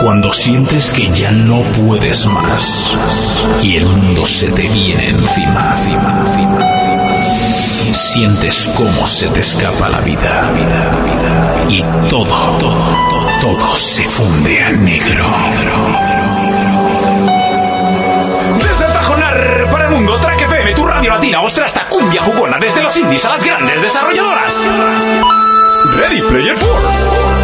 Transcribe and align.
Cuando 0.00 0.32
sientes 0.32 0.90
que 0.90 1.08
ya 1.10 1.30
no 1.30 1.62
puedes 1.62 2.26
más 2.26 2.96
y 3.62 3.76
el 3.76 3.86
mundo 3.86 4.26
se 4.26 4.50
te 4.50 4.62
viene 4.62 5.10
encima, 5.10 5.76
encima, 5.76 6.20
encima. 6.26 7.94
Sientes 7.94 8.70
cómo 8.76 9.06
se 9.06 9.28
te 9.28 9.40
escapa 9.40 9.88
la 9.88 10.00
vida, 10.00 10.50
vida, 10.52 10.90
vida. 11.04 11.64
Y 11.68 11.82
todo, 12.08 12.24
todo, 12.58 12.96
todo, 13.10 13.26
todo 13.40 13.76
se 13.76 14.04
funde 14.04 14.64
a 14.64 14.72
negro. 14.72 15.26
Desde 18.58 18.92
Tajonar 18.92 19.68
para 19.70 19.88
el 19.88 19.94
mundo, 19.94 20.18
Track 20.18 20.42
FM, 20.42 20.74
tu 20.74 20.86
radio 20.86 21.10
latina, 21.10 21.40
ostra 21.40 21.66
hasta 21.66 21.88
cumbia 21.88 22.20
jugona, 22.22 22.58
desde 22.58 22.82
los 22.82 22.96
indies 22.96 23.24
a 23.24 23.30
las 23.30 23.44
grandes 23.44 23.80
desarrolladoras. 23.80 24.68
Ready 25.96 26.20
Player 26.20 26.56
4. 26.56 27.43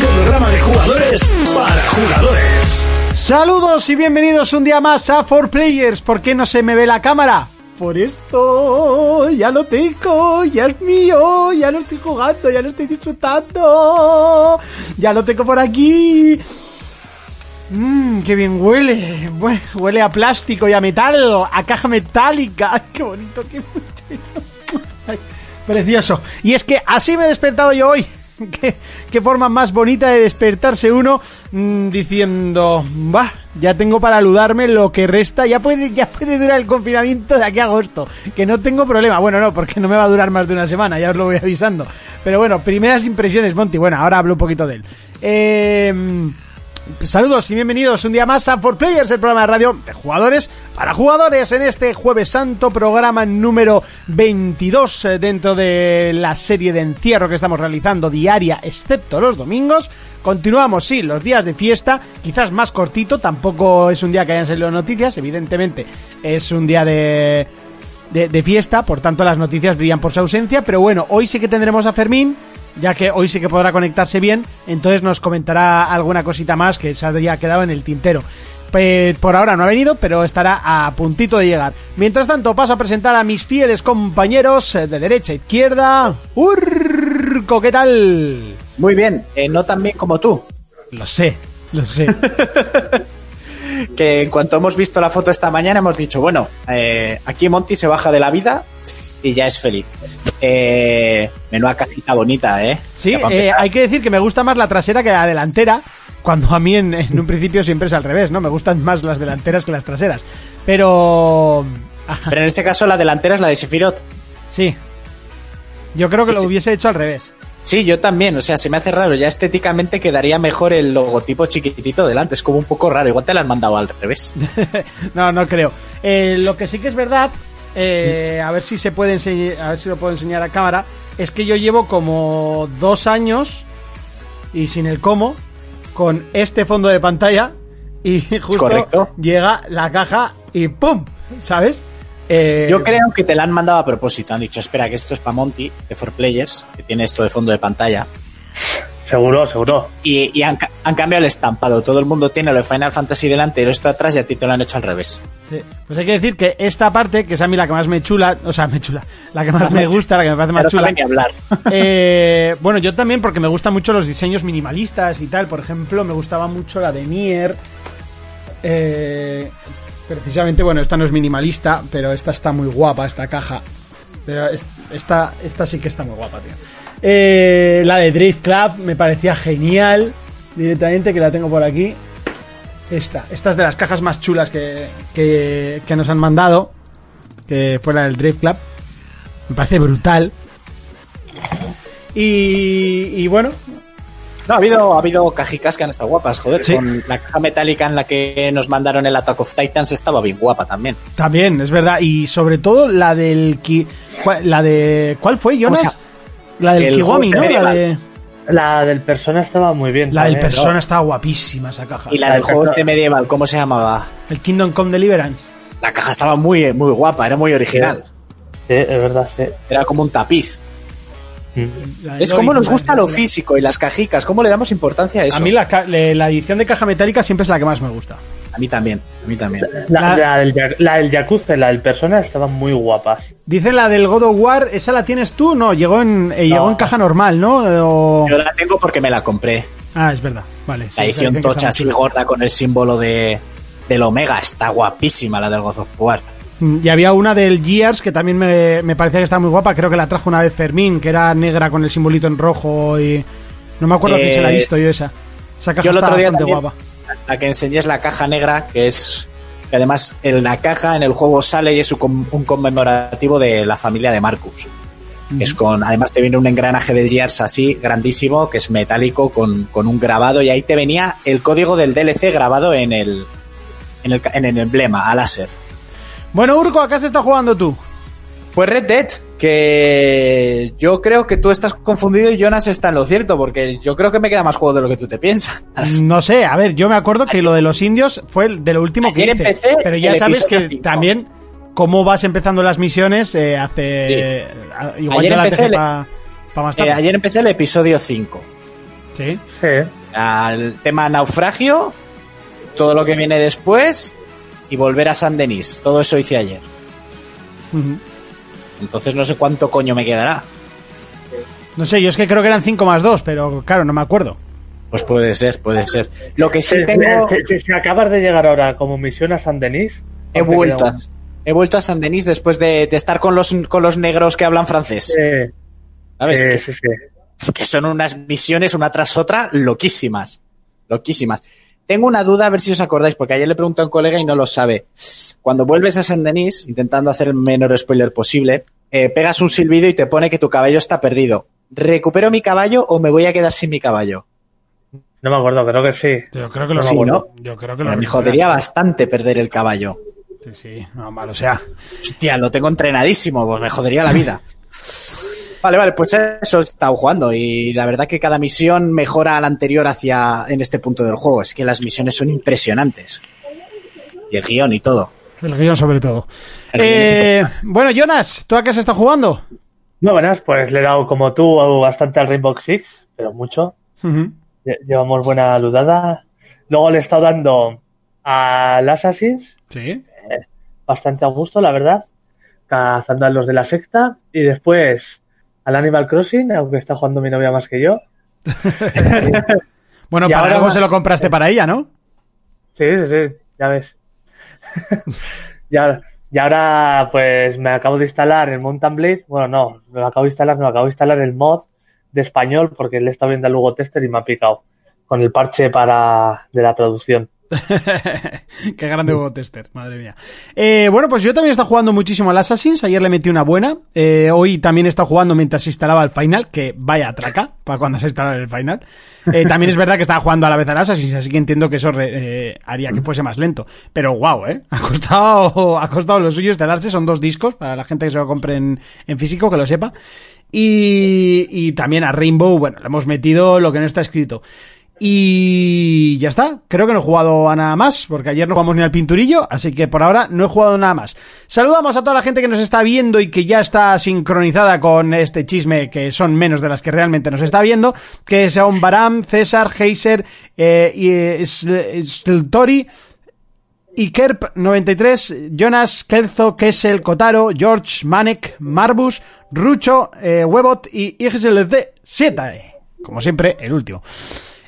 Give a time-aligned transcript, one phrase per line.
[0.21, 2.81] programa de jugadores para jugadores.
[3.13, 6.03] Saludos y bienvenidos un día más a 4Players.
[6.03, 7.47] ¿Por qué no se me ve la cámara?
[7.79, 12.85] Por esto, ya lo tengo, ya es mío, ya lo estoy jugando, ya lo estoy
[12.85, 14.59] disfrutando,
[14.97, 16.39] ya lo tengo por aquí.
[17.71, 19.27] Mmm, qué bien huele.
[19.33, 22.69] Bueno, huele a plástico y a metal, a caja metálica.
[22.73, 24.87] Ay, qué bonito, qué bonito.
[25.07, 25.17] Ay,
[25.65, 26.21] precioso.
[26.43, 28.05] Y es que así me he despertado yo hoy.
[29.11, 31.21] ¿Qué, forma más bonita de despertarse uno
[31.51, 36.59] mm, diciendo, va, ya tengo para aludarme lo que resta, ya puede, ya puede durar
[36.59, 39.19] el confinamiento de aquí a agosto, que no tengo problema.
[39.19, 41.25] Bueno, no, porque no me va a durar más de una semana, ya os lo
[41.25, 41.85] voy avisando.
[42.23, 43.77] Pero bueno, primeras impresiones, Monty.
[43.77, 44.83] Bueno, ahora hablo un poquito de él.
[45.21, 45.93] Eh,
[47.03, 50.93] Saludos y bienvenidos un día más a 4Players, el programa de radio de jugadores para
[50.93, 57.27] jugadores en este jueves santo, programa número 22 eh, dentro de la serie de encierro
[57.27, 59.89] que estamos realizando diaria, excepto los domingos.
[60.21, 64.47] Continuamos, sí, los días de fiesta, quizás más cortito, tampoco es un día que hayan
[64.47, 65.85] salido noticias, evidentemente
[66.21, 67.47] es un día de,
[68.11, 71.39] de, de fiesta, por tanto las noticias brillan por su ausencia, pero bueno, hoy sí
[71.39, 72.35] que tendremos a Fermín,
[72.79, 76.93] ya que hoy sí que podrá conectarse bien, entonces nos comentará alguna cosita más que
[76.93, 78.23] se había quedado en el tintero.
[78.71, 81.73] Pues por ahora no ha venido, pero estará a puntito de llegar.
[81.97, 86.15] Mientras tanto, paso a presentar a mis fieles compañeros de derecha a izquierda.
[86.35, 88.55] Urco, ¿qué tal?
[88.77, 90.41] Muy bien, eh, no tan bien como tú.
[90.91, 91.35] Lo sé,
[91.73, 92.07] lo sé.
[93.95, 97.75] Que en cuanto hemos visto la foto esta mañana hemos dicho, bueno, eh, aquí Monty
[97.75, 98.63] se baja de la vida
[99.23, 99.85] y ya es feliz.
[100.39, 102.79] Eh, menuda casita bonita, ¿eh?
[102.95, 105.81] Sí, eh, hay que decir que me gusta más la trasera que la delantera,
[106.21, 108.41] cuando a mí en, en un principio siempre es al revés, ¿no?
[108.41, 110.23] Me gustan más las delanteras que las traseras.
[110.65, 111.65] Pero...
[112.29, 113.99] Pero en este caso la delantera es la de Sephiroth.
[114.49, 114.75] sí.
[115.93, 117.33] Yo creo que lo hubiese hecho al revés.
[117.63, 119.13] Sí, yo también, o sea, se me hace raro.
[119.13, 122.33] Ya estéticamente quedaría mejor el logotipo chiquitito delante.
[122.33, 123.09] Es como un poco raro.
[123.09, 124.33] Igual te lo han mandado al revés.
[125.13, 125.71] no, no creo.
[126.01, 127.29] Eh, lo que sí que es verdad,
[127.75, 130.85] eh, a ver si se puede enseñar, a ver si lo puedo enseñar a cámara,
[131.17, 133.63] es que yo llevo como dos años
[134.53, 135.35] y sin el cómo
[135.93, 137.51] con este fondo de pantalla
[138.03, 139.09] y justo correcto.
[139.19, 141.05] llega la caja y ¡pum!
[141.43, 141.81] ¿Sabes?
[142.29, 144.33] Eh, Yo creo que te la han mandado a propósito.
[144.33, 147.29] Han dicho, espera, que esto es para Monty, de For Players, que tiene esto de
[147.29, 148.07] fondo de pantalla.
[149.11, 149.89] Seguro, seguro.
[150.03, 151.81] Y, y han, ca- han cambiado el estampado.
[151.81, 154.37] Todo el mundo tiene lo de Final Fantasy delante, pero esto atrás y a ti
[154.37, 155.19] te lo han hecho al revés.
[155.49, 155.61] Sí.
[155.85, 158.01] Pues hay que decir que esta parte, que es a mí la que más me
[158.01, 159.03] chula, o sea, me chula,
[159.33, 160.91] la que más me gusta, la que me parece más No chula.
[160.93, 161.31] ni hablar.
[161.73, 165.47] Eh, bueno, yo también porque me gustan mucho los diseños minimalistas y tal.
[165.47, 167.55] Por ejemplo, me gustaba mucho la de Nier.
[168.63, 169.51] Eh,
[170.07, 173.61] precisamente, bueno, esta no es minimalista, pero esta está muy guapa, esta caja.
[174.25, 176.53] Pero es- esta, esta sí que está muy guapa, tío.
[177.01, 180.13] Eh, la de Drift Club me parecía genial.
[180.55, 181.93] Directamente, que la tengo por aquí.
[182.91, 186.71] Esta, esta es de las cajas más chulas que, que, que nos han mandado.
[187.47, 188.55] Que fuera del Drift Club.
[189.49, 190.31] Me parece brutal.
[192.13, 193.51] Y, y bueno,
[194.47, 196.63] No, ha habido, ha habido cajicas que han estado guapas, joder.
[196.63, 196.75] Sí.
[196.75, 200.37] Con la caja metálica en la que nos mandaron el Attack of Titans estaba bien
[200.37, 200.95] guapa también.
[201.15, 201.99] también, es verdad.
[202.01, 203.59] Y sobre todo la del...
[203.61, 203.87] Ki-
[204.23, 205.17] ¿cuál- La de...
[205.21, 205.97] ¿Cuál fue, ¿Cómo Jonas?
[206.61, 207.41] La del El Kiwami, ¿no?
[207.43, 207.97] La, de,
[208.47, 210.13] La del persona estaba muy bien.
[210.13, 210.79] la del Persona ¿no?
[210.79, 212.09] estaba guapísima esa caja.
[212.13, 212.75] Y la La del de juego Persona.
[212.75, 214.07] este medieval, ¿cómo se llamaba?
[214.29, 215.43] El Kingdom Come Deliverance.
[215.81, 218.03] La caja estaba muy, muy guapa, era muy original.
[218.67, 219.43] Sí, es verdad, sí.
[219.69, 220.59] Era como un tapiz.
[221.55, 221.61] Mm.
[222.17, 225.21] De Es como nos gusta de- lo físico y las cajicas, ¿cómo le damos importancia
[225.23, 225.37] a eso?
[225.37, 228.15] A mí la, la edición de caja metálica siempre es la que más me gusta.
[228.53, 229.65] A mí también, a mí también.
[229.89, 233.33] La, La- la del, la del Yakuza y la del persona estaban muy guapas.
[233.45, 235.55] Dice la del God of War, ¿esa la tienes tú?
[235.55, 237.65] No, llegó en, eh, llegó en caja normal, ¿no?
[237.65, 239.65] Eh, o- Yo la tengo porque me la compré.
[239.95, 240.43] Ah, es verdad.
[240.67, 240.85] Vale.
[240.89, 243.39] sí, La edición tocha así gorda con el símbolo de,
[243.89, 244.37] del Omega.
[244.39, 246.21] Está guapísima la del God of War.
[246.59, 249.73] Mm, Y había una del Gears que también me, me parecía que estaba muy guapa.
[249.75, 252.99] Creo que la trajo una vez Fermín, que era negra con el simbolito en rojo
[252.99, 253.23] y...
[253.79, 255.11] No me acuerdo Eh, quién se la he visto yo esa.
[255.59, 256.75] Esa caja Yo el está otro día bastante también- guapa.
[257.27, 259.27] La que enseñé es la caja negra, que es...
[259.69, 263.77] que además, en la caja en el juego sale y es un, conmemorativo de la
[263.77, 264.67] familia de Marcus.
[265.39, 269.69] Es con, además te viene un engranaje del Gears así, grandísimo, que es metálico, con,
[269.71, 273.23] con un grabado, y ahí te venía el código del DLC grabado en el,
[274.03, 275.47] en el, en el emblema, a láser.
[276.33, 277.75] Bueno, Urco, acá se está jugando tú.
[278.53, 279.07] Pues Red Dead,
[279.37, 283.95] que yo creo que tú estás confundido y Jonas está en lo cierto, porque yo
[283.95, 285.63] creo que me queda más juego de lo que tú te piensas.
[286.03, 288.73] No sé, a ver, yo me acuerdo que lo de los indios fue el de
[288.73, 289.31] lo último que hice.
[289.31, 291.27] empecé Pero ya sabes que también
[291.73, 294.45] cómo vas empezando las misiones eh, hace...
[294.99, 296.07] Igual Ayer yo empecé para
[296.55, 296.91] más Eh, tarde.
[296.91, 298.41] ayer empecé el episodio 5.
[299.17, 299.39] Sí.
[299.61, 299.67] Sí.
[300.13, 301.93] Al tema naufragio,
[302.75, 304.13] todo lo que viene después
[304.69, 305.79] y volver a San Denis.
[305.81, 306.59] Todo eso hice ayer.
[307.71, 307.97] Ujú.
[308.81, 310.43] Entonces no sé cuánto coño me quedará.
[311.77, 314.01] No sé, yo es que creo que eran 5 más 2, pero claro, no me
[314.01, 314.35] acuerdo.
[314.89, 316.09] Pues puede ser, puede ser.
[316.35, 317.27] Lo que sí Si, tengo...
[317.29, 320.91] si- si- si acabas de llegar ahora como misión a San Denis, He vuelto, a,
[321.45, 324.43] he vuelto a San Denis después de, de estar con los, con los negros que
[324.45, 325.05] hablan francés.
[325.15, 325.53] Sí,
[326.17, 326.39] ¿Sabes?
[326.39, 327.51] sí, Que- sí, sí.
[327.53, 330.41] que son unas misiones una tras otra loquísimas.
[330.89, 331.41] Loquísimas.
[331.91, 334.17] Tengo una duda, a ver si os acordáis, porque ayer le pregunté a un colega
[334.17, 334.85] y no lo sabe.
[335.41, 339.89] Cuando vuelves a Saint Denis, intentando hacer el menor spoiler posible, eh, pegas un silbido
[339.89, 341.47] y te pone que tu caballo está perdido.
[341.69, 344.25] ¿Recupero mi caballo o me voy a quedar sin mi caballo?
[345.21, 346.15] No me acuerdo, creo que sí.
[346.31, 347.25] Yo creo que lo- Sí, ¿no?
[347.41, 349.99] Yo creo que Pero me jodería bastante perder el caballo.
[350.45, 351.61] Sí, sí, no, malo sea.
[351.99, 354.41] Hostia, lo tengo entrenadísimo, pues me jodería la vida.
[355.61, 359.41] Vale, vale, pues eso he estado jugando y la verdad que cada misión mejora a
[359.41, 361.41] la anterior hacia en este punto del juego.
[361.41, 363.21] Es que las misiones son impresionantes.
[364.31, 365.11] Y el guion y todo.
[365.41, 366.27] El guion sobre todo.
[366.73, 369.43] Guión Eh, bueno, Jonas, ¿tú a qué se está jugando?
[369.99, 373.75] No, buenas, pues le he dado como tú bastante al Rainbow Six, pero mucho.
[374.03, 374.31] Ujú.
[374.65, 376.25] Lle- Llevamos buena ludada.
[376.69, 377.81] Luego le he estado dando
[378.23, 380.03] al Assassin's, Sí.
[380.87, 382.03] bastante a gusto, la verdad.
[382.65, 384.17] Cazando a los de la secta.
[384.33, 385.20] Y después
[385.63, 387.99] al Animal Crossing, aunque está jugando mi novia más que yo.
[390.09, 391.87] Bueno, Y para ahora- algo se lo compraste para ella, ¿no?
[392.73, 393.95] Sí, sí, sí, ya ves.
[395.69, 399.23] y, ahora, y ahora, pues me acabo de instalar el Mountain Blade.
[399.29, 401.61] Bueno, no, me lo acabo de instalar, no, acabo de instalar el mod
[402.11, 404.63] de español porque le he estado viendo al Lugo Tester y me ha picado
[405.05, 407.29] con el parche para de la traducción.
[408.77, 410.15] Qué grande huevo tester, madre mía.
[410.55, 412.83] Eh, bueno, pues yo también he estado jugando muchísimo al Assassin's.
[412.83, 413.77] Ayer le metí una buena.
[413.93, 417.77] Eh, hoy también he estado jugando mientras se instalaba el Final, que vaya atraca para
[417.77, 418.79] cuando se instala el Final.
[419.33, 421.69] Eh, también es verdad que estaba jugando a la vez al Assassin's, así que entiendo
[421.69, 421.91] que eso
[422.65, 423.65] haría que fuese más lento.
[423.91, 424.61] Pero wow, ¿eh?
[424.69, 426.89] Ha costado, ha costado lo suyo instalarse.
[426.89, 429.65] Son dos discos para la gente que se lo compre en, en físico, que lo
[429.65, 429.93] sepa.
[430.51, 434.41] Y, y también a Rainbow, bueno, le hemos metido lo que no está escrito.
[435.03, 438.75] Y ya está, creo que no he jugado a nada más, porque ayer no jugamos
[438.75, 441.17] ni al pinturillo, así que por ahora no he jugado nada más.
[441.47, 445.15] Saludamos a toda la gente que nos está viendo y que ya está sincronizada con
[445.15, 449.23] este chisme, que son menos de las que realmente nos está viendo, que son Baram,
[449.23, 450.23] César, Heiser,
[450.55, 452.85] eh, y eh, Stiltori,
[453.97, 459.19] Ikerp93, Jonas, Kelzo, Kessel, Kotaro, George, Manek, Marbus,
[459.51, 462.75] Rucho, eh, Webot y XLD7.
[463.01, 464.03] Como siempre, el último.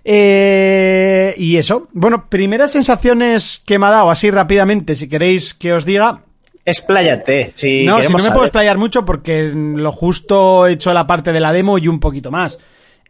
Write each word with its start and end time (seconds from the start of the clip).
Eh, 0.06 1.34
y 1.38 1.58
eso. 1.58 1.88
Bueno, 1.94 2.28
primeras 2.30 2.72
sensaciones 2.72 3.62
que 3.66 3.80
me 3.80 3.86
ha 3.88 3.92
dado 3.92 4.10
así 4.12 4.30
rápidamente, 4.32 4.96
si 4.96 5.08
queréis 5.08 5.54
que 5.54 5.74
os 5.74 5.86
diga. 5.86 6.22
Expláyate, 6.66 7.52
si 7.52 7.86
no, 7.86 8.02
si 8.02 8.08
no 8.08 8.14
me 8.14 8.20
saber. 8.20 8.34
puedo 8.34 8.46
explayar 8.46 8.78
mucho 8.78 9.04
porque 9.04 9.52
lo 9.54 9.92
justo 9.92 10.66
he 10.68 10.74
hecho 10.74 10.94
la 10.94 11.06
parte 11.06 11.34
de 11.34 11.40
la 11.42 11.52
demo 11.52 11.78
y 11.78 11.88
un 11.90 12.00
poquito 12.00 12.32
más. 12.32 12.58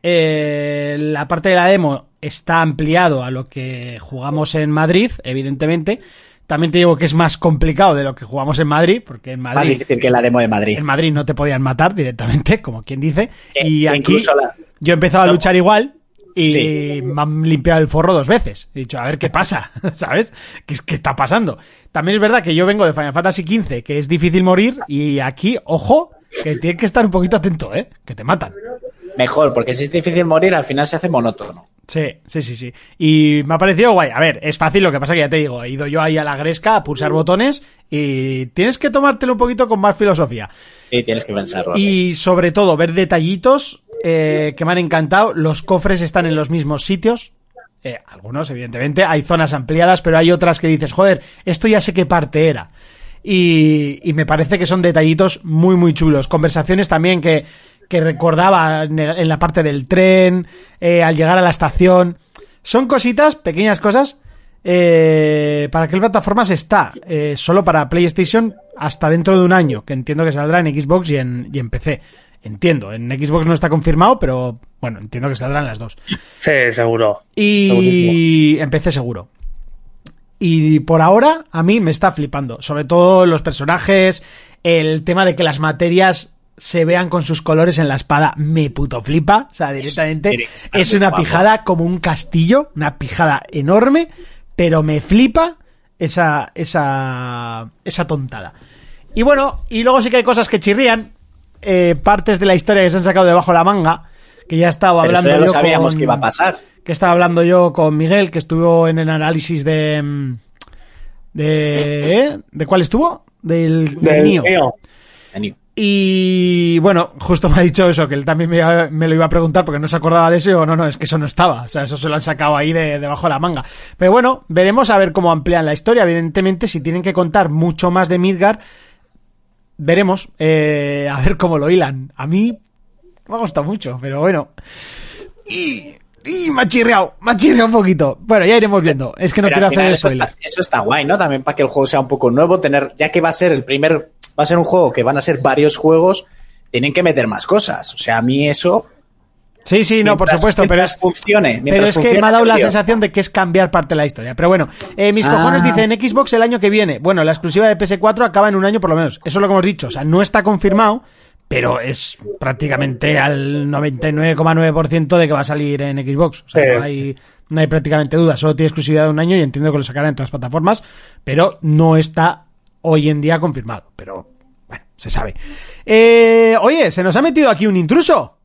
Eh, 0.02 0.98
la 1.00 1.28
parte 1.28 1.50
de 1.50 1.56
la 1.56 1.68
demo 1.68 2.08
está 2.20 2.62
ampliado 2.62 3.24
a 3.24 3.30
lo 3.32 3.48
que 3.48 4.00
jugamos 4.00 4.56
en 4.56 4.72
Madrid, 4.72 5.12
evidentemente. 5.24 6.00
También 6.48 6.72
te 6.72 6.80
digo 6.80 6.98
que 6.98 7.06
es 7.06 7.14
más 7.14 7.38
complicado 7.38 7.94
de 7.96 8.04
lo 8.04 8.16
que 8.16 8.26
jugamos 8.26 8.60
en 8.60 8.68
Madrid, 8.68 9.02
porque 9.06 9.32
en 9.34 9.40
Más 9.40 9.54
Madrid, 9.56 9.70
difícil 9.74 10.00
que 10.00 10.10
la 10.10 10.22
demo 10.22 10.40
de 10.40 10.48
Madrid. 10.48 10.78
en 10.78 10.84
Madrid 10.86 11.14
no 11.14 11.24
te 11.24 11.34
podían 11.36 11.62
matar 11.62 11.94
directamente, 11.96 12.62
como 12.62 12.84
quien 12.84 13.00
dice. 13.00 13.30
Que- 13.54 13.68
y 13.68 13.82
que 13.84 13.90
aquí 13.90 14.18
la- 14.20 14.56
yo 14.80 14.94
he 14.94 14.96
empezado 14.96 15.24
a 15.24 15.28
No. 15.28 15.34
luchar 15.34 15.56
igual 15.56 15.94
y 16.36 16.52
Sí. 16.52 17.02
me 17.04 17.22
han 17.22 17.44
limpiado 17.44 17.80
el 17.82 17.88
forro 17.88 18.14
dos 18.14 18.28
veces. 18.28 18.70
He 18.74 18.80
dicho, 18.80 19.00
a 19.00 19.06
ver 19.06 19.18
qué 19.18 19.30
pasa, 19.30 19.72
¿sabes? 19.94 20.34
¿Qué, 20.66 20.76
qué 20.86 20.96
está 20.96 21.16
pasando? 21.16 21.58
También 21.92 22.16
es 22.16 22.22
verdad 22.22 22.42
que 22.44 22.56
yo 22.56 22.66
vengo 22.66 22.86
de 22.86 22.94
Final 22.94 23.14
Fantasy 23.14 23.44
XV, 23.44 23.84
que 23.84 23.98
es 24.00 24.08
difícil 24.08 24.44
morir, 24.44 24.80
y 24.88 25.20
aquí, 25.20 25.58
ojo, 25.66 26.12
que 26.44 26.56
tienes 26.58 26.80
que 26.80 26.86
estar 26.88 27.06
un 27.06 27.12
poquito 27.12 27.38
atento, 27.38 27.74
¿eh? 27.76 27.90
Que 28.04 28.16
te 28.16 28.24
matan. 28.24 28.54
Mejor, 29.16 29.54
porque 29.54 29.76
si 29.76 29.84
es 29.84 29.92
difícil 29.92 30.26
morir, 30.26 30.56
al 30.56 30.64
final 30.64 30.88
se 30.88 30.96
hace 30.96 31.08
monótono. 31.08 31.66
Sí, 31.88 32.06
sí, 32.26 32.42
sí, 32.42 32.56
sí. 32.56 32.74
Y 32.98 33.44
me 33.46 33.54
ha 33.54 33.58
parecido 33.60 33.92
guay. 33.92 34.10
A 34.10 34.20
ver, 34.20 34.40
es 34.42 34.58
fácil, 34.58 34.82
lo 34.82 34.92
que 34.92 35.00
pasa 35.00 35.14
que 35.14 35.20
ya 35.20 35.30
te 35.30 35.38
digo, 35.38 35.64
he 35.64 35.70
ido 35.70 35.86
yo 35.86 36.02
ahí 36.02 36.18
a 36.18 36.24
la 36.24 36.36
gresca 36.36 36.78
a 36.78 36.84
pulsar 36.84 37.12
botones 37.12 37.62
y 37.92 38.48
tienes 38.48 38.80
que 38.80 38.90
tomártelo 38.90 39.34
un 39.34 39.38
poquito 39.38 39.68
con 39.68 39.80
más 39.82 39.96
filosofía. 39.96 40.50
Sí, 40.90 41.04
tienes 41.04 41.26
que 41.26 41.34
pensarlo. 41.34 41.74
Y 41.78 42.16
sobre 42.16 42.52
todo, 42.52 42.76
ver 42.78 42.94
detallitos 42.94 43.83
eh, 44.04 44.54
que 44.56 44.66
me 44.66 44.74
han 44.74 44.78
encantado. 44.78 45.34
Los 45.34 45.64
cofres 45.64 46.02
están 46.02 46.26
en 46.26 46.36
los 46.36 46.50
mismos 46.50 46.86
sitios. 46.86 47.32
Eh, 47.84 48.00
algunos, 48.08 48.50
evidentemente. 48.50 49.04
Hay 49.04 49.24
zonas 49.24 49.54
ampliadas, 49.54 50.02
pero 50.02 50.18
hay 50.18 50.32
otras 50.32 50.60
que 50.60 50.68
dices, 50.68 50.92
joder, 50.92 51.22
esto 51.46 51.68
ya 51.68 51.82
sé 51.82 51.94
qué 51.94 52.06
parte 52.06 52.50
era. 52.50 52.70
Y, 53.24 54.12
me 54.14 54.26
parece 54.26 54.60
que 54.60 54.66
son 54.66 54.82
detallitos 54.82 55.40
muy, 55.44 55.76
muy 55.76 55.94
chulos. 55.94 56.28
Conversaciones 56.28 56.90
también 56.90 57.22
que, 57.22 57.46
que 57.88 58.02
recordaba 58.02 58.84
en 58.84 59.28
la 59.28 59.40
parte 59.40 59.64
del 59.64 59.88
tren, 59.88 60.48
eh, 60.82 61.02
al 61.02 61.16
llegar 61.16 61.38
a 61.38 61.42
la 61.42 61.50
estación. 61.50 62.18
Son 62.62 62.88
cositas, 62.88 63.36
pequeñas 63.36 63.80
cosas. 63.80 64.20
Eh, 64.66 65.68
¿Para 65.72 65.88
qué 65.88 65.98
plataformas 65.98 66.50
está? 66.50 66.94
Eh, 67.08 67.34
solo 67.38 67.64
para 67.64 67.90
PlayStation 67.90 68.54
hasta 68.78 69.10
dentro 69.10 69.38
de 69.38 69.46
un 69.46 69.54
año, 69.54 69.84
que 69.84 69.94
entiendo 69.94 70.24
que 70.26 70.32
saldrá 70.32 70.60
en 70.60 70.82
Xbox 70.82 71.10
y 71.10 71.18
en, 71.18 71.50
y 71.52 71.60
en 71.60 71.70
PC. 71.70 72.02
Entiendo, 72.44 72.92
en 72.92 73.10
Xbox 73.10 73.46
no 73.46 73.54
está 73.54 73.70
confirmado, 73.70 74.20
pero 74.20 74.60
bueno, 74.82 75.00
entiendo 75.00 75.30
que 75.30 75.36
saldrán 75.36 75.66
las 75.66 75.80
dos. 75.80 75.98
Sí, 76.40 76.52
seguro. 76.72 77.24
Y 77.36 77.70
Segurísimo. 77.70 78.64
empecé 78.64 78.92
seguro. 78.92 79.30
Y 80.40 80.82
por 80.82 81.02
ahora 81.02 81.46
a 81.52 81.64
mí 81.64 81.80
me 81.80 81.92
está 81.92 82.12
flipando. 82.12 82.62
Sobre 82.62 82.84
todo 82.84 83.26
los 83.26 83.42
personajes, 83.42 84.24
el 84.62 85.04
tema 85.06 85.24
de 85.26 85.38
que 85.38 85.44
las 85.44 85.60
materias 85.60 86.36
se 86.58 86.84
vean 86.84 87.10
con 87.10 87.24
sus 87.24 87.42
colores 87.42 87.80
en 87.80 87.88
la 87.88 87.96
espada, 87.96 88.34
me 88.36 88.70
puto 88.70 89.02
flipa. 89.02 89.48
O 89.50 89.56
sea, 89.56 89.72
directamente 89.72 90.50
es 90.74 90.94
una 90.94 91.10
guapo. 91.10 91.24
pijada 91.24 91.64
como 91.64 91.86
un 91.86 92.00
castillo, 92.00 92.72
una 92.76 92.98
pijada 92.98 93.42
enorme, 93.52 94.10
pero 94.56 94.84
me 94.84 95.00
flipa 95.00 95.56
esa, 95.98 96.52
esa, 96.56 97.70
esa 97.86 98.06
tontada. 98.06 98.54
Y 99.16 99.22
bueno, 99.22 99.64
y 99.70 99.84
luego 99.84 100.02
sí 100.02 100.10
que 100.10 100.18
hay 100.18 100.24
cosas 100.24 100.50
que 100.50 100.60
chirrían, 100.60 101.13
eh, 101.66 101.96
partes 102.02 102.40
de 102.40 102.46
la 102.46 102.56
historia 102.56 102.84
que 102.84 102.90
se 102.90 102.98
han 102.98 103.04
sacado 103.04 103.26
debajo 103.26 103.52
de 103.52 103.58
la 103.58 103.64
manga, 103.64 104.04
que 104.48 104.58
ya 104.58 104.70
estaba 104.70 105.02
Pero 105.04 105.14
eso 105.14 105.20
hablando 105.20 105.30
ya 105.38 105.40
lo 105.40 105.46
yo 105.48 105.52
sabíamos 105.54 105.94
con- 105.94 105.98
que 106.00 106.04
iba 106.04 106.14
a 106.16 106.20
pasar. 106.20 106.58
que 106.84 106.92
estaba 106.92 107.12
hablando 107.14 107.44
yo 107.44 107.72
con 107.74 107.96
Miguel, 107.98 108.30
que 108.32 108.40
estuvo 108.40 108.88
en 108.88 109.00
el 109.00 109.10
análisis 109.10 109.64
de. 109.64 110.02
mm, 110.04 110.34
¿De, 111.34 112.18
¿eh? 112.20 112.40
¿de 112.52 112.66
cuál 112.68 112.82
estuvo? 112.82 113.24
Del, 113.42 113.96
del 114.00 114.24
Nio. 114.24 114.44
Y 115.76 116.78
bueno, 116.80 117.14
justo 117.20 117.50
me 117.50 117.58
ha 117.58 117.62
dicho 117.62 117.90
eso, 117.90 118.08
que 118.08 118.14
él 118.14 118.26
también 118.26 118.48
me, 118.48 118.92
me 118.92 119.08
lo 119.08 119.16
iba 119.16 119.26
a 119.26 119.30
preguntar 119.30 119.66
porque 119.66 119.80
no 119.80 119.88
se 119.88 119.96
acordaba 119.96 120.30
de 120.30 120.38
eso. 120.38 120.50
Y 120.52 120.54
digo, 120.54 120.68
no, 120.68 120.76
no, 120.76 120.86
es 120.86 120.98
que 120.98 121.06
eso 121.06 121.18
no 121.18 121.26
estaba. 121.26 121.64
O 121.64 121.68
sea, 121.68 121.84
eso 121.84 121.98
se 121.98 122.08
lo 122.10 122.14
han 122.16 122.22
sacado 122.22 122.56
ahí 122.56 122.74
de, 122.74 123.00
debajo 123.00 123.24
de 123.26 123.30
la 123.32 123.40
manga. 123.40 123.66
Pero 123.98 124.12
bueno, 124.12 124.44
veremos 124.50 124.92
a 124.92 125.00
ver 125.00 125.12
cómo 125.12 125.32
amplían 125.32 125.66
la 125.66 125.74
historia. 125.74 126.04
Evidentemente, 126.04 126.68
si 126.68 126.82
tienen 126.82 127.02
que 127.02 127.12
contar 127.14 127.50
mucho 127.50 127.90
más 127.90 128.08
de 128.08 128.20
Midgar, 128.20 128.60
veremos 129.78 130.30
eh, 130.40 131.10
a 131.12 131.20
ver 131.22 131.38
cómo 131.38 131.58
lo 131.58 131.70
hilan. 131.70 132.12
A 132.16 132.28
mí 132.28 132.58
me 133.28 133.36
ha 133.36 133.40
gustado 133.40 133.66
mucho, 133.66 133.98
pero 134.02 134.20
bueno. 134.20 134.50
Y, 135.48 135.94
y 136.26 136.52
me 136.52 136.62
ha 136.64 136.68
chirreado, 136.68 137.16
me 137.22 137.32
ha 137.32 137.38
chirreado 137.38 137.66
un 137.68 137.72
poquito. 137.72 138.18
Bueno, 138.22 138.46
ya 138.46 138.58
iremos 138.58 138.82
viendo. 138.82 139.14
Es 139.18 139.34
que 139.34 139.42
no 139.42 139.50
Pero 139.50 139.56
quiero 139.56 139.68
hacer 139.68 139.86
el 139.86 139.94
eso 139.94 140.08
spoiler. 140.10 140.30
está, 140.30 140.38
eso 140.42 140.62
está 140.62 140.80
guay, 140.80 141.06
¿no? 141.06 141.18
También 141.18 141.44
para 141.44 141.56
que 141.56 141.64
el 141.64 141.70
juego 141.70 141.88
sea 141.88 142.00
un 142.00 142.08
poco 142.08 142.32
nuevo, 142.32 142.60
tener, 142.60 142.94
ya 142.98 143.10
que 143.10 143.22
va 143.22 143.30
a 143.30 143.34
ser 143.34 143.52
el 143.52 143.64
primer, 143.64 144.12
va 144.38 144.44
a 144.44 144.46
ser 144.46 144.58
un 144.58 144.64
juego 144.64 144.92
que 144.92 145.04
van 145.04 145.18
a 145.18 145.22
ser 145.22 145.40
varios 145.40 145.78
juegos, 145.78 146.26
tienen 146.72 146.94
que 146.94 147.04
meter 147.04 147.28
más 147.28 147.46
cosas. 147.46 147.94
O 147.94 147.98
sea, 147.98 148.18
a 148.18 148.22
mí 148.22 148.48
eso. 148.48 148.88
Sí, 149.64 149.84
sí, 149.84 150.04
no, 150.04 150.18
por 150.18 150.30
supuesto, 150.30 150.64
pero 150.68 150.84
es, 150.84 150.98
funcione. 150.98 151.62
Pero 151.64 151.84
es 151.86 151.92
que 151.92 151.94
funcione, 151.94 152.22
me 152.22 152.28
ha 152.28 152.32
dado 152.32 152.46
la 152.46 152.58
sensación 152.60 153.00
de 153.00 153.12
que 153.12 153.20
es 153.22 153.30
cambiar 153.30 153.72
parte 153.72 153.90
de 153.90 153.96
la 153.96 154.06
historia. 154.06 154.36
Pero 154.36 154.50
bueno, 154.50 154.68
eh, 154.98 155.14
mis 155.14 155.26
Ah. 155.26 155.32
cojones 155.32 155.64
dicen 155.64 155.92
Xbox 155.92 156.34
el 156.34 156.42
año 156.42 156.60
que 156.60 156.70
viene. 156.70 157.00
Bueno, 157.00 157.24
la 157.24 157.32
exclusiva 157.32 157.68
de 157.68 157.78
PS4 157.78 158.26
acaba 158.26 158.50
en 158.50 158.56
un 158.56 158.66
año 158.66 158.80
por 158.82 158.90
lo 158.90 158.96
menos. 158.98 159.22
Eso 159.24 159.40
es 159.40 159.42
lo 159.42 159.48
que 159.48 159.54
hemos 159.54 159.64
dicho. 159.66 159.88
O 159.88 159.92
sea, 159.92 160.04
no 160.04 160.22
está 160.22 160.44
confirmado, 160.44 161.04
pero 161.48 161.80
es 161.80 162.18
prácticamente 162.40 163.18
al 163.18 163.68
99,9% 163.70 165.18
de 165.18 165.28
que 165.28 165.34
va 165.34 165.40
a 165.42 165.46
salir 165.46 165.82
en 165.82 165.98
Xbox. 165.98 166.44
O 166.46 166.50
sea, 166.50 166.64
Sí. 166.64 166.70
no, 166.78 166.84
hay, 166.84 167.16
no 167.50 167.62
hay 167.62 167.68
prácticamente 167.68 168.18
duda. 168.18 168.36
Solo 168.36 168.56
tiene 168.56 168.68
exclusividad 168.68 169.06
de 169.06 169.10
un 169.12 169.20
año 169.20 169.36
y 169.38 169.42
entiendo 169.42 169.72
que 169.72 169.78
lo 169.78 169.84
sacarán 169.84 170.10
en 170.10 170.16
todas 170.16 170.28
las 170.32 170.40
plataformas, 170.40 170.84
pero 171.24 171.60
no 171.62 171.96
está 171.96 172.46
hoy 172.82 173.10
en 173.10 173.22
día 173.22 173.40
confirmado. 173.40 173.86
Pero 173.96 174.30
bueno, 174.68 174.84
se 174.98 175.10
sabe. 175.10 175.36
Eh, 175.86 176.56
oye, 176.62 176.92
se 176.92 177.04
nos 177.04 177.16
ha 177.16 177.22
metido 177.22 177.50
aquí 177.50 177.66
un 177.68 177.78
intruso. 177.78 178.38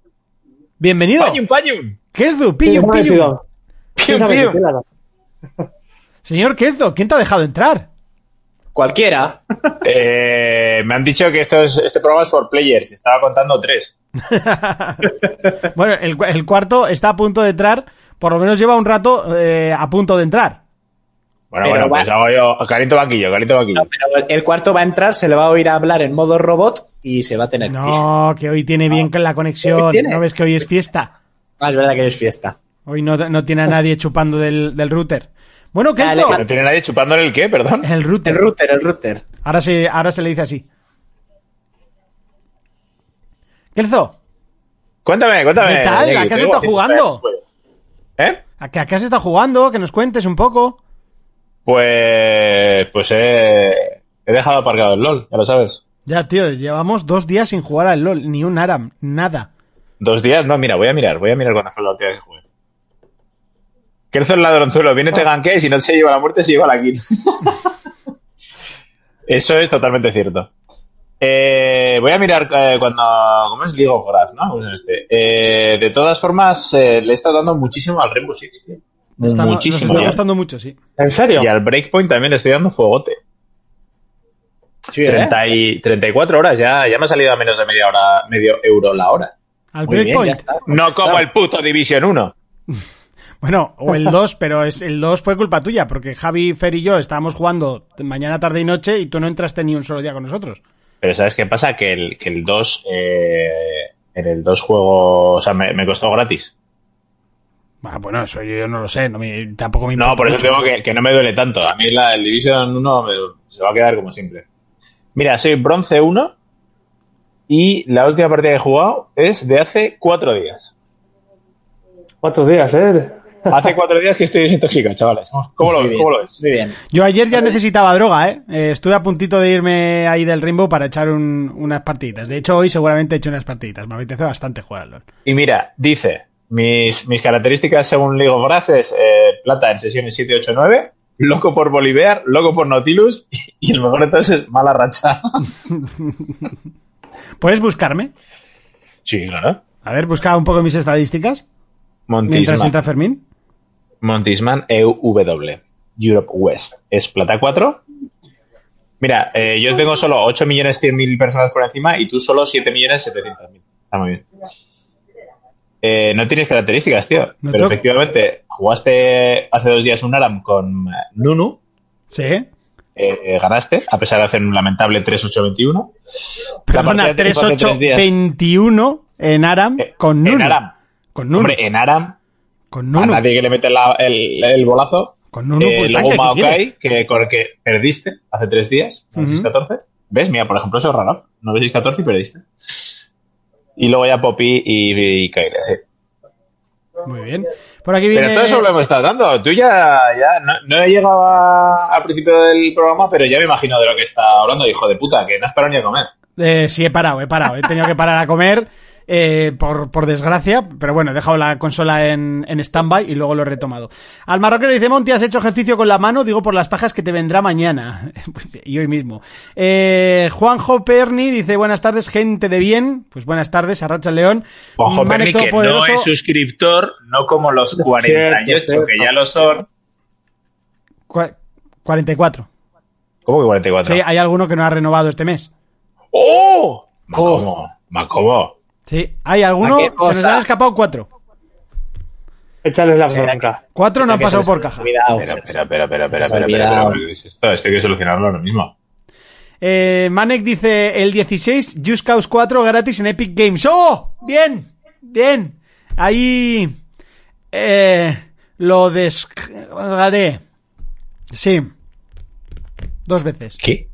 Bienvenido. 0.79 1.25
Pañum, 1.27 1.47
pañum. 1.47 1.97
Kelzo, 2.13 2.57
¿Quién 2.57 2.57
pillo, 2.57 2.81
se 2.81 2.87
ha 2.87 2.91
pillo. 2.93 3.03
metido? 3.05 3.47
¿Quién 3.95 4.19
se 4.19 4.25
ha 4.25 4.27
Pium, 4.27 4.31
metido? 4.31 4.53
pium. 4.53 4.63
Claro. 4.63 4.85
Señor 6.23 6.57
Kelzo, 6.57 6.95
¿quién 6.95 7.09
te 7.09 7.15
ha 7.15 7.19
dejado 7.19 7.43
entrar? 7.43 7.89
Cualquiera. 8.73 9.43
Eh, 9.91 10.83
me 10.85 10.95
han 10.95 11.03
dicho 11.03 11.33
que 11.33 11.41
esto 11.41 11.63
es, 11.63 11.79
este 11.79 12.01
programa 12.01 12.25
es 12.25 12.31
for 12.31 12.51
players. 12.51 12.93
Estaba 12.93 13.21
contando 13.23 13.59
tres. 13.61 13.99
Bueno, 15.75 15.95
el, 16.01 16.17
cu- 16.17 16.25
el 16.25 16.45
cuarto 16.45 16.87
está 16.87 17.09
a 17.11 17.17
punto 17.17 17.41
de 17.43 17.51
entrar, 17.51 17.85
por 18.19 18.33
lo 18.33 18.39
menos 18.39 18.59
lleva 18.59 18.77
un 18.77 18.85
rato 18.85 19.35
eh, 19.37 19.75
a 19.77 19.89
punto 19.89 20.17
de 20.19 20.25
entrar. 20.25 20.63
Bueno, 21.49 21.65
Pero 21.67 21.71
bueno, 21.71 21.85
va- 21.87 21.99
pues 22.01 22.09
hago 22.09 22.29
yo. 22.31 22.67
Calito 22.67 22.97
banquillo. 22.97 23.31
No, 23.31 23.87
pero 23.89 24.27
el 24.29 24.45
cuarto 24.45 24.75
va 24.75 24.81
a 24.81 24.85
entrar, 24.85 25.15
se 25.15 25.27
le 25.29 25.35
va 25.37 25.47
a 25.47 25.51
oír 25.51 25.69
hablar 25.71 26.03
en 26.03 26.13
modo 26.13 26.37
robot 26.37 26.88
y 27.03 27.23
se 27.23 27.37
va 27.37 27.45
a 27.45 27.51
tener. 27.51 27.71
No, 27.71 28.35
que 28.39 28.51
hoy 28.51 28.65
tiene 28.65 28.89
bien 28.89 29.11
con 29.11 29.23
la 29.23 29.35
conexión. 29.35 29.91
Tiene. 29.91 30.11
¿No 30.11 30.21
ves 30.21 30.35
que 30.35 30.43
hoy 30.43 30.55
es 30.55 30.67
fiesta? 30.67 31.21
Ah, 31.59 31.71
es 31.71 31.77
verdad 31.77 31.95
que 31.95 32.03
hoy 32.03 32.07
es 32.09 32.17
fiesta. 32.17 32.59
Hoy 32.85 33.03
no, 33.03 33.17
no 33.17 33.45
tiene 33.45 33.63
a 33.63 33.67
nadie 33.67 33.97
chupando 33.97 34.39
del, 34.39 34.77
del 34.77 34.91
router. 34.91 35.29
Bueno, 35.73 35.93
Dale, 35.93 36.23
Kelzo, 36.23 36.39
¿No 36.39 36.47
tiene 36.47 36.63
nadie 36.63 36.81
chupándole 36.83 37.27
el 37.27 37.33
qué, 37.33 37.49
perdón? 37.49 37.85
el 37.85 38.03
router. 38.03 38.33
El 38.33 38.39
router, 38.41 38.71
el 38.71 38.81
router. 38.81 39.23
Ahora 39.45 39.61
se, 39.61 39.89
ahora 39.89 40.11
se 40.11 40.23
le 40.23 40.31
dice 40.31 40.43
así. 40.43 40.67
Kelzo, 43.75 44.15
Cuéntame, 45.03 45.43
cuéntame. 45.43 45.75
¿Qué 45.79 45.85
tal? 45.85 46.17
¿A 46.17 46.27
qué 46.29 46.35
has 46.35 46.41
estado 46.41 46.61
jugando? 46.61 46.95
minutos. 46.95 47.31
¿Eh? 48.19 48.39
¿a 48.59 48.69
qué, 48.71 48.81
a 48.81 48.87
qué 48.87 48.95
has 48.97 49.03
estado 49.03 49.23
jugando? 49.23 49.71
Que 49.71 49.79
nos 49.79 49.93
cuentes 49.93 50.27
un 50.27 50.37
poco. 50.37 50.83
Pues. 51.65 52.87
Pues 52.93 53.11
he. 53.13 53.71
He 54.27 54.33
dejado 54.33 54.59
aparcado 54.59 54.95
el 54.95 55.01
LOL, 55.01 55.29
ya 55.31 55.37
lo 55.39 55.45
sabes. 55.47 55.87
Ya, 56.09 56.27
tío, 56.27 56.51
llevamos 56.53 57.05
dos 57.05 57.27
días 57.27 57.51
sin 57.51 57.61
jugar 57.61 57.87
al 57.87 58.03
LOL. 58.03 58.31
Ni 58.31 58.43
un 58.43 58.57
ARAM, 58.57 58.93
nada. 59.03 59.51
Dos 60.01 60.23
días, 60.23 60.47
no, 60.47 60.57
mira, 60.57 60.77
voy 60.77 60.89
a 60.89 60.95
mirar, 60.95 61.19
voy 61.19 61.33
a 61.33 61.37
mirar 61.37 61.53
cuándo 61.53 61.71
fue 61.71 61.85
la 61.85 61.91
última 61.91 62.09
vez 62.09 62.19
que 62.19 62.25
jugué. 62.25 62.41
Kelzo 64.09 64.33
el 64.33 64.43
ladronzuelo, 64.43 64.95
viene 64.95 65.13
te 65.13 65.23
gankea 65.23 65.57
y 65.57 65.61
si 65.61 65.69
no 65.69 65.79
se 65.81 65.93
lleva 65.93 66.13
la 66.13 66.19
muerte, 66.19 66.43
se 66.43 66.53
lleva 66.53 66.67
la 66.67 66.81
kill. 66.81 66.99
Eso 69.27 69.59
es 69.59 69.69
totalmente 69.69 70.11
cierto. 70.11 70.51
Eh, 71.21 71.99
voy 72.01 72.13
a 72.13 72.19
mirar 72.19 72.49
eh, 72.55 72.77
cuando. 72.79 73.03
¿Cómo 73.51 73.65
es? 73.65 73.75
League 73.75 73.89
of 73.89 74.07
¿no? 74.35 74.53
Pues 74.53 74.81
este. 74.81 75.07
Eh, 75.11 75.77
de 75.77 75.91
todas 75.91 76.19
formas, 76.19 76.73
eh, 76.73 77.03
le 77.03 77.11
he 77.11 77.15
estado 77.15 77.37
dando 77.37 77.55
muchísimo 77.57 78.01
al 78.01 78.11
Rainbow 78.15 78.33
Six, 78.35 78.65
tío. 78.65 78.77
Está- 79.21 79.45
nos 79.45 79.55
muchísimo. 79.55 79.89
está 79.91 80.01
ya. 80.01 80.07
gustando 80.07 80.35
mucho, 80.35 80.59
sí. 80.59 80.75
¿En 80.97 81.11
serio? 81.11 81.43
Y 81.43 81.47
al 81.47 81.61
Breakpoint 81.61 82.09
también 82.09 82.31
le 82.31 82.37
estoy 82.37 82.53
dando 82.53 82.71
fuegote. 82.71 83.13
Sí, 84.91 85.05
¿eh? 85.05 85.11
30 85.11 85.47
y 85.49 85.81
34 85.81 86.39
horas, 86.39 86.59
ya, 86.59 86.87
ya 86.89 86.99
me 86.99 87.05
ha 87.05 87.09
salido 87.09 87.33
a 87.33 87.37
menos 87.37 87.59
de 87.59 87.67
media 87.67 87.89
hora, 87.89 88.23
medio 88.31 88.59
euro 88.65 88.95
la 88.95 89.11
hora. 89.11 89.35
Al 89.73 89.87
Muy 89.87 89.97
bien, 89.97 90.07
ya 90.09 90.13
Breakpoint. 90.19 90.39
está. 90.39 90.55
No 90.67 90.93
como 90.95 91.19
el 91.19 91.31
puto 91.31 91.61
Division 91.63 92.05
1. 92.05 92.35
Bueno, 93.41 93.77
o 93.79 93.95
el 93.95 94.03
2, 94.05 94.35
pero 94.35 94.65
es, 94.65 94.83
el 94.83 95.01
2 95.01 95.23
fue 95.23 95.37
culpa 95.37 95.63
tuya, 95.63 95.87
porque 95.87 96.17
Javi, 96.17 96.55
Fer 96.55 96.75
y 96.75 96.83
yo 96.83 96.99
estábamos 96.99 97.35
jugando 97.35 97.87
mañana, 98.01 98.41
tarde 98.41 98.59
y 98.63 98.65
noche 98.65 98.99
y 98.99 99.07
tú 99.07 99.21
no 99.21 99.29
entraste 99.29 99.63
ni 99.63 99.77
un 99.77 99.85
solo 99.85 100.03
día 100.03 100.13
con 100.13 100.25
nosotros. 100.25 100.61
Pero 100.99 101.15
¿sabes 101.15 101.37
qué 101.37 101.47
pasa? 101.47 101.77
Que 101.77 101.93
el, 101.93 102.19
que 102.19 102.31
el 102.31 102.43
2, 102.43 102.87
eh, 102.91 103.49
en 104.15 104.27
el 104.29 104.43
2 104.43 104.61
juego, 104.61 105.33
o 105.35 105.41
sea, 105.41 105.55
me, 105.55 105.73
me 105.73 105.87
costó 105.87 106.11
gratis. 106.11 106.57
Ah, 107.85 107.99
bueno, 108.01 108.25
eso 108.25 108.43
yo 108.43 108.67
no 108.67 108.81
lo 108.83 108.89
sé, 108.89 109.09
no 109.09 109.21
me- 109.21 109.55
tampoco 109.57 109.87
me 109.87 109.95
No, 109.95 110.17
por 110.17 110.27
eso 110.27 110.37
mucho. 110.39 110.49
digo 110.49 110.63
que, 110.65 110.83
que 110.83 110.93
no 110.93 111.01
me 111.01 111.13
duele 111.13 111.33
tanto. 111.33 111.63
A 111.67 111.77
mí 111.77 111.93
la, 111.93 112.17
el 112.17 112.25
Division 112.25 112.77
1 112.77 113.03
me- 113.05 113.13
se 113.47 113.63
va 113.63 113.71
a 113.71 113.75
quedar 113.75 113.95
como 113.95 114.11
siempre. 114.11 114.47
Mira, 115.19 115.37
soy 115.37 115.57
bronce 115.57 116.01
1 116.01 116.37
y 117.49 117.91
la 117.93 118.07
última 118.07 118.29
partida 118.29 118.51
que 118.51 118.57
he 118.57 118.61
jugado 118.61 119.09
es 119.17 119.49
de 119.49 119.59
hace 119.59 119.97
4 119.99 120.33
días. 120.35 120.77
Cuatro 122.21 122.47
días, 122.47 122.73
¿eh? 122.75 123.11
Hace 123.45 123.75
cuatro 123.75 123.99
días 124.01 124.17
que 124.17 124.25
estoy 124.25 124.43
desintoxicado, 124.43 124.95
chavales. 124.95 125.29
¿Cómo 125.57 125.73
lo, 125.73 125.81
Muy 125.81 125.89
bien, 125.91 125.99
cómo 126.03 126.11
lo 126.13 126.21
ves? 126.21 126.41
Muy 126.43 126.51
bien. 126.53 126.73
Yo 126.93 127.03
ayer 127.05 127.29
ya 127.31 127.41
necesitaba 127.41 127.95
droga, 127.95 128.29
¿eh? 128.31 128.43
Eh, 128.49 128.71
Estuve 128.73 128.95
a 128.95 129.03
puntito 129.03 129.41
de 129.41 129.51
irme 129.51 130.07
ahí 130.07 130.25
del 130.25 130.41
Rainbow 130.43 130.69
para 130.69 130.87
echar 130.87 131.09
un- 131.09 131.53
unas 131.57 131.83
partiditas. 131.83 132.29
De 132.29 132.37
hecho, 132.37 132.57
hoy 132.57 132.69
seguramente 132.69 133.15
he 133.15 133.19
hecho 133.19 133.31
unas 133.31 133.45
partiditas. 133.45 133.87
Me 133.89 133.95
apetece 133.97 134.23
bastante 134.25 134.63
jugar 134.63 134.83
al 134.83 134.91
LoL. 134.91 135.03
Y 135.25 135.35
mira, 135.35 135.73
dice, 135.77 136.23
mis, 136.51 137.07
mis 137.09 137.23
características 137.23 137.87
según 137.89 138.19
League 138.19 138.31
of 138.31 138.43
Legends 138.49 138.69
es 138.71 138.93
eh, 138.99 139.35
plata 139.45 139.71
en 139.71 139.79
sesiones 139.79 140.15
7, 140.17 140.35
8, 140.37 140.53
9, 140.55 140.93
loco 141.19 141.55
por 141.55 141.71
Bolivar, 141.71 142.23
loco 142.27 142.53
por 142.53 142.67
Nautilus 142.67 143.27
y, 143.61 143.73
el 143.73 143.83
mejor 143.83 144.01
de 144.01 144.07
todos 144.09 144.31
es 144.31 144.49
mala 144.49 144.73
racha. 144.73 145.21
¿Puedes 147.39 147.61
buscarme? 147.61 148.13
sí, 149.03 149.27
claro. 149.27 149.63
A 149.85 149.93
ver, 149.93 150.07
busca 150.07 150.37
un 150.37 150.45
poco 150.45 150.63
mis 150.63 150.75
estadísticas. 150.75 151.47
Mientras 152.07 152.31
Montisman, 152.31 152.67
entra 152.67 152.83
Fermín. 152.83 153.25
Montisman 154.01 154.65
EUW, 154.69 155.61
Europe 155.99 156.29
West. 156.33 156.75
Es 156.91 157.09
plata 157.09 157.41
4. 157.41 157.83
Mira, 159.01 159.31
eh, 159.35 159.61
yo 159.63 159.77
tengo 159.77 159.97
solo 159.97 160.23
8 160.25 160.47
millones 160.47 160.79
100 160.81 160.97
mil 160.97 161.17
personas 161.17 161.53
por 161.53 161.63
encima 161.63 161.99
y 161.99 162.09
tú 162.09 162.19
solo 162.19 162.45
7 162.45 162.71
millones 162.71 163.05
700 163.05 163.51
mil. 163.51 163.63
Está 163.85 163.99
muy 163.99 164.11
bien. 164.11 164.27
Eh, 165.81 166.13
no 166.17 166.27
tienes 166.27 166.49
características, 166.49 167.07
tío. 167.07 167.35
No 167.41 167.53
pero 167.53 167.67
efectivamente, 167.67 168.45
jugaste 168.49 169.49
hace 169.53 169.71
dos 169.71 169.85
días 169.85 170.03
un 170.03 170.15
Aram 170.15 170.43
con 170.43 170.89
eh, 170.89 170.93
Nunu. 171.15 171.61
Sí. 172.09 172.23
eh, 172.23 172.47
eh, 172.97 173.39
ganaste, 173.41 173.83
a 173.93 173.99
pesar 173.99 174.19
de 174.19 174.25
hacer 174.25 174.41
un 174.43 174.53
lamentable 174.53 175.05
3-8-21. 175.05 175.93
La 176.57 176.63
Perdona, 176.65 177.05
partida 177.05 177.15
te 177.25 177.31
hizo 177.31 177.47
hace 177.47 177.57
tres 177.57 177.79
días. 177.79 177.99
3-8-21 178.01 179.01
en 179.19 179.45
Aram 179.45 179.77
Eh, 179.81 179.95
con 179.97 180.23
Nuno. 180.25 180.37
En 180.37 180.43
Aram. 180.43 180.73
Con 181.13 181.27
Nuno. 181.29 181.39
Hombre, 181.39 181.57
en 181.59 181.77
Aram, 181.77 182.17
con 182.71 182.87
a 182.97 183.01
Nuno. 183.01 183.13
nadie 183.13 183.35
que 183.35 183.43
le 183.43 183.51
mete 183.51 183.71
la- 183.71 183.93
el, 183.99 184.43
el 184.43 184.65
bolazo. 184.65 185.17
Con 185.31 185.47
Nuno 185.49 185.67
Eh, 185.67 185.89
luego 185.89 185.93
tanque, 185.93 186.11
¿qué 186.11 186.17
Maokai, 186.17 186.77
que, 186.81 187.07
con 187.07 187.23
el 187.23 187.29
que 187.29 187.47
perdiste 187.63 188.13
hace 188.31 188.47
tres 188.49 188.69
días, 188.71 189.07
Ujú. 189.15 189.27
6-14. 189.29 189.81
¿Ves? 190.11 190.31
Mira, 190.31 190.47
por 190.47 190.57
ejemplo, 190.57 190.79
eso 190.79 190.89
es 190.89 190.95
raro. 190.95 191.27
9-6-14 191.43 192.01
y 192.01 192.03
perdiste. 192.03 192.39
Y 193.79 193.89
luego 193.89 194.07
ya 194.07 194.21
Poppy 194.21 194.63
y, 194.65 195.25
y 195.25 195.31
Kayle, 195.31 195.57
sí. 195.63 195.75
Muy 197.07 197.21
bien. 197.21 197.47
Por 197.85 197.95
aquí 197.95 198.09
viene... 198.09 198.27
Pero 198.27 198.35
todo 198.35 198.45
eso 198.45 198.61
lo 198.61 198.69
hemos 198.71 198.83
estado 198.83 199.03
dando. 199.03 199.41
Tú 199.41 199.51
ya, 199.53 200.01
ya 200.19 200.41
no, 200.45 200.53
no 200.67 200.83
he 200.83 200.89
llegado 200.89 201.25
a- 201.25 201.95
al 201.95 202.03
principio 202.03 202.43
del 202.43 202.75
programa, 202.75 203.09
pero 203.09 203.25
ya 203.25 203.39
me 203.39 203.45
imagino 203.45 203.79
de 203.81 203.87
lo 203.87 203.95
que 203.97 204.03
está 204.03 204.41
hablando, 204.43 204.67
hijo 204.67 204.89
de 204.89 204.97
puta, 204.97 205.25
que 205.27 205.39
no 205.39 205.47
has 205.47 205.53
parado 205.53 205.71
ni 205.73 205.77
a 205.79 205.83
comer. 205.83 206.07
Eh, 206.37 206.69
sí, 206.69 206.85
he 206.85 206.91
parado, 206.91 207.21
he 207.21 207.27
parado. 207.29 207.57
He 207.57 207.63
tenido 207.63 207.87
que 207.87 207.95
parar 207.95 208.19
a 208.19 208.27
comer, 208.27 208.67
eh, 209.09 209.53
por, 209.59 209.91
por 209.91 210.07
desgracia. 210.07 210.69
Pero 210.79 210.95
bueno, 210.95 211.11
he 211.11 211.15
dejado 211.15 211.37
la 211.39 211.59
consola 211.59 212.09
en, 212.09 212.45
en 212.47 212.61
stand-by 212.61 213.11
y 213.11 213.15
luego 213.15 213.35
lo 213.35 213.43
he 213.43 213.47
retomado. 213.47 213.89
Al 214.27 214.39
marroquero 214.39 214.71
dice, 214.73 214.89
Monty, 214.89 215.13
¿has 215.13 215.23
hecho 215.23 215.39
ejercicio 215.39 215.77
con 215.77 215.89
la 215.89 215.99
mano? 215.99 216.23
Digo 216.25 216.43
por 216.43 216.53
las 216.55 216.69
pajas 216.69 216.93
que 216.95 217.03
te 217.03 217.11
vendrá 217.11 217.43
mañana. 217.43 218.13
Pues, 218.33 218.59
y 218.63 218.79
hoy 218.79 218.87
mismo. 218.89 219.23
Eh, 219.57 220.29
Juanjo 220.33 220.85
Perni 220.85 221.31
dice, 221.31 221.57
buenas 221.57 221.81
tardes, 221.81 222.09
gente 222.11 222.49
de 222.51 222.59
bien. 222.59 223.07
Pues 223.09 223.25
buenas 223.25 223.51
tardes, 223.51 223.83
Arracha 223.83 224.11
el 224.11 224.17
León. 224.17 224.45
Manek 224.77 225.33
Perni, 225.33 225.33
que 225.33 225.51
no 225.53 225.87
es 225.87 226.03
suscriptor, 226.03 226.93
no 227.07 227.27
como 227.27 227.51
los 227.51 227.75
48, 227.77 228.65
Cierto, 228.67 228.87
que 228.87 228.99
ya 229.03 229.13
lo 229.13 229.25
son. 229.25 229.67
Cua- 231.09 231.35
44. 231.83 232.47
¿Cómo 233.25 233.39
que 233.41 233.45
44? 233.47 233.95
Sí, 233.95 234.01
hay 234.05 234.17
alguno 234.19 234.47
que 234.47 234.57
no 234.57 234.65
ha 234.65 234.71
renovado 234.71 235.09
este 235.09 235.25
mes. 235.25 235.51
¡Oh! 236.11 236.89
¿Cómo? 237.11 237.71
¿Cómo? 238.09 238.58
Sí, 238.89 239.17
hay 239.23 239.43
alguno, 239.43 239.77
¿A 239.77 239.79
qué 239.79 239.91
se 239.91 240.23
nos 240.23 240.25
han 240.25 240.39
escapado 240.39 240.73
cuatro. 240.73 241.09
Échales 242.65 242.99
la 242.99 243.07
bronca. 243.07 243.67
Cuatro 243.73 244.07
no 244.07 244.15
han 244.15 244.19
pasado 244.19 244.43
por 244.45 244.61
caja. 244.61 244.83
Espera, 244.83 245.63
espera, 245.63 245.85
espera, 245.85 246.05
espera, 246.05 246.47
espera. 246.47 246.93
Esto 247.53 247.69
hay 247.69 247.75
que 247.75 247.81
solucionarlo 247.81 248.27
ahora 248.27 248.39
mismo. 248.39 248.77
Eh, 249.61 250.09
Manek 250.11 250.43
dice 250.43 251.03
el 251.03 251.13
16, 251.13 251.79
Just 251.85 252.07
Cause 252.07 252.29
4 252.29 252.63
gratis 252.63 253.01
en 253.01 253.09
Epic 253.09 253.33
Games. 253.35 253.67
¡Oh! 253.69 254.15
Bien, 254.23 254.65
bien. 255.01 255.59
Ahí 255.97 256.69
eh, 257.53 258.25
lo 258.59 258.91
descargaré. 258.91 260.41
Sí. 261.33 261.61
Dos 263.05 263.25
veces. 263.25 263.59
¿Qué? 263.59 263.88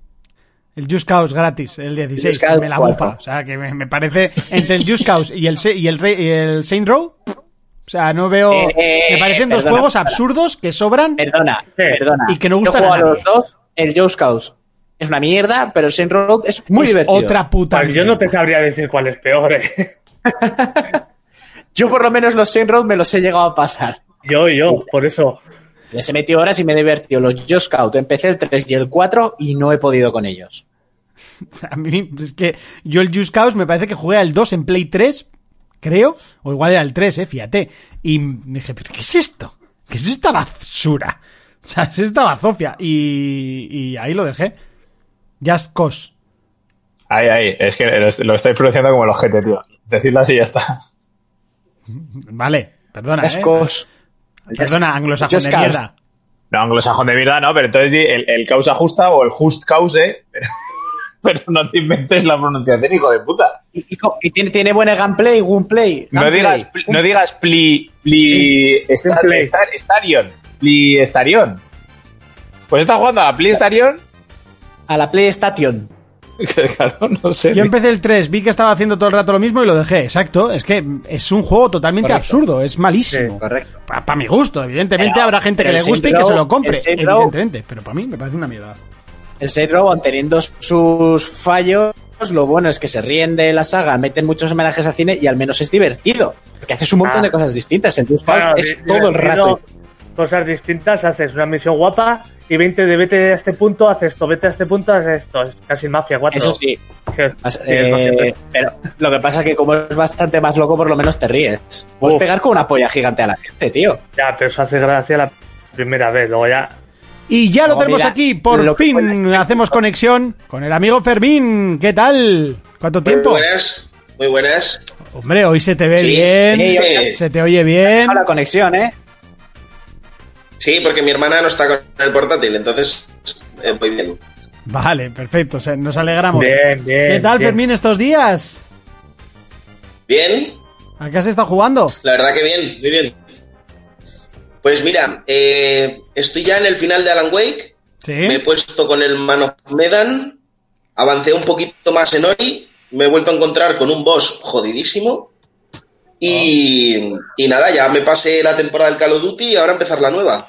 El 0.77 0.89
Just 0.91 1.07
Cause 1.09 1.33
gratis, 1.35 1.79
el 1.79 1.95
16. 1.95 2.37
Just 2.37 2.45
Cause 2.47 2.61
me 2.61 2.69
la 2.69 2.77
4. 2.77 2.93
bufa. 3.07 3.17
O 3.17 3.21
sea, 3.21 3.45
que 3.45 3.57
me, 3.57 3.73
me 3.75 3.87
parece 3.87 4.33
entre 4.51 4.77
el 4.77 4.85
Just 4.89 5.05
Cause 5.07 5.37
y 5.37 5.47
el, 5.47 5.57
Se- 5.57 5.75
y 5.75 5.87
el, 5.87 6.05
y 6.05 6.29
el 6.29 6.65
Saint 6.65 6.89
Row. 6.89 7.15
O 7.27 7.91
sea, 7.91 8.13
no 8.13 8.29
veo. 8.29 8.53
Eh, 8.77 9.09
me 9.13 9.19
parecen 9.19 9.49
dos 9.51 9.63
juegos 9.63 9.93
perdona. 9.93 10.09
absurdos 10.11 10.57
que 10.57 10.73
sobran. 10.73 11.17
Perdona, 11.17 11.65
perdona. 11.77 12.25
Y 12.29 12.39
que 12.39 12.49
no 12.49 12.57
Yo 12.57 12.61
gustan 12.61 12.81
juego 12.89 12.95
a 12.95 12.99
los 12.99 13.23
dos. 13.23 13.57
El 13.77 13.93
Joe 13.95 14.09
Scouts 14.09 14.55
es 14.99 15.09
una 15.09 15.21
mierda, 15.21 15.71
pero 15.73 15.89
el 15.89 15.93
Saint 15.93 16.11
Row 16.11 16.43
es 16.47 16.63
muy 16.71 16.85
Es 16.87 16.93
divertido. 16.93 17.17
otra 17.19 17.51
puta. 17.51 17.81
Pues 17.83 17.93
yo 17.95 18.05
no 18.05 18.17
te 18.19 18.29
sabría 18.31 18.59
decir 18.61 18.89
cuál 18.89 19.07
es 19.09 19.19
peor, 19.19 19.53
eh. 19.53 19.99
Yo 21.75 21.89
por 21.89 22.03
lo 22.03 22.11
menos 22.11 22.35
los 22.35 22.49
Saint 22.51 22.71
Row 22.71 22.85
me 22.85 22.97
los 22.97 23.13
he 23.15 23.21
llegado 23.21 23.45
a 23.47 23.55
pasar. 23.55 24.03
Yo, 24.23 24.49
yo, 24.49 24.85
por 24.91 25.05
eso. 25.05 25.41
Les 25.95 26.09
he 26.09 26.13
metido 26.13 26.41
horas 26.41 26.59
y 26.59 26.65
me 26.65 26.73
he 26.73 26.77
divertido. 26.77 27.21
Los 27.21 27.45
Joe 27.49 27.61
Scout, 27.61 27.95
empecé 27.95 28.29
el 28.29 28.39
3 28.39 28.71
y 28.71 28.75
el 28.75 28.89
4 28.89 29.37
y 29.39 29.55
no 29.55 29.73
he 29.73 29.79
podido 29.79 30.13
con 30.13 30.27
ellos. 30.27 30.67
A 31.71 31.77
mí 31.77 32.11
es 32.19 32.33
que 32.33 32.57
yo 32.83 33.01
el 33.01 33.17
Just 33.17 33.33
Cause 33.33 33.57
me 33.57 33.67
parece 33.67 33.87
que 33.87 33.95
jugué 33.95 34.19
al 34.19 34.35
2 34.35 34.53
en 34.55 34.65
Play 34.65 34.87
3, 34.87 35.27
creo, 35.81 36.17
o 36.43 36.53
igual 36.53 36.73
era 36.73 36.83
el 36.83 36.93
3, 36.93 37.19
eh, 37.19 37.27
fíjate. 37.27 37.71
Y 38.03 38.19
dije, 38.19 38.75
¿pero 38.75 38.93
qué 38.93 39.01
es 39.01 39.15
esto? 39.15 39.57
¿Qué 39.89 39.97
es 39.97 40.07
esta 40.07 40.33
basura? 40.33 41.21
O 41.65 41.67
sea, 41.67 41.85
es 41.85 41.99
esta 41.99 42.25
bazofia. 42.25 42.77
Y, 42.79 43.69
y 43.71 43.97
ahí 43.97 44.13
lo 44.13 44.23
dejé. 44.23 44.55
Just 45.43 45.73
Cause. 45.73 46.13
Ahí, 47.09 47.29
ahí. 47.29 47.57
Es 47.59 47.77
que 47.77 47.87
lo, 47.87 48.35
estáis 48.35 48.55
pronunciando 48.55 48.91
como 48.91 49.05
el 49.05 49.11
ojete, 49.11 49.41
tío. 49.41 49.63
Decidlo 49.87 50.21
así 50.21 50.35
y 50.35 50.37
ya 50.37 50.43
está. 50.43 50.63
Vale, 51.87 52.71
perdona, 52.93 53.23
Las 53.23 53.37
eh. 53.37 53.41
cos. 53.41 53.89
Perdona, 54.57 54.95
anglosajón 54.95 55.41
de 55.41 55.57
mierda. 55.57 55.95
No, 56.51 56.61
anglosajón 56.61 57.07
de 57.07 57.15
mierda, 57.15 57.41
no, 57.41 57.53
pero 57.55 57.67
entonces 57.67 57.93
el, 58.11 58.25
el 58.29 58.47
causa 58.47 58.75
justa 58.75 59.11
o 59.11 59.25
el 59.25 59.31
just 59.31 59.65
cause, 59.65 60.25
pero, 60.31 60.47
pero 61.23 61.41
no 61.49 61.69
te 61.71 61.79
inventes 61.79 62.25
la 62.25 62.39
pronunciación, 62.39 62.93
hijo 62.93 63.11
de 63.11 63.21
puta. 63.21 63.63
Y, 63.73 64.31
tiene, 64.31 64.51
tiene 64.51 64.73
buen 64.73 64.89
gameplay, 64.95 65.41
gameplay. 65.41 66.09
No 66.13 66.31
digas, 66.31 66.69
no 66.89 67.03
digas 67.03 67.33
pli, 67.33 67.91
pli, 68.03 68.83
esta- 68.89 69.11
Gameplay. 69.17 69.41
esta- 69.45 69.63
estarion, 69.75 70.31
pli 70.61 70.99
estarion. 70.99 71.61
Pues 72.69 72.81
está 72.83 72.97
jugando 72.97 73.21
a 73.21 73.25
la 73.33 73.37
pli 73.37 73.51
estarion, 73.51 73.99
A 74.87 74.97
la 74.97 75.11
PlayStation. 75.11 75.89
que 75.89 75.94
claro, 76.77 77.09
no 77.23 77.33
sé. 77.33 77.55
Yo 77.55 77.63
empecé 77.63 77.89
el 77.91 78.01
3, 78.01 78.31
vi 78.31 78.43
que 78.43 78.51
estaba 78.51 78.71
haciendo 78.73 78.97
todo 78.99 79.09
el 79.09 79.15
rato 79.15 79.33
lo 79.33 79.39
mismo 79.39 79.63
y 79.63 79.67
lo 79.67 79.75
dejé. 79.77 80.01
Exacto, 80.03 80.51
es 80.51 80.65
que 80.65 80.85
es 81.09 81.33
un 81.33 81.43
juego 81.43 81.71
totalmente 81.71 82.09
Correcto. 82.09 82.37
absurdo, 82.37 82.61
es 82.63 82.79
malísimo. 82.79 83.35
Sí, 83.35 83.39
correcto. 83.41 83.79
Para 83.87 84.17
mi 84.17 84.27
gusto, 84.27 84.63
evidentemente 84.65 85.13
Pero- 85.15 85.25
habrá 85.25 85.41
gente 85.41 85.63
que 85.65 85.73
le 85.73 85.83
guste 85.83 86.11
y 86.11 86.13
que 86.15 86.25
se 86.25 86.35
lo 86.35 86.49
compre, 86.49 86.79
Row- 87.03 87.23
evidentemente. 87.23 87.65
Pero 87.67 87.83
para 87.83 87.95
mí 87.95 88.07
me 88.07 88.17
parece 88.19 88.37
una 88.37 88.47
mierda. 88.49 88.75
El 89.41 89.51
Saint 89.51 89.71
Row, 89.73 90.01
teniendo 90.01 90.41
sus 90.41 91.27
fallos, 91.29 91.93
lo 92.33 92.47
bueno 92.47 92.69
es 92.69 92.79
que 92.79 92.89
se 92.89 93.03
ríen 93.03 93.37
de 93.37 93.53
la 93.53 93.65
saga, 93.65 93.99
meten 93.99 94.25
muchos 94.27 94.51
homenajes 94.53 94.87
a 94.87 94.93
cine 94.93 95.19
y 95.21 95.27
al 95.27 95.37
menos 95.37 95.61
es 95.61 95.71
divertido. 95.71 96.35
Porque 96.59 96.73
haces 96.75 96.93
un 96.93 97.01
montón 97.01 97.19
Ah. 97.19 97.23
de 97.23 97.31
cosas 97.31 97.53
distintas. 97.53 97.99
El 97.99 98.07
Just 98.07 98.25
Cause 98.25 98.41
Claro, 98.41 98.57
es 98.57 98.79
todo 98.87 99.09
el 99.09 99.15
rato. 99.15 99.61
Cosas 100.17 100.47
distintas, 100.47 101.05
haces 101.05 101.35
una 101.35 101.45
misión 101.45 101.77
guapa 101.77 102.23
y 102.49 102.57
20 102.57 102.85
de 102.85 102.97
vete 102.97 103.31
a 103.33 103.35
este 103.35 103.53
punto, 103.55 103.89
haces 103.89 104.13
esto, 104.15 104.27
vete 104.27 104.47
a 104.47 104.51
este 104.51 104.67
punto, 104.67 104.93
haces 104.93 105.25
esto. 105.25 105.43
Es 105.43 105.57
casi 105.67 105.89
Mafia 105.89 106.19
4. 106.19 106.39
Eso 106.39 106.55
sí. 106.55 106.79
Mafia 107.07 107.35
eh, 107.67 108.13
3. 108.17 108.35
pero 108.53 108.73
lo 108.99 109.11
que 109.11 109.19
pasa 109.21 109.41
es 109.41 109.47
que 109.47 109.57
como 109.57 109.75
es 109.75 109.97
bastante 109.97 110.41
más 110.41 110.57
loco, 110.57 110.77
por 110.77 110.89
lo 110.89 110.97
menos 110.97 111.19
te 111.19 111.27
ríes. 111.29 111.87
Puedes 111.99 112.17
Uf. 112.17 112.21
pegar 112.21 112.41
con 112.41 112.53
una 112.53 112.67
polla 112.69 112.89
gigante 112.89 113.23
a 113.23 113.29
la 113.29 113.37
gente, 113.37 113.71
tío. 113.71 113.99
Ya, 114.17 114.35
pero 114.37 114.51
eso 114.51 114.63
hace 114.63 114.79
gracia 114.79 115.17
la 115.17 115.31
primera 115.75 116.11
vez, 116.11 116.29
luego 116.29 116.47
ya. 116.49 116.69
Y 117.29 117.51
ya 117.51 117.67
lo 117.67 117.79
tenemos 117.79 118.01
mira, 118.01 118.11
aquí, 118.11 118.35
por 118.35 118.77
fin 118.77 119.35
hacemos 119.35 119.71
conexión 119.71 120.37
con 120.47 120.63
el 120.63 120.73
amigo 120.73 121.01
Fermín. 121.01 121.79
¿Qué 121.79 121.95
tal? 121.95 122.59
¿Cuánto 122.79 123.01
Muy 123.01 123.05
tiempo? 123.05 123.31
buenas, 123.31 123.91
muy 124.19 124.27
buenas. 124.29 124.81
Hombre, 125.15 125.47
hoy 125.47 125.61
se 125.61 125.75
te 125.75 125.89
ve 125.89 126.01
Sí, 126.01 126.07
bien, 126.09 126.61
sí. 126.61 127.15
se 127.15 127.31
te 127.31 127.41
oye 127.41 127.65
bien. 127.65 128.11
A 128.11 128.15
la 128.15 128.25
conexión, 128.25 128.75
¿eh? 128.75 128.93
Sí, 130.65 130.81
porque 130.83 131.03
mi 131.03 131.11
hermana 131.11 131.43
no 131.43 131.49
está 131.49 131.67
con 131.69 131.79
el 131.99 132.11
portátil, 132.11 132.57
entonces 132.57 133.05
eh, 133.63 133.73
voy 133.79 133.91
bien. 133.95 134.19
Vale, 134.65 135.11
perfecto, 135.11 135.59
nos 135.77 135.97
alegramos. 135.99 136.41
Bien, 136.43 136.83
bien. 136.83 137.13
¿Qué 137.13 137.21
tal, 137.21 137.37
bien. 137.39 137.49
Fermín, 137.51 137.71
estos 137.71 137.99
días? 137.99 138.63
Bien, 140.09 140.55
¿A 140.99 141.11
qué 141.11 141.19
has 141.19 141.27
estado 141.27 141.49
jugando? 141.49 141.93
la 142.03 142.13
verdad 142.13 142.33
que 142.33 142.43
bien, 142.45 142.79
muy 142.81 142.91
bien. 142.91 143.15
Pues 144.63 144.83
mira, 144.83 145.23
eh, 145.27 146.01
estoy 146.15 146.45
ya 146.45 146.57
en 146.57 146.65
el 146.65 146.77
final 146.77 147.05
de 147.05 147.11
Alan 147.11 147.29
Wake, 147.35 147.75
me 148.07 148.27
he 148.29 148.39
Sí. 148.39 148.43
puesto 148.43 148.89
con 148.89 149.03
el 149.03 149.19
Man 149.19 149.43
of 149.43 149.53
Medan, 149.71 150.39
avancé 150.95 151.35
un 151.35 151.43
poquito 151.43 151.93
más 151.93 152.15
en 152.15 152.25
Ori, 152.25 152.67
me 152.93 153.05
he 153.05 153.09
vuelto 153.09 153.31
a 153.31 153.35
encontrar 153.35 153.77
con 153.77 153.91
un 153.91 154.03
boss 154.03 154.39
jodidísimo 154.43 155.31
Y, 156.21 157.13
y 157.37 157.49
nada, 157.49 157.71
ya 157.75 157.87
me 157.91 158.01
pasé 158.01 158.43
la 158.43 158.57
temporada 158.57 158.89
del 158.89 158.99
Call 158.99 159.13
of 159.13 159.21
Duty 159.23 159.45
y 159.45 159.57
ahora 159.57 159.73
empezar 159.75 160.01
la 160.01 160.11
nueva. 160.11 160.49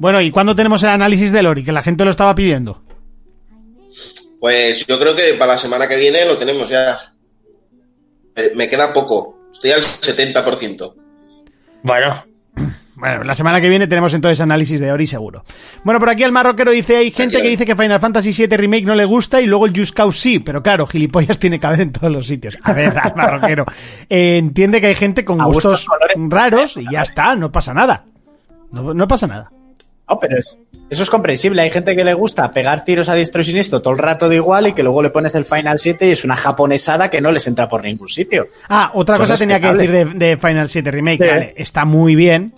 Bueno, 0.00 0.22
¿y 0.22 0.30
cuándo 0.30 0.56
tenemos 0.56 0.82
el 0.82 0.88
análisis 0.88 1.30
del 1.30 1.44
Ori? 1.46 1.62
Que 1.62 1.72
la 1.72 1.82
gente 1.82 2.06
lo 2.06 2.10
estaba 2.10 2.34
pidiendo. 2.34 2.82
Pues 4.40 4.86
yo 4.86 4.98
creo 4.98 5.14
que 5.14 5.34
para 5.34 5.52
la 5.52 5.58
semana 5.58 5.86
que 5.86 5.96
viene 5.96 6.24
lo 6.24 6.38
tenemos 6.38 6.70
ya. 6.70 6.98
Eh, 8.34 8.52
Me 8.56 8.70
queda 8.70 8.94
poco. 8.94 9.38
Estoy 9.52 9.72
al 9.72 9.82
70%. 9.82 10.94
Bueno, 11.82 12.14
Bueno, 12.94 13.24
la 13.24 13.34
semana 13.34 13.60
que 13.60 13.68
viene 13.68 13.86
tenemos 13.88 14.14
entonces 14.14 14.40
análisis 14.40 14.80
de 14.80 14.90
Ori 14.90 15.04
seguro. 15.04 15.44
Bueno, 15.84 16.00
por 16.00 16.08
aquí 16.08 16.22
el 16.22 16.32
marroquero 16.32 16.70
dice, 16.70 16.96
hay 16.96 17.10
gente 17.10 17.42
que 17.42 17.48
dice 17.48 17.66
que 17.66 17.76
Final 17.76 18.00
Fantasy 18.00 18.32
VII 18.32 18.56
Remake 18.56 18.86
no 18.86 18.94
le 18.94 19.04
gusta 19.04 19.38
y 19.42 19.46
luego 19.46 19.66
el 19.66 19.76
Just 19.76 19.94
Cause 19.94 20.18
sí, 20.18 20.38
pero 20.38 20.62
claro, 20.62 20.86
gilipollas 20.86 21.38
tiene 21.38 21.60
que 21.60 21.66
haber 21.66 21.82
en 21.82 21.92
todos 21.92 22.10
los 22.10 22.26
sitios. 22.26 22.56
A 22.62 22.72
ver, 22.72 22.98
al 22.98 23.14
marroquero. 23.14 23.66
eh, 24.08 24.38
entiende 24.38 24.80
que 24.80 24.86
hay 24.86 24.94
gente 24.94 25.26
con 25.26 25.44
gustos 25.44 25.86
raros 26.16 26.78
y 26.78 26.90
ya 26.90 27.02
está, 27.02 27.36
no 27.36 27.52
pasa 27.52 27.74
nada. 27.74 28.06
No, 28.72 28.94
no 28.94 29.06
pasa 29.06 29.26
nada. 29.26 29.50
No, 30.10 30.18
pero 30.18 30.36
es- 30.38 30.58
eso 30.90 31.02
es 31.04 31.10
comprensible. 31.10 31.62
Hay 31.62 31.70
gente 31.70 31.94
que 31.94 32.02
le 32.04 32.14
gusta 32.14 32.50
pegar 32.52 32.84
tiros 32.84 33.08
a 33.08 33.14
diestro 33.14 33.40
y 33.42 33.44
siniestro 33.44 33.80
todo 33.80 33.92
el 33.94 33.98
rato 34.00 34.28
de 34.28 34.36
igual 34.36 34.66
y 34.66 34.72
que 34.72 34.82
luego 34.82 35.02
le 35.02 35.10
pones 35.10 35.34
el 35.36 35.44
Final 35.44 35.78
7 35.78 36.08
y 36.08 36.10
es 36.10 36.24
una 36.24 36.34
japonesada 36.36 37.08
que 37.10 37.20
no 37.20 37.30
les 37.30 37.46
entra 37.46 37.68
por 37.68 37.84
ningún 37.84 38.08
sitio. 38.08 38.48
Ah, 38.68 38.90
otra 38.94 39.14
Eso 39.14 39.22
cosa 39.22 39.36
tenía 39.36 39.60
que 39.60 39.72
decir 39.72 39.90
de, 39.92 40.04
de 40.06 40.36
Final 40.36 40.68
7 40.68 40.90
Remake. 40.90 41.24
Sí. 41.24 41.30
Vale, 41.30 41.54
está 41.56 41.84
muy 41.84 42.14
bien. 42.16 42.52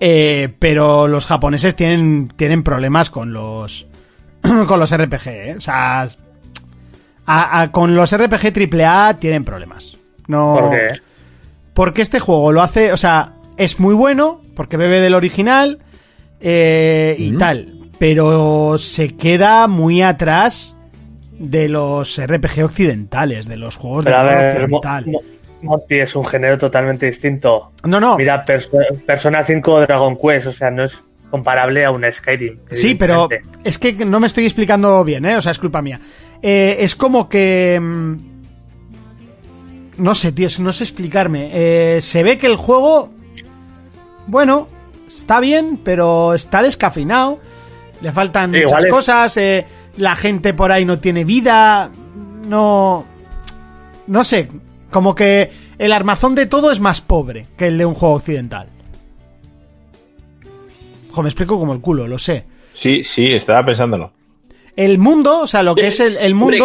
eh, 0.00 0.48
pero 0.58 1.06
los 1.08 1.26
japoneses 1.26 1.76
tienen, 1.76 2.28
tienen 2.28 2.62
problemas 2.62 3.10
con 3.10 3.34
los 3.34 3.86
con 4.66 4.80
los 4.80 4.96
RPG, 4.96 5.26
¿eh? 5.28 5.54
O 5.58 5.60
sea, 5.60 6.08
a- 7.26 7.60
a- 7.60 7.70
con 7.70 7.94
los 7.94 8.10
RPG 8.16 8.52
AAA 8.52 9.18
tienen 9.18 9.44
problemas. 9.44 9.96
No, 10.26 10.56
¿por 10.58 10.70
qué? 10.70 10.88
porque 11.74 12.02
este 12.02 12.18
juego 12.20 12.52
lo 12.52 12.62
hace, 12.62 12.92
o 12.92 12.96
sea, 12.96 13.34
es 13.56 13.78
muy 13.80 13.94
bueno, 13.94 14.40
porque 14.56 14.76
bebe 14.76 15.00
del 15.00 15.14
original 15.14 15.78
eh, 16.40 17.14
y 17.18 17.32
tal, 17.32 17.90
pero 17.98 18.76
se 18.78 19.16
queda 19.16 19.66
muy 19.68 20.02
atrás 20.02 20.76
de 21.38 21.68
los 21.68 22.20
RPG 22.20 22.64
occidentales, 22.64 23.46
de 23.48 23.56
los 23.56 23.76
juegos 23.76 24.04
de 24.04 24.10
Pero 24.10 24.68
Mo-. 24.68 24.80
Mo- 25.06 25.22
Monty 25.62 25.96
es 25.96 26.16
un 26.16 26.24
género 26.24 26.56
totalmente 26.56 27.06
distinto. 27.06 27.72
No, 27.84 28.00
no. 28.00 28.16
Mira, 28.16 28.42
Perso- 28.44 28.78
Persona 29.06 29.42
5 29.44 29.80
Dragon 29.82 30.16
Quest, 30.16 30.46
o 30.46 30.52
sea, 30.52 30.70
no 30.70 30.84
es 30.84 30.98
comparable 31.30 31.84
a 31.84 31.90
un 31.90 32.04
Skyrim. 32.10 32.58
Sí, 32.70 32.94
pero 32.94 33.28
es 33.62 33.76
que 33.78 33.92
no 34.04 34.18
me 34.20 34.26
estoy 34.26 34.44
explicando 34.46 35.04
bien, 35.04 35.24
¿eh? 35.26 35.36
O 35.36 35.40
sea, 35.42 35.52
es 35.52 35.58
culpa 35.58 35.82
mía. 35.82 36.00
Eh, 36.42 36.78
es 36.80 36.96
como 36.96 37.28
que... 37.28 37.78
mm, 37.80 38.14
No 39.98 40.14
sé, 40.14 40.32
tío, 40.32 40.48
no 40.60 40.72
sé 40.72 40.84
explicarme. 40.84 41.50
Eh, 41.52 42.00
se 42.00 42.22
ve 42.22 42.38
que 42.38 42.46
el 42.46 42.56
juego... 42.56 43.10
Bueno, 44.26 44.66
está 45.16 45.40
bien, 45.40 45.80
pero 45.84 46.34
está 46.34 46.62
descafeinado. 46.62 47.38
Le 48.00 48.12
faltan 48.12 48.52
Sí, 48.52 48.62
muchas 48.62 48.86
cosas. 48.86 49.36
eh, 49.36 49.66
la 49.96 50.14
gente 50.16 50.54
por 50.54 50.72
ahí 50.72 50.84
no 50.84 50.98
tiene 50.98 51.24
vida. 51.24 51.90
No... 52.48 53.04
No 54.06 54.24
sé, 54.24 54.48
como 54.90 55.14
que 55.14 55.52
el 55.78 55.92
armazón 55.92 56.34
de 56.34 56.46
todo 56.46 56.70
es 56.72 56.80
más 56.80 57.00
pobre 57.00 57.46
que 57.56 57.68
el 57.68 57.78
de 57.78 57.86
un 57.86 57.94
juego 57.94 58.14
occidental. 58.16 58.66
Ojo, 61.10 61.22
me 61.22 61.28
explico 61.28 61.58
como 61.58 61.72
el 61.72 61.80
culo, 61.80 62.06
lo 62.08 62.18
sé. 62.18 62.44
Sí, 62.72 63.04
sí, 63.04 63.26
estaba 63.26 63.64
pensándolo. 63.64 64.12
El 64.76 64.98
mundo, 64.98 65.40
o 65.40 65.46
sea, 65.46 65.62
lo 65.62 65.74
que 65.74 65.88
es 65.88 66.00
el, 66.00 66.16
el 66.16 66.34
mundo, 66.34 66.64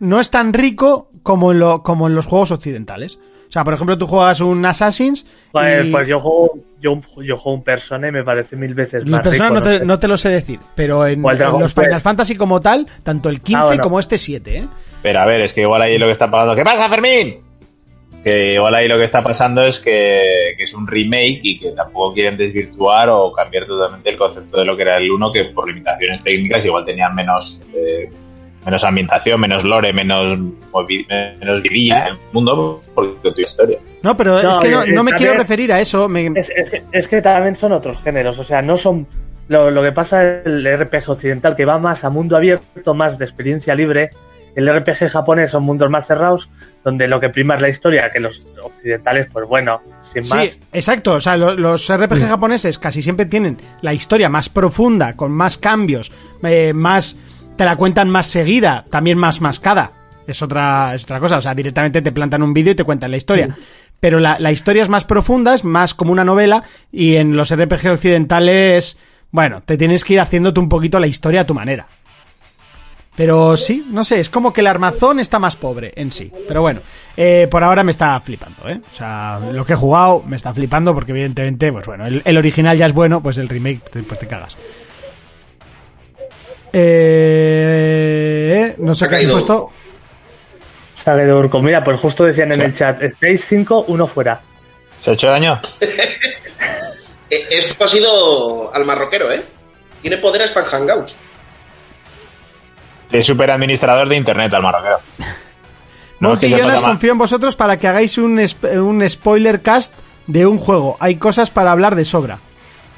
no 0.00 0.20
es 0.20 0.30
tan 0.30 0.52
rico 0.52 1.08
como 1.22 1.52
en, 1.52 1.60
lo, 1.60 1.82
como 1.82 2.06
en 2.08 2.14
los 2.14 2.26
juegos 2.26 2.50
occidentales. 2.50 3.18
O 3.48 3.50
sea, 3.50 3.64
por 3.64 3.74
ejemplo, 3.74 3.96
tú 3.96 4.06
juegas 4.06 4.40
un 4.40 4.64
Assassin's 4.66 5.24
Pues, 5.52 5.86
y 5.86 5.90
pues 5.90 6.06
yo 6.06 6.20
juego 6.20 6.58
yo, 6.80 7.00
yo 7.22 7.36
juego 7.36 7.56
un 7.56 7.64
Persona 7.64 8.08
y 8.08 8.12
me 8.12 8.22
parece 8.22 8.56
mil 8.56 8.74
veces 8.74 9.04
más 9.06 9.22
personas 9.22 9.50
rico, 9.50 9.54
no, 9.54 9.78
te, 9.78 9.84
no 9.84 9.98
te 9.98 10.08
lo 10.08 10.16
sé 10.16 10.28
decir, 10.28 10.60
pero 10.74 11.06
en, 11.06 11.24
en 11.24 11.58
los. 11.58 11.74
Final 11.74 12.00
Fantasy 12.00 12.36
como 12.36 12.60
tal, 12.60 12.86
tanto 13.02 13.28
el 13.28 13.40
15 13.40 13.60
Ah, 13.60 13.64
bueno. 13.66 13.82
como 13.82 13.98
este 13.98 14.18
7, 14.18 14.56
¿eh? 14.58 14.64
Pero 15.02 15.20
a 15.20 15.26
ver, 15.26 15.40
es 15.40 15.52
que 15.52 15.62
igual 15.62 15.82
ahí 15.82 15.98
lo 15.98 16.06
que 16.06 16.12
está 16.12 16.30
pasando. 16.30 16.54
¿Qué 16.54 16.64
pasa, 16.64 16.88
Fermín? 16.88 17.38
Que 18.22 18.54
igual 18.54 18.74
ahí 18.74 18.88
lo 18.88 18.98
que 18.98 19.04
está 19.04 19.22
pasando 19.22 19.62
es 19.62 19.80
que, 19.80 20.54
que 20.56 20.64
es 20.64 20.74
un 20.74 20.86
remake 20.86 21.40
y 21.42 21.58
que 21.58 21.70
tampoco 21.72 22.14
quieren 22.14 22.36
desvirtuar 22.36 23.08
o 23.10 23.32
cambiar 23.32 23.64
totalmente 23.64 24.10
el 24.10 24.16
concepto 24.16 24.58
de 24.58 24.64
lo 24.64 24.76
que 24.76 24.82
era 24.82 24.96
el 24.98 25.10
1, 25.10 25.32
que 25.32 25.44
por 25.46 25.68
limitaciones 25.68 26.22
técnicas 26.22 26.64
igual 26.64 26.84
tenían 26.84 27.14
menos 27.14 27.62
eh, 27.74 28.10
menos 28.68 28.84
ambientación, 28.84 29.40
menos 29.40 29.64
lore, 29.64 29.92
menos, 29.92 30.38
menos 31.40 31.62
vidilla 31.62 32.08
en 32.08 32.12
el 32.14 32.18
mundo 32.32 32.82
porque 32.94 33.32
tu 33.32 33.40
historia. 33.40 33.78
No, 34.02 34.16
pero 34.16 34.42
No, 34.42 34.52
es 34.52 34.58
que 34.58 34.70
no, 34.70 34.82
eh, 34.82 34.92
no 34.92 35.02
me 35.02 35.10
también- 35.12 35.16
quiero 35.16 35.34
referir 35.34 35.72
a 35.72 35.80
eso. 35.80 36.08
me- 36.08 36.32
Es, 36.38 36.50
es 36.54 36.70
que, 36.70 36.82
es 36.92 37.08
que 37.08 37.22
también 37.22 37.54
son 37.56 37.72
otros 37.72 37.98
géneros, 38.02 38.38
o 38.38 38.44
sea, 38.44 38.62
no 38.62 38.76
son 38.76 39.06
lo, 39.48 39.70
lo 39.70 39.82
que 39.82 39.92
pasa 39.92 40.22
en 40.22 40.42
el 40.44 40.66
RPG 40.66 41.08
occidental, 41.10 41.56
que 41.56 41.64
va 41.64 41.78
más 41.78 42.04
a 42.04 42.10
mundo 42.10 42.36
abierto, 42.36 42.92
más 42.94 43.18
de 43.18 43.24
experiencia 43.24 43.74
libre. 43.74 44.10
El 44.54 44.68
RPG 44.68 45.08
japonés 45.08 45.50
son 45.52 45.62
mundos 45.62 45.88
más 45.88 46.06
cerrados, 46.06 46.50
donde 46.84 47.06
lo 47.06 47.20
que 47.20 47.28
prima 47.28 47.54
es 47.54 47.62
la 47.62 47.68
historia, 47.68 48.10
que 48.10 48.18
los 48.18 48.44
occidentales, 48.62 49.28
pues 49.32 49.46
bueno, 49.46 49.80
sin 50.02 50.24
Sí, 50.24 50.34
más. 50.34 50.58
exacto. 50.72 51.12
O 51.14 51.20
sea, 51.20 51.36
lo- 51.36 51.54
los 51.54 51.88
RPG 51.88 52.26
japoneses 52.28 52.78
casi 52.78 53.00
siempre 53.00 53.26
tienen 53.26 53.56
la 53.82 53.94
historia 53.94 54.28
más 54.28 54.48
profunda, 54.48 55.14
con 55.14 55.30
más 55.32 55.56
cambios, 55.58 56.10
eh, 56.42 56.72
más. 56.74 57.16
Te 57.58 57.64
la 57.64 57.76
cuentan 57.76 58.08
más 58.08 58.28
seguida, 58.28 58.86
también 58.88 59.18
más 59.18 59.42
mascada. 59.42 59.92
Es 60.26 60.40
otra, 60.42 60.94
es 60.94 61.04
otra 61.04 61.20
cosa. 61.20 61.38
O 61.38 61.40
sea, 61.40 61.54
directamente 61.54 62.00
te 62.00 62.12
plantan 62.12 62.42
un 62.42 62.54
vídeo 62.54 62.72
y 62.72 62.76
te 62.76 62.84
cuentan 62.84 63.10
la 63.10 63.16
historia. 63.16 63.54
Pero 64.00 64.20
la, 64.20 64.38
la 64.38 64.52
historia 64.52 64.82
es 64.82 64.88
más 64.88 65.04
profunda, 65.04 65.54
es 65.54 65.64
más 65.64 65.92
como 65.92 66.12
una 66.12 66.24
novela. 66.24 66.62
Y 66.92 67.16
en 67.16 67.36
los 67.36 67.54
RPG 67.54 67.88
occidentales, 67.90 68.96
bueno, 69.32 69.62
te 69.64 69.76
tienes 69.76 70.04
que 70.04 70.14
ir 70.14 70.20
haciéndote 70.20 70.60
un 70.60 70.68
poquito 70.68 70.98
la 71.00 71.06
historia 71.08 71.40
a 71.40 71.46
tu 71.46 71.54
manera. 71.54 71.88
Pero 73.16 73.56
sí, 73.56 73.84
no 73.90 74.04
sé, 74.04 74.20
es 74.20 74.30
como 74.30 74.52
que 74.52 74.60
el 74.60 74.68
armazón 74.68 75.18
está 75.18 75.40
más 75.40 75.56
pobre 75.56 75.92
en 75.96 76.12
sí. 76.12 76.30
Pero 76.46 76.62
bueno, 76.62 76.80
eh, 77.16 77.48
por 77.50 77.64
ahora 77.64 77.82
me 77.82 77.90
está 77.90 78.20
flipando, 78.20 78.68
¿eh? 78.68 78.80
O 78.92 78.96
sea, 78.96 79.40
lo 79.52 79.64
que 79.64 79.72
he 79.72 79.76
jugado 79.76 80.22
me 80.24 80.36
está 80.36 80.54
flipando 80.54 80.94
porque 80.94 81.10
evidentemente, 81.10 81.72
pues 81.72 81.84
bueno, 81.84 82.06
el, 82.06 82.22
el 82.24 82.38
original 82.38 82.78
ya 82.78 82.86
es 82.86 82.92
bueno, 82.92 83.20
pues 83.20 83.38
el 83.38 83.48
remake, 83.48 83.80
pues 84.06 84.20
te 84.20 84.28
cagas. 84.28 84.56
Eh, 86.72 88.74
no 88.78 88.94
sé 88.94 89.04
Ha 89.04 89.08
qué 89.08 89.14
caído. 89.16 89.32
puesto. 89.32 89.70
Sale 90.94 91.24
de 91.26 91.32
Urco. 91.34 91.60
Mira, 91.62 91.82
pues 91.84 91.98
justo 92.00 92.24
decían 92.24 92.52
en 92.52 92.60
el 92.60 92.74
chat, 92.74 93.00
estáis 93.02 93.44
5, 93.44 93.84
uno 93.88 94.06
fuera. 94.06 94.40
¿Se 95.00 95.10
ha 95.10 95.14
hecho 95.14 95.28
daño? 95.28 95.60
Eh, 97.30 97.46
Esto 97.50 97.84
ha 97.84 97.88
sido 97.88 98.74
al 98.74 98.86
marroquero, 98.86 99.30
¿eh? 99.30 99.44
Tiene 100.00 100.16
poder 100.16 100.44
hasta 100.44 100.60
en 100.60 100.64
Hangouts. 100.66 101.14
Es 103.12 103.26
superadministrador 103.26 104.08
de 104.08 104.16
internet 104.16 104.54
al 104.54 104.62
marroquero. 104.62 105.00
No, 106.20 106.30
mal. 106.34 106.80
confío 106.80 107.12
en 107.12 107.18
vosotros 107.18 107.54
para 107.54 107.76
que 107.76 107.86
hagáis 107.86 108.16
un, 108.18 108.40
sp- 108.42 108.80
un 108.80 109.08
spoiler 109.10 109.60
cast 109.60 109.92
de 110.26 110.46
un 110.46 110.58
juego. 110.58 110.96
Hay 111.00 111.14
cosas 111.16 111.48
para 111.50 111.70
hablar 111.70 111.94
de 111.96 112.04
sobra. 112.06 112.38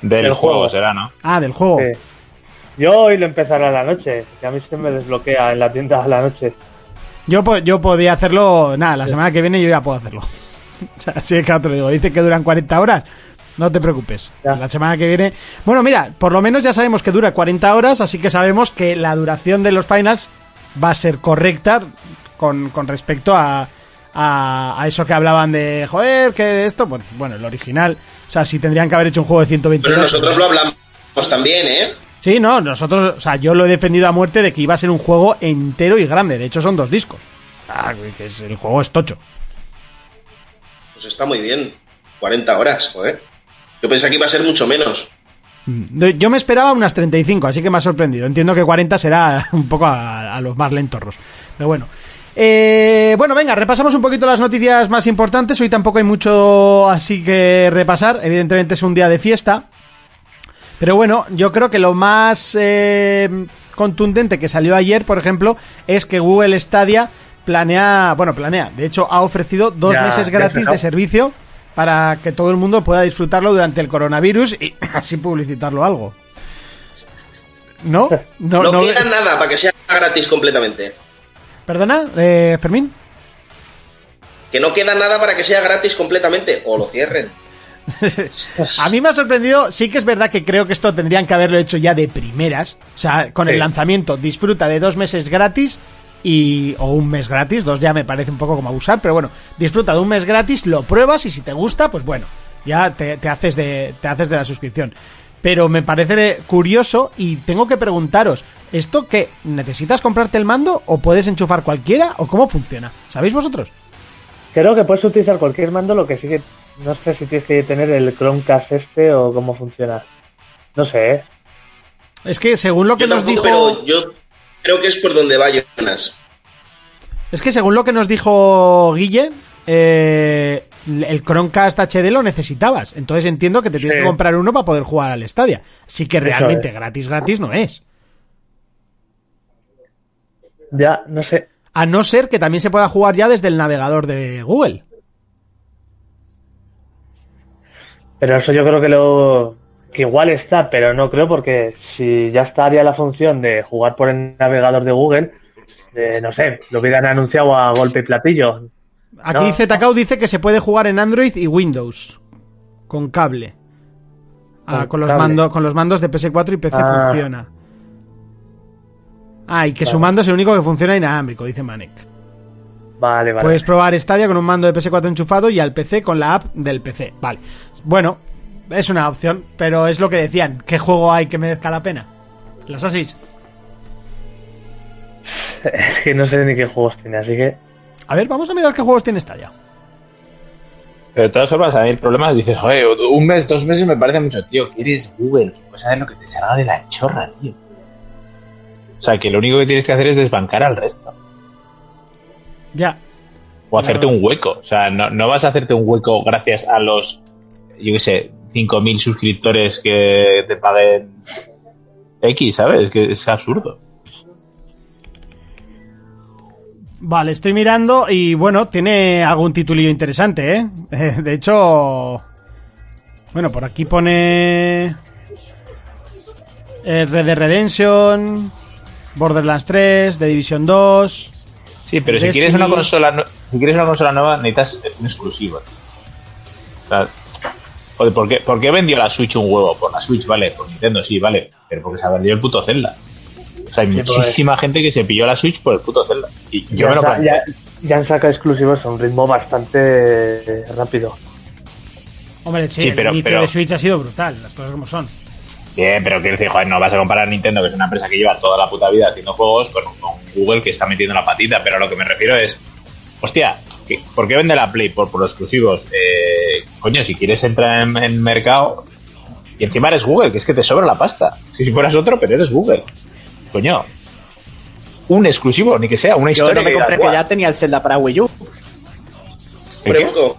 Del 0.00 0.22
del 0.22 0.32
juego, 0.32 0.54
juego. 0.58 0.68
será, 0.70 0.94
¿no? 0.94 1.10
Ah, 1.24 1.38
del 1.40 1.50
juego. 1.52 1.80
Sí. 1.80 1.98
Yo 2.80 2.98
hoy 2.98 3.18
lo 3.18 3.26
empezaré 3.26 3.66
a 3.66 3.70
la 3.70 3.84
noche, 3.84 4.24
que 4.40 4.46
a 4.46 4.50
mí 4.50 4.58
se 4.58 4.74
me 4.74 4.90
desbloquea 4.90 5.52
en 5.52 5.58
la 5.58 5.70
tienda 5.70 6.02
a 6.02 6.08
la 6.08 6.22
noche. 6.22 6.54
Yo, 7.26 7.44
yo 7.58 7.78
podía 7.78 8.14
hacerlo, 8.14 8.74
nada, 8.78 8.96
la 8.96 9.06
semana 9.06 9.30
que 9.30 9.42
viene 9.42 9.60
yo 9.60 9.68
ya 9.68 9.82
puedo 9.82 9.98
hacerlo. 9.98 10.20
o 10.96 11.00
sea, 11.00 11.12
así 11.14 11.36
es 11.36 11.44
que 11.44 11.60
te 11.60 11.68
lo 11.68 11.74
digo, 11.74 11.90
dice 11.90 12.10
que 12.10 12.22
duran 12.22 12.42
40 12.42 12.80
horas. 12.80 13.04
No 13.58 13.70
te 13.70 13.82
preocupes. 13.82 14.32
Ya. 14.42 14.56
La 14.56 14.66
semana 14.66 14.96
que 14.96 15.06
viene. 15.06 15.34
Bueno, 15.66 15.82
mira, 15.82 16.10
por 16.16 16.32
lo 16.32 16.40
menos 16.40 16.62
ya 16.62 16.72
sabemos 16.72 17.02
que 17.02 17.10
dura 17.10 17.34
40 17.34 17.74
horas, 17.74 18.00
así 18.00 18.18
que 18.18 18.30
sabemos 18.30 18.70
que 18.70 18.96
la 18.96 19.14
duración 19.14 19.62
de 19.62 19.72
los 19.72 19.84
finals 19.84 20.30
va 20.82 20.88
a 20.88 20.94
ser 20.94 21.18
correcta 21.18 21.82
con, 22.38 22.70
con 22.70 22.88
respecto 22.88 23.36
a, 23.36 23.68
a, 24.14 24.82
a 24.82 24.86
eso 24.86 25.04
que 25.04 25.12
hablaban 25.12 25.52
de, 25.52 25.86
joder, 25.86 26.32
que 26.32 26.64
esto, 26.64 26.88
pues 26.88 27.02
bueno, 27.18 27.34
el 27.34 27.44
original. 27.44 27.98
O 28.26 28.30
sea, 28.30 28.46
si 28.46 28.58
tendrían 28.58 28.88
que 28.88 28.94
haber 28.94 29.08
hecho 29.08 29.20
un 29.20 29.26
juego 29.26 29.40
de 29.40 29.46
120 29.48 29.82
Pero 29.86 30.00
horas. 30.00 30.10
nosotros 30.14 30.38
lo 30.38 30.44
hablamos 30.46 30.74
también, 31.28 31.66
¿eh? 31.68 31.92
Sí, 32.20 32.38
no, 32.38 32.60
nosotros, 32.60 33.14
o 33.16 33.20
sea, 33.20 33.36
yo 33.36 33.54
lo 33.54 33.64
he 33.64 33.68
defendido 33.68 34.06
a 34.06 34.12
muerte 34.12 34.42
de 34.42 34.52
que 34.52 34.60
iba 34.60 34.74
a 34.74 34.76
ser 34.76 34.90
un 34.90 34.98
juego 34.98 35.36
entero 35.40 35.98
y 35.98 36.06
grande. 36.06 36.38
De 36.38 36.44
hecho, 36.44 36.60
son 36.60 36.76
dos 36.76 36.90
discos. 36.90 37.18
Ah, 37.68 37.94
que 38.16 38.26
es, 38.26 38.40
el 38.42 38.56
juego 38.56 38.80
es 38.80 38.90
tocho. 38.90 39.16
Pues 40.92 41.06
está 41.06 41.24
muy 41.24 41.40
bien. 41.40 41.72
40 42.20 42.58
horas, 42.58 42.90
joder. 42.92 43.22
Yo 43.82 43.88
pensé 43.88 44.10
que 44.10 44.16
iba 44.16 44.26
a 44.26 44.28
ser 44.28 44.42
mucho 44.44 44.66
menos. 44.66 45.10
Yo 46.16 46.28
me 46.28 46.36
esperaba 46.36 46.72
unas 46.72 46.92
35, 46.92 47.46
así 47.46 47.62
que 47.62 47.70
me 47.70 47.78
ha 47.78 47.80
sorprendido. 47.80 48.26
Entiendo 48.26 48.54
que 48.54 48.64
40 48.64 48.98
será 48.98 49.48
un 49.52 49.66
poco 49.66 49.86
a, 49.86 50.36
a 50.36 50.40
los 50.42 50.56
más 50.56 50.72
lentorros. 50.72 51.18
Pero 51.56 51.68
bueno. 51.68 51.86
Eh, 52.36 53.14
bueno, 53.18 53.34
venga, 53.34 53.54
repasamos 53.54 53.94
un 53.94 54.02
poquito 54.02 54.26
las 54.26 54.40
noticias 54.40 54.90
más 54.90 55.06
importantes. 55.06 55.60
Hoy 55.60 55.68
tampoco 55.70 55.98
hay 55.98 56.04
mucho 56.04 56.88
así 56.88 57.24
que 57.24 57.70
repasar. 57.72 58.20
Evidentemente 58.22 58.74
es 58.74 58.82
un 58.82 58.94
día 58.94 59.08
de 59.08 59.18
fiesta. 59.18 59.69
Pero 60.80 60.96
bueno, 60.96 61.26
yo 61.30 61.52
creo 61.52 61.70
que 61.70 61.78
lo 61.78 61.94
más 61.94 62.56
eh, 62.58 63.28
contundente 63.76 64.38
que 64.40 64.48
salió 64.48 64.74
ayer, 64.74 65.04
por 65.04 65.18
ejemplo, 65.18 65.56
es 65.86 66.06
que 66.06 66.18
Google 66.18 66.58
Stadia 66.58 67.10
planea, 67.44 68.14
bueno, 68.16 68.34
planea, 68.34 68.72
de 68.76 68.86
hecho 68.86 69.06
ha 69.12 69.20
ofrecido 69.22 69.70
dos 69.70 69.94
Ya, 69.94 70.02
meses 70.02 70.30
gratis 70.30 70.64
de 70.66 70.78
servicio 70.78 71.32
para 71.74 72.18
que 72.22 72.32
todo 72.32 72.50
el 72.50 72.56
mundo 72.56 72.82
pueda 72.82 73.02
disfrutarlo 73.02 73.52
durante 73.52 73.80
el 73.80 73.88
coronavirus 73.88 74.54
y 74.60 74.74
así 74.94 75.16
publicitarlo 75.18 75.84
algo. 75.84 76.14
¿No? 77.84 78.08
No, 78.38 78.62
No, 78.62 78.72
no- 78.72 78.80
queda 78.80 79.04
nada 79.04 79.38
para 79.38 79.48
que 79.50 79.56
sea 79.58 79.72
gratis 79.88 80.26
completamente. 80.28 80.94
¿Perdona, 81.66 82.04
eh, 82.16 82.58
Fermín? 82.60 82.92
Que 84.50 84.60
no 84.60 84.72
queda 84.74 84.94
nada 84.94 85.20
para 85.20 85.36
que 85.36 85.44
sea 85.44 85.60
gratis 85.60 85.94
completamente. 85.94 86.62
O 86.66 86.76
lo 86.76 86.84
cierren. 86.84 87.30
A 88.78 88.88
mí 88.88 89.00
me 89.00 89.08
ha 89.08 89.12
sorprendido, 89.12 89.70
sí 89.72 89.88
que 89.88 89.98
es 89.98 90.04
verdad 90.04 90.30
que 90.30 90.44
creo 90.44 90.66
que 90.66 90.72
esto 90.72 90.94
tendrían 90.94 91.26
que 91.26 91.34
haberlo 91.34 91.58
hecho 91.58 91.76
ya 91.76 91.94
de 91.94 92.08
primeras, 92.08 92.78
o 92.94 92.98
sea, 92.98 93.32
con 93.32 93.46
Sí. 93.46 93.52
el 93.54 93.58
lanzamiento, 93.58 94.16
disfruta 94.16 94.68
de 94.68 94.80
dos 94.80 94.96
meses 94.96 95.28
gratis 95.28 95.78
y 96.22 96.74
o 96.78 96.92
un 96.92 97.08
mes 97.08 97.28
gratis, 97.28 97.64
dos 97.64 97.80
ya 97.80 97.92
me 97.92 98.04
parece 98.04 98.30
un 98.30 98.38
poco 98.38 98.56
como 98.56 98.68
abusar, 98.68 99.00
pero 99.00 99.14
bueno, 99.14 99.30
disfruta 99.58 99.92
de 99.94 100.00
un 100.00 100.08
mes 100.08 100.24
gratis, 100.24 100.66
lo 100.66 100.82
pruebas 100.82 101.24
y 101.26 101.30
si 101.30 101.40
te 101.40 101.52
gusta, 101.52 101.90
pues 101.90 102.04
bueno, 102.04 102.26
ya 102.64 102.90
te, 102.94 103.16
te 103.16 103.28
haces 103.28 103.56
de 103.56 103.94
te 104.00 104.08
haces 104.08 104.28
de 104.28 104.36
la 104.36 104.44
suscripción. 104.44 104.94
Pero 105.42 105.70
me 105.70 105.82
parece 105.82 106.40
curioso 106.46 107.12
y 107.16 107.36
tengo 107.36 107.66
que 107.66 107.78
preguntaros, 107.78 108.44
¿esto 108.72 109.06
qué? 109.08 109.30
¿Necesitas 109.44 110.02
comprarte 110.02 110.36
el 110.36 110.44
mando 110.44 110.82
o 110.84 110.98
puedes 110.98 111.26
enchufar 111.28 111.62
cualquiera 111.62 112.12
o 112.18 112.26
cómo 112.26 112.46
funciona? 112.46 112.92
¿Sabéis 113.08 113.32
vosotros? 113.32 113.70
Creo 114.52 114.74
que 114.74 114.84
puedes 114.84 115.02
utilizar 115.04 115.38
cualquier 115.38 115.70
mando, 115.70 115.94
lo 115.94 116.06
que 116.06 116.18
sí 116.18 116.28
que 116.28 116.42
no 116.84 116.94
sé 116.94 117.14
si 117.14 117.26
tienes 117.26 117.44
que 117.46 117.62
tener 117.62 117.90
el 117.90 118.16
Chromecast 118.16 118.72
este 118.72 119.12
o 119.12 119.32
cómo 119.32 119.54
funciona. 119.54 120.02
No 120.76 120.84
sé, 120.84 121.10
¿eh? 121.14 121.22
Es 122.24 122.38
que 122.38 122.56
según 122.56 122.88
lo 122.88 122.96
que 122.96 123.04
Yo 123.04 123.14
nos 123.14 123.24
tampoco, 123.24 123.48
dijo 123.48 123.78
pero 123.82 123.84
yo 123.86 124.14
creo 124.62 124.80
que 124.80 124.88
es 124.88 124.96
por 124.96 125.14
donde 125.14 125.36
va 125.36 125.46
Jonas. 125.76 126.16
Es 127.32 127.42
que 127.42 127.52
según 127.52 127.74
lo 127.74 127.84
que 127.84 127.92
nos 127.92 128.08
dijo 128.08 128.92
Guille, 128.94 129.30
eh, 129.66 130.66
el 130.86 131.22
Chromecast 131.22 131.78
HD 131.78 132.10
lo 132.10 132.22
necesitabas. 132.22 132.94
Entonces 132.96 133.24
entiendo 133.26 133.62
que 133.62 133.70
te 133.70 133.78
tienes 133.78 133.96
Sí. 133.96 134.00
que 134.02 134.06
comprar 134.06 134.34
uno 134.36 134.52
para 134.52 134.64
poder 134.64 134.82
jugar 134.82 135.12
al 135.12 135.26
Stadia. 135.28 135.62
Así 135.86 136.06
que 136.06 136.20
realmente 136.20 136.68
es. 136.68 136.74
gratis, 136.74 137.08
gratis 137.08 137.40
no 137.40 137.52
es. 137.52 137.82
Ya, 140.72 141.02
no 141.08 141.22
sé. 141.22 141.48
A 141.72 141.86
no 141.86 142.02
ser 142.04 142.28
que 142.28 142.38
también 142.38 142.60
se 142.60 142.70
pueda 142.70 142.88
jugar 142.88 143.14
ya 143.16 143.28
desde 143.28 143.48
el 143.48 143.56
navegador 143.56 144.06
de 144.06 144.42
Google. 144.42 144.84
Pero 148.20 148.36
eso 148.36 148.52
yo 148.52 148.64
creo 148.64 148.80
que 148.80 148.88
lo. 148.88 149.56
que 149.92 150.02
igual 150.02 150.28
está, 150.28 150.70
pero 150.70 150.94
no 150.94 151.10
creo 151.10 151.26
porque 151.26 151.72
si 151.76 152.30
ya 152.30 152.42
estaría 152.42 152.84
la 152.84 152.92
función 152.92 153.42
de 153.42 153.62
jugar 153.62 153.96
por 153.96 154.08
el 154.08 154.36
navegador 154.38 154.84
de 154.84 154.92
Google, 154.92 155.32
de, 155.94 156.20
no 156.20 156.30
sé, 156.30 156.60
lo 156.70 156.78
hubieran 156.80 157.06
anunciado 157.06 157.56
a 157.56 157.72
golpe 157.72 157.98
y 157.98 158.02
platillo. 158.02 158.68
Aquí 159.22 159.52
No. 159.80 159.92
Dice 159.94 160.18
que 160.18 160.28
se 160.28 160.38
puede 160.38 160.60
jugar 160.60 160.86
en 160.86 160.98
Android 161.00 161.34
y 161.34 161.46
Windows. 161.48 162.20
Con 162.86 163.10
cable. 163.10 163.54
Ah, 164.66 164.86
Con 164.86 165.00
los 165.00 165.12
mando- 165.12 165.50
con 165.50 165.62
los 165.64 165.74
mandos 165.74 166.00
de 166.00 166.08
PS4 166.08 166.52
y 166.54 166.56
PC 166.58 166.76
Ah. 166.78 167.08
funciona. 167.10 167.48
Ah, 169.48 169.66
y 169.66 169.72
que 169.72 169.84
su 169.84 169.98
mando 169.98 170.20
es 170.20 170.28
el 170.28 170.34
único 170.34 170.54
que 170.54 170.62
funciona 170.62 170.96
inalámbrico, 170.96 171.44
dice 171.44 171.62
Manek. 171.62 171.90
Vale, 173.00 173.32
vale. 173.32 173.42
Puedes 173.42 173.64
probar 173.64 173.98
Stadia 173.98 174.28
con 174.28 174.36
un 174.36 174.44
mando 174.44 174.66
de 174.66 174.72
PS4 174.72 175.08
enchufado 175.08 175.50
y 175.50 175.58
al 175.58 175.72
PC 175.72 176.02
con 176.02 176.20
la 176.20 176.34
app 176.34 176.44
del 176.54 176.80
PC. 176.82 177.14
Vale. 177.20 177.38
Bueno, 177.84 178.18
es 178.70 178.88
una 178.90 179.08
opción, 179.08 179.44
pero 179.56 179.86
es 179.86 180.00
lo 180.00 180.08
que 180.08 180.16
decían. 180.16 180.62
¿Qué 180.66 180.78
juego 180.78 181.12
hay 181.12 181.26
que 181.26 181.38
merezca 181.38 181.70
la 181.70 181.82
pena? 181.82 182.06
Las 182.66 182.84
Assassin's. 182.84 183.16
Es 185.62 186.00
que 186.00 186.14
no 186.14 186.24
sé 186.24 186.42
ni 186.44 186.54
qué 186.54 186.64
juegos 186.66 186.96
tiene, 186.96 187.18
así 187.18 187.36
que. 187.36 187.54
A 188.06 188.16
ver, 188.16 188.26
vamos 188.26 188.48
a 188.48 188.54
mirar 188.54 188.72
qué 188.72 188.80
juegos 188.80 189.02
tiene 189.02 189.20
Stadia. 189.20 189.52
Pero 191.12 191.26
de 191.26 191.32
todas 191.32 191.50
formas, 191.50 191.74
a 191.74 191.82
mí 191.82 191.90
el 191.90 191.98
problema 191.98 192.30
es 192.30 192.36
dices, 192.36 192.58
joder, 192.58 192.86
un 193.10 193.26
mes, 193.26 193.46
dos 193.46 193.66
meses 193.66 193.86
me 193.86 193.96
parece 193.96 194.20
mucho, 194.20 194.44
tío. 194.46 194.68
que 194.70 194.80
eres 194.80 195.14
Google? 195.18 195.52
Que 195.52 195.60
puedes 195.60 195.82
saber 195.82 195.98
lo 195.98 196.06
que 196.06 196.14
te 196.14 196.26
salga 196.26 196.56
de 196.56 196.64
la 196.64 196.88
chorra, 196.88 197.30
tío. 197.40 197.52
O 198.98 199.02
sea, 199.02 199.18
que 199.18 199.30
lo 199.30 199.38
único 199.38 199.58
que 199.58 199.66
tienes 199.66 199.86
que 199.86 199.92
hacer 199.92 200.06
es 200.06 200.16
desbancar 200.16 200.62
al 200.62 200.76
resto. 200.76 201.12
Ya. 202.74 202.96
O 203.70 203.78
hacerte 203.78 204.06
un 204.06 204.18
hueco. 204.22 204.58
O 204.60 204.64
sea, 204.64 204.90
no, 204.90 205.10
no 205.10 205.28
vas 205.28 205.44
a 205.44 205.48
hacerte 205.48 205.74
un 205.74 205.82
hueco 205.84 206.22
gracias 206.22 206.68
a 206.68 206.78
los, 206.78 207.20
yo 207.82 207.92
qué 207.92 207.98
sé, 207.98 208.30
5.000 208.52 208.98
suscriptores 208.98 209.80
que 209.80 210.44
te 210.46 210.56
paguen 210.56 211.10
X, 212.20 212.56
¿sabes? 212.56 212.80
Es 212.80 212.90
que 212.90 213.10
es 213.10 213.28
absurdo. 213.28 213.78
Vale, 217.02 217.32
estoy 217.32 217.54
mirando 217.54 218.06
y 218.08 218.34
bueno, 218.34 218.66
tiene 218.66 219.24
algún 219.24 219.52
titulillo 219.52 219.88
interesante, 219.88 220.56
¿eh? 220.56 220.66
De 221.22 221.34
hecho... 221.34 222.22
Bueno, 223.32 223.50
por 223.50 223.64
aquí 223.64 223.84
pone... 223.84 224.94
Red 226.84 227.08
Dead 227.08 227.36
Redemption, 227.36 228.50
Borderlands 229.14 229.64
3, 229.66 230.18
The 230.18 230.26
Division 230.26 230.66
2... 230.66 231.32
Sí, 231.90 232.00
pero 232.00 232.20
si 232.20 232.28
quieres 232.28 232.54
una 232.54 232.68
consola, 232.68 233.24
si 233.50 233.58
quieres 233.58 233.74
una 233.74 233.84
consola 233.84 234.12
nueva, 234.12 234.36
necesitas 234.36 234.80
un 235.00 235.06
exclusivo. 235.06 235.56
O 235.56 236.88
sea, 236.88 237.08
joder, 238.00 238.14
¿por 238.14 238.26
qué, 238.28 238.36
¿por 238.40 238.58
qué 238.58 238.70
vendió 238.70 238.96
la 238.96 239.10
Switch 239.10 239.36
un 239.36 239.44
huevo? 239.44 239.76
Por 239.76 239.92
la 239.92 240.00
Switch, 240.00 240.24
vale, 240.24 240.52
por 240.52 240.66
Nintendo, 240.70 241.02
sí, 241.04 241.18
vale, 241.18 241.50
pero 241.68 241.82
porque 241.82 241.98
se 242.00 242.06
ha 242.06 242.10
vendido 242.10 242.34
el 242.34 242.40
puto 242.40 242.62
Zelda. 242.62 242.94
O 243.70 243.74
sea, 243.74 243.82
hay 243.84 243.92
pues. 243.92 244.08
muchísima 244.08 244.56
gente 244.56 244.80
que 244.80 244.90
se 244.90 245.04
pilló 245.04 245.26
la 245.26 245.36
Switch 245.36 245.60
por 245.60 245.74
el 245.74 245.80
puto 245.80 246.02
Zelda. 246.06 246.28
Y 246.50 246.62
yo 246.70 246.76
ya, 246.76 246.88
me 246.88 246.94
lo 246.94 247.02
sa- 247.02 247.08
planteé. 247.16 247.26
ya, 247.82 247.88
ya 247.88 247.96
han 247.98 248.04
sacado 248.06 248.30
exclusivos 248.32 248.82
a 248.86 248.88
un 248.88 248.98
ritmo 248.98 249.26
bastante 249.26 249.78
eh, 249.78 250.64
rápido. 250.74 251.14
Hombre, 252.44 252.68
sí, 252.68 252.80
Sí, 252.80 252.92
pero- 252.96 253.10
el 253.10 253.16
inicio 253.16 253.30
pero- 253.32 253.40
de 253.42 253.48
Switch 253.48 253.70
ha 253.72 253.78
sido 253.78 253.98
brutal, 253.98 254.42
las 254.42 254.52
cosas 254.54 254.70
como 254.70 254.86
son. 254.86 255.06
Bien, 255.76 256.02
pero 256.02 256.20
quiero 256.22 256.36
decir, 256.38 256.48
joder, 256.48 256.66
no 256.66 256.80
vas 256.80 256.92
a 256.92 256.96
comparar 256.96 257.28
Nintendo, 257.28 257.60
que 257.60 257.68
es 257.68 257.74
una 257.74 257.84
empresa 257.84 258.08
que 258.08 258.16
lleva 258.16 258.38
toda 258.40 258.56
la 258.56 258.68
puta 258.68 258.90
vida 258.90 259.08
haciendo 259.08 259.34
juegos, 259.34 259.70
con, 259.70 259.84
con 260.00 260.12
Google 260.34 260.62
que 260.62 260.70
está 260.70 260.86
metiendo 260.86 261.14
la 261.14 261.24
patita. 261.24 261.62
Pero 261.62 261.76
a 261.76 261.78
lo 261.78 261.88
que 261.88 261.96
me 261.96 262.04
refiero 262.04 262.34
es, 262.36 262.58
hostia, 263.20 263.58
¿qué- 263.96 264.02
¿por 264.14 264.26
qué 264.28 264.36
vende 264.36 264.54
la 264.54 264.70
Play? 264.70 264.88
Por, 264.90 265.10
por 265.10 265.20
los 265.20 265.32
exclusivos. 265.32 265.84
Eh, 265.92 266.64
coño, 266.80 267.02
si 267.04 267.14
quieres 267.14 267.42
entrar 267.44 267.82
en, 267.86 267.96
en 267.96 268.22
mercado, 268.22 268.84
y 269.58 269.64
encima 269.64 269.88
eres 269.88 270.04
Google, 270.04 270.30
que 270.32 270.38
es 270.38 270.46
que 270.46 270.54
te 270.54 270.62
sobra 270.62 270.86
la 270.86 270.96
pasta. 270.96 271.36
Si 271.52 271.70
fueras 271.72 271.94
otro, 271.94 272.18
pero 272.18 272.34
eres 272.34 272.50
Google. 272.50 272.82
Coño. 273.52 273.84
Un 275.08 275.26
exclusivo, 275.26 275.76
ni 275.78 275.88
que 275.88 275.96
sea, 275.96 276.14
una 276.16 276.30
Yo 276.32 276.44
historia. 276.44 276.62
no 276.62 276.68
me 276.70 276.72
compré 276.74 276.96
que 276.98 277.12
ya 277.12 277.26
tenía 277.26 277.48
el 277.48 277.54
Zelda 277.54 277.82
para 277.82 277.98
Wii 277.98 278.20
U. 278.20 278.30
¿El 279.84 279.92
qué? 279.92 279.98
Pregunto, 279.98 280.36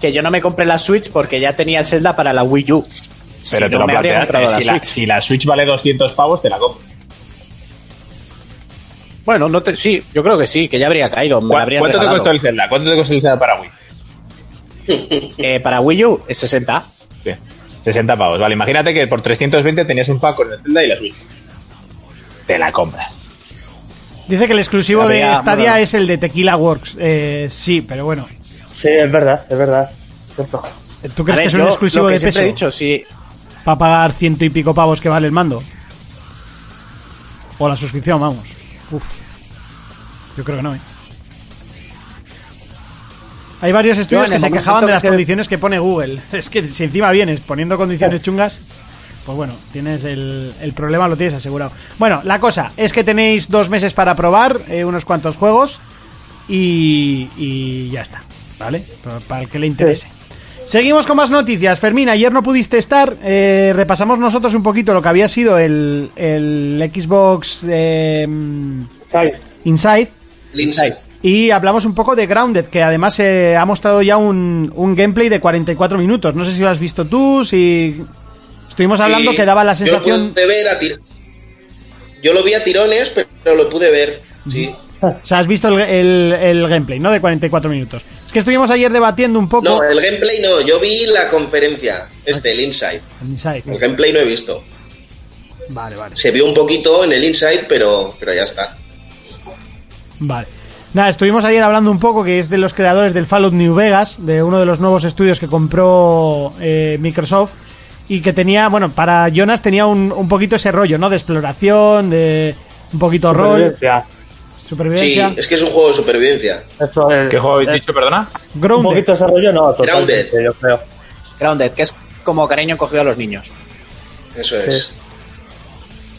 Que 0.00 0.12
yo 0.12 0.22
no 0.22 0.30
me 0.30 0.40
compré 0.40 0.64
la 0.66 0.78
Switch 0.78 1.10
porque 1.10 1.40
ya 1.40 1.54
tenía 1.54 1.80
el 1.80 1.84
Zelda 1.86 2.14
para 2.14 2.32
la 2.32 2.42
Wii 2.44 2.72
U. 2.72 2.86
Pero 2.86 2.96
Si 3.42 3.56
te 3.58 3.68
no, 3.70 3.78
lo 3.80 3.86
planteaste. 3.86 4.48
Si 4.48 4.64
la 4.64 4.72
Switch. 4.72 4.84
si 4.84 5.06
la 5.06 5.20
Switch 5.20 5.44
vale 5.46 5.64
200 5.64 6.12
pavos, 6.12 6.40
te 6.42 6.48
la 6.50 6.58
compro. 6.58 6.82
Bueno, 9.24 9.48
no 9.48 9.62
te, 9.62 9.74
sí, 9.76 10.02
yo 10.12 10.22
creo 10.22 10.36
que 10.38 10.46
sí, 10.46 10.68
que 10.68 10.78
ya 10.78 10.86
habría 10.86 11.08
caído. 11.10 11.40
Me 11.40 11.48
¿Cuánto 11.78 11.98
te 12.00 12.06
costó 12.06 12.30
el 12.30 12.40
Zelda? 12.40 12.68
¿Cuánto 12.68 12.90
te 12.90 12.96
costó 12.96 13.14
el 13.14 13.20
Zelda 13.20 13.38
para 13.38 13.60
Wii? 13.60 13.70
Eh, 15.38 15.60
para 15.60 15.80
Wii 15.80 16.04
U 16.04 16.20
es 16.28 16.36
60. 16.38 16.84
Sí, 17.24 17.30
60 17.84 18.16
pavos. 18.16 18.38
Vale, 18.38 18.52
imagínate 18.54 18.92
que 18.92 19.06
por 19.06 19.22
320 19.22 19.84
tenías 19.86 20.08
un 20.10 20.20
pack 20.20 20.36
con 20.36 20.52
el 20.52 20.60
Zelda 20.60 20.84
y 20.84 20.88
la 20.88 20.96
Switch. 20.98 21.14
Te 22.46 22.58
la 22.58 22.70
compras. 22.70 23.16
Dice 24.28 24.46
que 24.46 24.52
el 24.52 24.58
exclusivo 24.58 25.02
Habría- 25.02 25.30
de 25.30 25.36
Stadia 25.36 25.70
bueno. 25.70 25.84
es 25.84 25.94
el 25.94 26.06
de 26.06 26.18
Tequila 26.18 26.56
Works. 26.56 26.96
Eh, 26.98 27.48
sí, 27.50 27.80
pero 27.80 28.04
bueno. 28.04 28.26
Sí, 28.70 28.88
es 28.88 29.10
verdad, 29.10 29.46
es 29.48 29.56
verdad. 29.58 29.90
Cierto. 30.34 30.62
¿Tú 31.14 31.24
crees 31.24 31.36
ver, 31.38 31.44
que 31.44 31.48
es 31.48 31.54
un 31.54 31.60
yo 31.60 31.68
exclusivo 31.68 32.02
lo 32.04 32.08
que 32.08 32.12
de 32.14 32.18
siempre 32.18 32.40
peso? 32.42 32.44
he 32.44 32.52
dicho, 32.52 32.70
sí. 32.70 33.04
Para 33.64 33.78
pagar 33.78 34.12
ciento 34.12 34.44
y 34.44 34.50
pico 34.50 34.74
pavos 34.74 35.00
que 35.00 35.08
vale 35.08 35.26
el 35.26 35.32
mando. 35.32 35.62
O 37.58 37.68
la 37.68 37.76
suscripción, 37.76 38.20
vamos. 38.20 38.44
Uf. 38.94 39.04
Yo 40.36 40.44
creo 40.44 40.58
que 40.58 40.62
no, 40.62 40.74
¿eh? 40.74 40.80
Hay 43.60 43.72
varios 43.72 43.98
estudios 43.98 44.30
que 44.30 44.38
se 44.38 44.50
quejaban 44.50 44.84
de 44.84 44.92
las 44.92 45.02
condiciones 45.02 45.48
que 45.48 45.58
pone 45.58 45.78
Google. 45.78 46.20
Es 46.32 46.50
que 46.50 46.66
si 46.68 46.84
encima 46.84 47.10
vienes 47.12 47.40
poniendo 47.40 47.76
condiciones 47.76 48.22
chungas, 48.22 48.58
pues 49.24 49.36
bueno, 49.36 49.54
tienes 49.72 50.04
el, 50.04 50.52
el 50.60 50.72
problema, 50.74 51.08
lo 51.08 51.16
tienes 51.16 51.34
asegurado. 51.34 51.72
Bueno, 51.98 52.20
la 52.24 52.38
cosa 52.40 52.70
es 52.76 52.92
que 52.92 53.04
tenéis 53.04 53.48
dos 53.48 53.70
meses 53.70 53.94
para 53.94 54.14
probar 54.14 54.60
eh, 54.68 54.84
unos 54.84 55.04
cuantos 55.04 55.36
juegos 55.36 55.80
y, 56.48 57.28
y 57.38 57.88
ya 57.90 58.02
está, 58.02 58.22
¿vale? 58.58 58.84
Para, 59.02 59.20
para 59.20 59.42
el 59.42 59.48
que 59.48 59.58
le 59.58 59.66
interese. 59.66 60.08
Seguimos 60.66 61.06
con 61.06 61.16
más 61.16 61.30
noticias. 61.30 61.78
Fermín, 61.78 62.08
ayer 62.08 62.32
no 62.32 62.42
pudiste 62.42 62.78
estar. 62.78 63.16
eh, 63.22 63.72
repasamos 63.74 64.18
nosotros 64.18 64.54
un 64.54 64.62
poquito 64.62 64.92
lo 64.94 65.02
que 65.02 65.08
había 65.08 65.28
sido 65.28 65.58
el, 65.58 66.10
el 66.16 66.90
Xbox 66.92 67.64
eh. 67.68 68.26
Inside. 69.64 70.08
Lindsay. 70.54 70.92
Y 71.22 71.50
hablamos 71.50 71.84
un 71.84 71.94
poco 71.94 72.14
de 72.14 72.26
Grounded, 72.26 72.66
que 72.66 72.82
además 72.82 73.18
eh, 73.18 73.56
ha 73.56 73.64
mostrado 73.64 74.02
ya 74.02 74.16
un, 74.16 74.70
un 74.74 74.94
gameplay 74.94 75.28
de 75.28 75.40
44 75.40 75.96
minutos. 75.98 76.34
No 76.34 76.44
sé 76.44 76.52
si 76.52 76.60
lo 76.60 76.68
has 76.68 76.78
visto 76.78 77.06
tú, 77.06 77.44
si... 77.44 78.02
Estuvimos 78.68 78.98
hablando 79.00 79.30
Sí, 79.30 79.36
que 79.36 79.44
daba 79.44 79.62
la 79.64 79.72
Yo, 79.72 79.86
sensación... 79.86 80.28
lo 80.28 80.32
pude 80.34 80.46
ver 80.46 80.68
a 80.68 80.78
tir- 80.80 80.98
yo 82.22 82.32
lo 82.32 82.42
vi 82.42 82.54
a 82.54 82.64
tirones, 82.64 83.12
pero 83.42 83.54
lo 83.56 83.68
pude 83.70 83.90
ver. 83.90 84.20
Sí. 84.50 84.74
O 85.00 85.14
sea, 85.22 85.38
has 85.38 85.46
visto 85.46 85.68
el, 85.68 85.78
el- 85.80 86.32
el 86.32 86.68
gameplay, 86.68 86.98
¿no? 86.98 87.10
De 87.10 87.20
44 87.20 87.70
minutos. 87.70 88.02
Que 88.34 88.40
estuvimos 88.40 88.68
ayer 88.68 88.92
debatiendo 88.92 89.38
un 89.38 89.48
poco. 89.48 89.62
No, 89.62 89.80
el 89.84 90.00
gameplay 90.00 90.40
no, 90.40 90.60
yo 90.60 90.80
vi 90.80 91.06
la 91.06 91.28
conferencia, 91.28 92.08
este, 92.26 92.50
el 92.50 92.60
Inside. 92.62 93.00
Inside. 93.22 93.62
El 93.64 93.78
gameplay 93.78 94.12
no 94.12 94.18
he 94.18 94.24
visto. 94.24 94.60
Vale, 95.68 95.94
vale. 95.94 96.16
Se 96.16 96.32
vio 96.32 96.44
un 96.44 96.52
poquito 96.52 97.04
en 97.04 97.12
el 97.12 97.22
Inside, 97.22 97.66
pero, 97.68 98.12
pero 98.18 98.34
ya 98.34 98.42
está. 98.42 98.76
Vale. 100.18 100.48
Nada, 100.94 101.10
estuvimos 101.10 101.44
ayer 101.44 101.62
hablando 101.62 101.92
un 101.92 102.00
poco 102.00 102.24
que 102.24 102.40
es 102.40 102.50
de 102.50 102.58
los 102.58 102.74
creadores 102.74 103.14
del 103.14 103.26
Fallout 103.26 103.52
New 103.52 103.72
Vegas, 103.72 104.16
de 104.26 104.42
uno 104.42 104.58
de 104.58 104.66
los 104.66 104.80
nuevos 104.80 105.04
estudios 105.04 105.38
que 105.38 105.46
compró 105.46 106.52
eh, 106.60 106.98
Microsoft 107.00 107.52
y 108.08 108.20
que 108.20 108.32
tenía, 108.32 108.68
bueno, 108.68 108.90
para 108.90 109.28
Jonas 109.28 109.62
tenía 109.62 109.86
un, 109.86 110.10
un 110.10 110.28
poquito 110.28 110.56
ese 110.56 110.72
rollo, 110.72 110.98
¿no? 110.98 111.08
De 111.08 111.14
exploración, 111.14 112.10
de 112.10 112.56
un 112.92 112.98
poquito 112.98 113.32
rol, 113.32 113.76
Supervivencia. 114.68 115.28
Sí, 115.30 115.40
es 115.40 115.46
que 115.46 115.54
es 115.56 115.62
un 115.62 115.70
juego 115.70 115.88
de 115.88 115.94
supervivencia. 115.94 116.64
Eso 116.80 117.10
es, 117.10 117.28
¿Qué 117.28 117.38
juego 117.38 117.54
habéis 117.56 117.68
es- 117.68 117.74
dicho, 117.74 117.92
perdona? 117.94 118.28
Un 118.54 118.60
Grounded. 118.60 118.88
poquito 118.90 119.12
de 119.12 119.18
desarrollo, 119.18 119.52
no, 119.52 119.72
totalmente, 119.74 120.12
Grounded. 120.30 120.44
yo 120.44 120.52
creo. 120.54 120.80
Grounded, 121.38 121.72
que 121.72 121.82
es 121.82 121.94
como 122.22 122.48
cariño 122.48 122.76
cogido 122.78 123.02
a 123.02 123.04
los 123.04 123.16
niños. 123.18 123.52
Eso 124.36 124.58
es. 124.58 124.94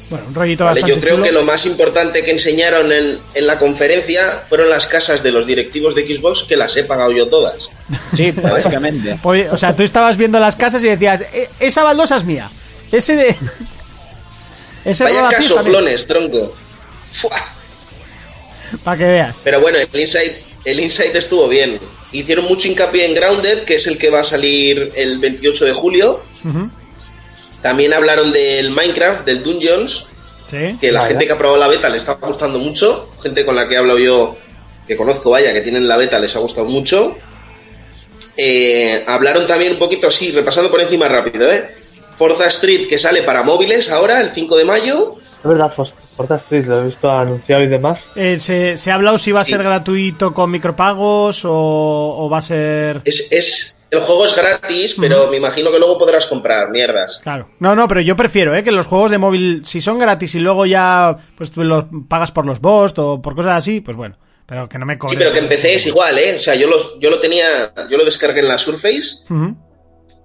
Bueno, 0.10 0.26
un 0.28 0.36
rollito 0.36 0.64
Vale, 0.66 0.82
bastante 0.82 0.96
yo 0.96 1.02
creo 1.02 1.16
chulo. 1.16 1.26
que 1.26 1.32
lo 1.32 1.42
más 1.44 1.66
importante 1.66 2.24
que 2.24 2.30
enseñaron 2.32 2.92
en, 2.92 3.20
en 3.34 3.48
la 3.48 3.58
conferencia 3.58 4.34
fueron 4.48 4.70
las 4.70 4.86
casas 4.86 5.24
de 5.24 5.32
los 5.32 5.48
directivos 5.48 5.96
de 5.96 6.06
Xbox, 6.06 6.44
que 6.44 6.56
las 6.56 6.78
he 6.78 6.84
pagado 6.84 7.12
yo 7.12 7.28
todas. 7.28 7.70
Sí, 8.14 8.30
básicamente. 8.44 9.18
Oye, 9.24 9.50
O 9.50 9.58
sea, 9.58 9.76
tú 9.76 9.82
estabas 9.82 10.16
viendo 10.16 10.40
las 10.40 10.56
casas 10.56 10.84
y 10.84 10.88
decías, 10.88 11.22
"E- 11.34 11.50
esa 11.60 11.82
baldosa 11.82 12.18
es 12.18 12.24
mía. 12.24 12.50
Ese 12.92 13.16
de... 13.16 13.36
Ese 14.86 15.04
Vaya 15.04 15.18
rodapiés 15.22 15.40
también", 15.56 15.58
casoplones, 15.74 16.08
tronco. 16.08 16.54
Fua. 17.22 17.32
Para 18.84 18.98
que 18.98 19.04
veas. 19.06 19.42
Pero 19.44 19.60
bueno, 19.62 19.78
el 19.78 20.00
Insight, 20.00 20.34
el 20.66 20.80
Insight 20.80 21.16
estuvo 21.16 21.48
bien. 21.48 21.80
Hicieron 22.12 22.46
mucho 22.46 22.68
hincapié 22.68 23.06
en 23.06 23.14
Grounded, 23.16 23.64
que 23.64 23.76
es 23.76 23.88
el 23.88 23.98
que 23.98 24.10
va 24.10 24.22
a 24.22 24.24
salir 24.24 24.92
el 24.96 25.18
28 25.20 25.66
de 25.66 25.74
julio. 25.74 26.22
También 27.62 27.94
hablaron 27.94 28.32
del 28.32 28.70
Minecraft, 28.70 29.26
del 29.26 29.44
Dungeons, 29.44 30.08
Sí. 30.48 30.78
que 30.80 30.92
la 30.92 31.00
Vaya. 31.02 31.10
gente 31.12 31.26
que 31.26 31.34
ha 31.34 31.38
probado 31.38 31.58
la 31.60 31.68
beta 31.68 31.90
le 31.90 31.98
está 31.98 32.14
gustando 32.14 32.60
mucho. 32.60 33.10
Gente 33.24 33.44
con 33.44 33.56
la 33.56 33.68
que 33.68 33.74
he 33.74 33.78
hablado 33.78 33.98
yo, 33.98 34.38
que 34.88 34.96
conozco, 34.96 35.32
vaya, 35.32 35.52
que 35.54 35.62
tienen 35.62 35.88
la 35.88 35.98
beta, 35.98 36.20
les 36.20 36.36
ha 36.36 36.40
gustado 36.40 36.68
mucho. 36.68 37.18
Eh, 38.38 39.04
hablaron 39.08 39.48
también 39.48 39.74
un 39.74 39.80
poquito, 39.80 40.08
así, 40.08 40.32
repasando 40.32 40.70
por 40.70 40.82
encima 40.82 41.08
rápido, 41.08 41.52
¿eh? 41.52 41.70
Forza 42.18 42.48
Street, 42.48 42.88
que 42.88 42.98
sale 42.98 43.24
para 43.24 43.44
móviles 43.44 43.90
ahora, 43.92 44.22
el 44.22 44.32
5 44.32 44.56
de 44.58 44.66
mayo. 44.66 45.16
Es 45.22 45.42
verdad, 45.44 45.72
Forza 45.72 46.36
Street 46.36 46.66
lo 46.66 46.82
he 46.82 46.86
visto 46.86 47.12
anunciado 47.12 47.64
y 47.64 47.68
demás. 47.68 48.04
Eh, 48.16 48.40
se, 48.40 48.78
se 48.78 48.92
ha 48.92 48.96
hablado 48.96 49.18
si 49.20 49.32
va 49.32 49.42
a 49.42 49.46
Sí. 49.46 49.52
ser 49.52 49.64
gratuito 49.64 50.34
con 50.34 50.50
micropagos 50.52 51.44
o, 51.46 51.52
o 51.54 52.30
va 52.30 52.38
a 52.40 52.42
ser... 52.42 53.02
Es, 53.06 53.28
es, 53.32 53.78
el 53.92 54.02
juego 54.02 54.26
es 54.26 54.36
gratis, 54.36 54.96
pero 55.00 55.28
me 55.30 55.38
imagino 55.38 55.72
que 55.72 55.78
luego 55.78 55.98
podrás 55.98 56.26
comprar 56.26 56.70
mierdas. 56.72 57.20
Claro. 57.22 57.48
No, 57.60 57.76
no, 57.76 57.88
pero 57.88 58.02
yo 58.02 58.16
prefiero, 58.16 58.56
¿eh? 58.56 58.64
Que 58.64 58.72
los 58.72 58.88
juegos 58.88 59.12
de 59.12 59.18
móvil, 59.18 59.62
si 59.66 59.82
son 59.82 60.00
gratis 60.00 60.34
y 60.36 60.40
luego 60.40 60.66
ya 60.66 61.16
pues 61.38 61.52
tú 61.52 61.64
los 61.64 61.86
pagas 62.10 62.32
por 62.32 62.46
los 62.46 62.60
boss 62.60 62.94
o 62.98 63.22
por 63.22 63.36
cosas 63.36 63.54
así, 63.58 63.82
pues 63.82 63.96
bueno. 63.96 64.18
Pero 64.48 64.68
que 64.70 64.78
no 64.78 64.86
me 64.86 64.94
Sí, 64.94 65.00
cobren. 65.00 65.18
pero 65.20 65.32
que 65.32 65.40
empecé 65.40 65.76
es 65.76 65.88
igual, 65.88 66.18
¿eh? 66.18 66.36
O 66.38 66.40
sea, 66.40 66.56
yo, 66.56 66.68
los, 66.68 67.00
yo 67.00 67.10
lo 67.10 67.20
tenía, 67.20 67.74
yo 67.90 67.98
lo 67.98 68.06
descargué 68.06 68.40
en 68.42 68.48
la 68.48 68.58
Surface 68.58 69.24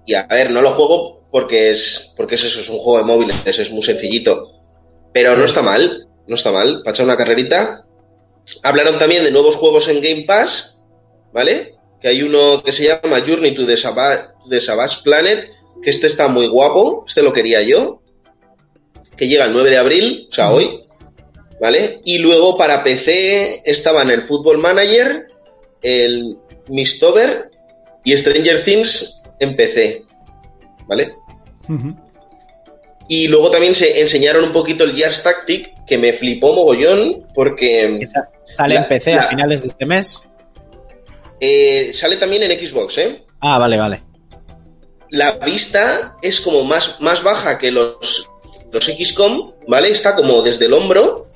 y 0.07 0.15
a 0.15 0.27
ver, 0.27 0.51
no 0.51 0.61
lo 0.63 0.73
juego 0.75 1.20
porque 1.31 1.71
es, 1.71 2.13
porque 2.17 2.35
es 2.35 2.45
eso, 2.45 2.61
es 2.61 2.69
un 2.69 2.79
juego 2.79 2.99
de 2.99 3.05
móviles, 3.05 3.59
es 3.59 3.71
muy 3.71 3.83
sencillito. 3.83 4.53
Pero 5.13 5.37
no 5.37 5.45
está 5.45 5.63
mal, 5.63 6.09
no 6.27 6.35
está 6.35 6.53
mal, 6.53 6.83
para 6.83 6.93
echar 6.93 7.07
una 7.07 7.17
carrerita. 7.17 7.85
Hablaron 8.63 8.99
también 8.99 9.25
de 9.25 9.31
nuevos 9.31 9.57
juegos 9.57 9.89
en 9.89 10.01
Game 10.01 10.25
Pass, 10.27 10.81
¿vale? 11.33 11.75
Que 12.01 12.09
hay 12.09 12.23
uno 12.23 12.63
que 12.63 12.73
se 12.73 12.87
llama 12.87 13.23
Journey 13.27 13.55
to 13.55 13.67
the, 13.67 13.77
Savage 13.77 15.03
Planet, 15.05 15.51
que 15.83 15.91
este 15.91 16.07
está 16.07 16.29
muy 16.29 16.49
guapo, 16.49 17.05
este 17.07 17.23
lo 17.23 17.33
quería 17.33 17.63
yo, 17.63 18.03
que 19.17 19.29
llega 19.29 19.45
el 19.45 19.53
9 19.53 19.71
de 19.71 19.77
abril, 19.77 20.29
o 20.31 20.35
sea, 20.35 20.51
hoy, 20.51 20.81
¿vale? 21.61 22.01
Y 22.05 22.19
luego 22.19 22.57
para 22.57 22.83
PC 22.83 23.63
estaban 23.65 24.11
el 24.11 24.23
Football 24.23 24.59
Manager, 24.59 25.27
el 25.83 26.37
Mistover 26.69 27.51
y 28.05 28.17
Stranger 28.17 28.65
Things 28.65 29.21
en 29.41 29.57
PC, 29.57 30.05
¿vale? 30.91 31.15
Y 33.09 33.27
luego 33.29 33.51
también 33.51 33.75
se 33.75 34.01
enseñaron 34.01 34.45
un 34.45 34.53
poquito 34.53 34.85
el 34.85 34.95
Gears 34.95 35.23
Tactic, 35.23 35.85
que 35.87 35.97
me 35.99 36.13
flipó 36.13 36.53
mogollón, 36.55 37.25
porque 37.35 37.97
Que 38.01 38.07
sa- 38.07 38.29
Sale 38.45 38.75
La- 38.75 38.83
en 38.83 38.89
PC 38.89 39.15
la- 39.15 39.23
a 39.23 39.29
finales 39.29 39.63
de 39.63 39.69
este 39.69 39.87
mes. 39.87 40.23
eh, 41.41 41.93
sale 41.95 42.17
también 42.17 42.43
en 42.43 42.51
Xbox, 42.69 42.99
¿eh? 42.99 43.25
Ah, 43.41 43.59
vale, 43.59 43.77
vale. 43.79 44.03
La 45.11 45.33
vista 45.39 46.17
es 46.23 46.41
como 46.41 46.63
más, 46.65 47.01
más 47.01 47.23
baja 47.23 47.59
que 47.59 47.71
los, 47.71 48.29
los 48.73 48.85
XCOM, 48.87 49.53
¿vale? 49.67 49.91
Está 49.91 50.15
como 50.15 50.43
desde 50.43 50.67
el 50.67 50.73
hombro, 50.73 51.29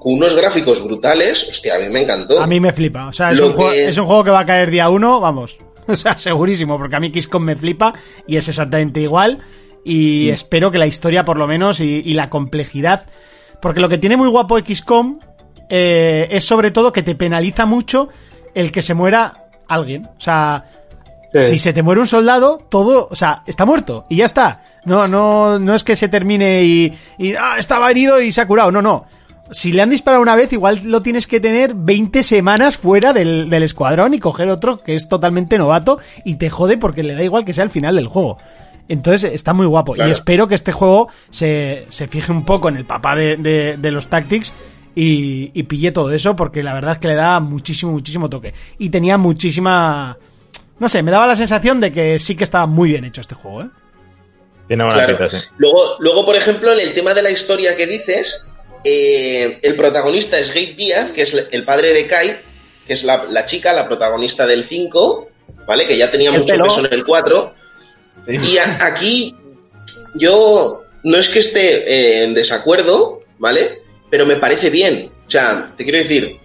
con 0.00 0.14
unos 0.14 0.34
gráficos 0.34 0.82
brutales. 0.82 1.48
Hostia, 1.48 1.76
a 1.76 1.78
mí 1.78 1.88
me 1.88 2.02
encantó. 2.02 2.40
A 2.40 2.46
mí 2.46 2.58
me 2.60 2.72
flipa. 2.72 3.06
O 3.06 3.12
sea, 3.12 3.34
juego, 3.34 3.70
es 3.72 3.96
un 3.96 4.06
juego 4.06 4.24
que 4.24 4.30
va 4.30 4.40
a 4.40 4.46
caer 4.46 4.70
día 4.70 4.88
uno, 4.90 5.20
vamos. 5.20 5.58
O 5.88 5.96
sea, 5.96 6.16
segurísimo, 6.16 6.78
porque 6.78 6.96
a 6.96 7.00
mí 7.00 7.10
XCOM 7.12 7.42
me 7.42 7.56
flipa 7.56 7.92
y 8.26 8.36
es 8.36 8.48
exactamente 8.48 9.00
igual. 9.00 9.38
Y 9.84 10.28
Mm. 10.30 10.34
espero 10.34 10.70
que 10.70 10.78
la 10.78 10.86
historia, 10.86 11.24
por 11.24 11.36
lo 11.38 11.46
menos, 11.46 11.80
y, 11.80 12.02
y 12.04 12.14
la 12.14 12.30
complejidad. 12.30 13.06
Porque 13.60 13.80
lo 13.80 13.88
que 13.88 13.98
tiene 13.98 14.16
muy 14.16 14.28
guapo 14.28 14.58
XCOM 14.58 15.18
eh, 15.68 16.28
es 16.30 16.44
sobre 16.44 16.70
todo 16.70 16.92
que 16.92 17.02
te 17.02 17.14
penaliza 17.14 17.66
mucho 17.66 18.08
el 18.54 18.70
que 18.72 18.82
se 18.82 18.94
muera 18.94 19.46
alguien. 19.68 20.06
O 20.06 20.20
sea, 20.20 20.64
Sí. 21.34 21.40
si 21.52 21.58
se 21.60 21.72
te 21.72 21.82
muere 21.82 21.98
un 21.98 22.06
soldado, 22.06 22.58
todo, 22.68 23.08
o 23.10 23.16
sea, 23.16 23.42
está 23.46 23.64
muerto 23.64 24.04
y 24.10 24.16
ya 24.16 24.26
está. 24.26 24.60
No, 24.84 25.08
no, 25.08 25.58
no 25.58 25.74
es 25.74 25.82
que 25.82 25.96
se 25.96 26.08
termine 26.08 26.62
y, 26.62 26.92
y 27.16 27.34
ah, 27.34 27.54
estaba 27.58 27.90
herido 27.90 28.20
y 28.20 28.30
se 28.32 28.42
ha 28.42 28.46
curado. 28.46 28.70
No, 28.70 28.82
no. 28.82 29.06
Si 29.50 29.72
le 29.72 29.82
han 29.82 29.90
disparado 29.90 30.22
una 30.22 30.34
vez, 30.36 30.52
igual 30.52 30.80
lo 30.84 31.02
tienes 31.02 31.26
que 31.26 31.40
tener 31.40 31.74
20 31.74 32.22
semanas 32.22 32.78
fuera 32.78 33.12
del, 33.12 33.50
del 33.50 33.62
escuadrón 33.64 34.14
y 34.14 34.18
coger 34.18 34.48
otro 34.48 34.78
que 34.78 34.94
es 34.94 35.08
totalmente 35.08 35.58
novato 35.58 35.98
y 36.24 36.36
te 36.36 36.48
jode 36.48 36.78
porque 36.78 37.02
le 37.02 37.14
da 37.14 37.22
igual 37.22 37.44
que 37.44 37.52
sea 37.52 37.64
el 37.64 37.70
final 37.70 37.96
del 37.96 38.06
juego. 38.06 38.38
Entonces 38.88 39.32
está 39.32 39.52
muy 39.52 39.66
guapo. 39.66 39.92
Claro. 39.94 40.08
Y 40.08 40.12
espero 40.12 40.48
que 40.48 40.54
este 40.54 40.72
juego 40.72 41.08
se, 41.30 41.86
se 41.88 42.08
fije 42.08 42.32
un 42.32 42.44
poco 42.44 42.68
en 42.68 42.76
el 42.76 42.84
papá 42.86 43.14
de, 43.14 43.36
de- 43.36 43.76
de 43.76 43.90
los 43.90 44.08
Tactics 44.08 44.54
y, 44.94 45.50
y 45.54 45.62
pille 45.64 45.92
todo 45.92 46.10
eso 46.12 46.34
porque 46.34 46.62
la 46.62 46.72
verdad 46.74 46.92
es 46.94 46.98
que 46.98 47.08
le 47.08 47.14
da 47.14 47.38
muchísimo, 47.40 47.92
muchísimo 47.92 48.30
toque. 48.30 48.54
Y 48.78 48.88
tenía 48.90 49.18
muchísima... 49.18 50.16
No 50.78 50.88
sé, 50.88 51.02
me 51.02 51.10
daba 51.10 51.26
la 51.26 51.36
sensación 51.36 51.78
de 51.80 51.92
que 51.92 52.18
sí 52.18 52.34
que 52.36 52.44
estaba 52.44 52.66
muy 52.66 52.88
bien 52.90 53.04
hecho 53.04 53.20
este 53.20 53.34
juego, 53.34 53.62
¿eh? 53.62 53.68
Tiene 54.66 54.84
buena 54.84 55.04
Claro. 55.04 55.16
pinta, 55.18 55.38
sí. 55.38 55.46
Luego, 55.58 55.78
luego, 56.00 56.24
por 56.24 56.34
ejemplo, 56.36 56.72
en 56.72 56.80
el 56.80 56.94
tema 56.94 57.12
de 57.14 57.22
la 57.22 57.30
historia 57.30 57.76
que 57.76 57.86
dices, 57.86 58.48
eh, 58.84 59.58
el 59.62 59.76
protagonista 59.76 60.38
es 60.38 60.48
Gabe 60.52 60.74
Díaz, 60.74 61.12
que 61.12 61.22
es 61.22 61.34
el 61.50 61.64
padre 61.64 61.92
de 61.92 62.06
Kai, 62.06 62.36
que 62.86 62.92
es 62.94 63.04
la, 63.04 63.24
la 63.28 63.46
chica, 63.46 63.72
la 63.72 63.86
protagonista 63.86 64.46
del 64.46 64.64
5, 64.64 65.28
¿vale? 65.66 65.86
Que 65.86 65.96
ya 65.96 66.10
tenía 66.10 66.30
El 66.30 66.40
mucho 66.40 66.54
pelo. 66.54 66.64
peso 66.64 66.84
en 66.86 66.92
el 66.92 67.04
4. 67.04 67.54
Sí. 68.26 68.36
Y 68.52 68.58
a- 68.58 68.84
aquí 68.84 69.34
yo 70.14 70.82
no 71.04 71.16
es 71.18 71.28
que 71.28 71.40
esté 71.40 71.90
eh, 71.92 72.24
en 72.24 72.34
desacuerdo, 72.34 73.20
¿vale? 73.38 73.82
Pero 74.10 74.26
me 74.26 74.36
parece 74.36 74.70
bien. 74.70 75.10
O 75.26 75.30
sea, 75.30 75.72
te 75.76 75.84
quiero 75.84 75.98
decir, 75.98 76.36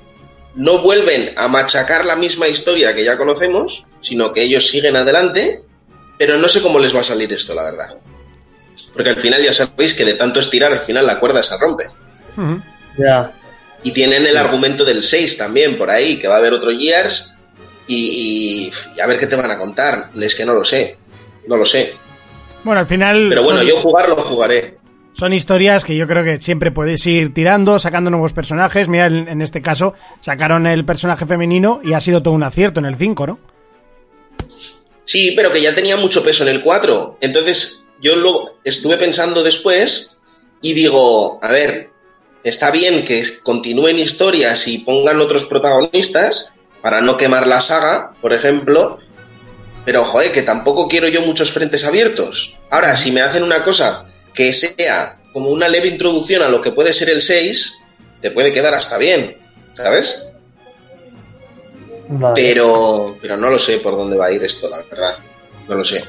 no 0.56 0.80
vuelven 0.80 1.34
a 1.36 1.48
machacar 1.48 2.06
la 2.06 2.16
misma 2.16 2.48
historia 2.48 2.94
que 2.96 3.04
ya 3.04 3.18
conocemos, 3.18 3.86
sino 4.02 4.32
que 4.32 4.44
ellos 4.44 4.68
siguen 4.68 4.96
adelante, 4.96 5.62
pero 6.18 6.38
no 6.38 6.48
sé 6.48 6.62
cómo 6.62 6.80
les 6.80 6.96
va 6.96 7.02
a 7.02 7.04
salir 7.04 7.32
esto, 7.34 7.54
la 7.54 7.64
verdad. 7.64 7.98
Porque 8.94 9.10
al 9.10 9.22
final 9.22 9.44
ya 9.44 9.54
sabéis 9.54 9.94
que 9.94 10.06
de 10.06 10.14
tanto 10.14 10.40
estirar, 10.40 10.72
al 10.72 10.86
final 10.86 11.06
la 11.06 11.20
cuerda 11.20 11.44
se 11.44 11.58
rompe. 11.58 11.86
Ya. 12.98 13.32
Y 13.84 13.92
tienen 13.92 14.26
el 14.26 14.38
argumento 14.38 14.84
del 14.84 15.04
6 15.04 15.38
también 15.38 15.78
por 15.78 15.90
ahí, 15.90 16.18
que 16.20 16.28
va 16.28 16.36
a 16.36 16.38
haber 16.40 16.54
otro 16.54 16.72
Gears 16.72 17.34
y, 17.88 17.96
y- 18.68 18.72
y 18.96 19.00
a 19.00 19.06
ver 19.08 19.20
qué 19.20 19.28
te 19.28 19.36
van 19.36 19.52
a 19.52 19.58
contar. 19.58 20.10
Es 20.20 20.36
que 20.36 20.46
no 20.46 20.54
lo 20.54 20.64
sé, 20.66 20.98
no 21.48 21.58
lo 21.58 21.66
sé. 21.66 21.94
Bueno, 22.64 22.80
al 22.82 22.88
final 22.88 23.28
Pero 23.30 23.44
bueno, 23.44 23.60
son, 23.60 23.68
yo 23.70 23.78
jugarlo 23.78 24.16
jugaré. 24.24 24.78
son 25.14 25.32
historias 25.32 25.86
que 25.86 25.96
yo 25.96 26.06
creo 26.08 26.24
que 26.24 26.40
siempre 26.40 26.72
puedes 26.72 27.06
ir 27.06 27.34
tirando, 27.34 27.78
sacando 27.80 28.10
nuevos 28.10 28.34
personajes. 28.34 28.90
Mira, 28.90 29.06
en, 29.06 29.28
en 29.30 29.42
este 29.42 29.62
caso 29.62 29.94
sacaron 30.22 30.66
el 30.68 30.84
personaje 30.84 31.26
femenino 31.26 31.80
y 31.84 31.94
ha 31.94 32.00
sido 32.00 32.22
todo 32.24 32.34
un 32.34 32.44
acierto 32.44 32.80
en 32.80 32.88
el 32.88 32.96
5, 32.96 33.28
¿no? 33.28 33.40
Sí, 35.06 35.32
pero 35.36 35.52
que 35.54 35.62
ya 35.62 35.74
tenía 35.74 35.96
mucho 35.96 36.24
peso 36.24 36.44
en 36.44 36.50
el 36.50 36.62
4. 36.64 37.18
Entonces, 37.22 37.86
yo 38.02 38.16
luego 38.18 38.58
estuve 38.64 38.98
pensando 38.98 39.44
después 39.44 40.12
y 40.62 40.74
digo, 40.74 41.40
a 41.42 41.52
ver, 41.52 41.90
está 42.50 42.72
bien 42.72 43.06
que 43.06 43.24
continúen 43.44 44.00
historias 44.00 44.68
y 44.68 44.80
pongan 44.80 45.20
otros 45.20 45.46
protagonistas 45.46 46.54
para 46.82 47.02
no 47.02 47.18
quemar 47.18 47.48
la 47.48 47.62
saga, 47.62 48.12
por 48.22 48.34
ejemplo, 48.34 49.00
pero 49.86 50.06
joder, 50.06 50.32
que 50.32 50.44
tampoco 50.44 50.88
quiero 50.88 51.08
yo 51.08 51.22
muchos 51.22 51.52
frentes 51.52 51.84
abiertos. 51.86 52.56
Ahora, 52.70 52.96
si 52.96 53.12
me 53.12 53.22
hacen 53.22 53.44
una 53.44 53.64
cosa 53.64 54.06
que 54.34 54.54
sea 54.54 55.16
como 55.34 55.50
una 55.50 55.68
leve 55.68 55.88
introducción 55.88 56.44
a 56.44 56.50
lo 56.50 56.62
que 56.62 56.72
puede 56.72 56.94
ser 56.94 57.10
el 57.10 57.22
6, 57.22 57.84
te 58.22 58.32
puede 58.32 58.54
quedar 58.54 58.74
hasta 58.74 58.98
bien. 58.98 59.48
¿sabes? 59.78 60.26
Vale. 62.10 62.34
Pero, 62.36 63.18
pero 63.22 63.38
no 63.38 63.50
lo 63.50 63.60
sé 63.60 63.80
por 63.80 63.96
dónde 63.96 64.18
va 64.18 64.28
a 64.28 64.32
ir 64.32 64.44
esto, 64.44 64.70
la 64.70 64.78
verdad. 64.78 65.18
No 65.68 65.76
lo 65.76 65.86
sé. 65.86 66.04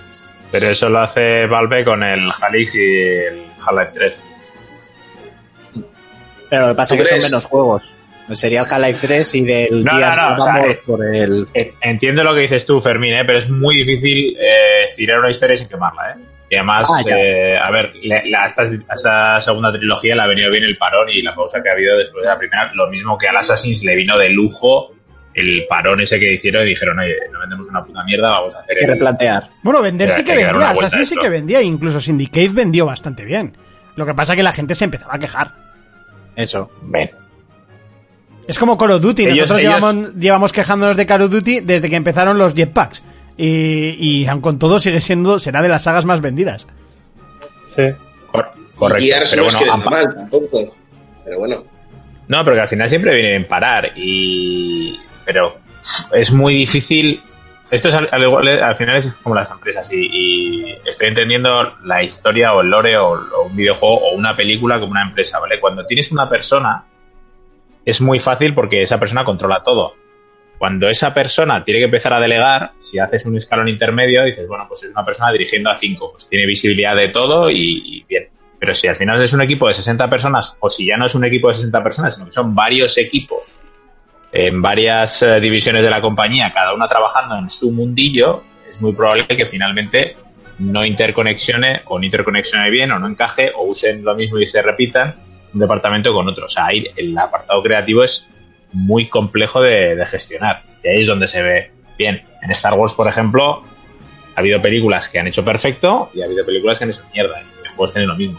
Pero 0.51 0.71
eso 0.71 0.89
lo 0.89 1.01
hace 1.01 1.47
Valve 1.47 1.85
con 1.85 2.03
el 2.03 2.31
Halix 2.41 2.75
y 2.75 2.81
el 2.81 3.43
Half-Life 3.61 3.93
3. 3.95 4.23
Pero 6.51 6.63
lo 6.63 6.69
que 6.69 6.75
pasa 6.75 6.95
¿Tú 6.97 7.03
es 7.03 7.09
que 7.09 7.15
son 7.17 7.23
menos 7.25 7.45
juegos. 7.45 7.93
Sería 8.33 8.61
el 8.61 8.67
Half-Life 8.71 9.07
3 9.07 9.35
y 9.37 9.45
del 9.45 9.85
No, 9.85 9.91
Gears 9.91 10.17
no, 10.19 10.29
no, 10.31 10.37
o 10.37 10.41
sea, 10.43 10.53
vamos 10.55 10.79
por 10.81 11.03
el... 11.15 11.47
Eh, 11.55 11.73
Entiendo 11.81 12.23
lo 12.25 12.35
que 12.35 12.41
dices 12.43 12.67
tú, 12.67 12.79
Fermín, 12.81 13.15
¿eh? 13.15 13.25
pero 13.25 13.39
es 13.39 13.49
muy 13.49 13.77
difícil 13.77 14.37
eh, 14.39 14.85
estirar 14.85 15.21
una 15.21 15.31
historia 15.31 15.57
sin 15.57 15.67
quemarla. 15.67 16.11
¿eh? 16.11 16.15
Y 16.51 16.55
además, 16.57 16.89
Ah, 16.95 17.03
ya. 17.07 17.17
eh, 17.19 17.57
a 17.59 17.71
ver, 17.71 17.93
la- 18.03 18.43
a 18.43 18.47
esta, 18.47 19.41
segunda 19.41 19.73
trilogía 19.73 20.15
le 20.15 20.23
ha 20.23 20.27
venido 20.27 20.51
bien 20.51 20.65
el 20.65 20.77
parón 20.77 21.09
y 21.09 21.23
la 21.23 21.35
pausa 21.35 21.63
que 21.63 21.71
ha 21.71 21.73
habido 21.73 21.97
después 21.97 22.23
de 22.25 22.29
la 22.31 22.39
primera. 22.39 22.71
Lo 22.75 22.91
mismo 22.91 23.17
que 23.17 23.29
al 23.29 23.37
Assassin's 23.39 23.83
le 23.85 23.95
vino 23.97 24.19
de 24.19 24.29
lujo 24.29 24.93
el 25.35 25.65
parón 25.69 26.01
ese 26.01 26.19
que 26.21 26.33
hicieron 26.35 26.65
y 26.65 26.71
dijeron, 26.71 26.99
oye, 26.99 27.15
no 27.33 27.41
vendemos 27.41 27.69
una 27.69 27.83
puta 27.83 28.03
mierda, 28.05 28.29
vamos 28.31 28.55
a 28.57 28.59
hacer 28.61 28.73
Hay 28.73 28.79
que 28.81 28.85
el... 28.85 28.91
replantear. 28.91 29.49
Bueno, 29.63 29.81
vender 29.81 30.11
sí 30.11 30.23
que 30.25 30.35
que 30.37 30.45
vendía, 30.45 30.71
Assassin 30.71 31.07
sí 31.07 31.17
que 31.17 31.29
vendía, 31.31 31.63
incluso 31.63 31.99
Syndicate 32.01 32.51
vendió 32.53 32.85
bastante 32.85 33.25
bien. 33.25 33.57
Lo 33.97 34.05
que 34.05 34.15
pasa 34.15 34.33
es 34.35 34.37
que 34.37 34.43
la 34.43 34.53
gente 34.53 34.75
se 34.75 34.85
empezaba 34.85 35.15
a 35.15 35.19
quejar. 35.19 35.53
Eso. 36.39 36.71
Ven. 36.83 37.11
Es 38.47 38.59
como 38.59 38.79
Call 38.79 38.93
of 38.93 39.03
Duty. 39.03 39.25
Ellos- 39.25 39.41
Nosotros 39.51 39.61
ellos- 39.61 39.75
Llevamos, 39.75 40.15
llevamos 40.15 40.53
quejándonos 40.53 40.97
de 40.97 41.05
Call 41.07 41.23
of 41.23 41.31
Duty 41.31 41.61
desde 41.61 41.91
que 41.91 41.97
empezaron 41.97 42.39
los 42.39 42.55
jetpacks. 42.55 43.03
Y, 43.37 43.97
y 43.99 44.27
aun 44.27 44.41
con 44.41 44.59
todo 44.59 44.79
sigue 44.79 45.01
siendo, 45.01 45.39
será 45.39 45.61
de 45.63 45.69
las 45.69 45.83
sagas 45.83 46.05
más 46.05 46.21
vendidas. 46.21 46.67
Sí. 47.77 47.83
Cor- 48.33 48.51
correcto. 48.77 49.05
Y 49.05 49.11
pero 49.31 49.43
no 49.43 49.49
es 49.49 49.55
bueno, 49.55 49.73
venda 49.73 49.85
pa- 49.85 49.91
mal 49.91 50.15
tampoco. 50.15 50.75
Pero 51.25 51.39
bueno. 51.39 51.65
No, 52.29 52.45
pero 52.45 52.57
que 52.57 52.63
al 52.63 52.69
final 52.69 52.89
siempre 52.89 53.15
viene 53.15 53.35
en 53.35 53.47
parar 53.47 53.91
y... 53.97 54.99
Pero 55.25 55.59
es 56.13 56.33
muy 56.33 56.55
difícil... 56.55 57.21
Esto 57.71 57.89
es 57.89 57.95
al, 57.95 58.09
al 58.11 58.23
igual- 58.23 58.49
al 58.63 58.77
final 58.77 58.97
es 58.97 59.13
como 59.23 59.35
las 59.35 59.51
empresas 59.51 59.93
y, 59.93 60.07
y 60.11 60.77
estoy 60.87 61.09
entendiendo 61.09 61.75
la 61.85 62.03
historia 62.03 62.55
o 62.55 62.63
el 62.63 62.69
lore 62.71 62.97
o, 62.97 63.13
un 63.45 63.55
videojuego 63.55 63.97
o 64.09 64.15
una 64.15 64.35
película 64.35 64.81
como 64.81 64.93
una 64.93 65.03
empresa, 65.03 65.39
¿vale? 65.39 65.61
Cuando 65.61 65.85
tienes 65.85 66.11
una 66.11 66.29
persona 66.29 66.85
es 67.85 68.01
muy 68.01 68.19
fácil 68.19 68.55
porque 68.55 68.81
esa 68.83 68.99
persona 68.99 69.25
controla 69.25 69.63
todo. 69.63 69.95
Cuando 70.59 70.89
esa 70.89 71.13
persona 71.15 71.63
tiene 71.63 71.81
que 71.81 71.85
empezar 71.85 72.13
a 72.15 72.21
delegar, 72.21 72.73
si 72.81 72.99
haces 72.99 73.25
un 73.27 73.37
escalón 73.37 73.69
intermedio, 73.69 74.25
dices, 74.25 74.49
bueno, 74.49 74.65
pues 74.67 74.83
es 74.85 74.91
una 74.91 75.05
persona 75.05 75.31
dirigiendo 75.31 75.71
a 75.71 75.77
cinco, 75.77 76.11
pues 76.13 76.27
tiene 76.29 76.47
visibilidad 76.47 76.97
de 76.97 77.09
todo 77.11 77.51
y, 77.51 77.83
y 77.85 78.05
bien. 78.09 78.29
Pero 78.59 78.75
si 78.75 78.89
al 78.89 78.97
final 78.97 79.23
es 79.23 79.33
un 79.35 79.41
equipo 79.43 79.69
de 79.69 79.75
60 79.75 80.11
personas, 80.11 80.57
o 80.59 80.69
si 80.69 80.87
ya 80.87 80.97
no 80.97 81.07
es 81.07 81.15
un 81.15 81.25
equipo 81.25 81.49
de 81.49 81.55
60 81.55 81.83
personas, 81.85 82.15
sino 82.15 82.27
que 82.27 82.33
son 82.33 82.55
varios 82.57 82.99
equipos 82.99 83.55
en 84.33 84.61
varias 84.61 85.23
eh, 85.23 85.41
divisiones 85.41 85.83
de 85.83 85.91
la 85.91 86.01
compañía, 86.01 86.53
cada 86.53 86.75
una 86.75 86.89
trabajando 86.89 87.37
en 87.39 87.49
su 87.51 87.73
mundillo, 87.73 88.43
es 88.69 88.81
muy 88.81 88.93
probable 88.93 89.27
que 89.27 89.47
finalmente 89.47 90.17
no 90.59 90.85
interconexione 90.85 91.83
o 91.87 91.99
no 91.99 92.05
interconexione 92.05 92.69
bien 92.71 92.91
o 92.93 92.99
no 92.99 93.09
encaje 93.09 93.53
o 93.57 93.65
usen 93.65 94.05
lo 94.05 94.15
mismo 94.15 94.39
y 94.39 94.47
se 94.47 94.61
repitan 94.61 95.15
un 95.55 95.61
departamento 95.61 96.13
con 96.13 96.29
otro. 96.29 96.47
O 96.47 96.49
sea, 96.49 96.67
ahí 96.67 96.87
el 96.97 97.17
apartado 97.17 97.63
creativo 97.63 98.03
es 98.03 98.29
muy 98.73 99.09
complejo 99.09 99.63
de, 99.63 99.97
de 99.97 100.07
gestionar. 100.07 100.63
Y 100.83 100.89
ahí 100.89 101.01
es 101.01 101.07
donde 101.07 101.27
se 101.27 101.43
ve 101.43 101.73
bien. 101.97 102.23
En 102.43 102.51
Star 102.51 102.75
Wars, 102.75 102.95
por 102.95 103.09
ejemplo, 103.09 103.63
ha 104.35 104.41
habido 104.41 104.61
películas 104.61 105.09
que 105.09 105.19
han 105.19 105.27
hecho 105.27 105.45
perfecto 105.45 106.11
y 106.13 106.23
ha 106.23 106.27
habido 106.27 106.45
películas 106.45 106.79
que 106.79 106.85
han 106.85 106.91
hecho 106.91 107.03
mierda. 107.13 107.41
Y 107.41 107.65
los 107.65 107.75
juegos 107.75 107.93
tienen 107.93 108.09
lo 108.09 108.17
mismo. 108.17 108.39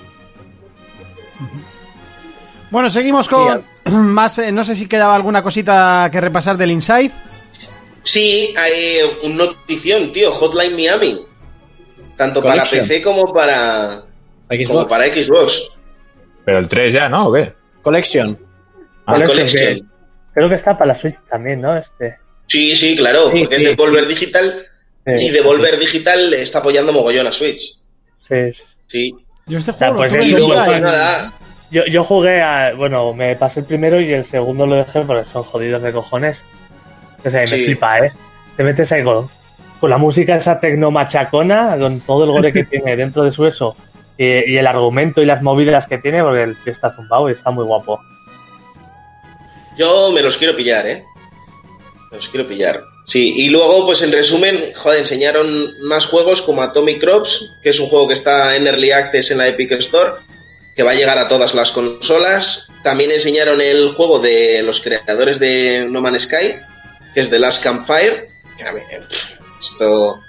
Bueno, 2.69 2.89
seguimos 2.89 3.27
con 3.27 3.63
más. 3.93 4.37
eh, 4.39 4.51
no 4.51 4.63
sé 4.63 4.75
si 4.75 4.87
quedaba 4.87 5.15
alguna 5.15 5.41
cosita 5.43 6.09
que 6.11 6.21
repasar 6.21 6.57
del 6.57 6.71
Inside. 6.71 7.11
Sí, 8.03 8.53
hay 8.57 8.97
un 9.23 9.37
notición, 9.37 10.11
tío. 10.11 10.31
Hotline 10.33 10.75
Miami. 10.75 11.19
Tanto 12.17 12.41
para. 12.41 12.63
PC 12.63 13.01
como 13.01 13.31
para, 13.33 14.03
como 14.47 14.63
Xbox. 14.81 14.89
para 14.89 15.05
Xbox. 15.13 15.69
Pero 16.45 16.57
el 16.59 16.67
3 16.67 16.93
ya, 16.93 17.09
¿no? 17.09 17.27
¿O 17.27 17.33
qué? 17.33 17.53
Collection. 17.81 18.37
Ah, 19.05 19.15
El 19.17 19.27
Collection, 19.27 19.47
Collection. 19.47 19.75
que- 19.79 19.89
Creo 20.33 20.47
que 20.49 20.55
está 20.55 20.77
para 20.77 20.93
la 20.93 20.95
Switch 20.95 21.15
también, 21.29 21.59
¿no? 21.61 21.75
Este. 21.75 22.17
Sí, 22.47 22.75
sí, 22.75 22.95
claro, 22.95 23.31
Sí, 23.31 23.39
porque 23.41 23.47
sí, 23.47 23.55
es 23.55 23.69
de 23.69 23.75
Volver 23.75 24.03
sí. 24.05 24.09
Digital 24.13 24.65
Sí, 25.05 25.13
y 25.17 25.29
de 25.31 25.41
Volver 25.41 25.79
Digital 25.79 26.33
está 26.33 26.59
apoyando 26.59 26.93
mogollón 26.93 27.27
a 27.27 27.31
Switch. 27.31 27.61
Sí. 28.21 28.51
Sí. 28.87 29.15
Yo 29.47 29.57
este 29.57 29.71
sea, 29.73 29.87
juego 29.89 29.95
pues 29.97 30.13
lo 30.13 30.19
tuve 30.19 30.25
es 30.25 30.31
Y 30.31 30.35
luego, 30.35 30.53
nada, 30.79 31.33
Yo, 31.71 31.85
yo 31.85 32.03
jugué 32.03 32.41
a. 32.41 32.73
Bueno, 32.75 33.13
me 33.13 33.35
pasé 33.35 33.59
el 33.61 33.65
primero 33.65 33.99
y 34.01 34.11
el 34.11 34.25
segundo 34.25 34.65
lo 34.65 34.75
dejé 34.75 35.01
porque 35.01 35.23
son 35.25 35.43
jodidos 35.43 35.81
de 35.83 35.91
cojones. 35.91 36.43
O 37.23 37.29
sea, 37.29 37.41
me 37.41 37.47
Sí. 37.47 37.65
flipa, 37.65 37.99
¿eh? 37.99 38.11
Te 38.57 38.63
metes 38.63 38.91
ahí 38.91 39.03
con, 39.03 39.29
con 39.79 39.89
la 39.89 39.97
música 39.97 40.35
esa 40.35 40.59
tecnomachacona, 40.59 41.77
con 41.77 41.99
todo 42.01 42.23
el 42.25 42.31
gore 42.31 42.51
que 42.53 42.63
tiene 42.69 42.95
dentro 42.95 43.23
de 43.23 43.31
su 43.31 43.45
eso, 43.45 43.75
y, 44.17 44.25
y 44.51 44.57
el 44.57 44.65
argumento 44.67 45.21
y 45.21 45.25
las 45.25 45.41
movidas 45.41 45.85
que 45.87 45.97
tiene, 45.99 46.23
porque 46.23 46.43
el 46.43 46.55
tío 46.63 46.73
está 46.73 46.89
zumbado 46.89 47.29
y 47.29 47.33
está 47.33 47.51
muy 47.51 47.65
guapo. 47.65 47.99
yo 49.77 50.11
me 50.11 50.21
los 50.21 50.37
quiero 50.37 50.55
pillar, 50.55 50.85
¿eh? 50.87 51.03
Me 52.11 52.17
los 52.17 52.29
quiero 52.29 52.47
pillar. 52.47 52.81
Sí, 53.05 53.33
y 53.35 53.49
luego, 53.49 53.85
pues 53.85 54.01
en 54.01 54.11
resumen, 54.11 54.71
joder, 54.75 54.99
enseñaron 54.99 55.47
más 55.87 56.05
juegos 56.05 56.41
como 56.41 56.61
Atomic 56.61 56.99
Crops, 56.99 57.51
que 57.63 57.69
es 57.69 57.79
un 57.79 57.87
juego 57.89 58.07
que 58.07 58.13
está 58.13 58.55
en 58.55 58.67
Early 58.67 58.91
Access 58.91 59.31
en 59.31 59.37
la 59.39 59.47
Epic 59.47 59.71
Store, 59.73 60.11
que 60.79 60.83
va 60.83 60.91
a 60.91 60.95
llegar 60.95 61.17
a 61.19 61.27
todas 61.27 61.53
las 61.55 61.73
consolas. 61.73 62.69
También 62.83 63.11
enseñaron 63.11 63.59
el 63.59 63.95
juego 63.95 64.17
de 64.19 64.63
los 64.63 64.79
creadores 64.79 65.37
de 65.37 65.85
No 65.89 65.99
Man's 65.99 66.23
Sky, 66.23 66.55
que 67.13 67.19
es 67.19 67.29
The 67.29 67.37
Last 67.37 67.61
Campfire. 67.61 68.29
eh, 68.57 69.01
Esto 69.59 70.21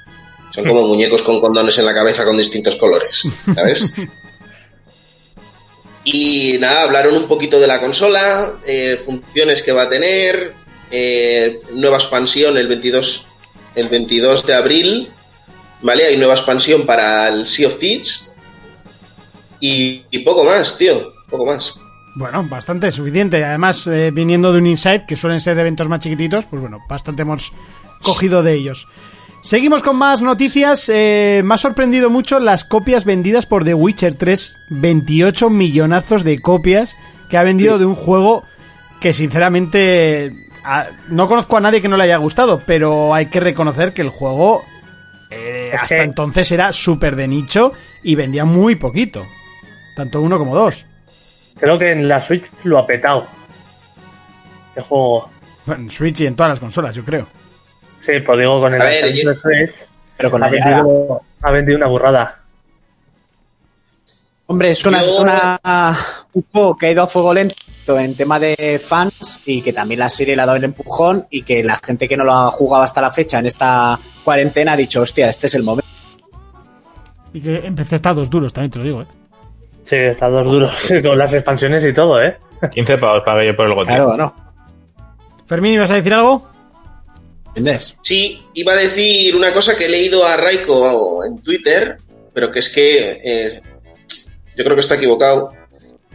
son 0.53 0.65
como 0.65 0.81
muñecos 0.89 1.23
con 1.23 1.41
condones 1.41 1.79
en 1.79 1.85
la 1.87 1.95
cabeza 1.95 2.25
con 2.25 2.37
distintos 2.37 2.75
colores, 2.75 3.23
¿sabes? 3.55 3.85
Y 6.03 6.57
nada, 6.59 6.83
hablaron 6.83 7.15
un 7.15 7.29
poquito 7.29 7.61
de 7.61 7.69
la 7.69 7.79
consola, 7.79 8.55
eh, 8.67 9.03
funciones 9.05 9.63
que 9.63 9.71
va 9.71 9.83
a 9.83 9.89
tener, 9.89 10.55
eh, 10.91 11.61
nueva 11.75 11.99
expansión 11.99 12.57
el 12.57 12.67
22, 12.67 13.25
el 13.77 13.87
22 13.89 14.45
de 14.47 14.55
abril, 14.55 15.11
¿vale? 15.83 16.07
Hay 16.07 16.17
nueva 16.17 16.35
expansión 16.35 16.87
para 16.87 17.29
el 17.29 17.47
Sea 17.47 17.69
of 17.69 17.79
Thieves 17.79 18.30
y, 19.61 20.05
y 20.11 20.19
poco 20.21 20.45
más, 20.45 20.77
tío, 20.79 21.13
poco 21.29 21.47
más. 21.47 21.75
Bueno, 22.17 22.45
bastante 22.49 22.91
suficiente. 22.91 23.45
Además, 23.45 23.87
eh, 23.87 24.11
viniendo 24.13 24.53
de 24.53 24.59
un 24.59 24.67
Inside, 24.67 25.05
que 25.07 25.17
suelen 25.17 25.39
ser 25.41 25.59
eventos 25.59 25.89
más 25.89 26.01
chiquititos, 26.01 26.45
pues 26.47 26.61
bueno, 26.61 26.79
bastante 26.89 27.23
hemos 27.23 27.53
cogido 28.03 28.43
de 28.43 28.55
ellos. 28.55 28.89
Seguimos 29.43 29.83
con 29.83 29.97
más 29.97 30.21
noticias. 30.21 30.89
Eh, 30.93 31.41
me 31.45 31.55
ha 31.55 31.59
sorprendido 31.59 32.11
mucho 32.11 32.41
las 32.41 32.65
copias 32.65 33.05
vendidas 33.05 33.47
por 33.47 33.65
The 33.65 33.75
Witcher 33.75 34.17
3. 34.17 34.59
28 34.71 35.49
millonazos 35.51 36.25
de 36.25 36.41
copias 36.41 36.95
que 37.31 37.37
ha 37.39 37.43
vendido 37.43 37.79
de 37.79 37.87
un 37.87 37.95
juego 37.95 38.43
que 39.01 39.13
sinceramente 39.15 40.35
a- 40.65 40.89
no 41.09 41.27
conozco 41.27 41.57
a 41.57 41.61
nadie 41.61 41.81
que 41.81 41.89
no 41.89 41.97
le 41.97 42.05
haya 42.05 42.17
gustado, 42.19 42.61
pero 42.67 43.15
hay 43.15 43.27
que 43.27 43.41
reconocer 43.41 43.95
que 43.95 44.03
el 44.03 44.11
juego 44.11 44.63
eh, 45.31 45.71
hasta 45.73 45.87
que- 45.87 46.03
entonces 46.03 46.51
era 46.53 46.73
súper 46.73 47.15
de 47.17 47.29
nicho 47.29 47.73
y 48.03 48.17
vendía 48.17 48.45
muy 48.45 48.75
poquito. 48.75 49.25
Tanto 49.97 50.21
uno 50.21 50.39
como 50.39 50.55
dos. 50.55 50.87
Creo 51.59 51.79
que 51.79 51.93
en 51.93 52.09
la 52.09 52.21
Switch 52.21 52.45
lo 52.65 52.79
ha 52.79 52.87
petado. 52.87 53.27
El 54.75 54.83
juego. 54.83 55.31
En 55.67 55.91
Switch 55.91 56.21
y 56.21 56.27
en 56.27 56.35
todas 56.37 56.51
las 56.51 56.61
consolas, 56.61 56.95
yo 56.97 57.05
creo. 57.05 57.27
Sí, 58.01 58.13
pues 58.25 58.39
digo, 58.39 58.61
con 58.61 58.73
el 58.73 58.79
ver, 58.79 59.15
yo- 59.15 59.39
Creed 59.41 59.71
Pero 60.17 60.31
con 60.31 60.43
ha 60.43 60.47
la 60.47 60.53
vendido, 60.53 61.21
ha 61.43 61.51
vendido 61.51 61.77
una 61.79 61.87
burrada. 61.87 62.37
Hombre, 64.47 64.71
es 64.71 64.85
una, 64.85 65.01
Yo- 65.01 65.19
una- 65.21 65.61
un 66.33 66.43
juego 66.51 66.77
que 66.77 66.87
ha 66.87 66.91
ido 66.91 67.03
a 67.03 67.07
fuego 67.07 67.33
lento 67.35 67.55
en 67.99 68.17
tema 68.17 68.41
de 68.41 68.81
fans 68.83 69.43
y 69.47 69.63
que 69.63 69.73
también 69.73 70.01
la 70.01 70.09
serie 70.09 70.35
le 70.35 70.43
ha 70.43 70.47
dado 70.47 70.57
el 70.57 70.65
empujón 70.65 71.27
y 71.31 71.43
que 71.43 71.63
la 71.63 71.77
gente 71.77 72.09
que 72.09 72.17
no 72.17 72.25
lo 72.25 72.33
ha 72.33 72.51
jugado 72.51 72.83
hasta 72.83 73.01
la 73.01 73.11
fecha 73.11 73.39
en 73.39 73.47
esta 73.47 73.99
cuarentena 74.25 74.73
ha 74.73 74.77
dicho, 74.77 75.03
hostia, 75.03 75.29
este 75.29 75.47
es 75.47 75.55
el 75.55 75.63
momento. 75.63 75.89
Y 77.33 77.41
que 77.41 77.57
empecé 77.67 77.95
a 77.95 77.97
estar 77.97 78.15
dos 78.15 78.29
duros, 78.29 78.53
también 78.53 78.71
te 78.73 78.79
lo 78.79 78.85
digo, 78.85 79.03
¿eh? 79.03 79.07
Sí, 79.91 79.97
está 79.97 80.29
dos 80.29 80.49
duros 80.49 80.71
con 81.03 81.19
las 81.19 81.35
expansiones 81.35 81.85
y 81.85 81.93
todo, 81.93 82.23
¿eh? 82.23 82.37
15 82.73 82.97
pavos 82.99 83.25
pagué 83.25 83.49
yo 83.49 83.57
por 83.57 83.67
el 83.67 83.75
GOTY. 83.75 83.87
Claro, 83.89 84.17
¿no? 84.17 84.55
Fermín, 85.49 85.75
¿ibas 85.75 85.91
a 85.91 85.97
decir 85.97 86.15
algo? 86.15 86.49
¿Entiendes? 87.49 87.97
Sí, 88.05 88.41
iba 88.55 88.73
a 88.73 88.77
decir 88.77 89.35
una 89.35 89.53
cosa 89.53 89.77
que 89.77 89.87
he 89.87 89.89
leído 89.89 90.25
a 90.25 90.37
Raiko 90.37 91.25
en 91.25 91.43
Twitter, 91.43 91.97
pero 92.33 92.53
que 92.53 92.61
es 92.61 92.69
que 92.69 93.21
eh, 93.25 93.63
yo 94.57 94.63
creo 94.63 94.77
que 94.77 94.83
está 94.83 94.95
equivocado, 94.95 95.55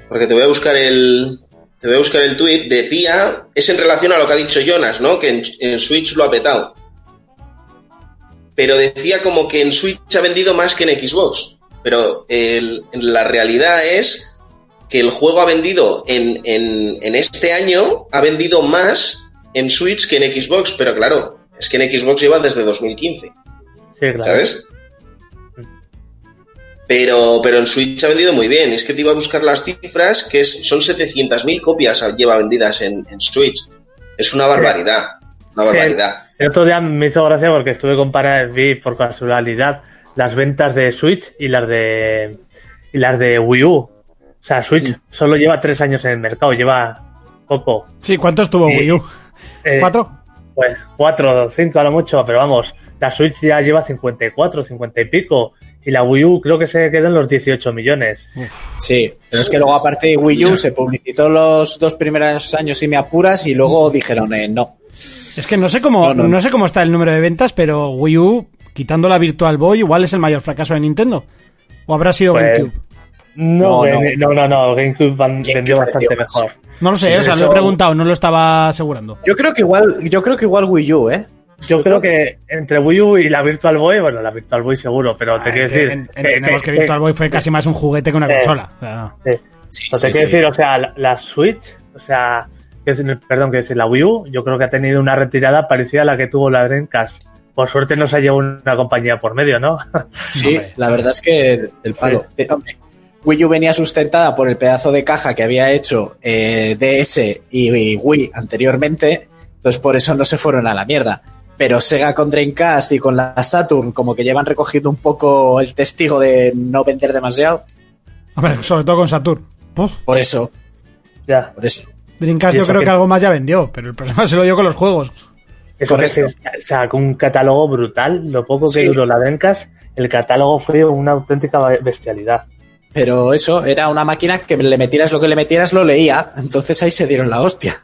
porque 0.08 0.28
te 0.28 0.34
voy 0.34 0.44
a 0.44 0.48
buscar 0.48 0.78
el 0.78 1.42
te 1.82 1.88
voy 1.88 1.96
a 1.96 2.00
buscar 2.00 2.22
el 2.22 2.38
tweet. 2.38 2.70
Decía 2.70 3.48
es 3.54 3.68
en 3.68 3.78
relación 3.78 4.14
a 4.14 4.18
lo 4.18 4.26
que 4.26 4.34
ha 4.34 4.38
dicho 4.38 4.62
Jonas, 4.62 5.02
¿no? 5.02 5.20
Que 5.20 5.28
en, 5.28 5.44
en 5.60 5.82
Switch 5.82 6.16
lo 6.16 6.24
ha 6.24 6.32
petado, 6.32 6.76
pero 8.56 8.78
decía 8.78 9.22
como 9.22 9.50
que 9.50 9.62
en 9.62 9.74
Switch 9.74 10.16
ha 10.16 10.22
vendido 10.22 10.54
más 10.54 10.76
que 10.76 10.86
en 10.86 10.98
Xbox, 11.06 11.58
pero 11.86 12.26
el- 12.30 12.84
la 12.94 13.24
realidad 13.26 13.86
es 13.86 14.28
que 14.90 15.00
el 15.00 15.12
juego 15.12 15.40
ha 15.42 15.46
vendido 15.46 16.04
en, 16.08 16.42
en, 16.44 16.98
en 17.00 17.14
este 17.16 17.54
año, 17.54 18.08
ha 18.12 18.22
vendido 18.22 18.64
más 18.64 19.30
en 19.54 19.70
Switch 19.70 20.10
que 20.10 20.18
en 20.18 20.42
Xbox, 20.42 20.72
pero 20.78 20.96
claro, 20.96 21.38
es 21.60 21.70
que 21.70 21.78
en 21.78 21.88
Xbox 22.00 22.22
lleva 22.22 22.40
desde 22.40 22.64
2015, 22.64 23.28
Sí, 23.28 23.32
claro. 24.00 24.24
¿sabes? 24.24 24.64
Pero, 26.88 27.40
pero 27.44 27.58
en 27.60 27.68
Switch 27.68 28.04
ha 28.04 28.10
vendido 28.10 28.34
muy 28.34 28.48
bien. 28.48 28.72
Es 28.74 28.84
que 28.84 28.94
te 28.94 29.02
iba 29.02 29.12
a 29.12 29.16
buscar 29.16 29.44
las 29.44 29.64
cifras, 29.64 30.24
que 30.30 30.42
es, 30.42 30.68
son 30.68 30.80
700.000 30.82 31.62
copias 31.62 32.04
lleva 32.18 32.38
vendidas 32.38 32.82
en, 32.82 33.06
en 33.10 33.20
Switch. 33.22 33.60
Es 34.18 34.34
una 34.34 34.46
barbaridad. 34.48 35.06
Una 35.56 35.64
Sí. 35.64 35.70
barbaridad. 35.70 36.16
El 36.38 36.50
otro 36.50 36.66
día 36.66 36.82
me 36.82 37.06
hizo 37.08 37.24
gracia 37.26 37.50
porque 37.50 37.72
estuve 37.72 37.96
comparando, 37.96 38.54
vi 38.54 38.76
por 38.76 38.98
casualidad 38.98 39.82
las 40.16 40.36
ventas 40.36 40.76
de 40.76 40.92
Switch 40.92 41.34
y 41.40 41.48
las 41.48 41.68
de 41.68 42.38
y 42.94 42.98
las 42.98 43.20
de 43.20 43.40
Wii 43.40 43.64
U. 43.64 43.74
O 43.76 43.90
sea, 44.42 44.62
Switch 44.64 44.96
solo 45.10 45.36
lleva 45.36 45.60
tres 45.60 45.82
años 45.82 46.04
en 46.06 46.12
el 46.12 46.20
mercado, 46.20 46.54
lleva 46.54 47.02
poco. 47.48 47.88
Sí, 48.02 48.18
¿cuántos 48.18 48.50
tuvo 48.50 48.68
Sí. 48.70 48.78
Wii 48.78 48.92
U? 48.92 49.04
Eh, 49.64 49.78
¿Cuatro? 49.80 50.10
Pues 50.54 50.78
cuatro 50.96 51.50
cinco 51.50 51.80
a 51.80 51.84
lo 51.84 51.92
mucho, 51.92 52.24
pero 52.26 52.40
vamos, 52.40 52.74
la 53.00 53.12
Switch 53.12 53.42
ya 53.42 53.60
lleva 53.62 53.82
54, 53.82 54.64
50 54.64 55.02
y 55.02 55.06
pico. 55.06 55.54
Y 55.88 55.92
la 55.92 56.02
Wii 56.02 56.24
U 56.26 56.40
creo 56.42 56.58
que 56.58 56.66
se 56.66 56.90
quedó 56.90 57.08
en 57.08 57.14
los 57.14 57.28
18 57.30 57.72
millones. 57.74 58.28
Sí, 58.80 59.14
pero 59.30 59.42
es 59.42 59.50
que 59.52 59.58
luego 59.60 59.76
aparte 59.76 60.08
de 60.08 60.18
Wii 60.18 60.46
U 60.46 60.58
se 60.58 60.72
publicitó 60.72 61.30
los 61.30 61.78
dos 61.78 61.94
primeros 61.96 62.56
años 62.56 62.82
y 62.82 62.88
me 62.88 62.96
apuras 62.98 63.46
y 63.46 63.54
luego 63.54 63.92
dijeron 63.92 64.34
eh, 64.34 64.48
no. 64.48 64.78
Es 64.90 65.46
que 65.48 65.58
no 65.58 65.70
sé 65.70 65.82
cómo, 65.82 66.08
No, 66.08 66.24
no, 66.24 66.28
no. 66.28 66.42
sé 66.42 66.50
cómo 66.50 66.66
está 66.66 66.82
el 66.82 66.92
número 66.92 67.12
de 67.12 67.20
ventas, 67.20 67.54
pero 67.54 67.90
Wii 67.92 68.18
U, 68.18 68.48
quitando 68.76 69.08
la 69.10 69.18
Virtual 69.18 69.58
Boy, 69.58 69.80
igual 69.80 70.04
es 70.04 70.12
el 70.14 70.20
mayor 70.20 70.42
fracaso 70.42 70.74
de 70.74 70.82
Nintendo. 70.82 71.24
¿O 71.88 71.96
habrá 71.96 72.12
sido 72.14 72.34
Pues, 72.34 72.60
GameCube? 72.60 72.72
No, 73.38 73.86
No, 73.86 73.94
no, 73.94 74.02
no, 74.18 74.34
no, 74.34 74.48
no, 74.48 74.76
GameCube 74.76 75.16
van- 75.16 75.42
vendió 75.42 75.78
bastante 75.78 76.16
mejor. 76.16 76.52
No 76.82 76.92
lo 76.92 76.98
sé, 76.98 77.08
sí, 77.08 77.14
o 77.14 77.22
sea, 77.24 77.34
eso- 77.34 77.46
lo 77.46 77.52
he 77.52 77.54
preguntado, 77.54 77.96
no 77.96 78.04
lo 78.06 78.12
estaba 78.14 78.68
asegurando. 78.70 79.18
Yo 79.26 79.36
creo 79.36 79.54
que 79.54 79.62
igual, 79.62 79.98
yo 80.04 80.22
creo 80.22 80.36
que 80.38 80.46
igual 80.46 80.66
Wii 80.66 80.94
U, 80.94 81.10
¿eh? 81.10 81.26
Yo 81.68 81.82
creo 81.82 82.02
que 82.02 82.40
entre 82.50 82.80
Wii 82.80 83.02
U 83.02 83.18
y 83.18 83.30
la 83.30 83.42
Virtual 83.42 83.78
Boy, 83.78 84.02
bueno, 84.02 84.22
la 84.22 84.30
Virtual 84.32 84.62
Boy 84.62 84.76
seguro, 84.76 85.16
pero 85.18 85.40
te 85.42 85.52
quiero 85.54 85.70
decir. 85.70 85.90
En- 85.90 86.10
Entendemos 86.14 86.62
que, 86.62 86.72
Virtual 86.72 87.00
Boy 87.00 87.14
fue 87.14 87.30
casi 87.30 87.50
más 87.50 87.66
un 87.66 87.74
juguete 87.74 88.12
que 88.12 88.18
una 88.18 88.28
eh, 88.28 88.36
consola. 88.40 88.70
O 88.76 88.80
sea, 88.82 89.16
eh, 89.26 89.40
Sí, 89.70 89.90
te 89.90 89.98
sí, 89.98 90.02
quiero 90.12 90.14
sí. 90.20 90.26
decir, 90.34 90.46
o 90.46 90.54
sea, 90.54 90.78
la, 90.78 90.94
la 90.98 91.18
Switch, 91.18 91.76
o 91.96 92.00
sea, 92.00 92.46
que 92.84 92.92
es, 92.92 93.04
perdón, 93.28 93.52
que 93.52 93.60
es 93.60 93.70
la 93.76 93.86
Wii 93.86 94.04
U, 94.04 94.26
yo 94.30 94.44
creo 94.44 94.58
que 94.58 94.66
ha 94.66 94.70
tenido 94.70 95.00
una 95.00 95.16
retirada 95.16 95.68
parecida 95.68 96.02
a 96.04 96.06
la 96.06 96.18
que 96.18 96.28
tuvo 96.28 96.50
la 96.50 96.66
Dreamcast. 96.66 97.24
Por 97.56 97.70
suerte 97.70 97.96
no 97.96 98.06
se 98.06 98.18
ha 98.18 98.20
llevado 98.20 98.40
una 98.64 98.76
compañía 98.76 99.18
por 99.20 99.34
medio, 99.34 99.60
¿no? 99.60 99.78
Sí, 100.32 100.60
la 100.76 100.90
verdad 100.90 101.12
es 101.12 101.22
que 101.22 101.70
del 101.84 101.94
palo. 101.94 102.26
Eh, 102.38 102.48
hombre, 102.52 102.78
Wii 103.24 103.46
U 103.46 103.50
venía 103.50 103.72
sustentada 103.74 104.36
por 104.36 104.50
el 104.50 104.58
pedazo 104.58 104.92
de 104.92 105.04
caja 105.04 105.34
que 105.34 105.42
había 105.44 105.72
hecho 105.72 106.18
eh, 106.22 106.76
DS 106.78 107.18
y, 107.52 107.70
y 107.76 107.96
Wii 107.96 108.32
anteriormente, 108.34 109.30
entonces 109.56 109.80
por 109.82 109.96
eso 109.96 110.14
no 110.16 110.26
se 110.26 110.38
fueron 110.38 110.68
a 110.68 110.74
la 110.74 110.86
mierda. 110.86 111.22
Pero 111.58 111.80
Sega 111.80 112.14
con 112.14 112.30
Dreamcast 112.30 112.92
y 112.92 113.00
con 113.00 113.16
la 113.16 113.42
Saturn 113.42 113.94
como 113.94 114.14
que 114.14 114.26
llevan 114.26 114.46
recogiendo 114.46 114.90
un 114.90 114.98
poco 114.98 115.62
el 115.62 115.74
testigo 115.74 116.20
de 116.20 116.52
no 116.54 116.84
vender 116.84 117.14
demasiado. 117.14 117.64
hombre, 118.36 118.62
sobre 118.62 118.84
todo 118.84 118.98
con 118.98 119.08
Saturn. 119.08 119.46
Por 120.04 120.18
eso, 120.20 120.52
ya. 121.26 121.54
por 121.54 121.66
eso. 121.66 121.84
Dreamcast 122.20 122.58
yo 122.58 122.66
creo 122.66 122.80
que- 122.80 122.86
que 122.86 122.92
algo 122.92 123.08
más 123.08 123.22
ya 123.22 123.30
vendió, 123.30 123.72
pero 123.74 123.88
el 123.90 123.96
problema 123.96 124.28
se 124.28 124.36
lo 124.36 124.44
dio 124.44 124.56
con 124.58 124.66
los 124.66 124.76
juegos. 124.76 125.12
Eso 125.78 125.98
que 125.98 126.10
se 126.10 126.26
sacó 126.66 126.98
un 126.98 127.16
catálogo 127.16 127.68
brutal. 127.68 128.32
Lo 128.32 128.46
poco 128.46 128.66
que 128.68 128.72
Sí. 128.82 128.86
duró 128.86 129.06
la 129.06 129.20
Dreamcast, 129.20 129.70
el 129.96 130.08
catálogo 130.10 130.60
fue 130.60 130.84
una 130.86 131.12
auténtica 131.12 131.60
bestialidad. 131.82 132.44
Pero 132.94 133.34
eso, 133.34 133.66
era 133.66 133.90
una 133.90 134.06
máquina 134.06 134.40
que 134.40 134.56
le 134.56 134.78
metieras 134.78 135.12
lo 135.12 135.20
que 135.20 135.28
le 135.28 135.36
metieras, 135.36 135.74
lo 135.74 135.84
leía. 135.84 136.32
Entonces 136.38 136.82
ahí 136.82 136.92
se 136.92 137.06
dieron 137.08 137.30
la 137.30 137.42
hostia. 137.42 137.76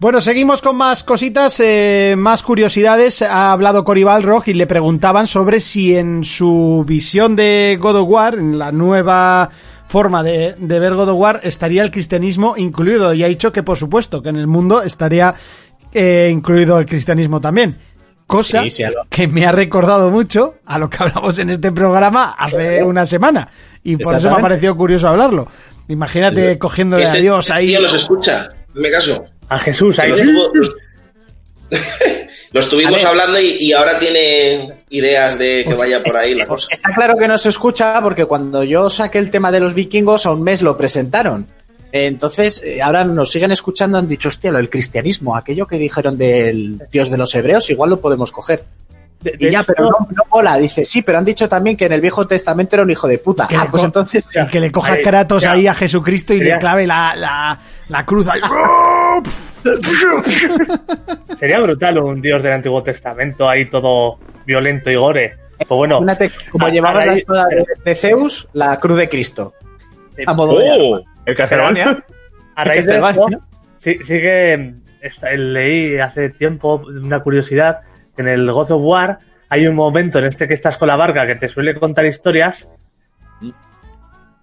Bueno, 0.00 0.20
seguimos 0.20 0.62
con 0.62 0.76
más 0.76 1.02
cositas, 1.02 1.58
eh, 1.58 2.14
más 2.16 2.44
curiosidades. 2.44 3.20
Ha 3.22 3.50
hablado 3.50 3.82
Cory 3.84 4.04
Balrog 4.04 4.44
y 4.46 4.54
le 4.54 4.68
preguntaban 4.68 5.26
sobre 5.26 5.60
si 5.60 5.96
en 5.96 6.22
su 6.22 6.84
visión 6.86 7.34
de 7.34 7.76
God 7.80 7.96
of 7.96 8.08
War, 8.08 8.34
en 8.36 8.58
la 8.58 8.70
nueva 8.70 9.50
forma 9.88 10.22
de, 10.22 10.54
de 10.56 10.78
ver 10.78 10.94
God 10.94 11.08
of 11.08 11.18
War, 11.18 11.40
estaría 11.42 11.82
el 11.82 11.90
cristianismo 11.90 12.54
incluido. 12.56 13.12
Y 13.12 13.24
ha 13.24 13.28
dicho 13.28 13.50
que, 13.50 13.64
por 13.64 13.76
supuesto, 13.76 14.22
que 14.22 14.28
en 14.28 14.36
el 14.36 14.46
mundo 14.46 14.82
estaría 14.82 15.34
eh, 15.94 16.28
incluido 16.32 16.78
el 16.78 16.86
cristianismo 16.86 17.40
también. 17.40 17.76
Cosa 18.26 18.62
Sí, 18.64 18.70
sí, 18.70 18.82
algo. 18.84 19.02
que 19.08 19.26
me 19.26 19.46
ha 19.46 19.52
recordado 19.52 20.10
mucho 20.10 20.56
a 20.66 20.78
lo 20.78 20.90
que 20.90 20.98
hablamos 21.02 21.38
en 21.38 21.48
este 21.48 21.72
programa 21.72 22.34
hace 22.38 22.82
una 22.82 23.06
semana. 23.06 23.48
Y 23.82 23.96
por 23.96 24.16
eso 24.16 24.30
me 24.30 24.36
ha 24.36 24.40
parecido 24.42 24.76
curioso 24.76 25.08
hablarlo. 25.08 25.48
Imagínate 25.88 26.58
cogiéndole 26.58 27.06
a 27.06 27.14
Dios 27.14 27.50
ahí. 27.50 27.68
tío 27.68 27.80
los 27.80 27.94
escucha, 27.94 28.48
hazme 28.68 28.90
caso. 28.90 29.24
A 29.48 29.58
Jesús 29.58 29.98
ahí. 29.98 30.10
Los, 30.10 30.20
tuvo- 30.20 30.50
los- 30.52 30.74
lo 32.52 32.60
estuvimos 32.60 33.04
hablando 33.04 33.38
y, 33.40 33.56
y 33.60 33.72
ahora 33.72 33.98
tiene 33.98 34.74
ideas 34.90 35.38
de 35.38 35.64
que 35.68 35.74
vaya 35.74 36.02
por 36.02 36.16
ahí 36.16 36.34
la 36.34 36.46
cosa. 36.46 36.68
Está 36.70 36.92
claro 36.94 37.16
que 37.16 37.28
no 37.28 37.36
se 37.38 37.48
escucha 37.50 38.00
porque 38.02 38.24
cuando 38.26 38.62
yo 38.64 38.88
saqué 38.90 39.18
el 39.18 39.30
tema 39.30 39.50
de 39.52 39.60
los 39.60 39.74
vikingos 39.74 40.26
a 40.26 40.32
un 40.32 40.42
mes 40.42 40.62
lo 40.62 40.76
presentaron. 40.76 41.46
Entonces, 41.92 42.62
eh, 42.64 42.82
ahora 42.82 43.04
nos 43.04 43.30
siguen 43.30 43.50
escuchando, 43.52 43.98
han 43.98 44.08
dicho, 44.08 44.28
hostia, 44.28 44.50
lo 44.52 44.58
del 44.58 44.68
cristianismo, 44.70 45.36
aquello 45.36 45.66
que 45.66 45.78
dijeron 45.78 46.18
del 46.18 46.82
Dios 46.90 47.10
de 47.10 47.16
los 47.16 47.34
hebreos, 47.34 47.68
igual 47.70 47.90
lo 47.90 48.00
podemos 48.00 48.30
coger. 48.30 48.64
De- 49.22 49.32
de 49.32 49.48
Y 49.48 49.50
ya, 49.50 49.60
hecho, 49.62 49.72
pero 49.74 49.90
no, 49.90 50.06
no 50.10 50.22
mola, 50.30 50.56
dice, 50.58 50.84
sí, 50.84 51.02
pero 51.02 51.18
han 51.18 51.24
dicho 51.24 51.48
también 51.48 51.76
que 51.76 51.86
en 51.86 51.92
el 51.92 52.00
Viejo 52.00 52.28
Testamento 52.28 52.76
era 52.76 52.84
un 52.84 52.90
hijo 52.90 53.08
de 53.08 53.18
puta. 53.18 53.48
Que 53.48 53.56
Ah, 53.56 53.66
pues 53.68 53.82
entonces... 53.82 54.30
Y 54.36 54.46
que 54.46 54.60
le 54.60 54.70
coja 54.70 54.92
Ahí, 54.92 55.02
Kratos 55.02 55.42
ya. 55.42 55.52
ahí 55.52 55.66
a 55.66 55.74
Jesucristo 55.74 56.32
y 56.34 56.40
le 56.40 56.56
clave 56.58 56.86
la, 56.86 57.16
la, 57.16 57.58
la 57.88 58.06
cruz 58.06 58.28
ahí. 58.28 58.40
Sería 61.38 61.58
brutal 61.58 61.98
un 61.98 62.20
dios 62.20 62.42
del 62.42 62.52
Antiguo 62.52 62.82
Testamento 62.82 63.48
ahí 63.48 63.68
todo 63.68 64.18
violento 64.46 64.90
y 64.90 64.96
gore. 64.96 65.36
Pues 65.56 65.68
bueno, 65.68 65.98
Imagínate, 65.98 66.30
como 66.50 66.66
a- 66.66 66.70
llevabas 66.70 67.02
a 67.02 67.06
la 67.06 67.14
espada 67.14 67.46
de, 67.48 67.64
de 67.84 67.94
Zeus, 67.94 68.48
la 68.52 68.78
cruz 68.78 68.98
de 68.98 69.08
Cristo. 69.08 69.54
A 70.26 70.34
modo 70.34 70.58
de 70.58 70.70
¡Oh! 70.70 70.94
arma. 70.96 71.12
El 71.26 71.36
Castlevania. 71.36 72.04
a 72.56 72.64
raíz 72.64 72.86
de 72.86 72.98
esto, 72.98 73.26
sí, 73.78 73.98
sí 74.02 74.14
que 74.18 74.74
esta- 75.00 75.30
leí 75.32 75.98
hace 75.98 76.30
tiempo 76.30 76.82
una 76.86 77.20
curiosidad 77.20 77.80
que 78.16 78.22
en 78.22 78.28
el 78.28 78.50
God 78.50 78.72
of 78.72 78.82
War 78.82 79.18
hay 79.48 79.66
un 79.66 79.74
momento 79.74 80.18
en 80.18 80.26
este 80.26 80.48
que 80.48 80.54
estás 80.54 80.76
con 80.76 80.88
la 80.88 80.96
barca 80.96 81.26
que 81.26 81.36
te 81.36 81.48
suele 81.48 81.74
contar 81.74 82.04
historias 82.06 82.68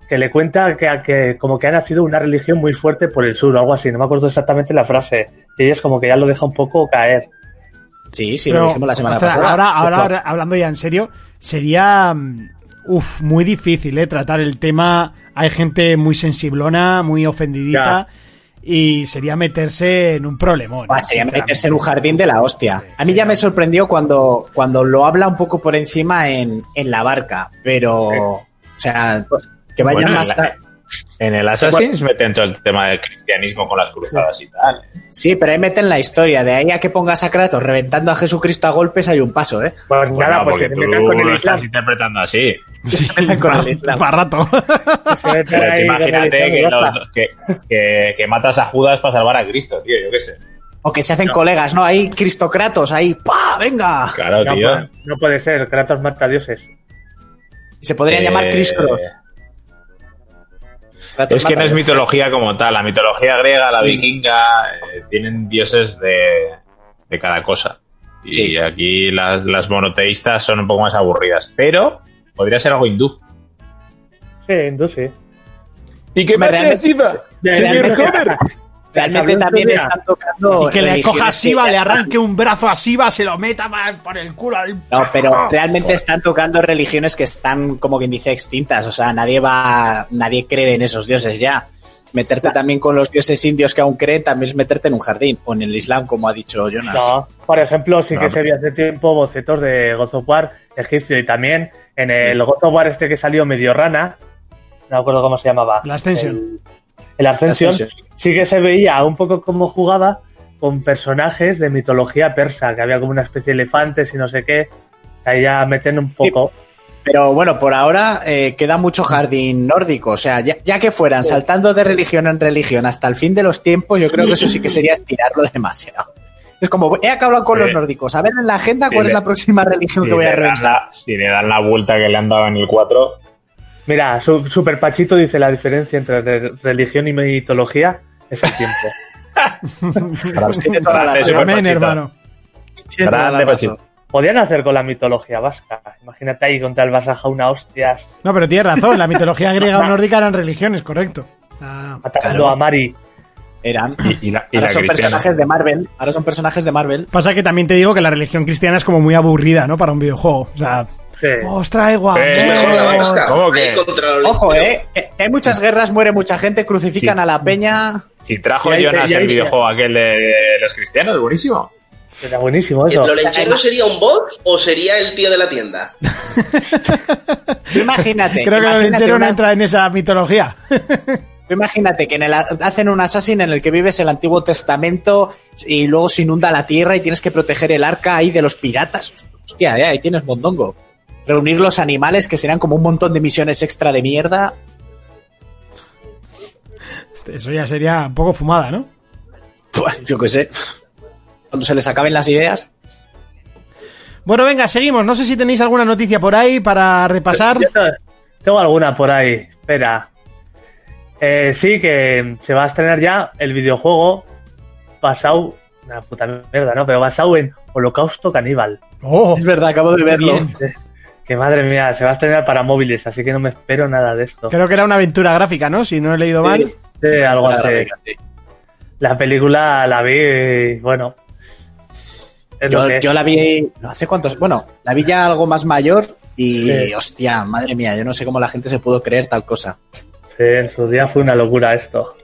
que 0.07 0.17
le 0.17 0.29
cuenta 0.29 0.77
que, 0.77 1.01
que 1.03 1.37
como 1.37 1.57
que 1.57 1.67
ha 1.67 1.71
nacido 1.71 2.03
una 2.03 2.19
religión 2.19 2.59
muy 2.59 2.73
fuerte 2.73 3.07
por 3.07 3.25
el 3.25 3.33
sur 3.33 3.55
o 3.55 3.59
algo 3.59 3.73
así, 3.73 3.91
no 3.91 3.97
me 3.99 4.05
acuerdo 4.05 4.27
exactamente 4.27 4.73
la 4.73 4.85
frase. 4.85 5.29
Y 5.57 5.63
ella 5.63 5.73
es 5.73 5.81
como 5.81 5.99
que 5.99 6.07
ya 6.07 6.15
lo 6.15 6.27
deja 6.27 6.45
un 6.45 6.53
poco 6.53 6.87
caer. 6.87 7.27
Sí, 8.11 8.37
sí, 8.37 8.51
Pero, 8.51 8.61
lo 8.63 8.67
dijimos 8.67 8.87
la 8.87 8.95
semana 8.95 9.19
pasada. 9.19 9.49
Ahora, 9.49 9.69
ahora, 9.71 9.97
ahora, 9.97 10.17
hablando 10.19 10.55
ya 10.55 10.67
en 10.67 10.75
serio, 10.75 11.09
sería 11.39 12.13
mm, 12.13 12.49
uf, 12.87 13.21
muy 13.21 13.43
difícil 13.43 13.97
¿eh? 13.97 14.07
tratar 14.07 14.39
el 14.39 14.57
tema. 14.57 15.13
Hay 15.33 15.49
gente 15.49 15.97
muy 15.97 16.15
sensiblona, 16.15 17.03
muy 17.03 17.25
ofendidita. 17.25 18.07
Y 18.67 19.05
sería 19.05 19.35
meterse 19.35 20.15
en 20.15 20.25
un 20.25 20.39
problemón. 20.39 20.87
Sería 20.99 21.25
meterse 21.25 21.67
en 21.67 21.73
un 21.73 21.79
jardín 21.79 22.17
de 22.17 22.25
la 22.25 22.41
hostia. 22.41 22.83
A 22.97 23.05
mí 23.05 23.13
ya 23.13 23.23
me 23.23 23.35
sorprendió 23.35 23.87
cuando, 23.87 24.47
cuando 24.53 24.83
lo 24.83 25.05
habla 25.05 25.27
un 25.27 25.35
poco 25.37 25.59
por 25.59 25.75
encima 25.75 26.29
en, 26.29 26.63
en 26.73 26.89
la 26.89 27.03
barca, 27.03 27.51
pero, 27.63 28.07
o 28.07 28.47
sea, 28.77 29.23
que 29.75 29.83
vayan 29.83 30.01
Bueno, 30.03 30.17
más... 30.17 30.35
en, 30.35 30.43
la- 30.45 30.55
en 31.17 31.33
el 31.35 31.47
Assassin's 31.47 32.01
meten 32.01 32.33
todo 32.33 32.43
el 32.45 32.61
tema 32.61 32.87
del 32.89 32.99
cristianismo 32.99 33.67
con 33.69 33.77
las 33.77 33.89
cruzadas 33.91 34.41
y 34.41 34.47
tal. 34.47 34.81
Sí, 35.09 35.35
pero 35.35 35.53
ahí 35.53 35.57
meten 35.57 35.87
la 35.87 35.97
historia, 35.97 36.43
de 36.43 36.53
ahí 36.53 36.71
a 36.71 36.79
que 36.79 36.89
pongas 36.89 37.23
a 37.23 37.31
Kratos 37.31 37.63
reventando 37.63 38.11
a 38.11 38.15
Jesucristo 38.15 38.67
a 38.67 38.71
golpes 38.71 39.07
hay 39.07 39.21
un 39.21 39.31
paso, 39.31 39.63
¿eh? 39.63 39.73
Pues 39.87 40.09
Bueno, 40.09 40.29
nada, 40.31 40.43
pues 40.43 40.57
porque 40.57 40.75
se 40.75 40.75
metan 40.81 41.03
con 41.05 41.19
el 41.19 41.27
lo 41.27 41.35
Islam. 41.35 41.55
estás 41.55 41.63
interpretando 41.65 42.19
así. 42.19 42.55
Sí, 42.85 43.07
Con 43.07 43.37
para, 43.39 43.59
el 43.61 43.67
Islam. 43.69 43.97
para 43.97 44.17
rato. 44.17 44.47
Pero 45.23 45.73
el 45.73 45.85
imagínate 45.85 46.29
que, 46.29 46.69
que, 47.13 47.29
que- 47.69 48.13
que 48.15 48.27
matas 48.27 48.59
a 48.59 48.65
Judas 48.65 48.99
para 48.99 49.13
salvar 49.13 49.37
a 49.37 49.47
Cristo, 49.47 49.81
tío, 49.83 49.95
yo 50.03 50.11
qué 50.11 50.19
sé. 50.19 50.33
O 50.83 50.93
que 50.93 51.01
se 51.01 51.13
hacen 51.13 51.29
colegas, 51.29 51.73
¿no? 51.73 51.83
Ahí 51.83 52.11
Cristocratos, 52.11 52.91
ahí, 52.91 53.15
¡pa! 53.15 53.57
¡Venga! 53.59 54.11
Claro, 54.13 54.43
No, 54.43 54.53
tío. 54.53 54.69
pues, 54.71 54.89
no 55.05 55.17
puede 55.17 55.39
ser, 55.39 55.67
Kratos 55.67 55.99
mata 55.99 56.25
a 56.25 56.27
dioses. 56.27 56.69
Y 57.81 57.85
se 57.85 57.95
podría 57.95 58.19
Eh, 58.19 58.23
llamar 58.23 58.49
Chris 58.51 58.71
Cross. 58.71 59.01
Es 61.29 61.45
que 61.45 61.55
no 61.55 61.63
es 61.63 61.73
mitología 61.73 62.29
como 62.31 62.55
tal. 62.57 62.73
La 62.73 62.83
mitología 62.83 63.37
griega, 63.37 63.71
la 63.71 63.81
vikinga, 63.81 64.45
eh, 64.93 65.03
tienen 65.09 65.47
dioses 65.47 65.99
de, 65.99 66.51
de 67.09 67.19
cada 67.19 67.41
cosa. 67.43 67.79
Y 68.23 68.33
Sí. 68.33 68.57
aquí 68.57 69.11
las, 69.11 69.45
las 69.45 69.69
monoteístas 69.69 70.43
son 70.43 70.59
un 70.59 70.67
poco 70.67 70.81
más 70.81 70.95
aburridas. 70.95 71.53
Pero 71.55 72.01
podría 72.35 72.59
ser 72.59 72.71
algo 72.73 72.85
hindú. 72.85 73.19
Sí, 74.47 74.53
hindú 74.53 74.87
sí. 74.87 75.07
¿Y 76.13 76.25
qué 76.25 76.37
decida? 76.37 77.23
de- 77.41 77.55
Señor 77.55 77.85
Homer? 77.91 78.37
realmente 78.95 79.33
¿Sabes 79.33 79.39
también 79.39 79.69
están 79.69 80.03
tocando. 80.05 80.69
Y 80.69 80.71
que 80.73 80.81
le 80.81 80.91
religiones 80.91 81.05
coja 81.17 81.23
a 81.23 81.27
que 81.27 81.31
Siva, 81.33 81.69
le 81.69 81.77
arranque 81.77 82.17
un 82.17 82.35
brazo 82.35 82.67
a 82.67 82.75
Siva, 82.75 83.11
se 83.11 83.23
lo 83.23 83.37
meta 83.37 83.69
por 84.03 84.17
el 84.17 84.33
culo. 84.33 84.57
ahí. 84.57 84.73
No, 84.91 85.03
pero 85.13 85.49
realmente 85.49 85.93
están 85.93 86.21
tocando 86.21 86.61
religiones 86.61 87.15
que 87.15 87.23
están, 87.25 87.77
como 87.77 87.97
quien 87.99 88.09
dice, 88.11 88.31
extintas. 88.31 88.87
O 88.87 88.91
sea, 88.91 89.13
nadie 89.13 89.39
va, 89.39 90.07
nadie 90.09 90.47
cree 90.47 90.73
en 90.73 90.81
esos 90.81 91.05
dioses 91.07 91.39
ya. 91.39 91.67
Meterte 92.13 92.49
también 92.51 92.79
con 92.79 92.95
los 92.95 93.11
dioses 93.11 93.43
indios 93.43 93.73
que 93.73 93.81
aún 93.81 93.95
creen 93.95 94.23
también 94.23 94.49
es 94.49 94.55
meterte 94.55 94.87
en 94.87 94.93
un 94.93 95.01
jardín. 95.01 95.37
O 95.43 95.53
en 95.53 95.63
el 95.63 95.75
Islam, 95.75 96.07
como 96.07 96.29
ha 96.29 96.33
dicho 96.33 96.69
Jonas. 96.69 96.95
No, 96.95 97.27
por 97.45 97.59
ejemplo, 97.59 98.01
sí 98.01 98.15
que 98.17 98.23
No. 98.25 98.29
se 98.29 98.41
vio 98.41 98.55
hace 98.55 98.71
tiempo 98.71 99.13
bocetos 99.13 99.59
de 99.59 99.93
God 99.95 100.15
of 100.15 100.23
War 100.29 100.51
egipcio 100.77 101.17
y 101.17 101.25
también 101.25 101.71
en 101.95 102.11
el 102.11 102.41
God 102.43 102.57
of 102.61 102.73
War 102.73 102.87
este 102.87 103.09
que 103.09 103.17
salió 103.17 103.45
medio 103.45 103.73
rana, 103.73 104.17
no 104.89 104.97
me 104.97 105.01
acuerdo 105.01 105.21
cómo 105.21 105.37
se 105.37 105.49
llamaba. 105.49 105.81
La 105.83 105.95
Ascension. 105.95 106.35
El, 106.35 106.59
el 107.17 107.27
Ascension, 107.27 107.69
Ascension. 107.69 108.07
sí 108.15 108.33
que 108.33 108.45
se 108.45 108.59
veía 108.59 109.03
un 109.03 109.15
poco 109.15 109.41
cómo 109.41 109.67
jugaba 109.67 110.19
con 110.59 110.81
personajes 110.83 111.59
de 111.59 111.69
mitología 111.69 112.33
persa, 112.35 112.75
que 112.75 112.81
había 112.81 112.99
como 112.99 113.11
una 113.11 113.21
especie 113.21 113.53
de 113.53 113.61
elefantes 113.61 114.13
y 114.13 114.17
no 114.17 114.27
sé 114.27 114.43
qué. 114.43 114.69
Ahí 115.23 115.41
ya 115.41 115.65
meten 115.65 115.99
un 115.99 116.13
poco. 116.13 116.51
Pero 117.03 117.33
bueno, 117.33 117.59
por 117.59 117.73
ahora 117.73 118.21
eh, 118.25 118.55
queda 118.57 118.77
mucho 118.77 119.03
jardín 119.03 119.67
nórdico. 119.67 120.11
O 120.11 120.17
sea, 120.17 120.39
ya, 120.39 120.55
ya 120.63 120.79
que 120.79 120.89
fueran 120.91 121.23
saltando 121.23 121.73
de 121.73 121.83
religión 121.83 122.25
en 122.25 122.39
religión 122.39 122.85
hasta 122.85 123.07
el 123.07 123.15
fin 123.15 123.35
de 123.35 123.43
los 123.43 123.61
tiempos, 123.61 124.01
yo 124.01 124.09
creo 124.09 124.25
que 124.25 124.33
eso 124.33 124.47
sí 124.47 124.59
que 124.59 124.69
sería 124.69 124.93
estirarlo 124.93 125.43
demasiado. 125.53 126.13
Es 126.59 126.69
como, 126.69 126.97
he 127.01 127.09
acabado 127.09 127.43
con 127.43 127.59
los 127.59 127.71
nórdicos. 127.73 128.15
A 128.15 128.21
ver 128.23 128.31
en 128.39 128.47
la 128.47 128.55
agenda 128.55 128.89
cuál 128.89 129.05
Sí, 129.05 129.07
es 129.09 129.13
la 129.13 129.23
próxima 129.23 129.63
religión 129.63 130.05
que 130.05 130.13
voy 130.13 130.25
a 130.25 130.31
reventar. 130.31 130.63
la, 130.63 130.89
si 130.91 131.15
le 131.15 131.27
dan 131.27 131.47
la 131.47 131.59
vuelta 131.59 131.95
que 131.97 132.09
le 132.09 132.17
han 132.17 132.29
dado 132.29 132.47
en 132.47 132.57
el 132.57 132.67
4, 132.67 133.13
Mira, 133.87 134.19
su- 134.21 134.45
Super 134.45 134.79
Pachito 134.79 135.15
dice 135.15 135.37
la 135.39 135.51
diferencia 135.51 135.97
entre 135.97 136.21
re- 136.21 136.51
religión 136.63 137.07
y 137.07 137.13
mitología 137.13 137.99
es 138.29 138.43
el 138.43 138.51
tiempo. 138.51 138.75
Pues 140.45 140.59
tiene 140.59 140.79
toda 140.79 141.03
la 141.03 141.13
Grande, 141.13 141.19
razón. 141.19 141.25
Super 141.25 141.41
Amén, 141.41 141.55
Pachito. 141.57 141.71
hermano. 141.71 142.11
Tiene 142.89 143.11
toda 143.11 143.17
la 143.23 143.29
Grande, 143.29 143.45
razón. 143.53 143.69
Pachito. 143.75 143.89
Podrían 144.07 144.37
hacer 144.37 144.63
con 144.63 144.73
la 144.73 144.83
mitología 144.83 145.39
vasca. 145.39 145.81
Imagínate 146.03 146.45
ahí 146.45 146.59
contra 146.61 146.83
el 146.85 146.91
Basaja 146.91 147.27
una 147.27 147.49
hostias 147.49 148.07
No, 148.23 148.33
pero 148.33 148.47
tienes 148.47 148.65
razón. 148.65 148.97
La 148.97 149.07
mitología 149.07 149.51
griega 149.53 149.79
o 149.79 149.83
nórdica 149.83 150.17
eran 150.17 150.33
religiones, 150.33 150.83
correcto. 150.83 151.25
Ah, 151.61 151.99
atacando 152.03 152.37
Claro. 152.43 152.49
a 152.49 152.55
Mari. 152.55 152.95
Eran. 153.63 153.95
y, 154.21 154.27
y 154.27 154.31
la, 154.31 154.47
y 154.51 154.57
Ahora 154.57 154.67
la 154.67 154.73
son 154.73 154.81
cristiana. 154.83 154.87
personajes 155.17 155.37
de 155.37 155.45
Marvel. 155.45 155.89
Ahora 155.97 156.13
son 156.13 156.23
personajes 156.23 156.63
de 156.63 156.71
Marvel. 156.71 157.07
Pasa 157.11 157.33
que 157.33 157.41
también 157.43 157.65
te 157.67 157.73
digo 157.73 157.93
que 157.95 158.01
la 158.01 158.11
religión 158.11 158.45
cristiana 158.45 158.77
es 158.77 158.85
como 158.85 159.01
muy 159.01 159.15
aburrida, 159.15 159.65
¿no? 159.67 159.75
Para 159.75 159.91
un 159.91 159.97
videojuego. 159.99 160.41
O 160.53 160.57
sea, 160.57 160.87
Sí. 161.19 161.27
os 161.45 161.69
traigo 161.69 162.11
a... 162.11 162.15
Eh, 162.23 162.45
Mejor 162.45 162.69
la 162.75 162.83
vasca. 162.97 163.25
¿Cómo 163.27 163.51
que? 163.51 163.75
Ojo, 164.25 164.53
eh. 164.53 164.85
Que 164.93 165.23
hay 165.23 165.29
muchas 165.29 165.59
guerras, 165.61 165.91
muere 165.91 166.11
mucha 166.11 166.37
gente, 166.37 166.65
crucifican 166.65 167.15
Sí. 167.17 167.21
a 167.21 167.25
la 167.25 167.43
peña. 167.43 168.03
Si 168.23 168.39
trajo 168.39 168.71
ahí- 168.71 168.83
Jonas 168.83 169.09
ahí- 169.09 169.17
el 169.21 169.27
videojuego 169.27 169.67
aquel 169.67 169.93
de 169.93 170.33
los 170.61 170.73
cristianos, 170.73 171.19
buenísimo. 171.19 171.71
Era 172.23 172.37
buenísimo 172.37 172.87
eso. 172.87 173.01
¿El 173.03 173.07
Lolenchero 173.09 173.57
sería 173.57 173.85
un 173.85 173.99
bot 173.99 174.39
o 174.43 174.57
sería 174.57 174.97
el 174.97 175.13
tío 175.15 175.29
de 175.29 175.37
la 175.37 175.49
tienda? 175.49 175.93
Imagínate. 177.75 178.43
Creo 178.43 178.61
que 178.61 178.83
lenchero 178.83 179.19
no 179.19 179.27
entra 179.27 179.51
en 179.51 179.61
esa 179.61 179.89
mitología. 179.89 180.55
Imagínate 181.49 182.07
que 182.07 182.15
en 182.15 182.23
el, 182.23 182.33
hacen 182.33 182.89
un 182.89 182.99
Assassin 183.01 183.41
en 183.41 183.51
el 183.51 183.61
que 183.61 183.69
vives 183.69 183.99
el 183.99 184.09
Antiguo 184.09 184.43
Testamento 184.43 185.33
y 185.67 185.85
luego 185.87 186.09
se 186.09 186.23
inunda 186.23 186.51
la 186.51 186.65
tierra 186.65 186.95
y 186.95 187.01
tienes 187.01 187.21
que 187.21 187.29
proteger 187.31 187.71
el 187.71 187.83
arca 187.83 188.15
ahí 188.17 188.31
de 188.31 188.41
los 188.41 188.55
piratas. 188.55 189.13
Hostia, 189.45 189.77
eh, 189.77 189.85
ahí 189.85 189.99
tienes 189.99 190.23
mondongo. 190.23 190.75
Reunir 191.27 191.59
los 191.59 191.79
animales 191.79 192.27
que 192.27 192.37
serían 192.37 192.59
como 192.59 192.75
un 192.75 192.83
montón 192.83 193.13
de 193.13 193.21
misiones 193.21 193.63
extra 193.63 193.91
de 193.91 194.01
mierda. 194.01 194.53
Eso 197.27 197.51
ya 197.51 197.65
sería 197.65 198.05
un 198.07 198.13
poco 198.13 198.33
fumada, 198.33 198.69
¿no? 198.71 198.87
Pues, 199.71 200.03
yo 200.03 200.17
qué 200.17 200.29
sé. 200.29 200.49
Cuando 201.49 201.65
se 201.65 201.73
les 201.75 201.87
acaben 201.87 202.13
las 202.13 202.27
ideas. 202.29 202.69
Bueno, 204.25 204.43
venga, 204.45 204.67
seguimos. 204.67 205.03
No 205.05 205.15
sé 205.15 205.25
si 205.25 205.35
tenéis 205.35 205.61
alguna 205.61 205.85
noticia 205.85 206.19
por 206.19 206.35
ahí 206.35 206.59
para 206.59 207.07
repasar. 207.07 207.57
Yo 207.59 207.67
tengo 208.43 208.59
alguna 208.59 208.93
por 208.93 209.09
ahí. 209.09 209.33
Espera. 209.35 210.09
Eh, 211.19 211.51
sí, 211.55 211.79
que 211.79 212.35
se 212.41 212.53
va 212.53 212.63
a 212.63 212.67
estrenar 212.67 212.99
ya 212.99 213.31
el 213.39 213.53
videojuego 213.53 214.25
basado. 215.01 215.55
Una 215.85 216.01
puta 216.01 216.25
mierda, 216.51 216.73
¿no? 216.73 216.85
Pero 216.85 216.99
basado 216.99 217.37
en 217.37 217.53
Holocausto 217.73 218.31
Caníbal. 218.31 218.79
Oh, 219.01 219.35
Es 219.37 219.45
verdad, 219.45 219.69
acabo 219.69 219.95
de 219.95 220.03
verlo. 220.03 220.39
Que 221.25 221.35
madre 221.35 221.63
mía, 221.63 221.91
se 221.93 222.03
va 222.03 222.11
a 222.11 222.13
estrenar 222.13 222.45
para 222.45 222.61
móviles, 222.61 223.07
así 223.07 223.23
que 223.23 223.33
no 223.33 223.39
me 223.39 223.49
espero 223.49 223.87
nada 223.87 224.15
de 224.15 224.23
esto. 224.25 224.49
creo 224.49 224.67
que 224.67 224.75
era 224.75 224.85
una 224.85 224.95
aventura 224.95 225.33
gráfica, 225.33 225.69
¿no? 225.69 225.83
Si 225.83 225.99
no 225.99 226.13
he 226.13 226.17
leído 226.17 226.43
mal. 226.43 226.71
Sí, 227.01 227.21
algo 227.21 227.49
así. 227.49 227.67
sí. 228.03 228.11
La 228.99 229.17
película 229.17 229.87
la 229.87 230.01
vi 230.01 230.79
bueno. 230.79 231.15
Yo, 232.69 232.99
yo 232.99 233.13
la 233.13 233.23
vi. 233.23 233.71
No 233.81 233.89
hace 233.89 234.07
cuántos. 234.07 234.37
Bueno, 234.39 234.65
la 234.83 234.93
vi 234.93 235.03
ya 235.03 235.25
algo 235.25 235.45
más 235.45 235.65
mayor 235.65 236.05
y. 236.35 236.69
Sí. 236.71 236.93
Hostia, 236.93 237.43
madre 237.43 237.75
mía, 237.75 237.95
yo 237.97 238.05
no 238.05 238.13
sé 238.13 238.23
cómo 238.23 238.39
la 238.39 238.47
gente 238.47 238.69
se 238.69 238.79
pudo 238.79 239.01
creer 239.03 239.27
tal 239.27 239.45
cosa. 239.45 239.77
Sí, 239.91 240.43
en 240.43 240.69
su 240.69 240.87
día 240.87 241.07
fue 241.07 241.21
una 241.21 241.35
locura 241.35 241.73
esto. 241.73 242.15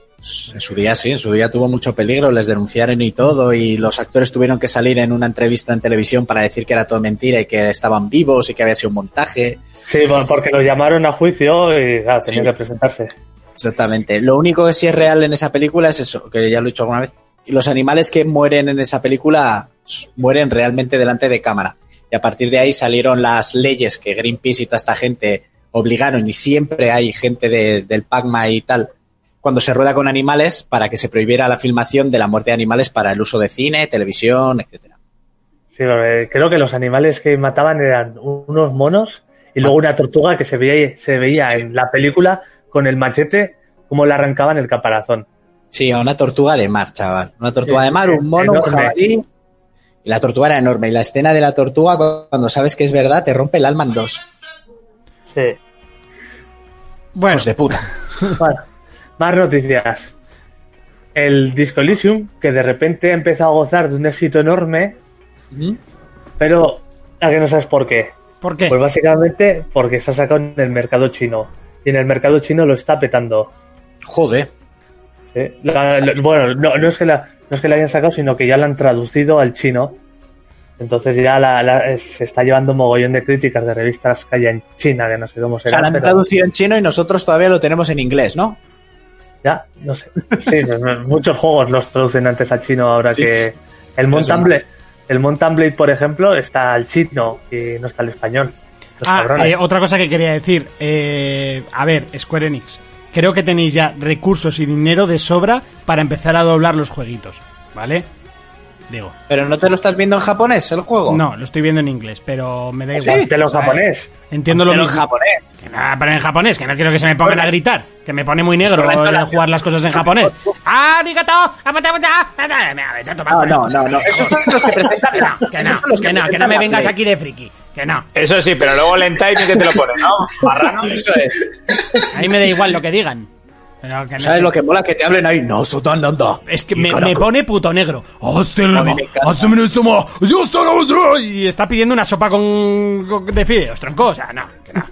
En 0.54 0.60
su 0.60 0.74
día 0.74 0.94
sí, 0.94 1.10
en 1.10 1.18
su 1.18 1.32
día 1.32 1.50
tuvo 1.50 1.68
mucho 1.68 1.94
peligro, 1.96 2.30
les 2.30 2.46
denunciaron 2.46 3.00
y 3.02 3.10
todo, 3.10 3.52
y 3.52 3.76
los 3.76 3.98
actores 3.98 4.30
tuvieron 4.30 4.60
que 4.60 4.68
salir 4.68 4.98
en 5.00 5.10
una 5.10 5.26
entrevista 5.26 5.72
en 5.72 5.80
televisión 5.80 6.26
para 6.26 6.42
decir 6.42 6.64
que 6.64 6.74
era 6.74 6.86
todo 6.86 7.00
mentira 7.00 7.40
y 7.40 7.46
que 7.46 7.70
estaban 7.70 8.08
vivos 8.08 8.48
y 8.48 8.54
que 8.54 8.62
había 8.62 8.76
sido 8.76 8.90
un 8.90 8.94
montaje. 8.94 9.58
Sí, 9.84 9.98
bueno, 10.08 10.24
porque 10.28 10.50
los 10.52 10.62
llamaron 10.64 11.04
a 11.06 11.12
juicio 11.12 11.70
y 11.76 12.02
claro, 12.04 12.20
tenían 12.24 12.44
Sí. 12.44 12.50
que 12.50 12.56
presentarse. 12.56 13.08
Exactamente. 13.52 14.20
Lo 14.20 14.36
único 14.36 14.64
que 14.64 14.72
sí 14.72 14.86
es 14.86 14.94
real 14.94 15.22
en 15.24 15.32
esa 15.32 15.50
película 15.50 15.88
es 15.88 15.98
eso, 16.00 16.30
que 16.30 16.48
ya 16.50 16.60
lo 16.60 16.68
he 16.68 16.70
dicho 16.70 16.84
alguna 16.84 17.00
vez. 17.00 17.14
Los 17.46 17.66
animales 17.66 18.10
que 18.10 18.24
mueren 18.24 18.68
en 18.68 18.78
esa 18.78 19.02
película 19.02 19.70
mueren 20.16 20.50
realmente 20.50 20.98
delante 20.98 21.28
de 21.28 21.40
cámara. 21.40 21.76
Y 22.10 22.14
a 22.16 22.20
partir 22.20 22.48
de 22.50 22.60
ahí 22.60 22.72
salieron 22.72 23.22
las 23.22 23.54
leyes 23.56 23.98
que 23.98 24.14
Greenpeace 24.14 24.62
y 24.62 24.66
toda 24.66 24.76
esta 24.76 24.94
gente 24.94 25.42
obligaron, 25.72 26.28
y 26.28 26.32
siempre 26.32 26.92
hay 26.92 27.12
gente 27.12 27.48
de- 27.48 27.82
del 27.82 28.04
PACMA 28.04 28.48
y 28.50 28.60
tal, 28.60 28.90
cuando 29.42 29.60
se 29.60 29.74
rueda 29.74 29.92
con 29.92 30.08
animales, 30.08 30.62
para 30.62 30.88
que 30.88 30.96
se 30.96 31.10
prohibiera 31.10 31.46
la 31.48 31.58
filmación 31.58 32.10
de 32.10 32.18
la 32.18 32.28
muerte 32.28 32.48
de 32.50 32.54
animales 32.54 32.88
para 32.88 33.12
el 33.12 33.20
uso 33.20 33.38
de 33.38 33.50
cine, 33.50 33.86
televisión, 33.88 34.60
etcétera. 34.62 34.96
Sí, 35.68 35.84
creo 36.30 36.48
que 36.48 36.56
los 36.58 36.72
animales 36.72 37.20
que 37.20 37.36
mataban 37.36 37.80
eran 37.80 38.14
unos 38.18 38.72
monos 38.72 39.24
y 39.54 39.60
luego 39.60 39.76
una 39.76 39.94
tortuga 39.94 40.36
que 40.38 40.44
se 40.44 40.56
veía, 40.56 40.96
se 40.96 41.18
veía 41.18 41.52
en 41.54 41.74
la 41.74 41.90
película 41.90 42.40
con 42.70 42.86
el 42.86 42.96
machete 42.96 43.56
como 43.88 44.06
le 44.06 44.14
arrancaban 44.14 44.56
el 44.58 44.66
caparazón. 44.68 45.26
Sí, 45.70 45.90
a 45.90 45.98
una 45.98 46.16
tortuga 46.16 46.56
de 46.56 46.68
mar, 46.68 46.92
chaval. 46.92 47.32
Una 47.40 47.52
tortuga 47.52 47.80
Sí, 47.80 47.84
de 47.86 47.90
mar, 47.90 48.10
un 48.10 48.28
mono, 48.28 48.52
un 48.52 48.58
enorme. 48.58 48.72
jabalí. 48.72 49.22
Y 50.04 50.08
la 50.10 50.20
tortuga 50.20 50.46
era 50.48 50.58
enorme. 50.58 50.88
Y 50.88 50.92
la 50.92 51.00
escena 51.00 51.32
de 51.32 51.40
la 51.40 51.52
tortuga, 51.52 51.96
cuando 52.28 52.48
sabes 52.48 52.76
que 52.76 52.84
es 52.84 52.92
verdad, 52.92 53.24
te 53.24 53.32
rompe 53.34 53.58
el 53.58 53.64
alma 53.64 53.84
en 53.84 53.92
dos. 53.94 54.20
Sí. 55.22 55.54
Bueno, 57.14 57.34
Hijos 57.36 57.44
de 57.46 57.54
puta. 57.54 57.80
Bueno, 58.38 58.56
más 59.18 59.36
noticias. 59.36 60.14
El 61.14 61.52
Disco 61.54 61.80
Elysium, 61.82 62.28
que 62.40 62.52
de 62.52 62.62
repente 62.62 63.10
ha 63.10 63.14
empezado 63.14 63.50
a 63.50 63.54
gozar 63.54 63.88
de 63.90 63.96
un 63.96 64.06
éxito 64.06 64.40
enorme, 64.40 64.96
pero 66.38 66.80
a 67.20 67.30
que 67.30 67.38
no 67.40 67.46
sabes 67.48 67.66
por 67.66 67.86
qué. 67.86 68.06
¿por 68.40 68.56
qué? 68.56 68.68
Pues 68.68 68.80
básicamente 68.80 69.62
porque 69.72 70.00
se 70.00 70.10
ha 70.10 70.14
sacado 70.14 70.40
en 70.40 70.54
el 70.56 70.70
mercado 70.70 71.08
chino. 71.08 71.46
Y 71.84 71.90
en 71.90 71.96
el 71.96 72.06
mercado 72.06 72.38
chino 72.40 72.64
lo 72.66 72.74
está 72.74 72.98
petando. 72.98 73.52
Joder. 74.04 74.48
¿sí? 75.34 75.40
La- 75.62 76.00
la- 76.00 76.14
bueno, 76.20 76.54
no, 76.54 76.76
no 76.76 76.88
es 76.88 76.98
que 76.98 77.04
la, 77.06 77.28
no 77.50 77.54
es 77.54 77.60
que 77.60 77.68
la 77.68 77.76
hayan 77.76 77.88
sacado, 77.88 78.10
sino 78.10 78.36
que 78.36 78.46
ya 78.46 78.56
la 78.56 78.66
han 78.66 78.74
traducido 78.76 79.38
al 79.38 79.52
chino. 79.52 79.94
Entonces 80.78 81.14
ya 81.16 81.38
la- 81.38 81.62
la- 81.62 81.96
se 81.98 82.24
está 82.24 82.42
llevando 82.42 82.72
un 82.72 82.78
mogollón 82.78 83.12
de 83.12 83.22
críticas 83.22 83.64
de 83.66 83.74
revistas 83.74 84.24
que 84.24 84.36
hay 84.36 84.46
en 84.46 84.62
China, 84.76 85.08
que 85.08 85.18
no 85.18 85.26
sé 85.28 85.40
cómo 85.40 85.56
O 85.56 85.60
sea, 85.60 85.80
la 85.80 85.88
han 85.88 86.00
traducido 86.00 86.44
en 86.44 86.52
chino 86.52 86.76
y 86.76 86.80
nosotros 86.82 87.24
todavía 87.24 87.48
lo 87.48 87.60
tenemos 87.60 87.90
en 87.90 87.98
inglés, 88.00 88.36
¿no? 88.36 88.56
Ya, 89.44 89.64
no 89.82 89.94
sé. 89.94 90.10
Sí, 90.40 90.60
muchos 91.06 91.36
juegos 91.36 91.70
los 91.70 91.88
traducen 91.88 92.26
antes 92.26 92.50
al 92.52 92.62
chino 92.62 92.88
ahora 92.92 93.12
Sí, 93.12 93.22
que 93.22 93.34
sí. 93.52 93.58
el 93.96 94.08
Mountain 94.08 94.44
Blade, 94.44 94.64
el 95.08 95.18
Mountain 95.20 95.56
Blade, 95.56 95.72
por 95.72 95.90
ejemplo, 95.90 96.34
está 96.34 96.72
al 96.74 96.86
chino 96.86 97.40
y 97.50 97.78
no 97.80 97.86
está 97.86 98.02
al 98.02 98.08
español. 98.10 98.52
Ah, 99.04 99.48
eh, 99.48 99.56
otra 99.58 99.80
cosa 99.80 99.98
que 99.98 100.08
quería 100.08 100.32
decir. 100.32 100.66
eh, 100.78 101.62
a 101.72 101.84
ver, 101.84 102.06
Square 102.16 102.46
Enix. 102.46 102.78
Creo 103.12 103.32
que 103.32 103.42
tenéis 103.42 103.74
ya 103.74 103.94
recursos 103.98 104.58
y 104.60 104.66
dinero 104.66 105.06
de 105.06 105.18
sobra 105.18 105.62
para 105.84 106.02
empezar 106.02 106.36
a 106.36 106.42
doblar 106.44 106.74
los 106.76 106.88
jueguitos. 106.90 107.40
¿Vale? 107.74 108.04
Digo. 108.92 109.10
Pero 109.26 109.48
no 109.48 109.58
te 109.58 109.68
lo 109.70 109.74
estás 109.74 109.96
viendo 109.96 110.16
en 110.16 110.20
japonés, 110.22 110.70
el 110.70 110.82
juego. 110.82 111.16
No, 111.16 111.34
lo 111.34 111.44
estoy 111.44 111.62
viendo 111.62 111.80
en 111.80 111.88
inglés, 111.88 112.20
pero 112.24 112.70
me 112.72 112.84
da 112.86 112.92
Sí, 113.00 113.08
igual. 113.08 113.26
de 113.26 113.38
los 113.38 113.48
O 113.48 113.52
sea, 113.52 113.60
japonés. 113.62 114.10
Entiendo 114.30 114.64
lo 114.66 114.72
Pero 114.72 114.82
en 114.82 114.88
mismo. 114.88 115.02
japonés. 115.02 115.56
Que 115.62 115.68
nada, 115.70 115.96
pero 115.98 116.12
en 116.12 116.18
japonés, 116.18 116.58
que 116.58 116.66
no 116.66 116.74
quiero 116.74 116.92
que 116.92 116.98
se 116.98 117.06
me 117.06 117.16
pongan 117.16 117.40
a 117.40 117.46
gritar. 117.46 117.82
Que 118.04 118.12
me 118.12 118.24
pone 118.24 118.42
muy 118.42 118.56
negro 118.58 118.82
el 118.88 119.12
la- 119.12 119.24
jugar 119.24 119.48
las 119.48 119.62
cosas 119.62 119.82
en 119.84 119.90
japonés. 119.92 120.30
¡Arigato! 120.66 121.32
Vete 121.72 123.10
a 123.10 123.16
tomar 123.16 123.48
No, 123.48 123.66
no, 123.66 123.68
no, 123.68 123.88
no. 123.88 123.98
Esos 124.00 124.28
son 124.28 124.40
los 124.46 124.62
que 124.62 124.72
presentan. 124.74 125.12
Que 125.12 125.20
no, 125.20 125.50
que 125.50 125.62
no, 125.64 125.96
que 126.02 126.12
no, 126.12 126.28
que 126.28 126.38
no 126.38 126.48
me 126.48 126.58
vengas 126.58 126.84
aquí 126.84 127.04
de 127.04 127.16
friki. 127.16 127.50
Que 127.74 127.86
no. 127.86 128.04
Eso 128.12 128.42
sí, 128.42 128.54
pero 128.54 128.74
luego 128.74 128.96
el 128.96 129.04
Entime 129.04 129.46
que 129.46 129.56
te 129.56 129.64
lo 129.64 129.72
pone, 129.72 129.94
¿no? 129.98 130.08
Marrano. 130.42 130.84
Eso 130.84 131.14
es. 131.14 131.34
A 132.14 132.20
mí 132.20 132.28
me 132.28 132.38
da 132.38 132.44
igual 132.44 132.72
lo 132.72 132.82
que 132.82 132.90
digan. 132.90 133.26
Pero 133.82 134.06
que 134.06 134.12
no- 134.14 134.20
¿Sabes 134.20 134.42
lo 134.42 134.52
que 134.52 134.62
mola? 134.62 134.82
Que 134.82 134.94
te 134.94 135.04
hablen 135.04 135.26
ahí. 135.26 135.42
No, 135.42 135.64
sotan. 135.64 136.00
Es 136.46 136.64
que 136.64 136.76
me, 136.76 136.90
pone 137.16 137.42
puto 137.42 137.72
negro. 137.72 138.04
Encanta. 138.96 139.24
Y 141.18 141.46
está 141.48 141.66
pidiendo 141.66 141.92
una 141.92 142.04
sopa 142.04 142.30
con, 142.30 143.04
con- 143.08 143.26
de 143.26 143.44
fideos, 143.44 143.80
tronco. 143.80 144.06
O 144.06 144.14
sea, 144.14 144.32
no, 144.32 144.42
que 144.64 144.72
no. 144.72 144.84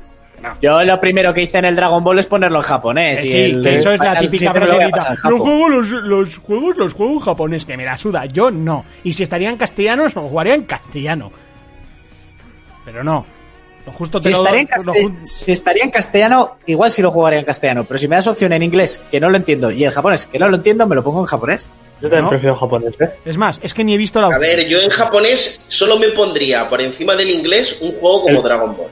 Yo 0.60 0.82
lo 0.82 0.98
primero 0.98 1.32
que 1.34 1.42
hice 1.42 1.58
en 1.58 1.66
el 1.66 1.76
Dragon 1.76 2.02
Ball 2.02 2.18
es 2.18 2.26
ponerlo 2.26 2.58
en 2.58 2.64
japonés. 2.64 3.22
Eh, 3.22 3.26
y 3.26 3.30
sí, 3.30 3.36
el- 3.38 3.62
que 3.62 3.74
eso 3.74 3.92
es 3.92 4.00
la 4.00 4.18
típica 4.18 4.38
siempre 4.38 4.60
me 4.62 4.66
lo 4.68 4.72
voy 4.74 4.82
a 4.82 4.88
brasileñita. 4.88 5.14
pasar 5.14 5.30
en 5.32 5.38
Los 5.38 5.40
juegos, 5.40 5.70
los, 5.70 5.88
los 6.02 6.36
juegos, 6.38 6.76
los 6.76 6.94
juegos 6.94 7.14
en 7.16 7.20
japonés, 7.20 7.64
que 7.64 7.76
me 7.76 7.84
la 7.84 7.96
suda. 7.96 8.24
Yo 8.26 8.50
no. 8.50 8.84
Y 9.04 9.12
si 9.12 9.22
estaría 9.22 9.50
en 9.50 9.56
castellano, 9.56 10.06
lo 10.12 10.22
jugaría 10.22 10.54
en 10.54 10.64
castellano. 10.64 11.30
Pero 12.84 13.04
no. 13.04 13.24
Lo 13.90 13.96
justo 13.98 14.20
te 14.20 14.28
Si 14.28 14.30
lo 14.30 14.38
estaría, 14.38 14.60
en 14.60 14.68
lo 14.84 14.92
caste- 14.92 15.04
ju- 15.04 15.24
si 15.24 15.52
estaría 15.52 15.84
en 15.84 15.90
castellano, 15.90 16.56
igual 16.66 16.90
sí 16.90 17.02
lo 17.02 17.10
jugaría 17.10 17.38
en 17.38 17.44
castellano. 17.44 17.84
Pero 17.84 17.98
si 17.98 18.08
me 18.08 18.16
das 18.16 18.26
opción 18.26 18.52
en 18.52 18.62
inglés, 18.62 19.00
que 19.10 19.20
no 19.20 19.28
lo 19.30 19.36
entiendo, 19.36 19.70
y 19.70 19.84
en 19.84 19.90
japonés, 19.90 20.26
que 20.26 20.38
no 20.38 20.48
lo 20.48 20.56
entiendo, 20.56 20.86
me 20.86 20.94
lo 20.94 21.02
pongo 21.04 21.20
en 21.20 21.26
japonés. 21.26 21.68
Yo 22.00 22.08
también 22.08 22.24
¿No? 22.24 22.30
prefiero 22.30 22.56
japonés, 22.56 22.94
¿eh? 23.00 23.10
Es 23.26 23.36
más, 23.36 23.60
es 23.62 23.74
que 23.74 23.84
ni 23.84 23.94
he 23.94 23.96
visto 23.98 24.20
la 24.20 24.28
A 24.34 24.38
ver, 24.38 24.66
yo 24.68 24.80
en 24.80 24.88
japonés 24.90 25.60
solo 25.68 25.98
me 25.98 26.08
pondría 26.08 26.66
por 26.68 26.80
encima 26.80 27.14
del 27.14 27.30
inglés 27.30 27.76
un 27.82 27.92
juego 27.92 28.22
como 28.22 28.36
El- 28.38 28.42
Dragon 28.42 28.74
Ball. 28.76 28.88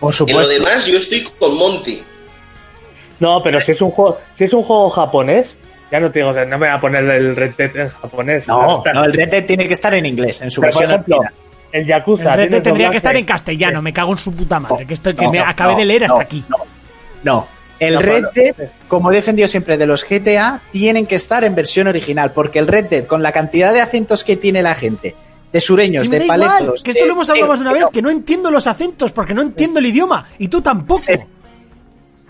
Por 0.00 0.08
En 0.08 0.08
lo 0.08 0.12
supuesto. 0.12 0.52
demás, 0.54 0.86
yo 0.86 0.96
estoy 0.98 1.22
con 1.38 1.54
Monty. 1.56 2.02
No, 3.20 3.42
pero 3.42 3.60
si 3.60 3.72
es 3.72 3.80
un 3.82 3.90
juego, 3.90 4.18
si 4.36 4.44
es 4.44 4.52
un 4.52 4.62
juego 4.62 4.90
japonés, 4.90 5.54
ya 5.90 6.00
no 6.00 6.10
te 6.10 6.18
digo, 6.20 6.30
o 6.30 6.34
sea, 6.34 6.44
no 6.44 6.58
me 6.58 6.66
voy 6.66 6.76
a 6.76 6.80
poner 6.80 7.04
el 7.04 7.36
Red 7.36 7.52
Dead 7.56 7.76
en 7.76 7.88
japonés. 7.88 8.48
No, 8.48 8.82
no, 8.92 9.04
el 9.04 9.12
Red 9.12 9.28
Dead 9.28 9.44
tiene 9.44 9.68
que 9.68 9.74
estar 9.74 9.94
en 9.94 10.06
inglés, 10.06 10.42
en 10.42 10.50
su 10.50 10.60
Pero, 10.60 10.72
por 10.72 10.80
versión 10.82 11.00
ejemplo. 11.00 11.20
El 11.74 11.86
Yakuza. 11.86 12.30
El 12.30 12.36
Red 12.36 12.36
Dead 12.36 12.48
tienes 12.48 12.62
tendría 12.64 12.90
que 12.90 12.96
estar 12.98 13.16
en 13.16 13.24
castellano, 13.24 13.82
me 13.82 13.92
cago 13.92 14.12
en 14.12 14.18
su 14.18 14.32
puta 14.32 14.60
madre. 14.60 14.86
Que, 14.86 14.94
esto, 14.94 15.14
que 15.14 15.24
No, 15.24 15.32
me 15.32 15.38
no, 15.38 15.46
acabé 15.46 15.72
no, 15.72 15.78
de 15.80 15.84
leer 15.84 16.06
no, 16.08 16.14
hasta 16.14 16.22
aquí. 16.24 16.44
No, 16.48 16.56
no. 17.24 17.46
El 17.80 17.94
No, 17.94 18.00
Red 18.00 18.24
Dead, 18.34 18.54
como 18.86 19.10
he 19.10 19.14
defendido 19.16 19.48
siempre 19.48 19.76
de 19.76 19.86
los 19.86 20.06
GTA, 20.08 20.60
tienen 20.70 21.06
que 21.06 21.16
estar 21.16 21.42
en 21.42 21.54
versión 21.56 21.88
original, 21.88 22.32
porque 22.32 22.60
el 22.60 22.68
Red 22.68 22.84
Dead, 22.86 23.04
con 23.06 23.22
la 23.22 23.32
cantidad 23.32 23.72
de 23.72 23.80
acentos 23.80 24.22
que 24.22 24.36
tiene 24.36 24.62
la 24.62 24.74
gente, 24.76 25.14
de 25.52 25.60
sureños, 25.60 26.08
de 26.08 26.18
da 26.20 26.24
igual, 26.24 26.40
paletos... 26.40 26.82
que 26.84 26.92
esto 26.92 27.02
de- 27.02 27.08
lo 27.08 27.14
hemos 27.14 27.28
hablado 27.28 27.48
más 27.48 27.58
de 27.58 27.62
una 27.62 27.72
vez, 27.72 27.82
no, 27.82 27.90
que 27.90 28.02
no 28.02 28.10
entiendo 28.10 28.50
los 28.52 28.66
acentos 28.68 29.10
porque 29.12 29.34
no 29.34 29.42
entiendo 29.42 29.80
el 29.80 29.86
idioma. 29.86 30.26
Y 30.38 30.46
tú 30.48 30.62
tampoco. 30.62 31.00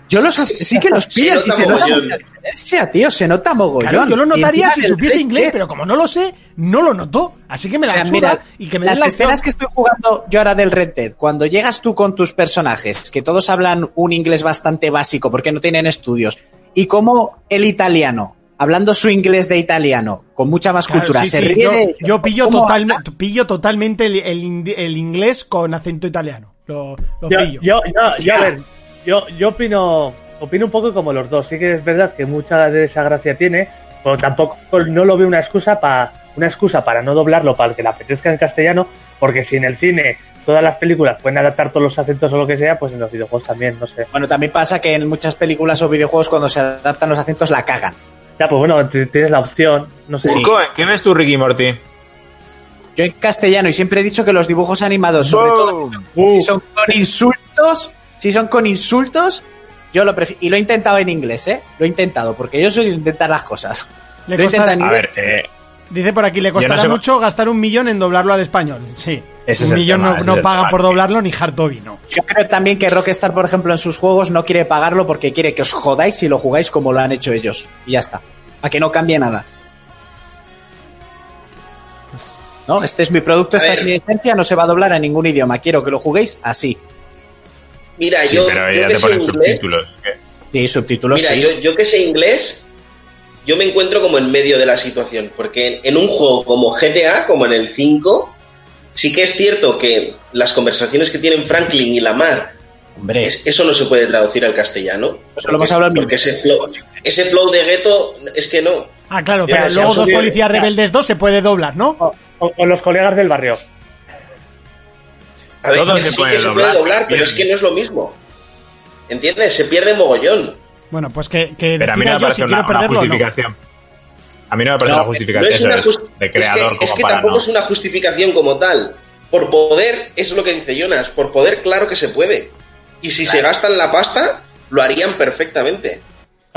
Yo 0.07 0.21
los 0.21 0.35
sí 0.35 0.79
que 0.79 0.89
los 0.89 1.03
Se 1.09 1.09
pillas 1.21 1.45
y 1.45 1.49
nota 1.49 1.61
se 1.63 1.67
nota 1.67 1.87
mucha 1.87 2.17
diferencia, 2.17 2.91
tío, 2.91 3.09
se 3.11 3.27
nota 3.27 3.53
mogollón. 3.55 3.89
Claro, 3.89 4.09
yo 4.09 4.15
lo 4.15 4.25
Y 4.25 4.29
notaría 4.41 4.69
si 4.69 4.83
supiese 4.83 5.19
inglés, 5.19 5.49
pero 5.51 5.67
como 5.67 5.85
no 5.85 5.95
lo 5.95 6.07
sé, 6.07 6.33
no 6.57 6.81
lo 6.83 6.93
noto. 6.93 7.33
Así 7.47 7.69
que 7.71 7.79
me 7.79 7.85
O 7.85 7.89
la 7.89 7.93
sea, 7.93 8.05
suda 8.05 8.11
mira, 8.13 8.39
y 8.59 8.67
que 8.67 8.77
me 8.77 8.85
las 8.85 8.99
la 8.99 9.07
escenas 9.07 9.41
que 9.41 9.49
estoy 9.49 9.67
jugando 9.73 10.25
yo 10.29 10.39
ahora 10.39 10.53
del 10.53 10.69
Red 10.71 10.93
Dead, 10.95 11.13
cuando 11.15 11.45
llegas 11.47 11.81
tú 11.81 11.95
con 11.95 12.13
tus 12.15 12.33
personajes, 12.33 13.09
que 13.09 13.21
todos 13.23 13.49
hablan 13.49 13.89
un 13.95 14.13
inglés 14.13 14.43
bastante 14.43 14.89
básico 14.91 15.31
porque 15.31 15.51
no 15.51 15.59
tienen 15.59 15.87
estudios, 15.87 16.37
y 16.75 16.85
como 16.85 17.43
el 17.49 17.65
italiano, 17.65 18.35
hablando 18.59 18.93
su 18.93 19.09
inglés 19.09 19.49
de 19.49 19.57
italiano, 19.57 20.23
con 20.35 20.49
mucha 20.49 20.71
más 20.71 20.85
Claro, 20.85 21.01
cultura, 21.01 21.21
sí, 21.23 21.31
se 21.31 21.37
sí, 21.39 21.45
ríe 21.45 21.63
yo, 21.63 21.71
de 21.71 21.95
yo 22.01 22.21
pillo, 22.21 22.47
totalmente 22.47 23.11
pillo 23.11 23.47
totalmente 23.47 24.05
el, 24.05 24.15
el 24.17 24.43
indi- 24.43 24.73
el 24.77 24.95
inglés 24.97 25.45
con 25.45 25.73
acento 25.73 26.05
italiano. 26.05 26.53
Lo, 26.67 26.95
lo 27.21 27.29
Yo, 27.29 27.37
pillo. 27.39 27.61
yo, 27.63 27.81
yo, 27.93 28.23
yo, 28.23 28.33
a 28.35 28.39
ver, 28.39 28.59
yo, 29.05 29.27
yo 29.29 29.49
opino, 29.49 30.13
opino 30.39 30.65
un 30.65 30.71
poco 30.71 30.93
como 30.93 31.13
los 31.13 31.29
dos. 31.29 31.47
Sí 31.47 31.59
que 31.59 31.73
es 31.73 31.83
verdad 31.83 32.13
que 32.15 32.25
mucha 32.25 32.69
de 32.69 32.85
esa 32.85 33.03
gracia 33.03 33.35
tiene, 33.35 33.67
pero 34.03 34.17
tampoco 34.17 34.57
no 34.87 35.05
lo 35.05 35.17
veo 35.17 35.27
una 35.27 35.39
excusa 35.39 35.79
para 35.79 36.11
una 36.35 36.47
excusa 36.47 36.83
para 36.83 37.01
no 37.01 37.13
doblarlo 37.13 37.55
para 37.55 37.73
que 37.73 37.81
le 37.81 37.89
apetezca 37.89 38.31
en 38.31 38.37
castellano, 38.37 38.87
porque 39.19 39.43
si 39.43 39.55
en 39.55 39.63
el 39.63 39.75
cine 39.75 40.17
todas 40.45 40.61
las 40.61 40.75
películas 40.75 41.17
pueden 41.21 41.37
adaptar 41.37 41.69
todos 41.71 41.83
los 41.83 41.99
acentos 41.99 42.31
o 42.33 42.37
lo 42.37 42.45
que 42.45 42.57
sea, 42.57 42.77
pues 42.77 42.93
en 42.93 42.99
los 42.99 43.11
videojuegos 43.11 43.47
también, 43.47 43.77
no 43.79 43.87
sé. 43.87 44.05
Bueno, 44.11 44.27
también 44.27 44.51
pasa 44.51 44.79
que 44.79 44.93
en 44.93 45.07
muchas 45.07 45.35
películas 45.35 45.81
o 45.81 45.89
videojuegos 45.89 46.29
cuando 46.29 46.49
se 46.49 46.59
adaptan 46.59 47.09
los 47.09 47.19
acentos 47.19 47.49
la 47.49 47.63
cagan. 47.63 47.93
Ya, 48.37 48.47
pues 48.47 48.59
bueno, 48.59 48.87
tienes 48.87 49.31
la 49.31 49.39
opción, 49.39 49.87
no 50.07 50.19
sé. 50.19 50.27
Sí. 50.27 50.39
Urco, 50.39 50.59
¿en 50.59 50.67
¿qué 50.75 50.85
ves 50.85 51.01
tú, 51.01 51.13
Ricky 51.13 51.37
Morty? 51.37 51.73
Yo 52.95 53.03
en 53.03 53.11
castellano 53.13 53.69
y 53.69 53.73
siempre 53.73 54.01
he 54.01 54.03
dicho 54.03 54.23
que 54.23 54.33
los 54.33 54.47
dibujos 54.47 54.81
animados, 54.81 55.27
sobre 55.27 55.49
todo 55.49 55.91
si 56.15 56.41
son 56.41 56.61
con 56.73 56.93
insultos, 56.93 57.91
si 58.25 58.31
son 58.31 58.47
con 58.47 58.65
insultos, 58.65 59.43
yo 59.93 60.03
lo 60.03 60.15
prefiero. 60.15 60.39
Y 60.41 60.49
lo 60.49 60.55
he 60.55 60.59
intentado 60.59 60.97
en 60.97 61.09
inglés, 61.09 61.47
¿eh? 61.47 61.61
Lo 61.77 61.85
he 61.85 61.87
intentado, 61.87 62.33
porque 62.33 62.59
yo 62.59 62.71
soy 62.71 62.85
de 62.89 62.95
intentar 62.95 63.29
las 63.29 63.43
cosas. 63.43 63.87
Le 64.25 64.35
lo 64.35 64.41
he 64.41 64.45
costará- 64.47 64.73
intentado 64.73 64.73
en 64.73 64.81
A 64.81 64.91
ver, 64.91 65.09
eh, 65.15 65.43
Dice 65.91 66.11
por 66.11 66.25
aquí, 66.25 66.41
le 66.41 66.51
costará 66.51 66.77
no 66.77 66.81
sé- 66.81 66.87
mucho 66.87 67.19
gastar 67.19 67.47
un 67.49 67.59
millón 67.59 67.87
en 67.87 67.99
doblarlo 67.99 68.33
al 68.33 68.41
español. 68.41 68.81
Sí. 68.95 69.21
Ese 69.45 69.65
un 69.65 69.75
millón 69.75 70.01
tema, 70.01 70.17
no, 70.23 70.33
tema. 70.37 70.69
por 70.71 70.81
doblarlo 70.81 71.21
ni 71.21 71.31
Hartobi, 71.31 71.81
no. 71.81 71.99
Yo 72.09 72.23
creo 72.23 72.47
también 72.47 72.79
que 72.79 72.89
Rockstar, 72.89 73.31
por 73.31 73.45
ejemplo, 73.45 73.71
en 73.71 73.77
sus 73.77 73.99
juegos 73.99 74.31
no 74.31 74.43
quiere 74.43 74.65
pagarlo 74.65 75.05
porque 75.05 75.31
quiere 75.31 75.53
que 75.53 75.61
os 75.61 75.71
jodáis 75.71 76.15
si 76.15 76.27
lo 76.27 76.39
jugáis 76.39 76.71
como 76.71 76.91
lo 76.91 76.99
han 77.01 77.11
hecho 77.11 77.31
ellos. 77.31 77.69
Y 77.85 77.91
ya 77.91 77.99
está. 77.99 78.21
A 78.63 78.69
que 78.71 78.79
no 78.79 78.91
cambie 78.91 79.19
nada. 79.19 79.45
No, 82.67 82.81
este 82.83 83.03
es 83.03 83.11
mi 83.11 83.21
producto, 83.21 83.57
esta 83.57 83.69
ver. 83.69 83.77
es 83.77 83.85
mi 83.85 83.91
licencia, 83.91 84.33
no 84.33 84.43
se 84.43 84.55
va 84.55 84.63
a 84.63 84.67
doblar 84.67 84.91
a 84.91 84.97
ningún 84.97 85.27
idioma. 85.27 85.59
Quiero 85.59 85.83
que 85.83 85.91
lo 85.91 85.99
juguéis 85.99 86.39
así. 86.41 86.79
Mira, 87.97 88.27
sí, 88.27 88.35
yo, 88.35 88.45
pero 88.47 88.71
yo 88.71 88.81
ya 88.81 88.87
que 88.87 88.93
te 88.95 88.99
inglés, 88.99 89.25
subtítulos. 89.25 89.87
subtítulos 90.67 91.19
mira, 91.21 91.29
sí. 91.33 91.41
yo, 91.41 91.51
yo 91.59 91.75
que 91.75 91.85
sé 91.85 91.99
inglés, 92.03 92.65
yo 93.45 93.55
me 93.57 93.65
encuentro 93.65 94.01
como 94.01 94.17
en 94.17 94.31
medio 94.31 94.57
de 94.57 94.65
la 94.65 94.77
situación, 94.77 95.31
porque 95.35 95.67
en, 95.67 95.79
en 95.83 95.97
un 95.97 96.07
juego 96.07 96.43
como 96.43 96.71
GTA, 96.71 97.25
como 97.25 97.45
en 97.45 97.53
el 97.53 97.69
5, 97.69 98.35
sí 98.93 99.11
que 99.13 99.23
es 99.23 99.33
cierto 99.35 99.77
que 99.77 100.13
las 100.33 100.53
conversaciones 100.53 101.09
que 101.09 101.19
tienen 101.19 101.45
Franklin 101.47 101.93
y 101.93 101.99
Lamar, 101.99 102.53
Hombre, 102.97 103.25
es- 103.27 103.41
eso 103.45 103.63
no 103.65 103.73
se 103.73 103.85
puede 103.85 104.07
traducir 104.07 104.45
al 104.45 104.53
castellano. 104.53 105.17
Eso 105.35 105.49
lo 105.51 105.57
hemos 105.57 105.71
hablado 105.71 105.93
Porque 105.95 106.15
ese 106.15 106.33
flow, 106.33 106.65
ese 107.03 107.25
flow 107.25 107.49
de 107.51 107.63
gueto 107.65 108.15
es 108.33 108.47
que 108.47 108.61
no. 108.61 108.87
Ah, 109.09 109.21
claro, 109.23 109.45
pero 109.45 109.69
luego 109.69 109.93
dos 109.93 110.09
policías 110.09 110.49
rebeldes 110.49 110.91
2 110.91 111.05
se 111.05 111.15
puede 111.15 111.41
doblar, 111.41 111.75
¿no? 111.75 111.89
O, 111.99 112.15
o- 112.39 112.53
o 112.57 112.65
los 112.65 112.81
colegas 112.81 113.15
del 113.15 113.27
barrio. 113.27 113.57
A 115.65 115.69
ver, 115.71 115.79
Todo 115.79 115.99
se 115.99 116.09
sí 116.11 116.15
puede 116.17 116.33
que 116.33 116.39
se 116.39 116.45
doblar, 116.47 116.65
puede 116.67 116.77
doblar, 116.79 117.05
pero 117.07 117.17
bien. 117.17 117.23
es 117.29 117.33
que 117.33 117.45
no 117.45 117.55
es 117.55 117.61
lo 117.61 117.71
mismo. 117.71 118.13
¿Entiendes? 119.09 119.53
Se 119.55 119.65
pierde 119.65 119.93
mogollón. 119.93 120.55
Bueno, 120.91 121.09
pues 121.09 121.29
que, 121.29 121.55
que 121.57 121.77
Pero 121.79 121.93
a 121.93 121.95
mí 121.95 122.05
no 122.05 122.11
me 122.13 122.17
yo 122.17 122.21
parece 122.21 122.35
si 122.37 122.41
una, 122.43 122.47
quiero 122.57 122.61
una 122.61 122.67
perderlo 122.79 122.99
o 122.99 123.03
no. 123.03 123.09
justificación. 123.09 123.55
A 124.49 124.55
mí 124.55 124.65
no 124.65 124.71
me 124.73 124.77
parece 124.79 124.91
No, 124.91 124.95
una 124.97 125.03
No 125.03 125.07
justificación 125.07 125.49
es 125.53 125.55
eso 125.59 125.65
una 125.65 125.75
es 125.75 125.85
just- 125.85 126.01
de 126.19 126.25
es 126.27 126.31
creador 126.31 126.69
que, 126.71 126.77
como 126.77 126.89
es 126.91 126.95
que 126.95 127.01
para 127.01 127.13
tampoco 127.15 127.33
no. 127.35 127.41
es 127.41 127.47
una 127.47 127.61
justificación 127.61 128.31
como 128.31 128.57
tal. 128.57 128.95
Por 129.31 129.49
poder, 129.49 130.11
es 130.15 130.31
lo 130.31 130.43
que 130.43 130.53
dice 130.53 130.77
Jonas, 130.79 131.09
por 131.09 131.31
poder 131.31 131.61
claro 131.63 131.87
que 131.87 131.95
se 131.95 132.09
puede. 132.09 132.51
Y 133.01 133.11
si 133.11 133.25
se 133.25 133.41
gastan 133.41 133.77
la 133.77 133.91
pasta, 133.91 134.43
lo 134.69 134.81
harían 134.81 135.17
perfectamente. 135.17 135.99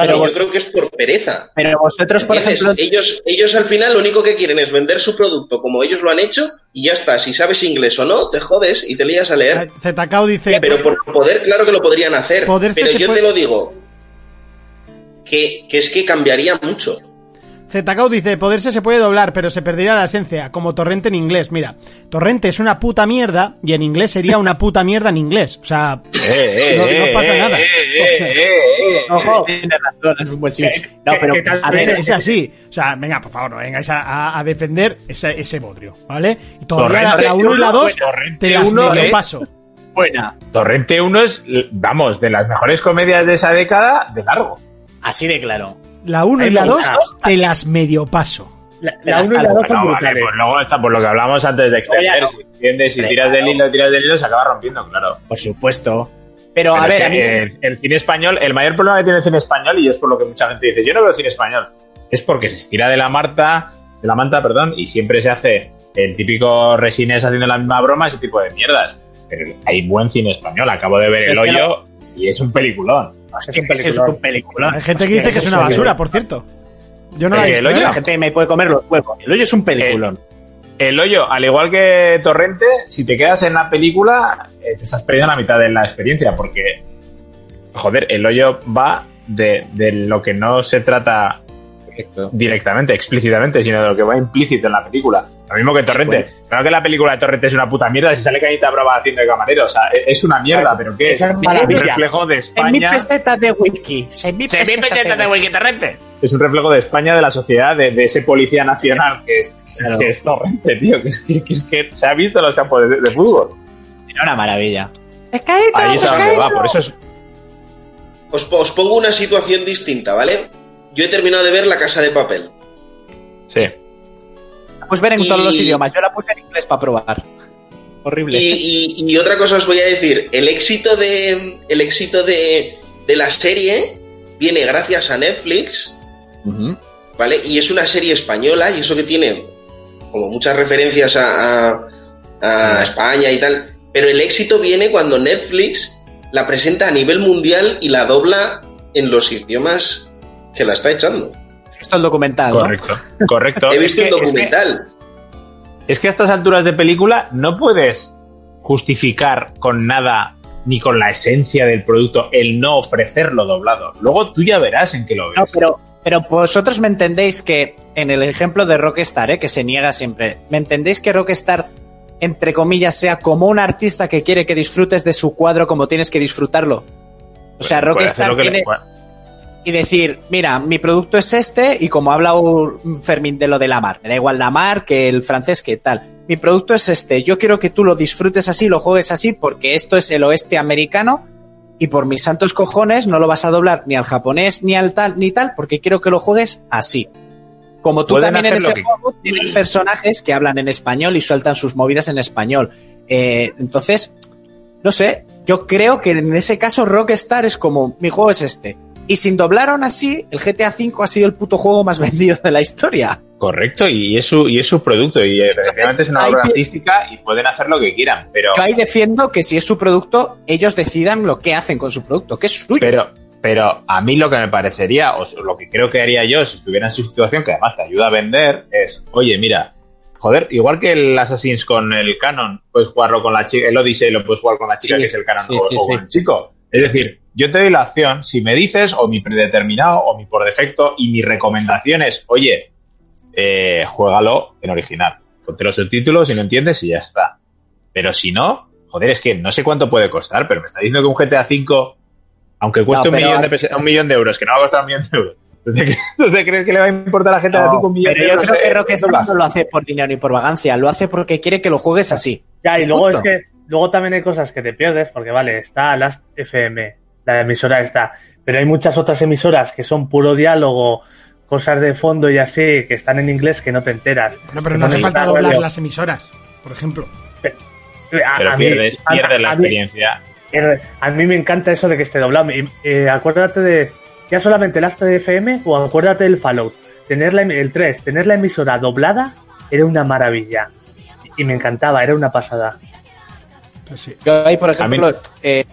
Pero 0.01 0.07
Pero 0.11 0.19
vos- 0.21 0.29
yo 0.29 0.35
creo 0.35 0.51
que 0.53 0.59
es 0.59 0.65
por 0.67 0.91
pereza. 0.93 1.51
pero 1.57 1.77
vosotros, 1.81 2.25
por 2.25 2.37
¿Entiendes? 2.37 2.63
ejemplo, 2.63 2.85
ellos, 2.85 3.21
ellos 3.27 3.55
al 3.57 3.65
final 3.65 3.95
lo 3.95 3.99
único 3.99 4.23
que 4.23 4.37
quieren 4.37 4.61
es 4.61 4.71
vender 4.71 5.01
su 5.01 5.17
producto 5.17 5.61
como 5.61 5.83
ellos 5.83 6.03
lo 6.03 6.11
han 6.13 6.21
hecho 6.21 6.49
y 6.73 6.85
ya 6.85 6.93
está. 6.93 7.19
Si 7.19 7.35
sabes 7.35 7.61
inglés 7.65 7.99
o 7.99 8.05
no, 8.05 8.31
te 8.31 8.39
jodes 8.39 8.85
y 8.89 8.95
te 8.97 9.05
lías 9.05 9.33
a 9.33 9.37
leer. 9.37 9.71
ZKO 9.83 10.27
dice... 10.29 10.57
Pero 10.61 10.81
por 10.85 11.05
poder, 11.13 11.43
claro 11.43 11.65
que 11.67 11.73
lo 11.73 11.83
podrían 11.83 12.15
hacer. 12.15 12.47
Poderse 12.47 12.81
pero 12.81 12.97
yo 12.97 13.07
puede- 13.09 13.21
te 13.21 13.27
lo 13.27 13.33
digo. 13.33 13.75
Que, 15.25 15.67
que 15.69 15.79
es 15.79 15.91
que 15.91 16.05
cambiaría 16.05 16.59
mucho. 16.63 16.99
ZKO 17.71 18.09
dice, 18.09 18.39
poderse 18.39 18.73
se 18.73 18.81
puede 18.81 18.99
doblar, 18.99 19.35
pero 19.35 19.51
se 19.51 19.61
perdería 19.61 19.95
la 19.95 20.05
esencia, 20.07 20.51
como 20.51 20.75
torrente 20.75 21.09
en 21.09 21.15
inglés. 21.15 21.53
Mira, 21.53 21.75
torrente 22.09 22.49
es 22.49 22.61
una 22.61 22.79
puta 22.79 23.07
mierda 23.07 23.57
y 23.63 23.75
en 23.75 23.83
inglés 23.83 24.13
sería 24.13 24.39
una 24.39 24.57
puta 24.57 24.83
mierda 24.85 25.11
en 25.11 25.19
inglés. 25.19 25.59
O 25.61 25.67
sea, 25.67 26.01
Eh, 26.15 26.19
eh, 26.73 26.75
no, 26.79 26.85
no 26.87 26.91
eh, 26.91 27.11
pasa 27.13 27.35
eh, 27.35 27.39
nada. 27.39 27.61
eh, 27.61 27.65
eh, 27.65 28.17
eh, 28.21 28.33
eh. 28.39 28.61
Ojo, 29.11 29.47
razón, 29.47 30.17
es 30.21 30.31
un 30.31 30.41
buen 30.41 30.53
sí. 30.53 30.65
No, 31.05 31.13
¿Qué- 31.13 31.19
pero 31.21 31.35
a 31.63 31.71
ver, 31.71 31.89
es 31.91 32.11
así. 32.11 32.53
O 32.69 32.73
sea, 32.73 32.95
venga, 32.97 33.21
por 33.21 33.31
favor, 33.33 33.51
no 33.53 33.57
vengáis 33.57 33.89
a, 33.91 34.01
a- 34.03 34.39
a 34.39 34.45
defender 34.45 34.99
ese, 35.09 35.41
ese 35.41 35.59
bodrio, 35.59 35.93
¿vale? 36.09 36.37
Y 36.61 36.65
todavía 36.67 37.03
la, 37.03 37.11
Torrente 37.17 37.33
1 37.33 37.55
y 37.55 37.59
la 37.59 37.69
uno, 37.71 37.79
2 37.81 37.97
Torrente 37.97 38.49
te 38.49 38.55
las 38.55 38.69
uno 38.71 38.89
medio 38.91 39.03
es- 39.03 39.11
paso. 39.11 39.43
buena. 39.95 40.37
Torrente 40.53 41.01
1 41.01 41.21
es, 41.23 41.45
vamos, 41.73 42.21
de 42.21 42.31
las 42.31 42.49
mejores 42.49 42.81
comedias 42.81 43.27
de 43.27 43.35
esa 43.35 43.53
década 43.53 44.11
de 44.15 44.23
largo. 44.25 44.59
Así 45.03 45.27
de 45.27 45.41
claro. 45.41 45.77
La 46.05 46.25
1 46.25 46.47
y 46.47 46.51
la 46.51 46.63
me 46.63 46.69
2 46.69 46.77
gusta. 46.99 47.29
te 47.29 47.37
las 47.37 47.67
medio 47.67 48.07
paso. 48.07 48.53
la, 48.81 48.93
Pero 49.03 49.17
la 49.17 49.23
1 49.25 49.33
y 49.33 49.37
la 49.37 49.43
2 49.43 49.53
luego, 49.53 49.67
son 49.67 49.87
No, 49.87 49.93
vale, 49.93 50.21
pues 50.23 50.35
luego 50.37 50.61
está 50.61 50.81
por 50.81 50.93
lo 50.93 51.01
que 51.01 51.07
hablábamos 51.09 51.45
antes 51.45 51.71
de 51.73 51.79
extender. 51.79 52.05
ya 52.05 52.21
no. 52.21 52.29
Si 52.29 52.41
entiendes, 52.41 52.95
si 52.95 53.03
tiras 53.09 53.33
del 53.33 53.49
hilo, 53.49 53.71
tiras 53.71 53.91
del 53.91 54.05
hilo, 54.05 54.17
se 54.19 54.25
acaba 54.27 54.45
rompiendo, 54.45 54.89
claro. 54.89 55.17
Por 55.27 55.37
supuesto. 55.39 56.11
Pero, 56.63 56.73
Pero 56.73 56.85
a 56.85 56.87
ver, 56.89 56.97
que 56.99 57.05
a 57.05 57.09
mí- 57.11 57.19
el, 57.19 57.59
el 57.61 57.79
cine 57.79 57.95
español, 57.97 58.39
el 58.43 58.53
mayor 58.55 58.75
problema 58.77 58.99
que 58.99 59.05
tiene 59.05 59.19
el 59.19 59.25
cine 59.25 59.39
español, 59.39 59.79
y 59.79 59.89
es 59.89 59.97
por 59.97 60.09
lo 60.09 60.19
que 60.19 60.25
mucha 60.25 60.49
gente 60.49 60.67
dice, 60.67 60.85
yo 60.85 60.93
no 60.95 61.03
veo 61.03 61.13
cine 61.13 61.29
español, 61.29 61.69
es 62.11 62.23
porque 62.23 62.49
se 62.49 62.57
estira 62.57 62.89
de 62.89 62.97
la 62.97 63.09
Marta, 63.09 63.73
de 64.03 64.09
la 64.09 64.15
manta, 64.15 64.43
perdón, 64.43 64.75
y 64.77 64.87
siempre 64.87 65.21
se 65.21 65.31
hace 65.31 65.71
el 65.95 66.17
típico 66.17 66.77
resines 66.77 67.25
haciendo 67.25 67.47
la 67.47 67.59
misma 67.59 67.81
broma, 67.81 68.07
ese 68.09 68.19
tipo 68.19 68.41
de 68.41 68.51
mierdas. 68.51 69.03
Pero 69.29 69.55
hay 69.67 69.87
buen 69.87 70.09
cine 70.09 70.31
español, 70.31 70.69
acabo 70.71 70.99
de 70.99 71.09
ver 71.11 71.23
Es 71.31 71.39
el 71.39 71.39
hoyo 71.39 71.85
y 72.17 72.29
es 72.29 72.41
un 72.41 72.51
peliculón. 72.51 73.13
es, 73.41 73.47
que 73.55 73.61
es 73.61 73.67
peliculón. 73.69 74.11
un 74.11 74.21
peliculón. 74.21 74.75
Hay 74.75 74.81
gente 74.83 75.07
que 75.07 75.15
dice 75.15 75.31
que 75.31 75.39
es 75.39 75.49
una 75.49 75.59
basura, 75.59 75.97
por 75.97 76.09
cierto. 76.09 76.45
Yo 77.17 77.29
no 77.29 77.37
la 77.37 77.43
he 77.47 77.51
visto. 77.51 77.61
el 77.69 77.75
hoyo-. 77.75 77.83
La 77.87 77.93
gente 77.93 78.19
me 78.19 78.31
puede 78.33 78.47
comer 78.49 78.69
los 78.71 78.85
huevos. 78.89 79.19
El 79.25 79.33
hoyo 79.33 79.43
es 79.43 79.53
un 79.53 79.65
peliculón. 79.65 80.19
El 80.79 81.01
hoyo, 81.01 81.31
al 81.31 81.45
igual 81.45 81.71
que 81.71 82.21
Torrente, 82.23 82.65
si 82.87 83.05
te 83.05 83.17
quedas 83.17 83.43
en 83.43 83.55
la 83.55 83.69
película, 83.69 84.49
eh, 84.61 84.77
te 84.77 84.85
estás 84.85 85.03
perdiendo 85.03 85.33
la 85.33 85.37
mitad 85.37 85.59
de 85.59 85.69
la 85.71 85.83
experiencia, 85.83 86.37
porque, 86.37 86.85
joder, 87.75 88.07
el 88.09 88.25
hoyo 88.25 88.61
va 88.65 89.05
de, 89.27 89.67
de 89.73 89.93
lo 89.93 90.23
que 90.23 90.35
no 90.35 90.63
se 90.63 90.81
trata 90.81 91.41
directamente, 92.33 92.95
explícitamente, 92.95 93.63
sino 93.63 93.83
de 93.83 93.89
lo 93.89 93.97
que 93.97 94.03
va 94.03 94.17
implícito 94.17 94.67
en 94.67 94.73
la 94.73 94.85
película. 94.85 95.27
Lo 95.51 95.57
mismo 95.57 95.73
que 95.75 95.83
Torrente. 95.83 96.27
Claro 96.49 96.65
que 96.65 96.71
la 96.71 96.83
película 96.83 97.13
de 97.13 97.19
Torrente 97.19 97.47
es 97.47 97.55
una 97.55 97.69
puta 97.69 97.89
mierda 97.89 98.15
si 98.15 98.23
sale 98.23 98.39
Cañita 98.41 98.71
Brava 98.71 98.97
haciendo 98.97 99.23
de 99.23 99.27
camarero. 99.29 99.65
O 99.65 99.69
sea, 99.69 99.83
e- 99.93 100.05
es 100.11 100.23
una 100.25 100.41
mierda, 100.41 100.77
pero 100.77 100.97
¿qué 100.97 101.13
es? 101.13 101.21
Es 101.23 101.29
Un 101.35 101.43
reflejo 101.45 102.27
de 102.27 102.35
En 102.35 102.41
mi 102.41 102.79
España. 102.79 102.91
peseta 102.93 103.37
de 103.37 103.53
wiki. 103.53 104.09
En 104.25 104.37
mi 104.37 104.49
Se 104.49 104.59
peseta 104.59 105.17
de 105.17 105.23
de 105.23 105.27
Wiki 105.27 105.51
Torrente. 105.51 105.97
Es 106.21 106.33
un 106.33 106.41
reflejo 106.41 106.71
de 106.71 106.79
España, 106.81 107.17
de 107.17 107.23
la 107.23 107.31
sociedad, 107.31 107.77
de, 107.77 107.93
de 107.93 108.05
ese 108.05 108.23
policía 108.23 108.65
nacional 108.65 109.23
que 109.25 109.39
es, 109.39 109.57
Claro. 109.79 109.99
que 109.99 110.09
es 110.11 110.23
Torrente, 110.23 110.77
tío. 110.77 111.01
Que 111.03 111.09
es 111.09 111.21
que, 111.21 111.43
que 111.43 111.53
es 111.55 111.65
que 111.65 111.89
se 111.93 112.07
ha 112.07 112.15
visto 112.15 112.41
en 112.41 112.45
los 112.47 112.55
campos 112.55 112.89
de, 112.91 113.01
de 113.01 113.11
fútbol. 113.13 113.51
Era 114.09 114.23
una 114.25 114.37
maravilla. 114.37 114.91
Ahí 115.75 115.95
es 115.97 116.05
a 116.05 116.17
donde 116.19 116.37
va, 116.37 116.51
por 116.51 116.67
eso 116.67 116.79
es. 116.79 116.95
Os, 118.31 118.47
os 118.51 118.71
pongo 118.73 118.97
una 118.97 119.13
situación 119.13 119.65
distinta, 119.65 120.15
¿vale? 120.15 120.51
Yo 120.99 121.05
he 121.05 121.09
terminado 121.09 121.45
de 121.45 121.53
ver 121.53 121.65
La 121.65 121.79
Casa 121.79 122.03
de 122.03 122.11
Papel. 122.11 122.51
Sí. 123.47 123.61
Pues 124.89 125.01
ver 125.01 125.13
en 125.13 125.21
Y- 125.21 125.29
todos 125.29 125.45
los 125.45 125.55
idiomas. 125.61 125.93
Yo 125.95 126.01
la 126.01 126.13
puse 126.13 126.33
en 126.33 126.41
inglés 126.41 126.67
para 126.67 126.81
probar. 126.81 127.23
Horrible. 128.03 128.37
Y, 128.37 128.95
y- 128.99 129.13
y 129.13 129.17
otra 129.17 129.39
cosa 129.39 129.59
os 129.59 129.67
voy 129.67 129.79
a 129.79 129.87
decir, 129.87 130.29
el 130.33 130.49
éxito 130.49 130.97
de 130.97 131.57
el 131.69 131.81
éxito 131.81 132.25
de, 132.25 132.79
de 133.07 133.17
la 133.17 133.31
serie 133.31 134.01
viene 134.41 134.65
gracias 134.67 135.11
a 135.13 135.19
Netflix. 135.19 135.95
¿vale? 137.17 137.41
Y 137.45 137.59
es 137.59 137.71
una 137.71 137.87
serie 137.87 138.15
española 138.15 138.71
y 138.73 138.81
eso 138.81 138.97
que 138.97 139.03
tiene 139.05 139.43
como 140.11 140.29
muchas 140.31 140.57
referencias 140.57 141.15
a, 141.15 141.71
a- 141.75 141.89
a 142.41 142.83
España 142.83 143.31
y 143.31 143.39
tal, 143.39 143.73
pero 143.93 144.09
el 144.09 144.21
éxito 144.21 144.59
viene 144.59 144.91
cuando 144.91 145.17
Netflix 145.19 145.95
la 146.33 146.45
presenta 146.47 146.89
a 146.89 146.91
nivel 146.91 147.19
mundial 147.21 147.79
y 147.81 147.89
la 147.89 148.05
dobla 148.07 148.63
en 148.95 149.11
los 149.11 149.31
idiomas 149.31 150.08
que 150.59 150.65
la 150.65 150.75
está 150.75 150.91
echando. 150.91 151.33
Esto 151.71 151.81
es 151.81 151.93
el 151.93 152.03
documental, 152.03 152.53
¿no? 152.53 152.61
Correcto, 152.61 152.95
correcto. 153.27 153.67
He 153.73 153.77
Es 153.77 153.81
visto 153.83 154.03
que- 154.03 154.09
un 154.09 154.15
es 154.15 154.21
que- 154.21 154.27
documental. 154.27 154.89
Es 155.87 156.01
que 156.01 156.09
a 156.09 156.11
estas 156.11 156.29
alturas 156.29 156.65
de 156.65 156.75
película 156.75 157.29
no 157.33 157.57
puedes 157.57 158.15
justificar 158.63 159.55
con 159.59 159.87
nada 159.87 160.35
ni 160.67 160.79
con 160.81 160.99
la 160.99 161.11
esencia 161.11 161.65
del 161.65 161.83
producto 161.85 162.29
el 162.33 162.61
no 162.61 162.77
ofrecerlo 162.77 163.47
doblado. 163.47 163.93
Luego 164.03 164.33
tú 164.33 164.43
ya 164.43 164.59
verás 164.59 164.93
en 164.95 165.07
qué 165.07 165.15
lo 165.15 165.31
ves. 165.31 165.39
No, 165.39 165.47
pero, 165.55 165.81
pero 166.05 166.21
vosotros 166.29 166.79
me 166.81 166.89
entendéis 166.89 167.41
que 167.43 167.77
en 167.95 168.11
el 168.11 168.23
ejemplo 168.23 168.67
de 168.67 168.77
Rockstar, 168.77 169.31
¿eh? 169.31 169.39
que 169.39 169.49
se 169.49 169.65
niega 169.65 169.93
siempre, 169.93 170.37
¿me 170.51 170.59
entendéis 170.59 171.01
que 171.01 171.13
Rockstar, 171.13 171.69
entre 172.21 172.53
comillas, 172.53 172.95
sea 172.95 173.19
como 173.19 173.47
un 173.47 173.59
artista 173.59 174.09
que 174.09 174.23
quiere 174.23 174.45
que 174.45 174.55
disfrutes 174.55 175.05
de 175.05 175.15
su 175.15 175.35
cuadro 175.35 175.67
como 175.67 175.89
tienes 175.89 176.11
que 176.11 176.19
disfrutarlo? 176.21 176.85
O 177.59 177.65
sea, 177.65 177.81
Puede 177.81 178.05
hacer 178.05 178.05
Rockstar 178.05 178.29
lo 178.29 178.37
que 178.37 178.45
le- 178.45 178.51
tiene, 178.51 178.65
y 179.65 179.73
decir, 179.73 180.21
mira, 180.31 180.59
mi 180.61 180.79
producto 180.79 181.19
es 181.19 181.33
este, 181.35 181.77
y 181.81 181.89
como 181.89 182.11
ha 182.11 182.15
hablado 182.15 182.79
Fermín 183.03 183.39
de 183.39 183.49
lo 183.49 183.59
de 183.59 183.69
la 183.69 183.81
mar, 183.81 184.01
me 184.03 184.09
da 184.09 184.15
igual 184.15 184.39
la 184.39 184.51
mar 184.51 184.85
que 184.85 185.09
el 185.09 185.23
francés 185.23 185.63
que 185.63 185.77
tal. 185.77 186.03
Mi 186.29 186.37
producto 186.37 186.75
es 186.75 186.89
este, 186.89 187.23
yo 187.23 187.39
quiero 187.39 187.59
que 187.59 187.71
tú 187.71 187.85
lo 187.85 187.95
disfrutes 187.95 188.49
así, 188.49 188.69
lo 188.69 188.81
juegues 188.81 189.13
así, 189.13 189.33
porque 189.33 189.75
esto 189.75 189.97
es 189.97 190.11
el 190.11 190.25
oeste 190.25 190.59
americano, 190.59 191.27
y 191.79 191.87
por 191.89 192.07
mis 192.07 192.23
santos 192.23 192.55
cojones 192.55 193.07
no 193.07 193.19
lo 193.19 193.27
vas 193.29 193.45
a 193.45 193.51
doblar 193.51 193.85
ni 193.87 193.95
al 193.95 194.05
japonés 194.05 194.63
ni 194.63 194.75
al 194.75 194.95
tal 194.95 195.19
ni 195.19 195.31
tal, 195.31 195.53
porque 195.55 195.81
quiero 195.81 196.01
que 196.01 196.11
lo 196.11 196.19
juegues 196.19 196.63
así. 196.71 197.09
Como 197.83 198.05
tú 198.05 198.21
también 198.21 198.47
en 198.47 198.55
ese 198.55 198.75
que- 198.75 198.83
juego 198.83 199.15
tienes 199.23 199.53
personajes 199.55 200.21
que 200.23 200.33
hablan 200.35 200.59
en 200.59 200.67
español 200.69 201.17
y 201.17 201.21
sueltan 201.21 201.55
sus 201.55 201.77
movidas 201.77 202.09
en 202.09 202.19
español. 202.19 202.71
Eh, 203.07 203.53
entonces, 203.59 204.13
no 204.83 204.91
sé, 204.91 205.25
yo 205.47 205.67
creo 205.69 206.01
que 206.01 206.11
en 206.11 206.35
ese 206.35 206.59
caso 206.59 206.85
Rockstar 206.85 207.45
es 207.45 207.57
como, 207.57 207.97
mi 208.01 208.11
juego 208.11 208.31
es 208.33 208.43
este. 208.43 208.77
Y 209.09 209.17
sin 209.17 209.39
doblar 209.39 209.71
aún 209.71 209.85
así, 209.85 210.27
el 210.31 210.39
GTA 210.39 210.69
V 210.69 210.93
ha 211.03 211.07
sido 211.07 211.27
el 211.27 211.35
puto 211.35 211.57
juego 211.57 211.83
más 211.83 211.99
vendido 211.99 212.37
de 212.45 212.51
la 212.51 212.61
historia. 212.61 213.23
Correcto, 213.39 213.89
y 213.89 214.17
es 214.17 214.27
su, 214.27 214.49
y 214.49 214.59
es 214.59 214.67
su 214.67 214.83
producto, 214.83 215.25
y 215.25 215.41
efectivamente 215.41 216.03
es 216.03 216.11
una 216.11 216.27
obra 216.27 216.43
artística 216.43 217.07
y 217.11 217.19
pueden 217.19 217.47
hacer 217.47 217.69
lo 217.69 217.79
que 217.79 217.95
quieran, 217.95 218.29
pero, 218.33 218.51
Yo 218.57 218.63
ahí 218.63 218.75
defiendo 218.75 219.31
que 219.31 219.45
si 219.45 219.57
es 219.57 219.65
su 219.65 219.79
producto, 219.79 220.39
ellos 220.49 220.75
decidan 220.75 221.25
lo 221.25 221.39
que 221.39 221.55
hacen 221.55 221.79
con 221.79 221.93
su 221.93 222.05
producto, 222.05 222.37
que 222.37 222.49
es 222.49 222.67
suyo. 222.67 222.81
pero, 222.81 223.13
pero 223.41 223.85
a 223.87 224.01
mí 224.01 224.17
lo 224.17 224.29
que 224.29 224.39
me 224.39 224.49
parecería, 224.49 225.17
o 225.17 225.25
lo 225.41 225.57
que 225.57 225.71
creo 225.71 225.89
que 225.89 226.03
haría 226.03 226.25
yo 226.25 226.45
si 226.45 226.57
estuviera 226.57 226.89
en 226.89 226.91
su 226.91 227.05
situación, 227.05 227.45
que 227.45 227.53
además 227.53 227.77
te 227.77 227.83
ayuda 227.83 228.09
a 228.09 228.11
vender, 228.11 228.67
es, 228.73 229.05
oye, 229.13 229.39
mira, 229.39 229.77
joder, 230.19 230.49
igual 230.51 230.81
que 230.81 230.93
el 230.93 231.17
Assassin's 231.17 231.65
con 231.65 231.93
el 231.93 232.19
canon, 232.19 232.61
puedes 232.73 232.89
jugarlo 232.89 233.23
con 233.23 233.33
la 233.33 233.47
chica, 233.47 233.69
el 233.69 233.77
Odyssey 233.77 234.11
lo 234.11 234.25
puedes 234.27 234.41
jugar 234.41 234.59
con 234.59 234.69
la 234.69 234.79
chica 234.79 234.97
Sí, 234.97 235.01
que 235.03 235.07
es 235.07 235.15
el 235.15 235.25
canon 235.25 235.45
sí, 235.45 235.55
o, 235.55 235.69
sí, 235.69 235.77
o 235.77 235.79
sí. 235.79 235.87
con 235.87 235.99
el 236.01 236.09
chico. 236.09 236.55
Es 236.71 236.83
decir, 236.83 237.21
yo 237.39 237.51
te 237.51 237.59
doy 237.61 237.71
la 237.71 237.83
opción, 237.83 238.25
si 238.25 238.41
me 238.43 238.55
dices, 238.55 238.93
o 238.93 239.07
mi 239.09 239.21
predeterminado, 239.21 240.01
o 240.01 240.19
mi 240.19 240.27
por 240.27 240.45
defecto, 240.45 240.95
y 240.99 241.11
mi 241.11 241.23
recomendación 241.23 242.03
es, 242.03 242.25
oye, 242.27 242.73
eh, 243.33 243.85
juégalo 243.87 244.57
en 244.61 244.71
original. 244.71 245.19
Ponte 245.47 245.65
los 245.65 245.77
subtítulos 245.77 246.29
y 246.31 246.35
no 246.35 246.41
entiendes 246.43 246.83
y 246.83 246.89
ya 246.89 246.99
está. 246.99 247.39
Pero 247.93 248.13
si 248.13 248.33
no, 248.33 248.69
joder, 248.89 249.11
es 249.11 249.21
que 249.21 249.35
no 249.35 249.51
sé 249.53 249.63
cuánto 249.65 249.89
puede 249.89 250.11
costar, 250.11 250.47
pero 250.49 250.61
me 250.61 250.67
está 250.67 250.81
diciendo 250.81 251.01
que 251.01 251.07
un 251.07 251.15
GTA 251.15 251.47
V, 251.49 251.95
aunque 252.59 252.85
cueste 252.85 253.09
No, 253.11 253.17
un, 253.17 253.23
millón 253.23 253.41
de 253.41 253.71
un 253.77 253.85
millón 253.85 254.09
de 254.09 254.15
euros, 254.15 254.39
que 254.39 254.45
no 254.45 254.53
va 254.53 254.59
a 254.59 254.61
costar 254.63 254.81
un 254.81 254.87
millón 254.87 255.03
de 255.03 255.17
euros, 255.19 255.37
¿tú 255.65 255.73
te, 256.31 256.45
crees- 256.45 256.65
que 256.67 256.73
le 256.73 256.79
va 256.81 256.87
a 256.87 256.89
importar 256.89 257.35
a 257.35 257.41
GTA 257.41 257.67
No, 257.67 257.79
V 257.79 257.87
un 257.87 257.93
millón 257.93 258.15
pero 258.15 258.25
de 258.25 258.31
yo 258.31 258.41
creo 258.43 258.55
que 258.57 258.69
de- 258.69 258.75
Rockstar 258.75 259.11
de 259.11 259.27
no 259.27 259.35
lo 259.35 259.45
hace 259.45 259.65
por 259.67 259.85
dinero 259.85 260.09
ni 260.09 260.17
por 260.17 260.33
vagancia, 260.33 260.77
lo 260.77 260.89
hace 260.89 261.07
porque 261.09 261.41
quiere 261.41 261.61
que 261.63 261.71
lo 261.71 261.79
juegues 261.79 262.11
así. 262.13 262.43
Ya, 262.65 262.79
y 262.81 262.87
luego 262.87 263.05
Punto. 263.05 263.19
es 263.19 263.23
que 263.23 263.41
luego 263.69 263.91
también 263.91 264.15
hay 264.15 264.23
cosas 264.23 264.51
que 264.53 264.61
te 264.63 264.73
pierdes, 264.73 265.11
porque 265.11 265.31
vale, 265.31 265.59
está 265.59 265.97
Last 265.97 266.23
FM, 266.37 266.95
la 267.35 267.41
emisora 267.43 267.81
está, 267.81 268.13
pero 268.45 268.59
hay 268.59 268.65
muchas 268.65 268.97
otras 268.99 269.21
emisoras 269.23 269.73
que 269.73 269.83
son 269.85 270.09
puro 270.09 270.35
diálogo, 270.35 271.03
cosas 271.47 271.81
de 271.81 271.95
fondo 271.95 272.29
y 272.31 272.39
así, 272.39 272.85
que 272.87 272.95
están 272.95 273.19
en 273.19 273.29
inglés 273.31 273.63
que 273.63 273.73
no 273.73 273.83
te 273.83 273.91
enteras. 273.93 274.39
No, 274.53 274.63
pero 274.63 274.77
no 274.77 274.87
hace 274.87 274.99
falta 274.99 275.25
doblar 275.25 275.45
radio. 275.45 275.61
las 275.61 275.79
emisoras, 275.79 276.29
por 276.63 276.73
ejemplo. 276.73 277.07
A- 278.25 278.39
Pero 278.39 278.51
a 278.53 278.57
mí- 278.57 278.65
pierdes, 278.67 278.99
a- 279.05 279.13
pierdes 279.13 279.41
la 279.41 279.51
a 279.51 279.55
mí- 279.57 279.65
experiencia. 279.65 280.21
Er, 280.51 280.81
A 281.01 281.11
mí 281.11 281.27
me 281.27 281.35
encanta 281.37 281.73
eso 281.73 281.89
de 281.89 281.97
que 281.99 282.03
esté 282.05 282.19
doblado. 282.19 282.49
Eh, 282.83 283.09
acuérdate 283.11 283.61
de. 283.61 283.93
Ya 284.31 284.41
solamente 284.41 284.79
el 284.79 284.87
de 284.99 285.17
FM 285.17 285.61
o 285.67 285.77
acuérdate 285.77 286.25
del 286.25 286.39
Fallout. 286.39 286.75
Tener 287.07 287.35
la, 287.35 287.43
em- 287.43 287.51
el 287.51 287.71
3, 287.71 288.03
tener 288.03 288.27
la 288.27 288.35
emisora 288.35 288.79
doblada 288.79 289.35
era 289.71 289.85
una 289.85 290.05
maravilla. 290.05 290.69
Y 291.37 291.45
me 291.45 291.53
encantaba, 291.55 292.03
era 292.03 292.15
una 292.15 292.33
pasada. 292.33 292.79
Pues 293.87 294.01
sí. 294.01 294.17
Yo 294.25 294.47
ahí, 294.47 294.57
por 294.57 294.71
A 294.71 294.89
mí- 294.89 294.97
ejemplo, 294.97 295.21
eh, 295.43 295.65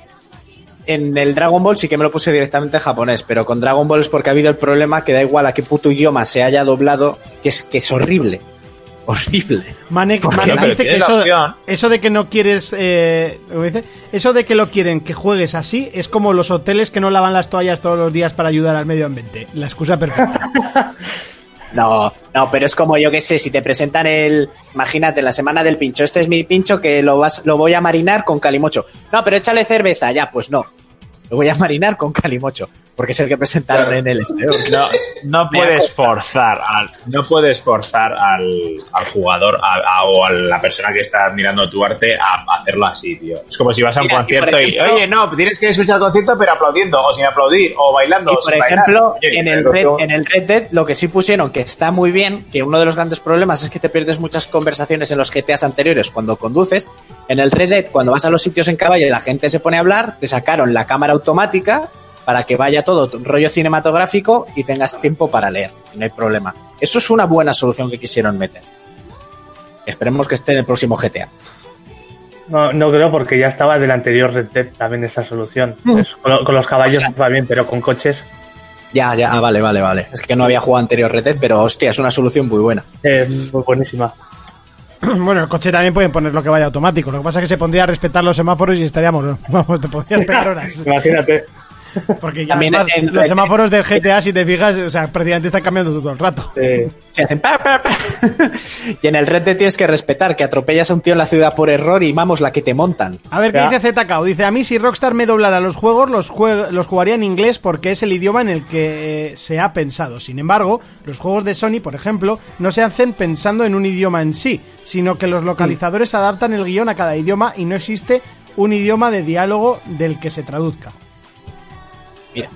en 0.87 1.17
el 1.17 1.35
Dragon 1.35 1.61
Ball 1.61 1.77
sí 1.77 1.87
que 1.87 1.97
me 1.97 2.03
lo 2.03 2.11
puse 2.11 2.31
directamente 2.31 2.77
en 2.77 2.83
japonés, 2.83 3.23
pero 3.23 3.45
con 3.45 3.59
Dragon 3.59 3.87
Ball 3.87 4.01
es 4.01 4.09
porque 4.09 4.29
ha 4.29 4.31
habido 4.31 4.49
el 4.49 4.57
problema 4.57 5.03
que 5.03 5.13
da 5.13 5.21
igual 5.21 5.45
a 5.45 5.53
qué 5.53 5.63
puto 5.63 5.91
idioma 5.91 6.25
se 6.25 6.43
haya 6.43 6.63
doblado, 6.63 7.19
que 7.41 7.49
es, 7.49 7.63
que 7.63 7.79
es 7.79 7.91
horrible. 7.91 8.41
Horrible. 9.07 9.63
Manek, 9.91 10.23
Manek 10.23 10.59
no, 10.59 10.65
dice 10.65 10.83
que 10.83 10.95
eso, 10.95 11.23
eso 11.67 11.89
de 11.89 11.99
que 11.99 12.09
no 12.09 12.27
quieres, 12.27 12.73
eh, 12.75 13.39
¿cómo 13.49 13.61
dice? 13.61 13.83
eso 14.11 14.33
de 14.33 14.45
que 14.45 14.55
lo 14.55 14.67
quieren 14.71 14.99
que 14.99 15.13
juegues 15.13 15.53
así 15.53 15.91
es 15.93 16.09
como 16.09 16.33
los 16.33 16.49
hoteles 16.49 16.89
que 16.89 16.99
no 16.99 17.11
lavan 17.11 17.33
las 17.33 17.51
toallas 17.51 17.81
todos 17.81 17.99
los 17.99 18.11
días 18.11 18.33
para 18.33 18.49
ayudar 18.49 18.75
al 18.75 18.87
medio 18.87 19.05
ambiente. 19.05 19.47
La 19.53 19.67
excusa 19.67 19.99
perfecta. 19.99 20.95
No, 21.75 22.13
no, 22.33 22.49
pero 22.49 22.65
es 22.65 22.75
como 22.75 22.97
yo 22.97 23.11
que 23.11 23.19
sé, 23.19 23.37
si 23.37 23.51
te 23.51 23.61
presentan 23.61 24.07
el, 24.07 24.49
imagínate, 24.73 25.21
la 25.21 25.33
semana 25.33 25.61
del 25.61 25.77
pincho, 25.77 26.05
este 26.05 26.21
es 26.21 26.29
mi 26.29 26.45
pincho 26.45 26.79
que 26.79 27.03
lo 27.03 27.17
vas, 27.17 27.41
lo 27.45 27.57
voy 27.57 27.73
a 27.73 27.81
marinar 27.81 28.23
con 28.23 28.39
calimocho. 28.39 28.85
No, 29.11 29.23
pero 29.25 29.35
échale 29.35 29.65
cerveza, 29.65 30.11
ya, 30.13 30.31
pues 30.31 30.49
no. 30.49 30.65
Lo 31.29 31.35
voy 31.37 31.49
a 31.49 31.55
marinar 31.55 31.97
con 31.97 32.13
calimocho, 32.13 32.69
porque 32.95 33.11
es 33.11 33.19
el 33.19 33.27
que 33.27 33.37
presentaron 33.37 33.93
en 33.93 34.07
el 34.07 34.19
este. 34.21 34.71
No, 34.71 34.87
no 35.23 35.49
puedes 35.49 35.91
forzar 35.91 36.61
al, 36.65 36.89
no 37.07 37.23
puedes 37.23 37.61
forzar 37.61 38.13
al, 38.13 38.77
al 38.91 39.05
jugador 39.05 39.59
a- 39.61 39.99
a- 39.99 40.03
o 40.05 40.23
a 40.25 40.31
la 40.31 40.61
persona 40.61 40.91
que 40.93 40.99
está 41.01 41.25
admirando 41.25 41.69
tu 41.69 41.83
arte 41.83 42.15
a 42.17 42.45
hacerlo 42.59 42.85
así, 42.85 43.15
tío. 43.17 43.41
Es 43.47 43.57
como 43.57 43.73
si 43.73 43.81
vas 43.81 43.97
a 43.97 44.01
un 44.01 44.07
Mira, 44.07 44.19
concierto 44.19 44.59
y, 44.61 44.75
ejemplo- 44.77 44.93
oye, 44.95 45.07
no, 45.07 45.29
tienes 45.35 45.59
que 45.59 45.69
escuchar 45.69 45.95
el 45.95 46.01
concierto 46.01 46.35
pero 46.37 46.53
aplaudiendo, 46.53 47.01
o 47.03 47.11
sin 47.13 47.25
aplaudir, 47.25 47.73
o 47.77 47.93
bailando. 47.93 48.31
Y 48.31 48.35
o 48.35 48.39
por 48.39 48.53
ejemplo, 48.53 49.15
Oye, 49.21 49.39
en, 49.39 49.47
el 49.47 49.63
Red, 49.65 49.87
en 49.99 50.11
el 50.11 50.25
Red 50.25 50.43
Dead 50.43 50.63
lo 50.71 50.85
que 50.85 50.95
sí 50.95 51.07
pusieron, 51.07 51.49
que 51.51 51.61
está 51.61 51.91
muy 51.91 52.11
bien, 52.11 52.45
que 52.51 52.63
uno 52.63 52.79
de 52.79 52.85
los 52.85 52.95
grandes 52.95 53.19
problemas 53.19 53.63
es 53.63 53.69
que 53.69 53.79
te 53.79 53.89
pierdes 53.89 54.19
muchas 54.19 54.47
conversaciones 54.47 55.11
en 55.11 55.17
los 55.17 55.31
GTAs 55.31 55.63
anteriores 55.63 56.11
cuando 56.11 56.37
conduces. 56.37 56.87
En 57.27 57.39
el 57.39 57.51
Red 57.51 57.69
Dead, 57.69 57.85
cuando 57.91 58.11
vas 58.11 58.25
a 58.25 58.29
los 58.29 58.41
sitios 58.41 58.67
en 58.67 58.75
caballo 58.77 59.05
y 59.05 59.09
la 59.09 59.19
gente 59.21 59.49
se 59.49 59.59
pone 59.59 59.77
a 59.77 59.79
hablar, 59.81 60.17
te 60.19 60.27
sacaron 60.27 60.73
la 60.73 60.85
cámara 60.85 61.13
automática 61.13 61.89
para 62.25 62.43
que 62.43 62.55
vaya 62.57 62.83
todo 62.83 63.09
rollo 63.23 63.49
cinematográfico 63.49 64.47
y 64.55 64.63
tengas 64.63 64.99
tiempo 64.99 65.29
para 65.29 65.49
leer. 65.51 65.71
No 65.95 66.03
hay 66.03 66.09
problema. 66.09 66.53
Eso 66.79 66.97
es 66.99 67.09
una 67.09 67.25
buena 67.25 67.53
solución 67.53 67.89
que 67.89 67.99
quisieron 67.99 68.37
meter. 68.37 68.61
Esperemos 69.85 70.27
que 70.27 70.35
esté 70.35 70.53
en 70.53 70.59
el 70.59 70.65
próximo 70.65 70.95
GTA. 70.95 71.29
No, 72.47 72.71
no 72.73 72.89
creo 72.91 73.09
porque 73.11 73.37
ya 73.39 73.47
estaba 73.47 73.79
del 73.79 73.91
anterior 73.91 74.31
Red 74.33 74.47
Dead 74.53 74.67
también 74.77 75.03
esa 75.03 75.23
solución. 75.23 75.75
Mm. 75.83 75.97
Es- 75.99 76.15
con, 76.15 76.31
lo- 76.31 76.43
con 76.43 76.55
los 76.55 76.67
caballos 76.67 76.97
O 76.97 77.01
sea- 77.01 77.11
va 77.19 77.27
bien, 77.27 77.47
pero 77.47 77.65
con 77.67 77.81
coches 77.81 78.23
Ya, 78.93 79.13
ya, 79.15 79.31
ah, 79.33 79.39
vale, 79.41 79.61
vale, 79.61 79.81
vale. 79.81 80.07
Es 80.13 80.21
que 80.21 80.35
no 80.35 80.43
había 80.45 80.59
jugado 80.61 80.81
anterior 80.81 81.11
Red 81.11 81.23
Dead, 81.23 81.37
pero 81.39 81.61
hostia, 81.63 81.89
es 81.89 81.99
una 81.99 82.11
solución 82.11 82.47
muy 82.47 82.59
buena. 82.59 82.83
es 83.03 83.53
muy 83.53 83.63
buenísima. 83.63 84.13
bueno, 85.01 85.41
el 85.41 85.47
coche 85.47 85.71
también 85.71 85.93
pueden 85.93 86.11
poner 86.11 86.33
lo 86.33 86.41
que 86.41 86.49
vaya 86.49 86.65
automático. 86.65 87.11
Lo 87.11 87.19
que 87.19 87.23
pasa 87.23 87.39
es 87.39 87.43
que 87.43 87.47
se 87.49 87.57
pondría 87.57 87.83
a 87.83 87.87
respetar 87.87 88.23
los 88.23 88.35
semáforos 88.35 88.77
y 88.79 88.83
estaríamos, 88.83 89.37
vamos, 89.49 89.81
te 89.81 89.87
podrías 89.87 90.25
pegar 90.25 90.47
horas. 90.49 90.75
Imagínate. 90.85 91.45
Porque 92.21 92.45
ya 92.45 92.53
También 92.55 92.75
además, 92.75 92.93
en- 92.97 93.13
los 93.13 93.27
semáforos 93.27 93.69
del 93.69 93.83
GTA, 93.83 94.21
si 94.21 94.33
te 94.33 94.45
fijas, 94.45 94.77
o 94.77 94.89
sea, 94.89 95.07
prácticamente 95.11 95.47
están 95.47 95.61
cambiando 95.63 95.91
todo 95.99 96.11
el 96.11 96.19
rato. 96.19 96.51
Se 97.11 97.23
hacen 97.23 97.39
pa, 97.39 97.57
pa, 97.57 97.81
pa. 97.81 97.89
y 99.01 99.07
en 99.07 99.15
el 99.15 99.25
Red 99.25 99.43
Dead 99.43 99.55
tienes 99.57 99.77
que 99.77 99.87
respetar 99.87 100.35
que 100.35 100.43
atropellas 100.43 100.91
a 100.91 100.93
un 100.93 101.01
tío 101.01 101.13
en 101.13 101.17
la 101.19 101.25
ciudad 101.25 101.55
por 101.55 101.69
error 101.69 102.03
y 102.03 102.11
vamos 102.11 102.41
la 102.41 102.51
que 102.51 102.61
te 102.61 102.73
montan. 102.73 103.19
A 103.29 103.39
ver, 103.39 103.53
¿qué 103.53 103.61
dice 103.69 103.93
ZKO? 103.93 104.23
Dice, 104.25 104.43
a 104.45 104.51
mí 104.51 104.63
si 104.63 104.77
Rockstar 104.77 105.13
me 105.13 105.25
doblara 105.25 105.59
los 105.61 105.75
juegos, 105.75 106.09
los, 106.11 106.29
jue- 106.31 106.69
los 106.71 106.87
jugaría 106.87 107.15
en 107.15 107.23
inglés 107.23 107.59
porque 107.59 107.91
es 107.91 108.03
el 108.03 108.11
idioma 108.11 108.41
en 108.41 108.49
el 108.49 108.65
que 108.65 109.31
eh, 109.31 109.37
se 109.37 109.59
ha 109.59 109.71
pensado. 109.71 110.19
Sin 110.19 110.39
embargo, 110.39 110.81
los 111.05 111.17
juegos 111.19 111.45
de 111.45 111.53
Sony, 111.53 111.79
por 111.81 111.95
ejemplo, 111.95 112.39
no 112.59 112.71
se 112.71 112.81
hacen 112.83 113.13
pensando 113.13 113.63
en 113.63 113.75
un 113.75 113.85
idioma 113.85 114.21
en 114.21 114.33
sí, 114.33 114.59
sino 114.83 115.17
que 115.17 115.27
los 115.27 115.43
localizadores 115.43 116.13
adaptan 116.15 116.53
el 116.53 116.65
guion 116.65 116.89
a 116.89 116.95
cada 116.95 117.15
idioma 117.15 117.53
y 117.55 117.63
no 117.65 117.75
existe 117.75 118.21
un 118.57 118.73
idioma 118.73 119.11
de 119.11 119.23
diálogo 119.23 119.79
del 119.85 120.19
que 120.19 120.29
se 120.29 120.43
traduzca. 120.43 120.91
Mira. 122.35 122.49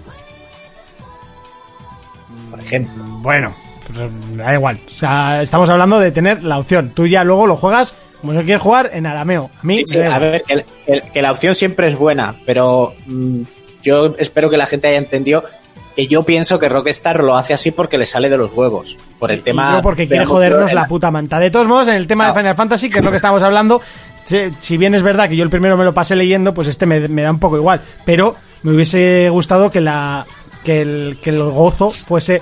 Por 2.51 2.59
ejemplo. 2.59 3.03
Bueno, 3.21 3.55
pues, 3.87 3.99
da 4.37 4.53
igual. 4.53 4.79
O 4.87 4.91
sea, 4.91 5.41
estamos 5.41 5.69
hablando 5.69 5.99
de 5.99 6.11
tener 6.11 6.43
la 6.43 6.59
opción. 6.59 6.91
Tú 6.93 7.07
ya 7.07 7.23
luego 7.23 7.47
lo 7.47 7.55
juegas 7.55 7.95
como 8.21 8.33
si 8.33 8.45
quieres 8.45 8.61
jugar 8.61 8.89
en 8.93 9.05
arameo. 9.05 9.49
A 9.61 9.65
mí 9.65 9.77
Sí, 9.77 9.83
sí, 9.85 9.99
a 9.99 10.19
ver, 10.19 10.43
que, 11.13 11.21
la 11.21 11.31
opción 11.31 11.55
siempre 11.55 11.87
es 11.87 11.95
buena, 11.95 12.35
pero 12.45 12.93
mm, 13.05 13.41
yo 13.81 14.13
espero 14.17 14.49
que 14.49 14.57
la 14.57 14.65
gente 14.65 14.87
haya 14.89 14.97
entendido 14.97 15.43
que 15.95 16.07
yo 16.07 16.23
pienso 16.23 16.59
que 16.59 16.69
Rockstar 16.69 17.23
lo 17.23 17.35
hace 17.35 17.53
así 17.53 17.71
porque 17.71 17.97
le 17.97 18.05
sale 18.05 18.29
de 18.29 18.37
los 18.37 18.51
huevos. 18.51 18.97
Por 19.19 19.31
el 19.31 19.41
tema. 19.41 19.73
no 19.73 19.81
porque 19.81 20.07
quiere 20.07 20.25
jodernos 20.25 20.71
la 20.73 20.87
puta 20.87 21.11
manta. 21.11 21.39
De 21.39 21.49
todos 21.51 21.67
modos, 21.67 21.87
en 21.87 21.95
el 21.95 22.07
tema 22.07 22.27
de. 22.27 22.33
Final 22.33 22.55
Fantasy, 22.55 22.89
que 22.89 22.99
es 22.99 23.05
lo 23.05 23.11
que 23.11 23.17
estamos 23.17 23.41
hablando, 23.41 23.81
si, 24.23 24.37
si 24.59 24.77
bien 24.77 24.95
es 24.95 25.01
verdad 25.01 25.27
que 25.27 25.35
yo 25.35 25.43
el 25.43 25.49
primero 25.49 25.77
me 25.77 25.83
lo 25.83 25.93
pasé 25.93 26.15
leyendo, 26.15 26.53
pues 26.53 26.67
este 26.67 26.85
me, 26.85 27.07
me 27.07 27.21
da 27.21 27.31
un 27.31 27.39
poco 27.39 27.57
igual. 27.57 27.81
Pero 28.05 28.35
me 28.63 28.71
hubiese 28.73 29.29
gustado 29.29 29.71
que 29.71 29.81
la 29.81 30.25
que 30.63 30.81
el, 30.81 31.19
que 31.21 31.29
el 31.29 31.41
gozo 31.43 31.89
fuese 31.89 32.41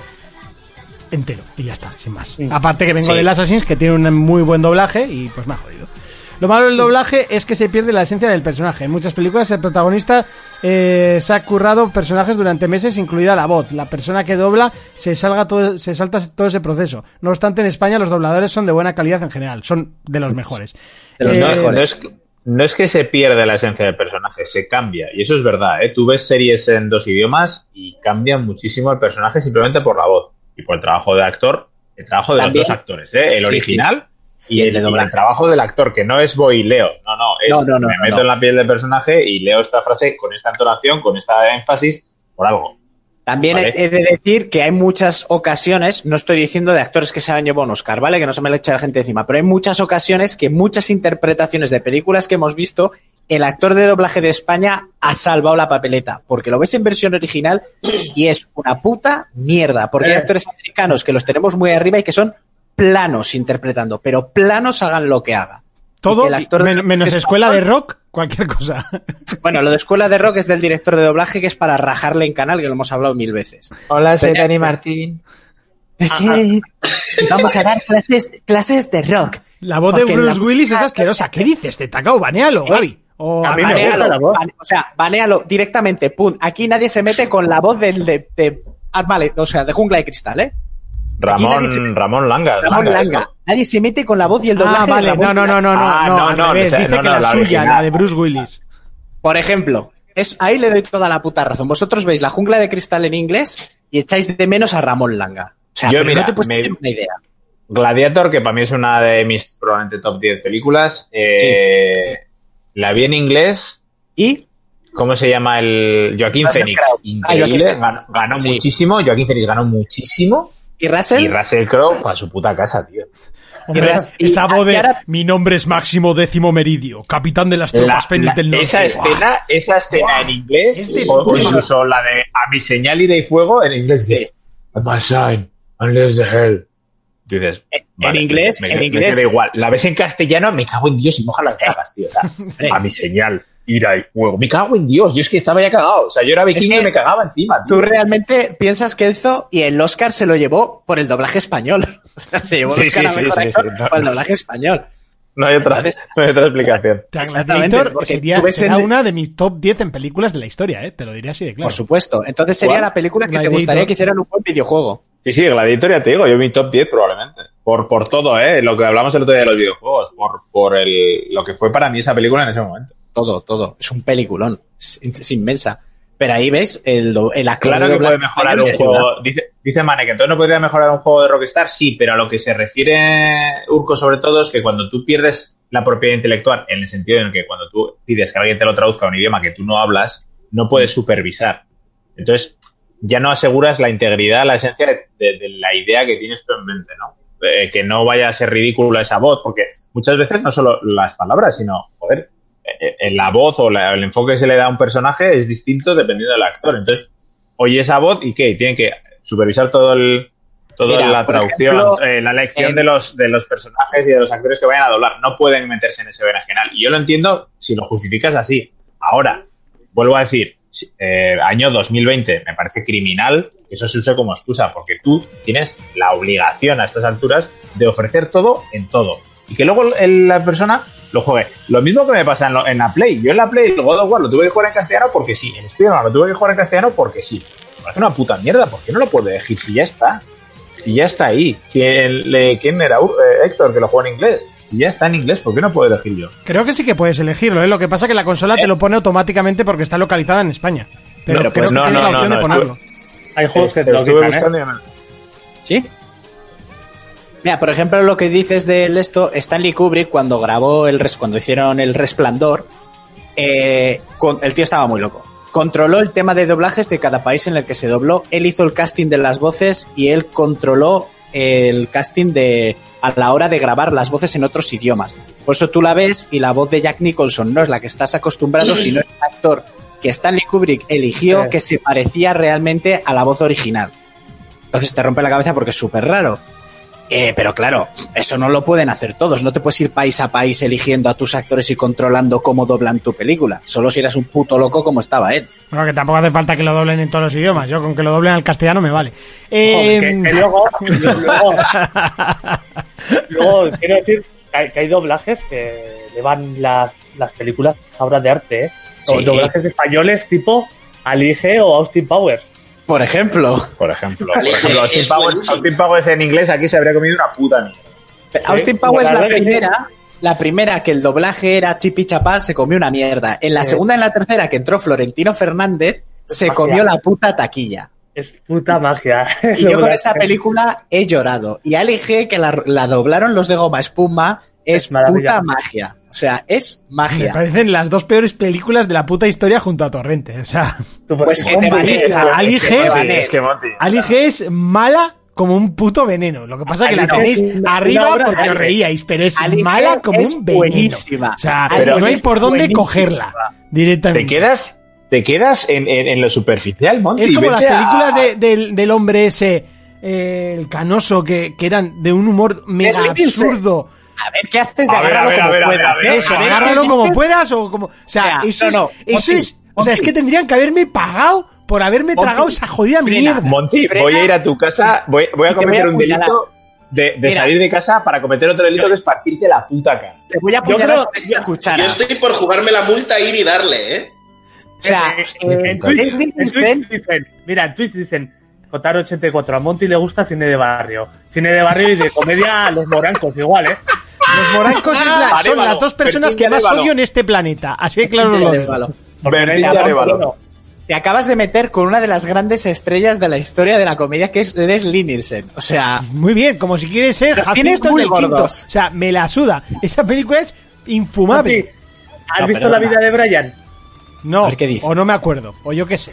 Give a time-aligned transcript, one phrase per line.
[1.10, 1.42] entero.
[1.56, 2.38] Y ya está, sin más.
[2.50, 3.14] Aparte que vengo Sí.
[3.14, 5.86] del Assassin's, que tiene un muy buen doblaje y pues me ha jodido.
[6.40, 8.84] Lo malo del doblaje es que se pierde la esencia del personaje.
[8.84, 10.24] En muchas películas el protagonista
[10.62, 13.72] eh, se ha currado personajes durante meses, incluida la voz.
[13.72, 17.02] La persona que dobla se, salga todo, se salta todo ese proceso.
[17.22, 19.64] No obstante, en España los dobladores son de buena calidad en general.
[19.64, 20.74] Son de los mejores.
[21.18, 22.00] De los Eh, No, mejores.
[22.44, 25.08] No es, que- se pierda la esencia del personaje, se cambia.
[25.12, 25.90] Y eso es verdad, ¿eh?
[25.94, 30.30] Tú ves series en dos idiomas y cambian muchísimo el personaje simplemente por la voz
[30.56, 33.28] y por el trabajo de actor, el trabajo de También- los dos actores, ¿eh?
[33.36, 34.06] El Sí, original
[34.48, 35.06] Y y, el de doblaje.
[35.06, 36.88] el trabajo del actor, que no es voy y leo.
[37.04, 39.60] No, no, es No, no, no, me meto en la piel del personaje y leo
[39.60, 42.77] esta frase con esta entonación, con esta énfasis, por algo.
[43.28, 43.74] También Vale.
[43.76, 47.44] he de decir que hay muchas ocasiones, no estoy diciendo de actores que se han
[47.44, 48.18] llevado un Oscar, ¿vale?
[48.18, 50.88] Que no se me le eche la gente encima, pero hay muchas ocasiones que muchas
[50.88, 52.92] interpretaciones de películas que hemos visto,
[53.28, 57.12] el actor de doblaje de España ha salvado la papeleta, porque lo ves en versión
[57.12, 60.20] original y es una puta mierda, porque hay Eh.
[60.20, 62.32] actores americanos que los tenemos muy arriba y que son
[62.74, 65.62] planos interpretando, pero planos hagan lo que haga.
[65.98, 68.88] Y Todo, que el actor de men- menos escuela de rock, cualquier cosa.
[69.42, 72.24] Bueno, lo de escuela de rock es del director de doblaje que es para rajarle
[72.24, 73.70] en canal, que lo hemos hablado mil veces.
[73.88, 75.22] Hola, soy Dani Martín.
[76.00, 76.60] Sí,
[77.28, 79.38] vamos a dar clases, clases de rock.
[79.60, 81.28] La voz de Bruce Willis es asquerosa.
[81.28, 81.76] ¿Qué dices?
[81.76, 82.96] Te tacao, banealo, Gaby.
[83.16, 83.90] O A mí me banealo.
[83.96, 84.36] gusta la voz.
[84.38, 86.36] bane- o sea, banealo directamente, pum.
[86.40, 89.72] Aquí nadie se mete con la voz del de, de ah, vale, o sea, de
[89.72, 90.52] jungla de cristal, ¿eh?
[91.20, 92.60] Ramón, Ramón Langa.
[92.60, 93.28] Ramón Langa.
[93.46, 95.08] Nadie se mete con la voz y el doblaje Ah, de vale.
[95.10, 96.06] Ramón No, no, no, no, no, Ah,
[96.36, 98.60] no, no, Dice no, que no, la, la suya, la de Bruce Willis.
[99.20, 101.66] Por ejemplo, es, ahí le doy toda la puta razón.
[101.66, 103.56] Vosotros veis la jungla de cristal en inglés
[103.90, 105.54] y echáis de menos a Ramón Langa.
[105.56, 107.14] O sea, Yo, pero mira, no te puedes me- una idea.
[107.68, 111.08] Gladiator, que para mí es una de mis probablemente top 10 películas.
[111.12, 112.18] eh,
[112.74, 113.82] La vi en inglés.
[114.14, 114.46] Y
[114.94, 116.46] ¿Cómo se llama el Joaquín?
[116.46, 116.74] Crowe.
[116.76, 117.64] Ah, Increíble.
[117.76, 118.48] Joaquín ganó ganó Sí.
[118.50, 118.94] muchísimo.
[119.04, 120.52] Joaquín Phoenix ganó muchísimo.
[120.78, 121.24] ¿Y Russell?
[121.24, 123.04] Y Russell Crowe a su puta casa, tío.
[123.66, 127.56] Hombre, ras- y- esa voz de ahora- mi nombre es Máximo Décimo Meridio, capitán de
[127.58, 128.64] las tropas La- Fénix la- del Norte.
[128.64, 133.22] esa escena, esa escena en inglés, o, incluso la de a mi señal iré y
[133.24, 134.32] fuego en inglés de
[134.74, 135.50] "At my sign,
[135.80, 136.64] unless the hell.
[137.26, 139.14] Dices, En- en inglés, me, en me inglés.
[139.16, 139.50] queda igual.
[139.52, 142.08] La ves en castellano, me cago en Dios y moja las bragas, tío.
[142.08, 142.22] O sea,
[142.74, 144.36] a mi señal, ira y fuego.
[144.36, 145.14] Me cago en Dios.
[145.14, 146.06] Yo es que estaba ya cagado.
[146.06, 147.76] O sea, yo era vikingo que y me cagaba encima, tío.
[147.76, 151.84] Tú realmente piensas que Enzo y el Oscar se lo llevó por el doblaje español.
[152.18, 153.88] O sea, se llevó el Sí, Oscar sí, a sí, mejor sí, actor sí, no,
[153.88, 154.84] por el doblaje español.
[155.36, 157.02] No hay otra, Entonces- no hay otra explicación.
[157.10, 160.40] Te Exactamente, Gladiator porque sería, será en- una de mis top 10 en películas de
[160.40, 160.90] la historia, ¿eh?
[160.90, 161.66] Te lo diré así de claro.
[161.66, 162.24] Por supuesto.
[162.26, 162.82] Entonces sería ¿Cuál?
[162.82, 165.04] la película que te gustaría que hicieran un buen videojuego.
[165.22, 167.42] Sí, sí, Gladiator ya te digo, yo mi top 10 probablemente.
[167.62, 168.62] Por, por todo, ¿eh?
[168.62, 170.10] Lo que hablamos el otro día de los videojuegos.
[170.16, 172.94] Por, por el, lo que fue para mí esa película en ese momento.
[173.20, 173.76] Todo, todo.
[173.80, 174.60] Es un peliculón.
[174.78, 175.80] Es, es inmensa.
[176.16, 179.20] Pero ahí ves el, el actor Claro que puede mejorar un juego.
[179.22, 182.16] Dice, dice Mane que entonces no podría mejorar un juego de Rockstar, sí, pero a
[182.16, 186.64] lo que se refiere Urco sobre todo es que cuando tú pierdes la propiedad intelectual,
[186.68, 189.14] en el sentido en que cuando tú pides que alguien te lo traduzca a un
[189.14, 191.64] idioma que tú no hablas, no puedes supervisar.
[192.16, 192.58] Entonces,
[193.00, 196.52] ya no aseguras la integridad, la esencia de, de- de la idea que tienes tú
[196.58, 197.14] en mente, ¿no?
[197.46, 199.62] Eh, que no vaya a ser ridículo esa voz, porque
[199.92, 202.30] muchas veces no solo las palabras, sino, joder,
[203.12, 205.94] la voz o la- el enfoque que se le da a un personaje es distinto
[205.94, 206.76] dependiendo del actor.
[206.76, 207.10] Entonces,
[207.56, 210.30] oye esa voz y qué, tienen que supervisar todo el
[210.76, 214.12] toda Mira, la traducción, ejemplo, eh, la elección en- de los de los personajes y
[214.12, 215.12] de los actores que vayan a doblar.
[215.20, 216.70] No pueden meterse en ese berenjenal.
[216.72, 218.72] Y yo lo entiendo si lo justificas así.
[219.00, 219.44] Ahora,
[219.92, 220.56] vuelvo a decir,
[221.00, 225.76] eh, año 2020, me parece criminal que eso se use como excusa, porque tú tienes
[225.96, 229.18] la obligación a estas alturas de ofrecer todo en todo.
[229.48, 231.48] Y que luego el- la persona lo juegue.
[231.68, 233.20] Lo mismo que me pasa en, lo- en la Play.
[233.22, 235.34] Yo en la Play el God of War lo tuve que jugar en castellano porque
[235.34, 235.54] sí.
[235.56, 237.42] En Spider-Man lo tuve que jugar en castellano porque sí.
[237.78, 238.66] Me parece una puta mierda.
[238.66, 240.22] ¿Por qué no lo puedo elegir si ya está?
[240.76, 241.58] Si ya está ahí.
[241.68, 243.00] Si el, eh, ¿Quién era?
[243.00, 244.46] Uh, eh, Héctor, que lo juega en inglés.
[244.66, 246.28] Si ya está en inglés, ¿por qué no puedo elegir yo?
[246.44, 247.66] Creo que sí que puedes elegirlo, ¿eh?
[247.66, 250.50] Lo que pasa es que la consola te lo pone automáticamente porque está localizada en
[250.50, 250.86] España.
[251.24, 252.78] Pero, Pero, creo pues, que no, tienes no, la opción no, de ponerlo.
[253.34, 254.26] Hay juegos que te Lo estuve ¿eh?
[254.26, 254.80] buscando y no-
[255.62, 255.86] ¿Sí?
[257.48, 261.38] Mira, por ejemplo, lo que dices de esto, Stanley Kubrick cuando grabó el res- cuando
[261.38, 262.66] hicieron el Resplandor,
[263.36, 265.22] eh, con- el tío estaba muy loco.
[265.50, 268.22] Controló el tema de doblajes de cada país en el que se dobló.
[268.30, 273.32] Él hizo el casting de las voces y él controló el casting de a la
[273.32, 275.16] hora de grabar las voces en otros idiomas.
[275.46, 277.86] Por eso tú la ves y la voz de Jack Nicholson no es la que
[277.86, 279.64] estás acostumbrado, sino es un actor
[280.02, 281.48] que Stanley Kubrick eligió Sí.
[281.48, 283.90] que se parecía realmente a la voz original.
[284.66, 286.38] Entonces te rompe la cabeza porque es súper raro.
[287.10, 289.42] Eh, pero claro, eso no lo pueden hacer todos.
[289.42, 293.00] No te puedes ir país a país eligiendo a tus actores y controlando cómo doblan
[293.00, 293.60] tu película.
[293.64, 295.48] Solo si eres un puto loco como estaba él.
[295.70, 297.68] Bueno, que tampoco hace falta que lo doblen en todos los idiomas.
[297.68, 299.10] Yo con que lo doblen al castellano me vale.
[299.50, 301.54] Joder, Eh, que, que luego, luego,
[303.28, 308.22] luego quiero decir que hay, que hay doblajes que llevan las, las películas a obras
[308.22, 308.72] de arte, ¿eh?
[309.08, 309.24] O Sí.
[309.24, 310.68] doblajes españoles tipo
[311.04, 312.44] Alige o Austin Powers.
[312.88, 314.32] Por ejemplo, Por ejemplo.
[314.34, 315.54] Por Austin Powers, buenísimo.
[315.54, 317.78] Austin Powers en inglés aquí se habría comido una puta mierda.
[318.46, 319.24] Austin Powers, la sí.
[319.28, 319.88] primera,
[320.22, 323.38] la primera que el doblaje era chipi chapá, se comió una mierda.
[323.40, 323.70] En la Sí.
[323.70, 326.54] segunda y en la tercera que entró Florentino Fernández, se magia.
[326.54, 327.90] comió la puta taquilla.
[328.14, 329.26] Es puta magia.
[329.56, 331.60] Y yo con esa película he llorado.
[331.62, 335.94] Y Alige, que la, la doblaron los de Goma Espuma, es, puta magia.
[336.10, 337.32] O sea, es me magia.
[337.32, 340.38] parecen las dos peores películas de la puta historia junto a Torrente.
[340.40, 342.12] O sea, Pues que te.
[342.32, 344.12] Ali Es que G.
[344.14, 346.46] Es mala como un puto veneno.
[346.46, 350.18] Lo que pasa es que la tenéis arriba porque os reíais, pero es mala como
[350.18, 350.58] es un veneno.
[350.58, 351.34] buenísima.
[351.36, 352.78] O sea, no hay por dónde buenísima.
[352.82, 353.34] cogerla
[353.70, 354.26] directamente.
[354.26, 357.22] Te quedas, te quedas en, en, en lo superficial, Monty.
[357.24, 359.64] Es como las películas de- del, del hombre ese,
[360.02, 363.88] eh, el canoso, que, que eran de un humor mega absurdo.
[364.18, 365.96] A ver, ¿qué haces de A ver, agarrarlo a ver, como a ver, a puedas?
[365.96, 366.16] a eh?
[366.18, 367.86] Eso, A agárralo ¿qué como puedas o como...
[367.86, 369.60] O sea, eso, no, es, no, eso es...
[369.74, 373.20] O sea, es que tendrían que haberme pagado por haberme Monty, tragado esa jodida frena.
[373.20, 373.40] mierda.
[373.42, 374.02] Monty, Frena.
[374.02, 376.50] voy a ir a tu casa, voy, voy a voy cometer a un delito
[376.90, 380.16] de, salir de casa para cometer otro delito que es partirte la puta cara.
[380.28, 381.08] Te voy a Yo apuñalar
[381.44, 381.76] cuchara.
[381.76, 384.12] Yo estoy por jugarme la multa, ir y darle, ¿eh?
[384.78, 388.34] O sea, En eh, Twitch, Leslie en Twitch dicen, mira, en Twitch dicen,
[388.70, 391.08] Jotaro84, a Monty le gusta cine de barrio.
[391.30, 393.78] Cine de barrio y de comedia los morancos igual, ¿eh?
[394.36, 397.74] Los morancos es la- son las dos personas que más odio en este planeta.
[397.74, 398.66] Así que claro lo digo.
[399.22, 400.34] Bueno.
[400.86, 403.96] te acabas de meter con una de las grandes estrellas de la historia de la
[403.96, 405.46] comedia, que es Leslie Nielsen.
[405.54, 408.44] O sea, Muy bien, como si quieres ser tienes del Quinto.
[408.44, 409.62] O sea, me la suda.
[409.82, 410.54] Esa película es
[410.86, 411.74] infumable.
[412.30, 413.54] ¿Has No, visto la vida de Brian?
[414.24, 414.86] No, qué dice.
[414.86, 416.12] o no me acuerdo, o yo qué sé.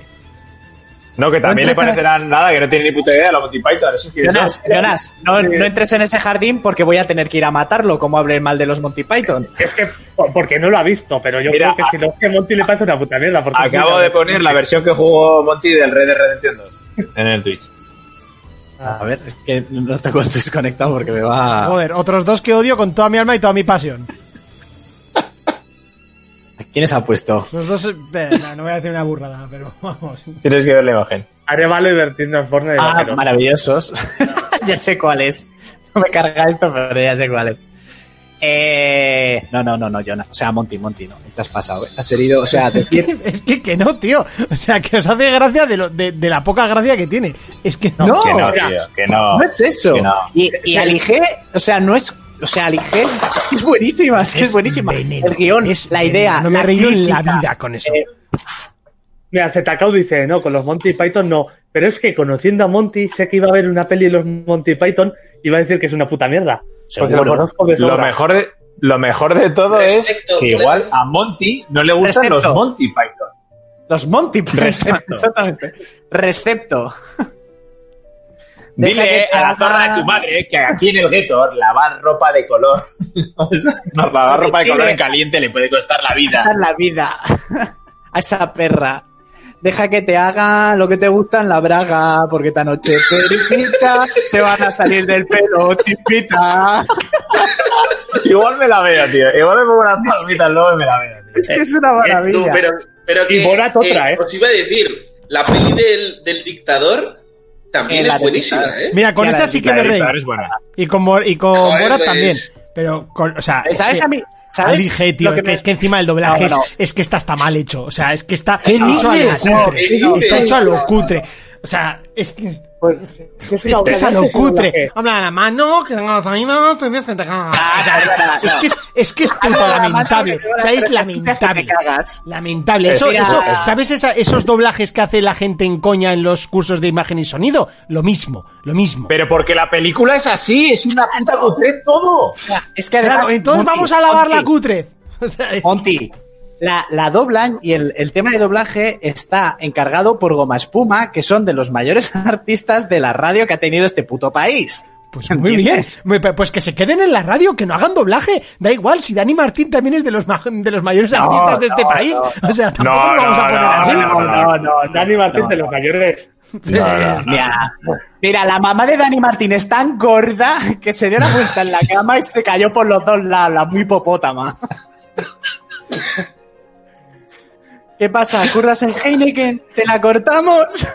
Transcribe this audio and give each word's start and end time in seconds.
No, 1.18 1.32
que 1.32 1.40
también 1.40 1.68
No 1.68 1.72
le 1.72 1.76
parecerán 1.76 2.28
nada, 2.28 2.52
que 2.52 2.60
no 2.60 2.68
tiene 2.68 2.86
ni 2.86 2.92
puta 2.92 3.12
idea 3.12 3.28
de 3.28 3.32
la 3.32 3.40
Monty 3.40 3.60
Python. 3.60 3.96
Eso 3.96 4.12
Jonas, 4.14 4.62
Jonas, 4.68 5.16
no, 5.24 5.42
no 5.42 5.66
entres 5.66 5.94
en 5.94 6.02
ese 6.02 6.20
jardín 6.20 6.62
porque 6.62 6.84
voy 6.84 6.98
a 6.98 7.08
tener 7.08 7.30
que 7.30 7.38
ir 7.38 7.46
a 7.46 7.52
matarlo, 7.52 7.98
como 8.00 8.18
hable 8.18 8.40
mal 8.40 8.58
de 8.58 8.66
los 8.66 8.82
Monty 8.82 9.04
Python. 9.06 9.48
Es 9.58 9.74
que, 9.74 9.88
por- 10.16 10.34
porque 10.34 10.60
no 10.60 10.70
lo 10.70 10.78
ha 10.78 10.84
visto, 10.84 11.20
pero 11.22 11.40
yo 11.40 11.52
Mira, 11.52 11.74
creo 11.74 11.86
que 11.90 11.98
si 11.98 12.04
no, 12.06 12.12
es 12.12 12.20
que 12.20 12.30
Monty 12.30 12.56
le 12.56 12.66
parece 12.66 12.84
una 12.84 13.00
puta 13.00 13.18
mierda. 13.18 13.44
Porque 13.44 13.62
Acabo 13.62 13.98
de 14.00 14.10
poner 14.12 14.42
la 14.42 14.52
versión 14.54 14.84
que 14.84 14.92
jugó 14.92 15.42
Monty 15.44 15.70
del 15.72 15.92
Red 15.92 16.08
Dead 16.08 16.18
Redemption 16.18 16.58
2 16.58 16.84
en 17.16 17.28
el 17.28 17.44
Twitch. 17.44 17.70
A 18.78 19.04
ver, 19.06 19.20
es 19.26 19.36
que 19.46 19.64
no 19.72 19.98
tengo 19.98 20.20
el 20.22 20.30
Twitch 20.30 20.52
conectado 20.52 20.92
porque 20.94 21.12
me 21.12 21.22
va... 21.22 21.68
Joder, 21.68 21.94
otros 21.94 22.26
dos 22.26 22.42
que 22.42 22.54
odio 22.54 22.76
con 22.76 22.94
toda 22.94 23.08
mi 23.10 23.18
alma 23.18 23.34
y 23.36 23.40
toda 23.40 23.54
mi 23.54 23.64
pasión. 23.64 24.06
¿Quiénes 26.72 26.94
ha 26.94 27.06
puesto? 27.06 27.48
Los 27.52 27.68
dos, 27.68 27.86
eh, 27.86 28.30
no, 28.40 28.56
no 28.56 28.64
voy 28.64 28.72
a 28.72 28.76
decir 28.76 28.92
una 28.92 29.04
burrada, 29.04 29.48
pero 29.50 29.74
vamos. 29.82 30.24
Tienes 30.42 30.64
que 30.66 30.74
ver 30.74 30.84
la 30.84 30.92
imagen. 30.92 31.26
Arevalo 31.46 31.90
y 31.90 31.94
Bertín 31.94 32.34
Osborne 32.36 32.72
de 32.74 32.78
Ah, 32.80 32.94
vaqueros. 32.94 33.18
maravillosos. 33.18 33.94
ya 34.66 34.78
sé 34.78 34.98
cuál 34.98 35.22
es. 35.22 35.48
No 35.94 36.02
me 36.02 36.10
carga 36.10 36.44
esto, 36.46 36.72
pero 36.74 37.00
ya 37.02 37.16
sé 37.16 37.30
cuál 37.30 37.50
es. 37.50 37.62
Eh, 38.42 39.48
no, 39.52 39.64
no, 39.64 39.78
no, 39.78 39.90
no, 39.90 40.02
Jonas. 40.02 40.28
O 40.30 40.34
sea, 40.34 40.52
Monty, 40.52 40.78
Monty, 40.78 41.08
no. 41.08 41.16
Te 41.36 41.42
has 41.42 41.50
pasado, 41.50 41.86
¿eh? 41.86 41.90
Has 41.98 42.12
herido, 42.12 42.42
o 42.42 42.46
sea, 42.46 42.70
decir... 42.72 43.20
Es 43.24 43.42
que, 43.42 43.62
que 43.62 43.76
no, 43.78 43.98
tío. 43.98 44.26
O 44.50 44.56
sea, 44.56 44.80
que 44.82 44.98
os 44.98 45.08
hace 45.08 45.32
gracia 45.32 45.66
de, 45.66 45.78
lo, 45.78 45.90
de, 45.90 46.12
de 46.12 46.30
la 46.30 46.44
poca 46.44 46.68
gracia 46.68 46.96
que 46.98 47.08
tiene. 47.08 47.34
Es 47.64 47.78
que 47.78 47.94
no. 47.98 48.08
No, 48.08 48.22
que 48.24 48.34
no, 48.34 48.52
tío, 48.52 48.82
que 48.96 49.08
no. 49.08 49.38
No 49.38 49.44
es 49.44 49.60
eso. 49.62 49.94
Que 49.96 50.02
no. 50.02 50.14
Y, 50.34 50.52
y 50.66 50.78
Alige, 50.78 51.22
o 51.54 51.60
sea, 51.60 51.80
no 51.80 51.96
es. 51.96 52.20
O 52.42 52.48
sea, 52.48 52.66
Alige 52.68 53.04
es 53.36 53.48
que 53.48 53.56
es 53.56 53.64
buenísima, 53.64 54.22
es 54.22 54.36
que 54.36 54.44
es, 54.46 54.52
buenísima. 54.52 54.92
veneno, 54.94 55.28
el 55.28 55.36
guion, 55.36 55.68
es 55.68 55.90
la 55.92 56.00
veneno. 56.00 56.18
idea. 56.18 56.42
No 56.42 56.50
me 56.50 56.56
he 56.60 56.62
la 56.62 56.66
reído 56.66 56.90
en 56.90 57.08
la 57.08 57.22
vida 57.22 57.56
con 57.58 57.76
eso. 57.76 57.94
Eh, 57.94 58.06
Mira, 59.32 59.50
Zetacao 59.50 59.92
dice, 59.92 60.26
no, 60.28 60.40
con 60.42 60.54
los 60.54 60.64
Monty 60.66 60.94
Python 60.94 61.28
no. 61.28 61.48
Pero 61.72 61.88
es 61.88 62.00
que 62.00 62.16
conociendo 62.16 62.64
a 62.64 62.68
Monty, 62.68 63.08
sé 63.10 63.28
que 63.28 63.36
iba 63.38 63.50
a 63.50 63.52
ver 63.52 63.68
una 63.68 63.86
peli 63.86 64.06
de 64.06 64.12
los 64.12 64.26
Monty 64.26 64.76
Python 64.76 65.14
y 65.44 65.48
iba 65.50 65.58
a 65.58 65.60
decir 65.60 65.78
que 65.80 65.88
es 65.88 65.94
una 65.94 66.08
puta 66.08 66.28
mierda. 66.28 66.64
Porque 66.98 67.16
lo 67.16 67.26
conozco 67.26 67.66
de 67.66 67.74
Lo 67.78 67.90
sobra. 67.90 68.06
mejor 68.06 68.34
de, 68.34 68.48
lo 68.80 68.98
mejor 69.00 69.34
de 69.34 69.50
todo 69.50 69.78
Respecto, 69.80 70.36
es 70.36 70.40
que 70.40 70.48
igual 70.48 70.88
a 70.92 71.04
Monty 71.06 71.66
no 71.70 71.84
le 71.84 71.92
gustan 71.94 72.24
Respecto. 72.24 72.48
los 72.48 72.56
Monty 72.56 72.88
Python. 72.88 73.28
los 73.90 74.08
Monty 74.08 74.42
Python, 74.44 75.00
exactamente. 75.10 75.74
Recepto. 76.10 76.94
Dile 78.78 79.28
te 79.32 79.38
a 79.38 79.42
la 79.42 79.56
zorra 79.56 79.88
de 79.88 80.00
tu 80.02 80.06
madre 80.06 80.48
que 80.50 80.58
aquí 80.58 80.90
en 80.90 80.98
el 80.98 81.10
gueto 81.10 81.48
lavar 81.54 82.02
ropa 82.02 82.32
de 82.34 82.46
color. 82.46 82.78
no, 83.94 84.12
lavar 84.12 84.40
ropa 84.42 84.60
de 84.60 84.70
color 84.70 84.90
en 84.90 84.98
caliente 85.06 85.40
le 85.40 85.50
puede 85.50 85.70
costar 85.70 86.04
la 86.04 86.14
vida. 86.14 86.44
La 86.60 86.74
vida 86.74 87.10
a 88.12 88.20
esa 88.20 88.52
perra. 88.52 89.04
Deja 89.62 89.88
que 89.88 90.02
te 90.04 90.16
haga 90.18 90.76
lo 90.76 90.88
que 90.88 90.98
te 90.98 91.08
gusta 91.08 91.42
en 91.42 91.50
la 91.50 91.60
braga, 91.60 92.28
porque 92.30 92.50
esta 92.50 92.64
noche 92.64 92.98
te 94.32 94.42
van 94.42 94.62
a 94.62 94.72
salir 94.72 95.06
del 95.08 95.26
pelo, 95.26 95.74
chispita. 95.76 96.86
Igual 98.26 98.58
me 98.58 98.68
la 98.68 98.82
veo, 98.82 99.10
tío. 99.10 99.28
Igual 99.36 99.58
me 99.60 99.66
pongo 99.66 99.82
unas 99.82 99.98
palomitas 100.06 100.52
luego 100.52 100.74
y 100.74 100.76
me 100.78 100.86
la 100.86 101.00
veo, 101.00 101.18
tío. 101.26 101.34
Es 101.36 101.48
que 101.48 101.56
es 101.56 101.74
una 101.74 101.90
Tú, 101.90 101.96
maravilla. 101.96 102.54
pero, 102.54 102.70
pero 103.06 103.24
Y 103.24 103.28
que, 103.28 103.44
Borat 103.46 103.76
otra, 103.76 104.12
¿eh? 104.12 104.18
Os 104.20 104.34
iba 104.34 104.48
a 104.48 104.52
decir, 104.52 104.88
la 105.30 105.44
peli 105.46 105.74
del, 105.74 106.24
del 106.24 106.44
dictador 106.44 107.18
también 107.80 108.06
es 108.06 108.20
buenísima. 108.20 108.64
¿eh? 108.80 108.92
Mira, 108.94 109.14
con 109.14 109.28
esa 109.28 109.48
sí 109.48 109.62
que 109.62 109.72
me 109.74 109.84
reí. 109.84 110.02
Es. 110.02 110.26
Y 110.78 110.88
con, 110.88 111.06
y 111.26 111.36
con 111.36 111.56
Joder, 111.56 111.82
Borat 111.84 112.06
también. 112.06 112.38
Pero, 112.74 113.08
con, 113.14 113.38
o 113.38 113.42
sea, 113.42 113.64
es 113.70 113.78
¿Sabes 113.78 114.00
que- 114.00 114.04
a 114.06 114.08
mí? 114.08 114.24
¿Sabes? 114.52 114.84
Dije, 114.84 115.14
tío, 115.14 115.30
lo 115.32 115.36
que 115.36 115.42
que 115.42 115.48
me- 115.48 115.54
es 115.54 115.62
que 115.64 115.72
encima 115.72 116.00
el 116.00 116.06
doblaje 116.06 116.44
No, 116.48 116.58
no. 116.58 116.64
Es, 116.64 116.76
es 116.78 116.94
que 116.94 117.02
está, 117.02 117.18
está 117.18 117.36
mal 117.36 117.56
hecho. 117.58 117.84
O 117.84 117.92
sea, 117.92 118.14
es 118.14 118.24
que 118.24 118.36
está 118.36 118.58
¿Qué 118.64 118.76
hecho 118.76 119.12
a 119.12 119.16
lo 119.18 119.38
cutre. 119.38 119.86
Está 120.20 120.38
hecho 120.40 120.56
a 120.56 120.62
lo 120.62 120.86
cutre. 120.86 121.22
O 121.62 121.68
sea, 121.68 122.00
es 122.16 122.32
que. 122.32 122.62
Pues, 122.94 123.20
es 123.40 123.52
Es 123.52 123.62
que 123.84 123.92
es 123.92 124.04
a 124.04 124.12
lo 124.12 124.30
cutre. 124.32 124.92
Habla 124.96 125.16
de 125.16 125.22
la 125.22 125.32
mano, 125.32 125.84
que 125.84 125.96
tenga 125.96 126.16
los 126.16 126.28
tienes 126.78 127.06
que 127.06 127.16
te 127.16 127.24
sea, 127.84 128.40
es 128.44 128.54
que 128.56 128.68
es, 128.68 128.76
es 128.96 129.14
que 129.14 129.24
es 129.26 129.32
puto 129.32 129.68
lamentable. 129.68 130.38
O 130.58 130.62
sea, 130.62 130.72
es 130.72 130.90
lamentable. 130.90 131.68
Lamentable. 132.26 132.92
Eso, 132.92 133.08
Mira. 133.08 133.24
eso, 133.24 133.42
¿sabes 133.64 133.92
esa- 133.92 134.12
esos 134.12 134.46
doblajes 134.46 134.92
que 134.92 135.02
hace 135.02 135.22
la 135.22 135.36
gente 135.36 135.66
en 135.66 135.80
coña 135.80 136.14
en 136.14 136.24
los 136.24 136.48
cursos 136.48 136.82
de 136.82 136.88
imagen 136.88 137.20
y 137.20 137.26
sonido? 137.26 137.68
Lo 137.90 138.04
mismo, 138.04 138.46
lo 138.64 138.74
mismo. 138.74 139.08
Pero 139.08 139.28
porque 139.28 139.56
la 139.56 139.70
película 139.70 140.16
es 140.16 140.28
así, 140.28 140.72
es 140.72 140.86
una 140.86 141.08
puta 141.18 141.38
cutre 141.38 141.82
todo. 141.84 142.34
Es 142.76 142.90
que 142.90 142.98
además. 142.98 143.18
Claro, 143.20 143.30
entonces 143.32 143.64
Monty, 143.66 143.78
vamos 143.78 143.92
a 143.92 144.00
lavar 144.02 144.30
la 144.30 144.44
cutrez. 144.44 144.88
O 145.22 145.28
sea, 145.30 145.50
es- 145.52 145.64
Monty, 145.64 146.12
la, 146.60 146.86
la 146.90 147.10
doblan 147.12 147.60
y 147.62 147.74
el, 147.74 147.94
el 147.98 148.12
tema 148.12 148.32
de 148.32 148.38
doblaje 148.38 149.00
está 149.02 149.58
encargado 149.60 150.20
por 150.20 150.34
Goma 150.34 150.56
Espuma, 150.58 151.12
que 151.12 151.22
son 151.24 151.46
de 151.46 151.54
los 151.54 151.72
mayores 151.72 152.16
artistas 152.16 152.90
de 152.90 153.00
la 153.00 153.14
radio 153.14 153.46
que 153.48 153.54
ha 153.54 153.60
tenido 153.60 153.86
este 153.86 154.04
puto 154.04 154.32
país. 154.32 154.84
Pues 155.12 155.30
muy 155.38 155.56
bien. 155.56 155.82
Pues 156.36 156.52
que 156.52 156.60
se 156.60 156.76
queden 156.76 157.00
en 157.00 157.14
la 157.14 157.24
radio, 157.24 157.56
que 157.56 157.66
no 157.66 157.74
hagan 157.74 157.94
doblaje. 157.94 158.44
Da 158.60 158.70
igual, 158.74 159.00
si 159.00 159.14
Dani 159.14 159.34
Martín 159.34 159.70
también 159.70 159.94
es 159.96 160.04
de 160.04 160.12
los, 160.12 160.28
ma- 160.28 160.42
de 160.44 160.72
los 160.72 160.84
mayores 160.84 161.14
artistas 161.14 161.60
de 161.62 161.68
este 161.68 161.84
no, 161.84 161.88
país. 161.88 162.16
O 162.44 162.52
sea, 162.54 162.74
tampoco 162.74 162.98
No, 162.98 163.16
lo 163.16 163.22
vamos 163.22 163.38
a 163.38 163.42
no, 163.42 163.48
poner 163.48 163.62
no, 163.62 163.72
así. 163.72 163.92
No, 163.94 164.22
no, 164.22 164.58
no, 164.58 164.72
Dani 164.94 165.16
Martín 165.16 165.48
de 165.48 165.56
los 165.56 165.72
mayores. 165.72 166.30
Mira, 166.66 167.74
mira, 168.22 168.46
la 168.46 168.60
mamá 168.60 168.86
de 168.86 168.98
Dani 168.98 169.20
Martín 169.22 169.54
es 169.54 169.70
tan 169.70 169.98
gorda 169.98 170.58
que 170.82 170.92
se 170.92 171.08
dio 171.10 171.18
una 171.18 171.30
vuelta 171.30 171.62
en 171.62 171.72
la 171.72 171.80
cama 171.88 172.18
y 172.20 172.22
se 172.24 172.44
cayó 172.44 172.74
por 172.74 172.86
los 172.86 173.04
dos 173.06 173.24
lados, 173.24 173.54
la 173.54 173.64
muy 173.66 173.82
hipopótama. 173.82 174.58
¿Qué 178.00 178.10
pasa? 178.10 178.44
¿Curras 178.52 178.82
en 178.84 178.94
Heineken? 178.94 179.62
¿Te 179.74 179.86
la 179.86 180.02
cortamos? 180.02 180.86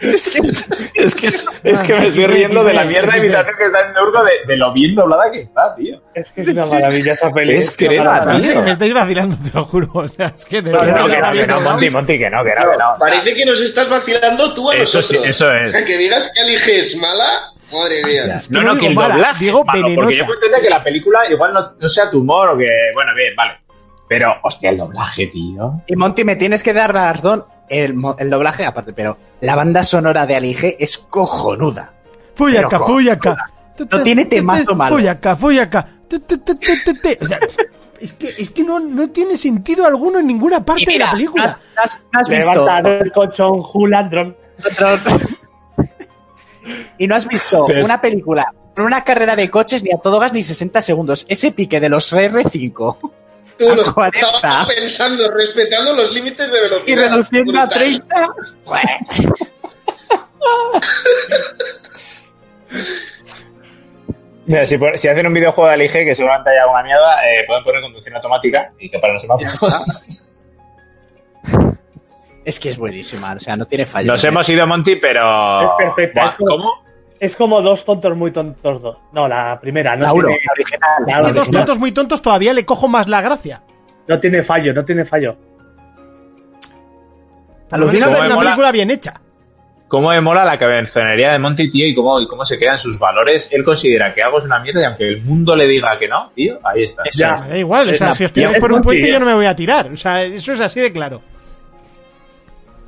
es 0.00 0.28
que 0.28 0.38
Es 0.94 1.14
que, 1.14 1.26
es, 1.28 1.46
es 1.62 1.80
que 1.80 1.94
me 1.94 2.08
estoy 2.08 2.26
riendo 2.26 2.62
de 2.62 2.74
la 2.74 2.84
mierda 2.84 3.12
de 3.12 3.18
imitación 3.26 3.56
que 3.56 3.64
está 3.64 3.90
en 3.90 3.96
Urgo 3.98 4.22
de, 4.22 4.32
de 4.46 4.56
lo 4.56 4.72
bien 4.72 4.94
doblada 4.94 5.30
que 5.32 5.40
está, 5.40 5.74
tío. 5.74 6.00
Es 6.14 6.30
que 6.30 6.42
es 6.42 6.48
una 6.48 6.66
maravilla 6.66 7.12
esa 7.14 7.32
peli. 7.32 7.54
Es 7.56 7.70
crema, 7.72 8.24
tío. 8.40 8.52
que 8.54 8.60
me 8.60 8.70
estáis 8.70 8.94
vacilando, 8.94 9.36
te 9.36 9.50
lo 9.52 9.64
juro. 9.64 9.90
O 9.94 10.06
sea, 10.08 10.26
es 10.36 10.44
que 10.44 10.62
de 10.62 10.70
No, 10.72 10.78
verdad 10.78 10.98
no, 11.00 11.06
que 11.06 11.12
que 11.14 11.20
no, 11.20 11.32
que 11.32 11.46
no. 11.46 11.60
Monty, 11.60 11.90
Monty, 11.90 12.18
que 12.18 12.30
no, 12.30 12.44
que 12.44 12.54
no, 12.54 12.70
que 12.70 12.76
no. 12.76 12.94
Parece 13.00 13.34
que 13.34 13.46
nos 13.46 13.60
estás 13.60 13.88
vacilando 13.88 14.54
tú 14.54 14.70
a 14.70 14.76
Eso 14.76 15.02
sí, 15.02 15.14
nosotros. 15.14 15.26
eso 15.36 15.52
es. 15.52 15.68
O 15.68 15.72
sea, 15.72 15.84
que 15.84 15.96
digas 15.98 16.30
que 16.34 16.40
Alige 16.40 16.80
es 16.80 16.96
mala, 16.96 17.52
madre 17.72 18.04
mía. 18.04 18.42
No, 18.50 18.62
no 18.62 18.74
no, 18.74 18.80
que 18.80 18.86
el 18.88 18.94
mala, 18.94 19.14
doblaje 19.14 19.44
digo 19.44 19.64
malo, 19.64 19.88
porque 19.94 20.16
yo 20.16 20.26
puedo 20.26 20.38
entender 20.38 20.62
que 20.62 20.70
la 20.70 20.84
película 20.84 21.22
igual 21.30 21.52
no, 21.54 21.72
no 21.80 21.88
sea 21.88 22.10
tu 22.10 22.20
humor 22.20 22.50
o 22.50 22.58
que, 22.58 22.68
bueno, 22.94 23.12
bien, 23.14 23.34
vale. 23.34 23.63
Pero, 24.08 24.34
hostia, 24.42 24.70
el 24.70 24.78
doblaje, 24.78 25.26
tío. 25.28 25.82
Y 25.86 25.96
Monty, 25.96 26.24
me 26.24 26.36
tienes 26.36 26.62
que 26.62 26.72
dar 26.72 26.94
la 26.94 27.12
razón. 27.12 27.44
El, 27.68 27.94
doblaje, 28.30 28.66
aparte, 28.66 28.92
pero 28.92 29.16
la 29.40 29.56
banda 29.56 29.82
sonora 29.82 30.26
de 30.26 30.36
Alige 30.36 30.76
es 30.78 30.98
cojonuda. 30.98 31.94
Fuyaca, 32.34 32.78
fuyaca. 32.78 33.36
No 33.90 34.02
tiene 34.02 34.26
temazo 34.26 34.74
malo. 34.74 34.96
Fuyaca, 34.96 35.36
fuyaca. 35.36 35.88
O 36.12 37.26
sea, 37.26 37.38
es 37.98 38.12
que, 38.12 38.28
es 38.28 38.50
que 38.50 38.62
no, 38.62 38.78
no 38.80 39.08
tiene 39.08 39.36
sentido 39.36 39.86
alguno 39.86 40.18
en 40.18 40.26
ninguna 40.26 40.64
parte 40.64 40.84
de 40.86 40.98
la 40.98 41.12
película. 41.12 41.44
¿has, 41.44 41.58
has- 41.76 42.00
has 42.12 42.28
visto? 42.28 42.68
El 42.68 43.12
colchón, 43.12 43.62
Julandron. 43.62 44.36
y 46.98 47.06
no 47.06 47.14
has 47.14 47.26
visto 47.26 47.66
una 47.66 48.00
película 48.00 48.52
con 48.74 48.86
una 48.86 49.04
carrera 49.04 49.36
de 49.36 49.50
coches 49.50 49.82
ni 49.82 49.90
a 49.92 49.98
todo 49.98 50.18
gas 50.18 50.32
ni 50.32 50.42
60 50.42 50.82
segundos. 50.82 51.26
Ese 51.28 51.52
pique 51.52 51.80
de 51.80 51.88
los 51.88 52.12
R5 52.12 53.12
Tú 53.58 53.70
A 53.70 53.74
lo 53.76 53.94
40. 53.94 54.18
estabas 54.36 54.66
pensando, 54.66 55.30
respetando 55.30 55.92
los 55.94 56.12
límites 56.12 56.50
de 56.50 56.60
velocidad. 56.60 56.86
y 56.86 56.94
reduciendo 56.96 57.58
a 57.60 57.66
Brutal. 57.66 57.78
30. 57.78 58.28
Mira, 64.46 64.66
si, 64.66 64.76
por- 64.76 64.98
si 64.98 65.08
hacen 65.08 65.26
un 65.26 65.32
videojuego 65.32 65.68
de 65.68 65.74
Alige 65.74 66.04
que 66.04 66.14
seguramente 66.14 66.50
haya 66.50 66.62
alguna 66.64 66.82
mierda, 66.82 67.26
eh, 67.26 67.44
pueden 67.46 67.64
poner 67.64 67.80
conducción 67.82 68.14
automática 68.16 68.72
y 68.78 68.90
que 68.90 68.98
para 68.98 69.14
los 69.14 69.22
semáforos. 69.22 70.30
Es 72.44 72.60
que 72.60 72.68
es 72.68 72.76
buenísima, 72.76 73.32
o 73.32 73.40
sea, 73.40 73.56
no 73.56 73.64
tiene 73.66 73.86
fallo. 73.86 74.12
Nos 74.12 74.22
hemos 74.22 74.46
ido, 74.50 74.66
Monty, 74.66 74.96
pero. 74.96 75.62
Es 75.64 75.70
perfecta, 75.78 76.20
Buah, 76.20 76.30
es 76.30 76.36
como- 76.36 76.50
¿Cómo? 76.50 76.83
Es 77.20 77.36
como 77.36 77.62
dos 77.62 77.84
tontos 77.84 78.16
muy 78.16 78.32
tontos 78.32 78.82
dos. 78.82 78.96
No, 79.12 79.28
la 79.28 79.58
primera. 79.60 79.94
No, 79.96 80.02
La 80.06 80.12
uno, 80.12 80.28
tiene, 80.28 80.40
la 80.44 80.52
original. 80.52 80.90
la 81.06 81.12
Es 81.12 81.16
que 81.18 81.22
dos 81.32 81.38
original. 81.42 81.60
tontos 81.64 81.78
muy 81.78 81.92
tontos 81.92 82.22
todavía 82.22 82.52
le 82.52 82.64
cojo 82.66 82.88
más 82.88 83.08
la 83.08 83.20
gracia. 83.22 83.62
no 84.08 84.18
tiene 84.20 84.42
fallo, 84.42 84.74
no 84.74 84.84
tiene 84.84 85.04
fallo. 85.04 85.36
Alucina 87.70 88.06
es 88.10 88.18
una 88.20 88.28
mola. 88.34 88.40
película 88.50 88.72
bien 88.72 88.90
hecha. 88.90 89.20
¿Cómo 89.88 90.08
me 90.10 90.20
mola 90.20 90.44
la 90.44 90.58
cabezonería 90.58 91.32
de 91.32 91.38
Monty, 91.38 91.70
tío? 91.70 91.86
Y 91.86 91.94
cómo, 91.94 92.20
y 92.20 92.26
cómo 92.26 92.44
se 92.44 92.58
quedan 92.58 92.78
sus 92.78 92.98
valores. 92.98 93.48
Él 93.52 93.64
considera 93.64 94.12
que 94.12 94.22
algo 94.22 94.38
es 94.38 94.44
una 94.44 94.58
mierda 94.58 94.80
y 94.80 94.84
aunque 94.84 95.08
el 95.08 95.22
mundo 95.22 95.54
le 95.54 95.66
diga 95.68 95.96
que 95.98 96.08
no, 96.08 96.30
tío, 96.34 96.58
ahí 96.64 96.82
está. 96.82 97.02
Eso 97.04 97.18
Ya. 97.20 97.34
es. 97.34 97.42
Me 97.46 97.48
da 97.54 97.58
igual, 97.58 97.86
o 97.86 97.88
sea, 97.88 98.12
si 98.14 98.24
os 98.24 98.32
tiráis 98.32 98.56
es 98.56 98.60
por 98.60 98.72
un 98.72 98.82
puente 98.82 99.08
yo 99.10 99.20
no 99.20 99.26
me 99.26 99.34
voy 99.34 99.46
a 99.46 99.54
tirar. 99.54 99.90
O 99.92 99.96
sea, 99.96 100.22
eso 100.22 100.52
es 100.52 100.60
así 100.60 100.80
de 100.80 100.92
claro. 100.92 101.22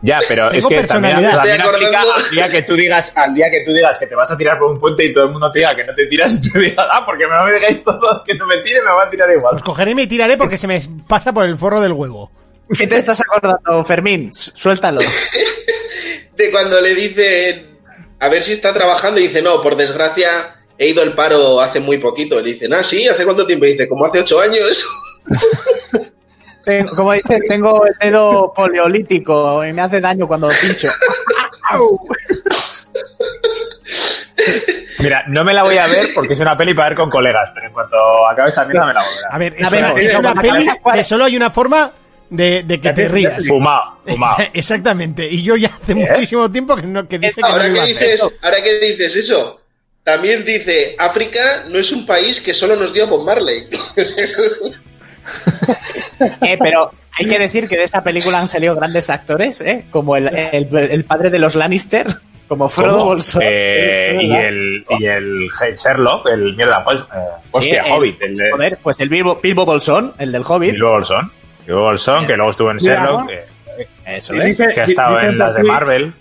Ya, 0.06 0.20
pero 0.28 0.50
Tengo 0.50 0.58
es 0.58 0.66
que 0.66 0.86
también, 0.86 1.16
personalidad. 1.16 1.36
también 1.36 1.60
aplica 1.60 2.02
al 2.02 2.30
día 2.30 2.48
que 2.48 2.62
tú 2.62 2.74
digas, 2.74 3.12
al 3.16 3.34
día 3.34 3.50
que 3.50 3.64
tú 3.66 3.72
digas 3.72 3.98
que 3.98 4.06
te 4.06 4.14
vas 4.14 4.30
a 4.30 4.36
tirar 4.36 4.56
por 4.56 4.70
un 4.70 4.78
puente 4.78 5.04
y 5.04 5.12
todo 5.12 5.24
el 5.24 5.30
mundo 5.30 5.50
te 5.50 5.58
diga 5.58 5.74
que 5.74 5.82
no 5.84 5.94
te 5.96 6.06
tiras 6.06 6.36
y 6.36 6.50
tú 6.52 6.60
digas, 6.60 6.86
ah, 6.90 7.04
porque 7.04 7.24
me 7.26 7.52
digáis 7.52 7.82
todos 7.82 8.22
que 8.24 8.34
no 8.34 8.46
me 8.46 8.62
tire, 8.62 8.82
me 8.82 8.92
voy 8.92 9.04
a 9.04 9.10
tirar 9.10 9.28
igual. 9.32 9.56
Os 9.56 9.62
cogeré 9.64 9.90
y 9.90 9.94
me 9.96 10.06
tiraré 10.06 10.36
porque 10.36 10.56
se 10.56 10.68
me 10.68 10.80
pasa 11.08 11.32
por 11.32 11.44
el 11.44 11.58
forro 11.58 11.80
del 11.80 11.92
huevo. 11.92 12.30
¿Qué 12.78 12.86
te 12.86 12.96
estás 12.96 13.20
acordando, 13.20 13.84
Fermín? 13.84 14.32
Suéltalo. 14.32 15.00
De 16.36 16.50
cuando 16.52 16.80
le 16.80 16.94
dice, 16.94 17.66
a 18.20 18.28
ver 18.28 18.42
si 18.42 18.52
está 18.52 18.72
trabajando, 18.72 19.18
y 19.18 19.28
dice, 19.28 19.42
no, 19.42 19.60
por 19.62 19.74
desgracia, 19.76 20.56
he 20.78 20.88
ido 20.88 21.02
al 21.02 21.14
paro 21.14 21.60
hace 21.60 21.80
muy 21.80 21.98
poquito. 21.98 22.40
Le 22.40 22.52
dicen, 22.52 22.72
ah, 22.74 22.82
sí, 22.82 23.08
¿hace 23.08 23.24
cuánto 23.24 23.46
tiempo? 23.46 23.64
Y 23.66 23.72
dice, 23.72 23.88
como 23.88 24.04
hace 24.04 24.20
ocho 24.20 24.40
años. 24.40 24.86
Tengo- 26.66 26.96
como 26.96 27.12
dice, 27.12 27.40
tengo 27.48 27.86
el 27.86 27.94
dedo 28.00 28.52
poliolítico 28.54 29.64
y 29.64 29.72
me 29.72 29.80
hace 29.82 30.00
daño 30.00 30.26
cuando 30.26 30.48
pincho. 30.60 30.88
Mira, 34.98 35.24
no 35.28 35.44
me 35.44 35.54
la 35.54 35.62
voy 35.62 35.76
a 35.78 35.86
ver 35.86 36.08
porque 36.14 36.34
es 36.34 36.40
una 36.40 36.56
peli 36.56 36.74
para 36.74 36.88
ver 36.90 36.98
con 36.98 37.10
colegas, 37.10 37.50
pero 37.54 37.66
en 37.68 37.72
cuanto 37.72 37.96
acabe 38.28 38.48
esta 38.48 38.64
mierda 38.64 38.86
me 38.86 38.94
la 38.94 39.00
voy 39.02 39.10
a 39.10 39.16
ver. 39.16 39.26
A 39.32 39.38
ver, 39.38 39.52
A 39.54 39.66
es, 39.66 39.70
ver, 39.72 39.80
una, 40.18 40.34
no, 40.34 40.40
es 40.40 40.52
peli 40.52 40.68
que 40.94 41.04
solo 41.04 41.24
hay 41.24 41.36
una 41.36 41.50
forma 41.50 41.92
de, 42.30 42.62
de 42.64 42.80
que 42.80 42.92
te 42.92 43.08
rías. 43.08 43.46
Fumado, 43.46 43.98
fumado. 44.06 44.36
Exa- 44.38 44.50
Exactamente. 44.54 45.28
Y 45.30 45.42
yo 45.42 45.56
ya 45.56 45.70
hace 45.80 45.94
muchísimo 45.94 46.50
tiempo 46.50 46.74
que, 46.76 46.82
no, 46.82 47.06
que 47.06 47.18
dice 47.18 47.34
que 47.36 47.40
no 47.42 47.48
Ahora 47.48 47.72
que 47.72 47.78
a 47.80 47.82
hacer. 47.84 47.96
dices, 47.98 48.22
ahora 48.42 48.62
que 48.62 48.78
dices 48.80 49.16
eso, 49.16 49.60
también 50.02 50.44
dice, 50.44 50.96
África 50.98 51.64
no 51.68 51.78
es 51.78 51.92
un 51.92 52.04
país 52.06 52.40
que 52.40 52.52
solo 52.54 52.76
nos 52.76 52.92
dio 52.92 53.06
Bob 53.06 53.24
Marley. 53.24 53.68
Eh, 56.42 56.56
pero 56.58 56.90
hay 57.18 57.26
que 57.28 57.38
decir 57.38 57.68
que 57.68 57.76
de 57.76 57.84
esa 57.84 58.02
película 58.02 58.38
han 58.40 58.48
salido 58.48 58.74
grandes 58.74 59.10
actores, 59.10 59.60
¿eh? 59.60 59.84
Como 59.90 60.16
el, 60.16 60.28
el- 60.28 60.68
el 60.76 61.04
padre 61.04 61.30
de 61.30 61.38
los 61.38 61.54
Lannister, 61.54 62.06
como 62.48 62.68
Frodo. 62.68 63.04
Bolsón. 63.04 63.42
Eh, 63.44 64.18
y 64.22 64.32
el, 64.34 64.84
y 64.98 65.04
el 65.06 65.48
Sherlock, 65.74 66.26
el 66.28 66.56
mierda, 66.56 66.84
pues, 66.84 67.00
eh, 67.02 67.04
hostia, 67.50 67.82
Sí, 67.84 67.88
el- 67.88 67.92
Hobbit, 67.94 68.22
el 68.22 68.36
de 68.36 68.50
Joder, 68.50 68.78
pues 68.82 69.00
el 69.00 69.08
Bilbo, 69.08 69.38
Bilbo 69.42 69.64
Bolsón, 69.66 70.14
el 70.18 70.32
del 70.32 70.42
Hobbit. 70.46 70.72
Bilbo 70.72 70.92
Bolsón. 70.92 71.32
Bilbo 71.66 71.82
Bolsón, 71.82 72.26
que 72.26 72.36
luego 72.36 72.50
estuvo 72.50 72.70
en 72.70 72.78
Sherlock, 72.78 73.30
eh, 73.30 73.44
Eso 74.06 74.34
es. 74.34 74.44
dice- 74.44 74.68
que 74.74 74.80
ha 74.80 74.84
estado 74.84 75.20
en 75.20 75.36
las 75.38 75.54
de 75.54 75.62
Twitch- 75.62 75.66
Marvel. 75.72 76.14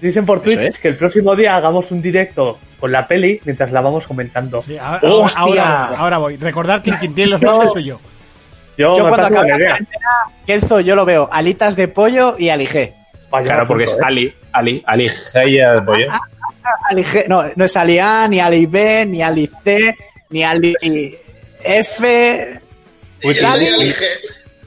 Dicen 0.00 0.24
por 0.26 0.40
Twitch 0.40 0.58
es. 0.60 0.78
que 0.78 0.88
el 0.88 0.96
próximo 0.96 1.34
día 1.34 1.56
hagamos 1.56 1.90
un 1.90 2.00
directo 2.00 2.58
con 2.78 2.92
la 2.92 3.06
peli 3.08 3.40
mientras 3.44 3.72
la 3.72 3.80
vamos 3.80 4.06
comentando. 4.06 4.62
Sí, 4.62 4.78
ahora, 4.78 5.00
¡Hostia! 5.02 5.40
ahora, 5.42 5.84
ahora 5.98 6.18
voy. 6.18 6.36
Recordad 6.36 6.82
que 6.82 6.92
quien 6.92 7.14
tiene 7.14 7.32
los 7.32 7.42
nombres 7.42 7.72
soy 7.72 7.84
yo. 7.84 8.00
Yo, 8.78 8.92
cuando 9.08 9.28
buena 9.28 9.58
la 9.58 9.78
Kelzo, 10.46 10.80
yo 10.80 10.94
lo 10.94 11.04
veo 11.04 11.28
alitas 11.30 11.74
de 11.76 11.88
pollo 11.88 12.34
y 12.38 12.48
alige. 12.48 12.94
Vaya, 13.30 13.44
Claro, 13.46 13.62
me 13.62 13.66
porque 13.66 13.84
es 13.84 13.92
¿eh? 13.94 13.96
Ali, 14.04 14.34
Ali, 14.52 14.82
Ali 14.86 15.08
de 15.58 15.82
pollo. 15.84 16.06
Alige, 16.90 17.24
no, 17.28 17.42
no 17.56 17.64
es 17.64 17.76
Ali 17.76 17.98
A, 17.98 18.28
ni 18.28 18.40
Ali 18.40 18.66
B, 18.66 19.04
ni 19.06 19.20
Ali 19.22 19.50
C, 19.64 19.94
ni 20.30 20.44
Ali 20.44 20.74
F. 21.64 22.60
Y 23.20 23.44
Ali- 23.44 23.84
dije, 23.84 24.04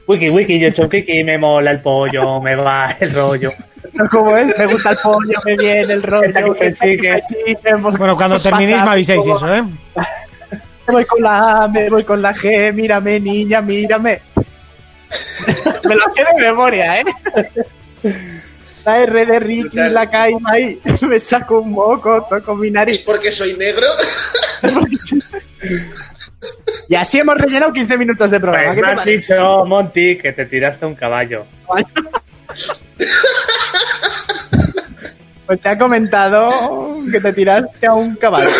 Wiki, 0.06 0.30
wiki, 0.30 0.58
yo 0.58 0.88
Kiki, 0.88 1.24
me 1.24 1.38
mola 1.38 1.70
el 1.70 1.80
pollo, 1.80 2.40
me 2.40 2.54
va 2.56 2.94
el 3.00 3.14
rollo. 3.14 3.50
No 3.94 4.08
como 4.08 4.36
es, 4.36 4.46
me 4.58 4.66
gusta 4.66 4.90
el 4.90 4.98
pollo, 5.02 5.38
me 5.44 5.56
viene 5.56 5.92
el 5.94 6.02
rollo. 6.02 6.54
Chicken, 6.74 7.20
Bueno, 7.96 8.16
cuando 8.16 8.36
pasa, 8.36 8.50
terminéis 8.50 8.82
me 8.84 8.90
avisáis 8.90 9.26
eso, 9.26 9.54
¿eh? 9.54 9.62
Me 10.88 10.94
voy 10.94 11.04
con 11.04 11.22
la 11.22 11.62
A, 11.64 11.68
me 11.68 11.88
voy 11.88 12.04
con 12.04 12.20
la 12.22 12.34
G, 12.34 12.72
mírame, 12.72 13.20
niña, 13.20 13.60
mírame. 13.60 14.20
me 15.84 15.94
lo 15.94 16.02
sé 16.08 16.24
de 16.24 16.42
memoria, 16.42 17.00
¿eh? 17.00 17.04
La 18.84 18.98
R 19.02 19.26
de 19.26 19.38
Ricky, 19.40 19.78
la 19.78 20.10
K 20.10 20.30
y 20.30 20.34
ahí. 20.46 20.80
Me 21.02 21.20
saco 21.20 21.60
un 21.60 21.70
moco, 21.70 22.26
toco 22.28 22.56
mi 22.56 22.66
¿es 22.68 22.72
nariz. 22.72 22.98
porque 23.06 23.30
soy 23.30 23.56
negro? 23.56 23.86
Y 26.88 26.94
así 26.96 27.20
hemos 27.20 27.36
rellenado 27.38 27.72
15 27.72 27.96
minutos 27.96 28.30
de 28.32 28.40
programa. 28.40 28.74
Pues 28.74 28.76
¿Qué 28.76 28.82
me 28.82 28.86
te 28.88 28.92
has 28.94 29.00
parece? 29.04 29.34
dicho, 29.34 29.64
Monty, 29.66 30.18
que 30.18 30.32
te 30.32 30.46
tiraste 30.46 30.84
un 30.86 30.94
caballo. 30.96 31.46
Pues 35.46 35.60
te 35.60 35.68
ha 35.68 35.78
comentado 35.78 36.98
que 37.10 37.20
te 37.20 37.32
tiraste 37.32 37.86
a 37.86 37.94
un 37.94 38.16
caballo. 38.16 38.50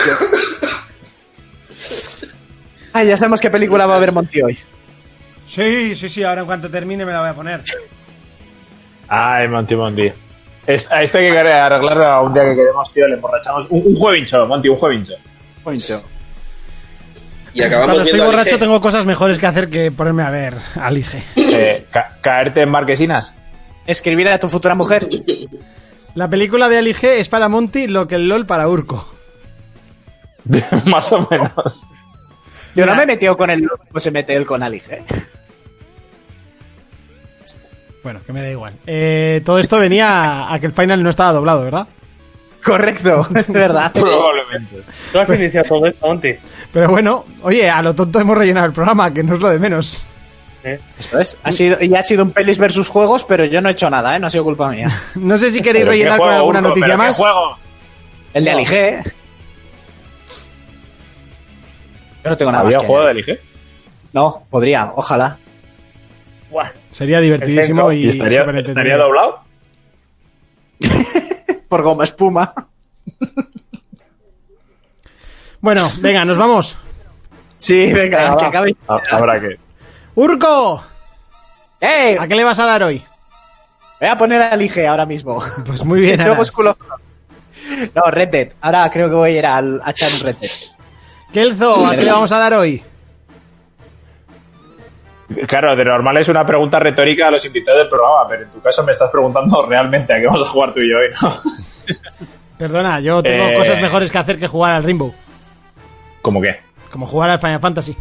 Ay, 2.93 3.07
ya 3.09 3.17
sabemos 3.17 3.41
qué 3.41 3.51
película 3.51 3.87
va 3.87 3.97
a 3.97 3.99
ver 3.99 4.13
Monty 4.13 4.43
hoy. 4.43 4.59
Sí, 5.47 5.95
sí, 5.95 6.09
sí, 6.09 6.23
ahora 6.23 6.41
en 6.43 6.47
cuanto 6.47 6.71
termine 6.71 7.05
me 7.05 7.13
la 7.13 7.21
voy 7.21 7.31
a 7.31 7.35
poner. 7.35 7.63
Ay, 9.09 9.49
Monty, 9.49 9.77
Monty. 9.77 10.13
Es- 10.67 10.91
A 10.91 11.03
esto 11.03 11.19
hay 11.19 11.31
que 11.31 11.39
arreglarlo 11.39 12.07
a 12.07 12.23
un 12.23 12.33
día 12.33 12.45
que 12.45 12.55
queremos, 12.55 12.93
tío. 12.93 13.07
Le 13.09 13.15
emborrachamos. 13.15 13.67
Un, 13.71 13.83
un 13.87 13.97
juevincho, 13.97 14.47
Monty, 14.47 14.69
un. 15.65 16.03
Y 17.55 17.63
acabamos 17.63 17.95
Cuando 17.97 18.11
estoy 18.11 18.21
borracho 18.27 18.59
tengo 18.59 18.81
cosas 18.81 19.05
mejores 19.05 19.39
que 19.39 19.47
hacer 19.47 19.69
que 19.69 19.93
ponerme 19.93 20.23
a 20.23 20.31
ver 20.31 20.55
Alige. 20.81 21.23
Eh, 21.37 21.87
ca- 21.91 22.17
caerte 22.23 22.63
en 22.63 22.71
marquesinas. 22.71 23.35
Escribir 23.87 24.29
a 24.29 24.39
tu 24.39 24.49
futura 24.49 24.75
mujer. 24.75 25.07
La 26.15 26.29
película 26.29 26.69
de 26.69 26.79
Alige 26.79 27.19
es 27.21 27.29
para 27.29 27.49
Monty 27.49 27.87
lo 27.89 28.07
que 28.07 28.15
el 28.17 28.29
LOL 28.29 28.47
para 28.47 28.69
Urco. 28.69 29.07
Más 30.87 31.13
o 31.13 31.27
menos. 31.31 31.83
Yo 32.75 32.87
no 32.87 32.95
me 32.95 33.03
he 33.03 33.07
metido 33.07 33.37
con 33.37 33.51
él, 33.51 33.69
pues 33.91 34.05
se 34.05 34.11
mete 34.11 34.35
él 34.35 34.47
con 34.47 34.63
Alige. 34.63 34.97
¿eh? 34.97 35.05
Bueno, 38.03 38.21
que 38.27 38.33
me 38.33 38.43
da 38.43 38.51
igual. 38.51 38.75
Eh, 38.87 39.43
todo 39.45 39.59
esto 39.59 39.79
venía 39.79 40.53
a 40.53 40.59
que 40.59 40.67
el 40.67 40.73
final 40.73 41.03
no 41.03 41.11
estaba 41.11 41.33
doblado, 41.33 41.63
¿verdad? 41.65 41.87
Correcto, 42.65 43.27
es 43.35 43.49
verdad. 43.49 43.93
Probablemente. 43.93 44.83
Tú 45.13 45.19
has 45.21 45.29
iniciado 45.31 45.69
todo 45.69 45.87
esto, 45.87 46.07
Monty. 46.07 46.35
Pero 46.73 46.89
bueno, 46.91 47.25
oye, 47.43 47.69
a 47.71 47.83
lo 47.83 47.95
tonto 47.95 48.19
hemos 48.21 48.37
rellenado 48.37 48.67
el 48.67 48.73
programa, 48.73 49.13
que 49.13 49.23
no 49.23 49.35
es 49.35 49.41
lo 49.41 49.51
de 49.51 49.59
menos. 49.59 50.03
¿eh? 50.65 50.81
Eso 50.99 51.21
es. 51.21 51.37
Ha 51.43 51.53
sido, 51.53 51.77
y 51.81 51.95
ha 51.95 52.03
sido 52.03 52.25
un 52.25 52.31
pelis 52.33 52.59
versus 52.59 52.89
juegos, 52.89 53.25
pero 53.25 53.45
yo 53.45 53.61
no 53.61 53.69
he 53.69 53.73
hecho 53.73 53.91
nada, 53.91 54.17
¿eh? 54.17 54.21
No 54.21 54.27
ha 54.29 54.31
sido 54.31 54.45
culpa 54.45 54.69
mía. 54.71 54.91
No 55.17 55.37
sé 55.39 55.51
si 55.53 55.61
queréis 55.61 55.87
rellenar 55.87 56.19
con 56.19 56.27
juego, 56.29 56.37
alguna 56.41 56.59
Urco, 56.61 56.69
noticia 56.71 56.87
pero 56.87 56.99
qué 57.03 57.07
más. 57.09 57.17
juego. 57.17 57.57
El 58.35 58.45
de 58.45 58.51
Alige. 58.51 59.03
Yo 62.25 62.31
no 62.31 62.37
tengo 62.37 62.53
nada 62.53 62.65
¿Había 62.65 62.79
más 62.79 62.87
juego 62.87 63.07
de. 63.07 63.15
Lige? 63.15 63.41
No, 64.13 64.47
podría, 64.51 64.93
ojalá. 64.95 65.39
Buah. 66.51 66.71
Sería 66.91 67.21
divertidísimo 67.21 67.91
y, 67.93 68.05
¿Y 68.05 68.09
estaría, 68.11 68.45
doblado? 68.97 69.41
Por 71.69 71.83
goma 71.83 72.05
espuma. 72.05 72.55
Bueno, 75.61 75.91
venga, 76.01 76.25
nos 76.25 76.37
vamos. 76.37 76.77
Sí, 77.57 77.93
venga, 77.93 78.37
que 78.37 78.45
acabéis. 78.45 78.77
Habrá 78.87 79.41
que. 79.41 79.59
¡Urco! 80.15 80.85
¡Eh! 81.81 82.17
¿A 82.19 82.29
qué 82.29 82.35
le 82.35 82.45
vas 82.45 82.59
a 82.59 82.67
dar 82.67 82.83
hoy? 82.83 83.03
Voy 84.01 84.09
a 84.09 84.17
poner 84.17 84.43
Alige 84.43 84.87
ahora 84.87 85.07
mismo. 85.07 85.43
Pues 85.67 85.85
muy 85.85 86.01
bien. 86.01 86.21
No, 87.95 88.11
Red 88.11 88.29
Dead. 88.29 88.49
Ahora 88.61 88.91
creo 88.91 89.09
que 89.09 89.15
voy 89.15 89.31
a 89.31 89.39
ir 89.39 89.47
al- 89.47 89.81
a 89.85 89.93
echar 89.93 90.13
un 90.13 90.21
Red 90.21 90.37
Dead. 90.37 90.51
Kelzo, 91.33 91.87
¿a 91.87 91.97
qué 91.97 92.05
le 92.05 92.13
vamos 92.13 92.31
a 92.33 92.39
dar 92.39 92.55
hoy? 92.55 92.83
Claro, 95.47 95.75
de 95.75 95.85
normal 95.85 96.19
es 96.19 96.29
una 96.29 96.45
pregunta 96.45 96.79
retórica 96.79 97.29
a 97.29 97.31
los 97.31 97.45
invitados 97.47 97.81
del 97.81 97.89
programa, 97.89 98.29
pero 98.29 98.43
en 98.43 98.51
tu 98.51 98.61
caso 98.61 98.85
me 98.85 98.93
estás 98.93 99.11
preguntando 99.11 99.65
realmente 99.67 100.13
a 100.13 100.21
qué 100.21 100.27
vamos 100.27 100.47
a 100.47 100.51
jugar 100.51 100.75
tú 100.75 100.81
y 100.81 100.91
yo 100.91 100.97
hoy, 100.99 101.09
¿no? 101.23 102.27
Perdona, 102.59 103.01
yo 103.01 103.23
tengo 103.23 103.45
Eh. 103.49 103.55
cosas 103.57 103.81
mejores 103.81 104.11
que 104.11 104.19
hacer 104.19 104.39
que 104.39 104.47
jugar 104.47 104.75
al 104.75 104.83
Rainbow. 104.85 105.13
¿Cómo 106.21 106.41
qué? 106.43 106.61
Como 106.91 107.07
jugar 107.07 107.31
al 107.31 107.39
Final 107.39 107.61
Fantasy. 107.61 107.97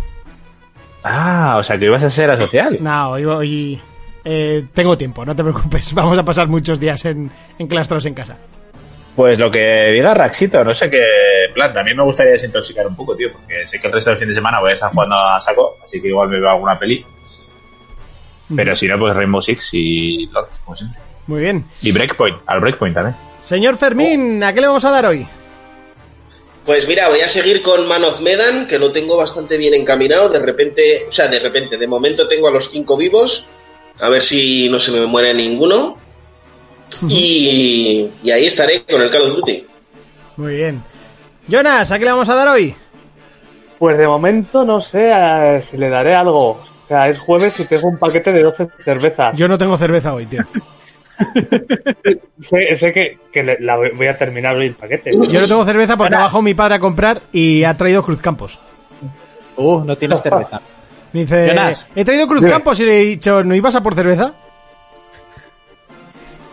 Ah, 1.04 1.56
o 1.58 1.64
sea 1.64 1.78
que 1.78 1.86
ibas 1.86 2.04
a 2.04 2.10
ser 2.10 2.30
asocial. 2.30 2.78
No, 2.82 3.12
hoy, 3.12 3.26
hoy, 3.26 3.82
eh, 4.26 4.66
tengo 4.74 4.98
tiempo, 4.98 5.26
no 5.26 5.34
te 5.36 5.42
preocupes. 5.42 5.94
Vamos 5.96 6.18
a 6.20 6.24
pasar 6.24 6.48
muchos 6.50 6.80
días 6.82 7.04
en, 7.06 7.32
enclastrados 7.58 8.06
en 8.06 8.14
casa. 8.14 8.36
Pues 9.16 9.38
lo 9.38 9.52
que 9.52 9.88
diga 9.92 10.14
Raxito, 10.14 10.64
no 10.64 10.74
sé 10.74 10.90
qué 10.90 11.06
plan. 11.54 11.74
También 11.74 11.98
me 11.98 12.04
gustaría 12.04 12.34
desintoxicar 12.34 12.88
un 12.88 12.96
poco, 12.96 13.16
tío, 13.16 13.32
porque 13.32 13.68
sé 13.68 13.80
que 13.80 13.88
el 13.88 13.94
resto 13.94 14.12
del 14.12 14.20
fin 14.20 14.30
de 14.30 14.36
semana 14.36 14.60
voy 14.60 14.72
a 14.72 14.74
estar 14.74 14.92
jugando 14.92 15.16
a 15.16 15.42
saco, 15.42 15.78
así 15.84 16.02
que 16.02 16.08
igual 16.08 16.30
me 16.30 16.40
veo 16.40 16.50
alguna 16.50 16.80
peli. 16.80 17.06
Pero 18.56 18.76
si 18.76 18.88
no, 18.88 18.98
pues 18.98 19.16
Rainbow 19.16 19.42
Six 19.42 19.70
y 19.74 20.28
LOL, 20.28 20.48
como 20.66 20.76
siempre. 20.76 21.00
Muy 21.28 21.42
bien. 21.42 21.66
Y 21.82 21.92
Breakpoint, 21.92 22.40
al 22.46 22.60
Breakpoint 22.60 22.96
también. 22.96 23.16
Señor 23.42 23.78
Fermín, 23.78 24.44
¿a 24.44 24.54
qué 24.54 24.62
le 24.62 24.68
vamos 24.68 24.86
a 24.86 24.92
dar 24.92 25.06
hoy? 25.06 25.26
Pues 26.66 26.88
mira, 26.88 27.10
voy 27.10 27.22
a 27.22 27.28
seguir 27.28 27.64
con 27.64 27.88
Man 27.88 28.04
of 28.04 28.22
Medan, 28.22 28.68
que 28.68 28.78
lo 28.78 28.92
tengo 28.92 29.18
bastante 29.18 29.58
bien 29.58 29.74
encaminado. 29.74 30.30
De 30.30 30.40
repente, 30.40 31.06
o 31.08 31.12
sea, 31.12 31.28
de 31.28 31.40
repente, 31.40 31.78
de 31.78 31.88
momento 31.88 32.28
tengo 32.28 32.48
a 32.48 32.52
los 32.52 32.70
cinco 32.70 32.98
vivos. 32.98 33.48
A 34.00 34.10
ver 34.10 34.24
si 34.24 34.70
no 34.70 34.80
se 34.80 34.92
me 34.92 35.06
muere 35.06 35.34
ninguno. 35.34 35.98
Y, 37.08 38.10
y 38.24 38.32
ahí 38.32 38.46
estaré 38.46 38.84
con 38.84 39.02
el 39.02 39.10
Call 39.10 39.24
of 39.32 39.38
Duty. 39.38 39.66
Muy 40.38 40.56
bien. 40.56 40.84
Jonas, 41.48 41.92
¿a 41.92 42.00
qué 42.00 42.06
le 42.06 42.12
vamos 42.12 42.30
a 42.30 42.36
dar 42.36 42.48
hoy? 42.50 42.74
Pues 43.80 43.98
de 43.98 44.08
momento 44.08 44.64
no 44.64 44.80
sé 44.82 45.62
si 45.70 45.78
le 45.78 45.90
daré 45.90 46.14
algo. 46.16 46.50
O 46.52 46.88
sea, 46.88 47.10
es 47.10 47.20
jueves 47.20 47.60
y 47.60 47.68
tengo 47.68 47.88
un 47.88 47.98
paquete 47.98 48.32
de 48.32 48.44
12 48.44 48.68
cervezas. 48.84 49.38
Yo 49.38 49.48
no 49.48 49.58
tengo 49.58 49.76
cerveza 49.78 50.14
hoy, 50.14 50.26
tío. 50.26 50.42
Sé, 52.42 52.76
sé 52.76 52.92
que, 52.94 53.18
que 53.32 53.44
le- 53.44 53.58
la 53.60 53.78
voy 53.78 54.08
a 54.08 54.18
terminar 54.18 54.56
hoy 54.56 54.68
el 54.68 54.74
paquete. 54.74 55.12
Yo 55.14 55.42
no 55.42 55.48
tengo 55.48 55.64
cerveza 55.64 55.96
porque 55.96 56.16
ha 56.16 56.24
bajado 56.24 56.42
mi 56.42 56.54
padre 56.54 56.76
a 56.76 56.80
comprar 56.80 57.22
y 57.32 57.64
ha 57.64 57.76
traído 57.78 58.04
Cruz 58.04 58.20
Campos. 58.22 58.60
Uh, 59.56 59.84
no 59.86 59.96
tienes 59.98 60.22
cerveza. 60.22 60.62
Me 61.14 61.22
dice, 61.22 61.48
Jonas. 61.50 61.90
he 61.96 62.04
traído 62.06 62.26
Cruz 62.28 62.42
Dime. 62.42 62.52
Campos 62.54 62.80
y 62.80 62.86
le 62.86 63.02
he 63.02 63.06
dicho, 63.06 63.44
¿no 63.44 63.54
ibas 63.54 63.76
a 63.76 63.84
por 63.84 63.94
cerveza? 63.94 64.34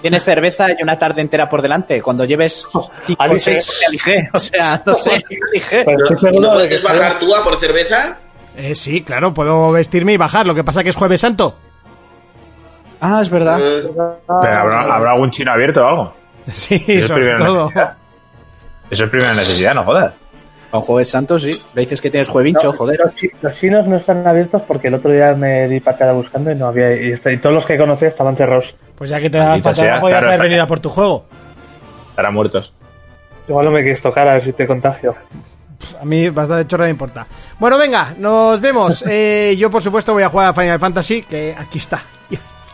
Tienes 0.00 0.24
cerveza 0.24 0.68
y 0.78 0.82
una 0.82 0.96
tarde 0.98 1.20
entera 1.22 1.48
por 1.48 1.60
delante. 1.60 2.00
Cuando 2.00 2.24
lleves 2.24 2.68
5 2.70 2.78
o 3.18 3.22
Alige. 3.22 3.54
6 3.54 3.66
porque 3.66 3.86
Alige. 3.86 4.28
O 4.32 4.38
sea, 4.38 4.82
no 4.86 4.94
sé, 4.94 5.10
Alige. 5.50 5.84
Pero 5.84 6.02
estoy 6.04 6.16
¿Y 6.16 6.20
seguro 6.20 6.48
no 6.48 6.54
puedes 6.54 6.82
bajar 6.82 7.18
tú 7.18 7.34
a 7.34 7.42
por 7.44 7.58
cerveza? 7.60 8.16
Eh, 8.56 8.74
sí, 8.74 9.02
claro, 9.02 9.34
puedo 9.34 9.72
vestirme 9.72 10.12
y 10.12 10.16
bajar. 10.16 10.46
Lo 10.46 10.54
que 10.54 10.64
pasa 10.64 10.82
que 10.82 10.90
es 10.90 10.96
Jueves 10.96 11.20
Santo. 11.20 11.54
Ah, 13.00 13.20
es 13.22 13.30
verdad. 13.30 13.60
Eh, 13.60 13.88
Pero 14.42 14.60
¿habrá, 14.60 14.82
habrá 14.94 15.10
algún 15.12 15.30
chino 15.30 15.52
abierto 15.52 15.82
o 15.84 15.86
algo? 15.88 16.14
Sí, 16.52 16.82
es 16.88 17.06
sobre 17.06 17.22
primera 17.34 17.44
todo. 17.46 17.64
necesidad. 17.66 17.96
Eso 18.90 19.04
es 19.04 19.10
primera 19.10 19.34
necesidad, 19.34 19.74
no 19.74 19.84
jodas. 19.84 20.14
Con 20.70 20.82
Jueves 20.82 21.08
Santo, 21.10 21.40
sí. 21.40 21.60
Le 21.74 21.80
dices 21.80 22.00
que 22.02 22.10
tienes 22.10 22.28
juevincho, 22.28 22.72
joder. 22.74 22.98
Los, 23.02 23.14
chi- 23.14 23.30
los 23.40 23.56
chinos 23.58 23.86
no 23.86 23.96
están 23.96 24.26
abiertos 24.26 24.62
porque 24.62 24.88
el 24.88 24.94
otro 24.94 25.10
día 25.10 25.34
me 25.34 25.66
di 25.66 25.80
patada 25.80 26.12
buscando 26.12 26.50
y 26.50 26.54
no 26.54 26.66
había. 26.66 26.94
Y, 26.94 27.12
este- 27.12 27.32
y 27.32 27.38
todos 27.38 27.54
los 27.54 27.64
que 27.64 27.78
conocía 27.78 28.08
estaban 28.08 28.36
cerrados. 28.36 28.76
Pues 28.96 29.08
ya 29.10 29.18
que 29.20 29.30
te 29.30 29.38
Maldita 29.38 29.70
patada, 29.70 30.00
podías 30.00 30.18
claro, 30.18 30.34
haber 30.34 30.40
venido 30.48 30.62
a 30.64 30.66
por 30.66 30.80
tu 30.80 30.90
juego. 30.90 31.24
Estarán 32.10 32.34
muertos. 32.34 32.74
Igual 33.48 33.64
no 33.64 33.70
me 33.70 33.80
quieres 33.80 34.02
tocar 34.02 34.28
a 34.28 34.34
ver 34.34 34.42
si 34.42 34.52
te 34.52 34.66
contagio. 34.66 35.14
A 36.00 36.04
mí 36.04 36.28
bastante 36.28 36.66
chorra 36.66 36.84
me 36.84 36.90
importa. 36.90 37.26
Bueno, 37.58 37.78
venga, 37.78 38.14
nos 38.18 38.60
vemos. 38.60 39.02
Eh, 39.08 39.56
yo, 39.58 39.70
por 39.70 39.80
supuesto, 39.82 40.12
voy 40.12 40.22
a 40.24 40.28
jugar 40.28 40.48
a 40.48 40.54
Final 40.54 40.78
Fantasy, 40.78 41.22
que 41.22 41.54
aquí 41.58 41.78
está. 41.78 42.02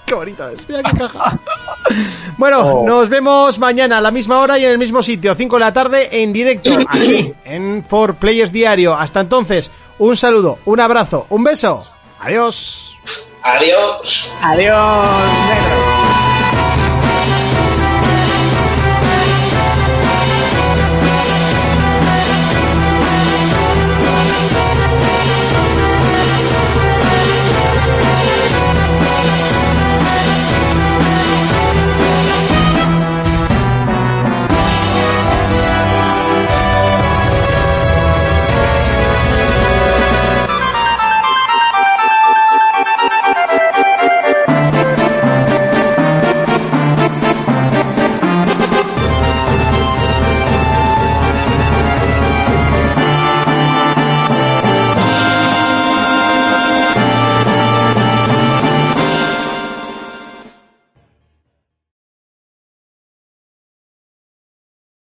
Qué 0.06 0.14
bonito 0.14 0.48
es, 0.48 0.68
mira 0.68 0.82
qué 0.82 0.96
caja. 0.98 1.38
Bueno, 2.38 2.60
Oh. 2.60 2.86
nos 2.86 3.08
vemos 3.10 3.58
mañana 3.58 3.98
a 3.98 4.00
la 4.00 4.10
misma 4.10 4.40
hora 4.40 4.58
y 4.58 4.64
en 4.64 4.70
el 4.72 4.78
mismo 4.78 5.02
sitio, 5.02 5.34
5 5.34 5.56
de 5.56 5.60
la 5.60 5.72
tarde, 5.72 6.22
en 6.22 6.32
directo, 6.32 6.70
aquí, 6.88 7.32
en 7.44 7.86
4Players 7.86 8.50
Diario. 8.50 8.94
Hasta 8.98 9.20
entonces, 9.20 9.70
un 9.98 10.16
saludo, 10.16 10.58
un 10.64 10.80
abrazo, 10.80 11.26
un 11.28 11.44
beso. 11.44 11.84
Adiós. 12.20 12.96
Adiós. 13.42 14.30
Adiós, 14.42 15.06
negro. 15.48 16.03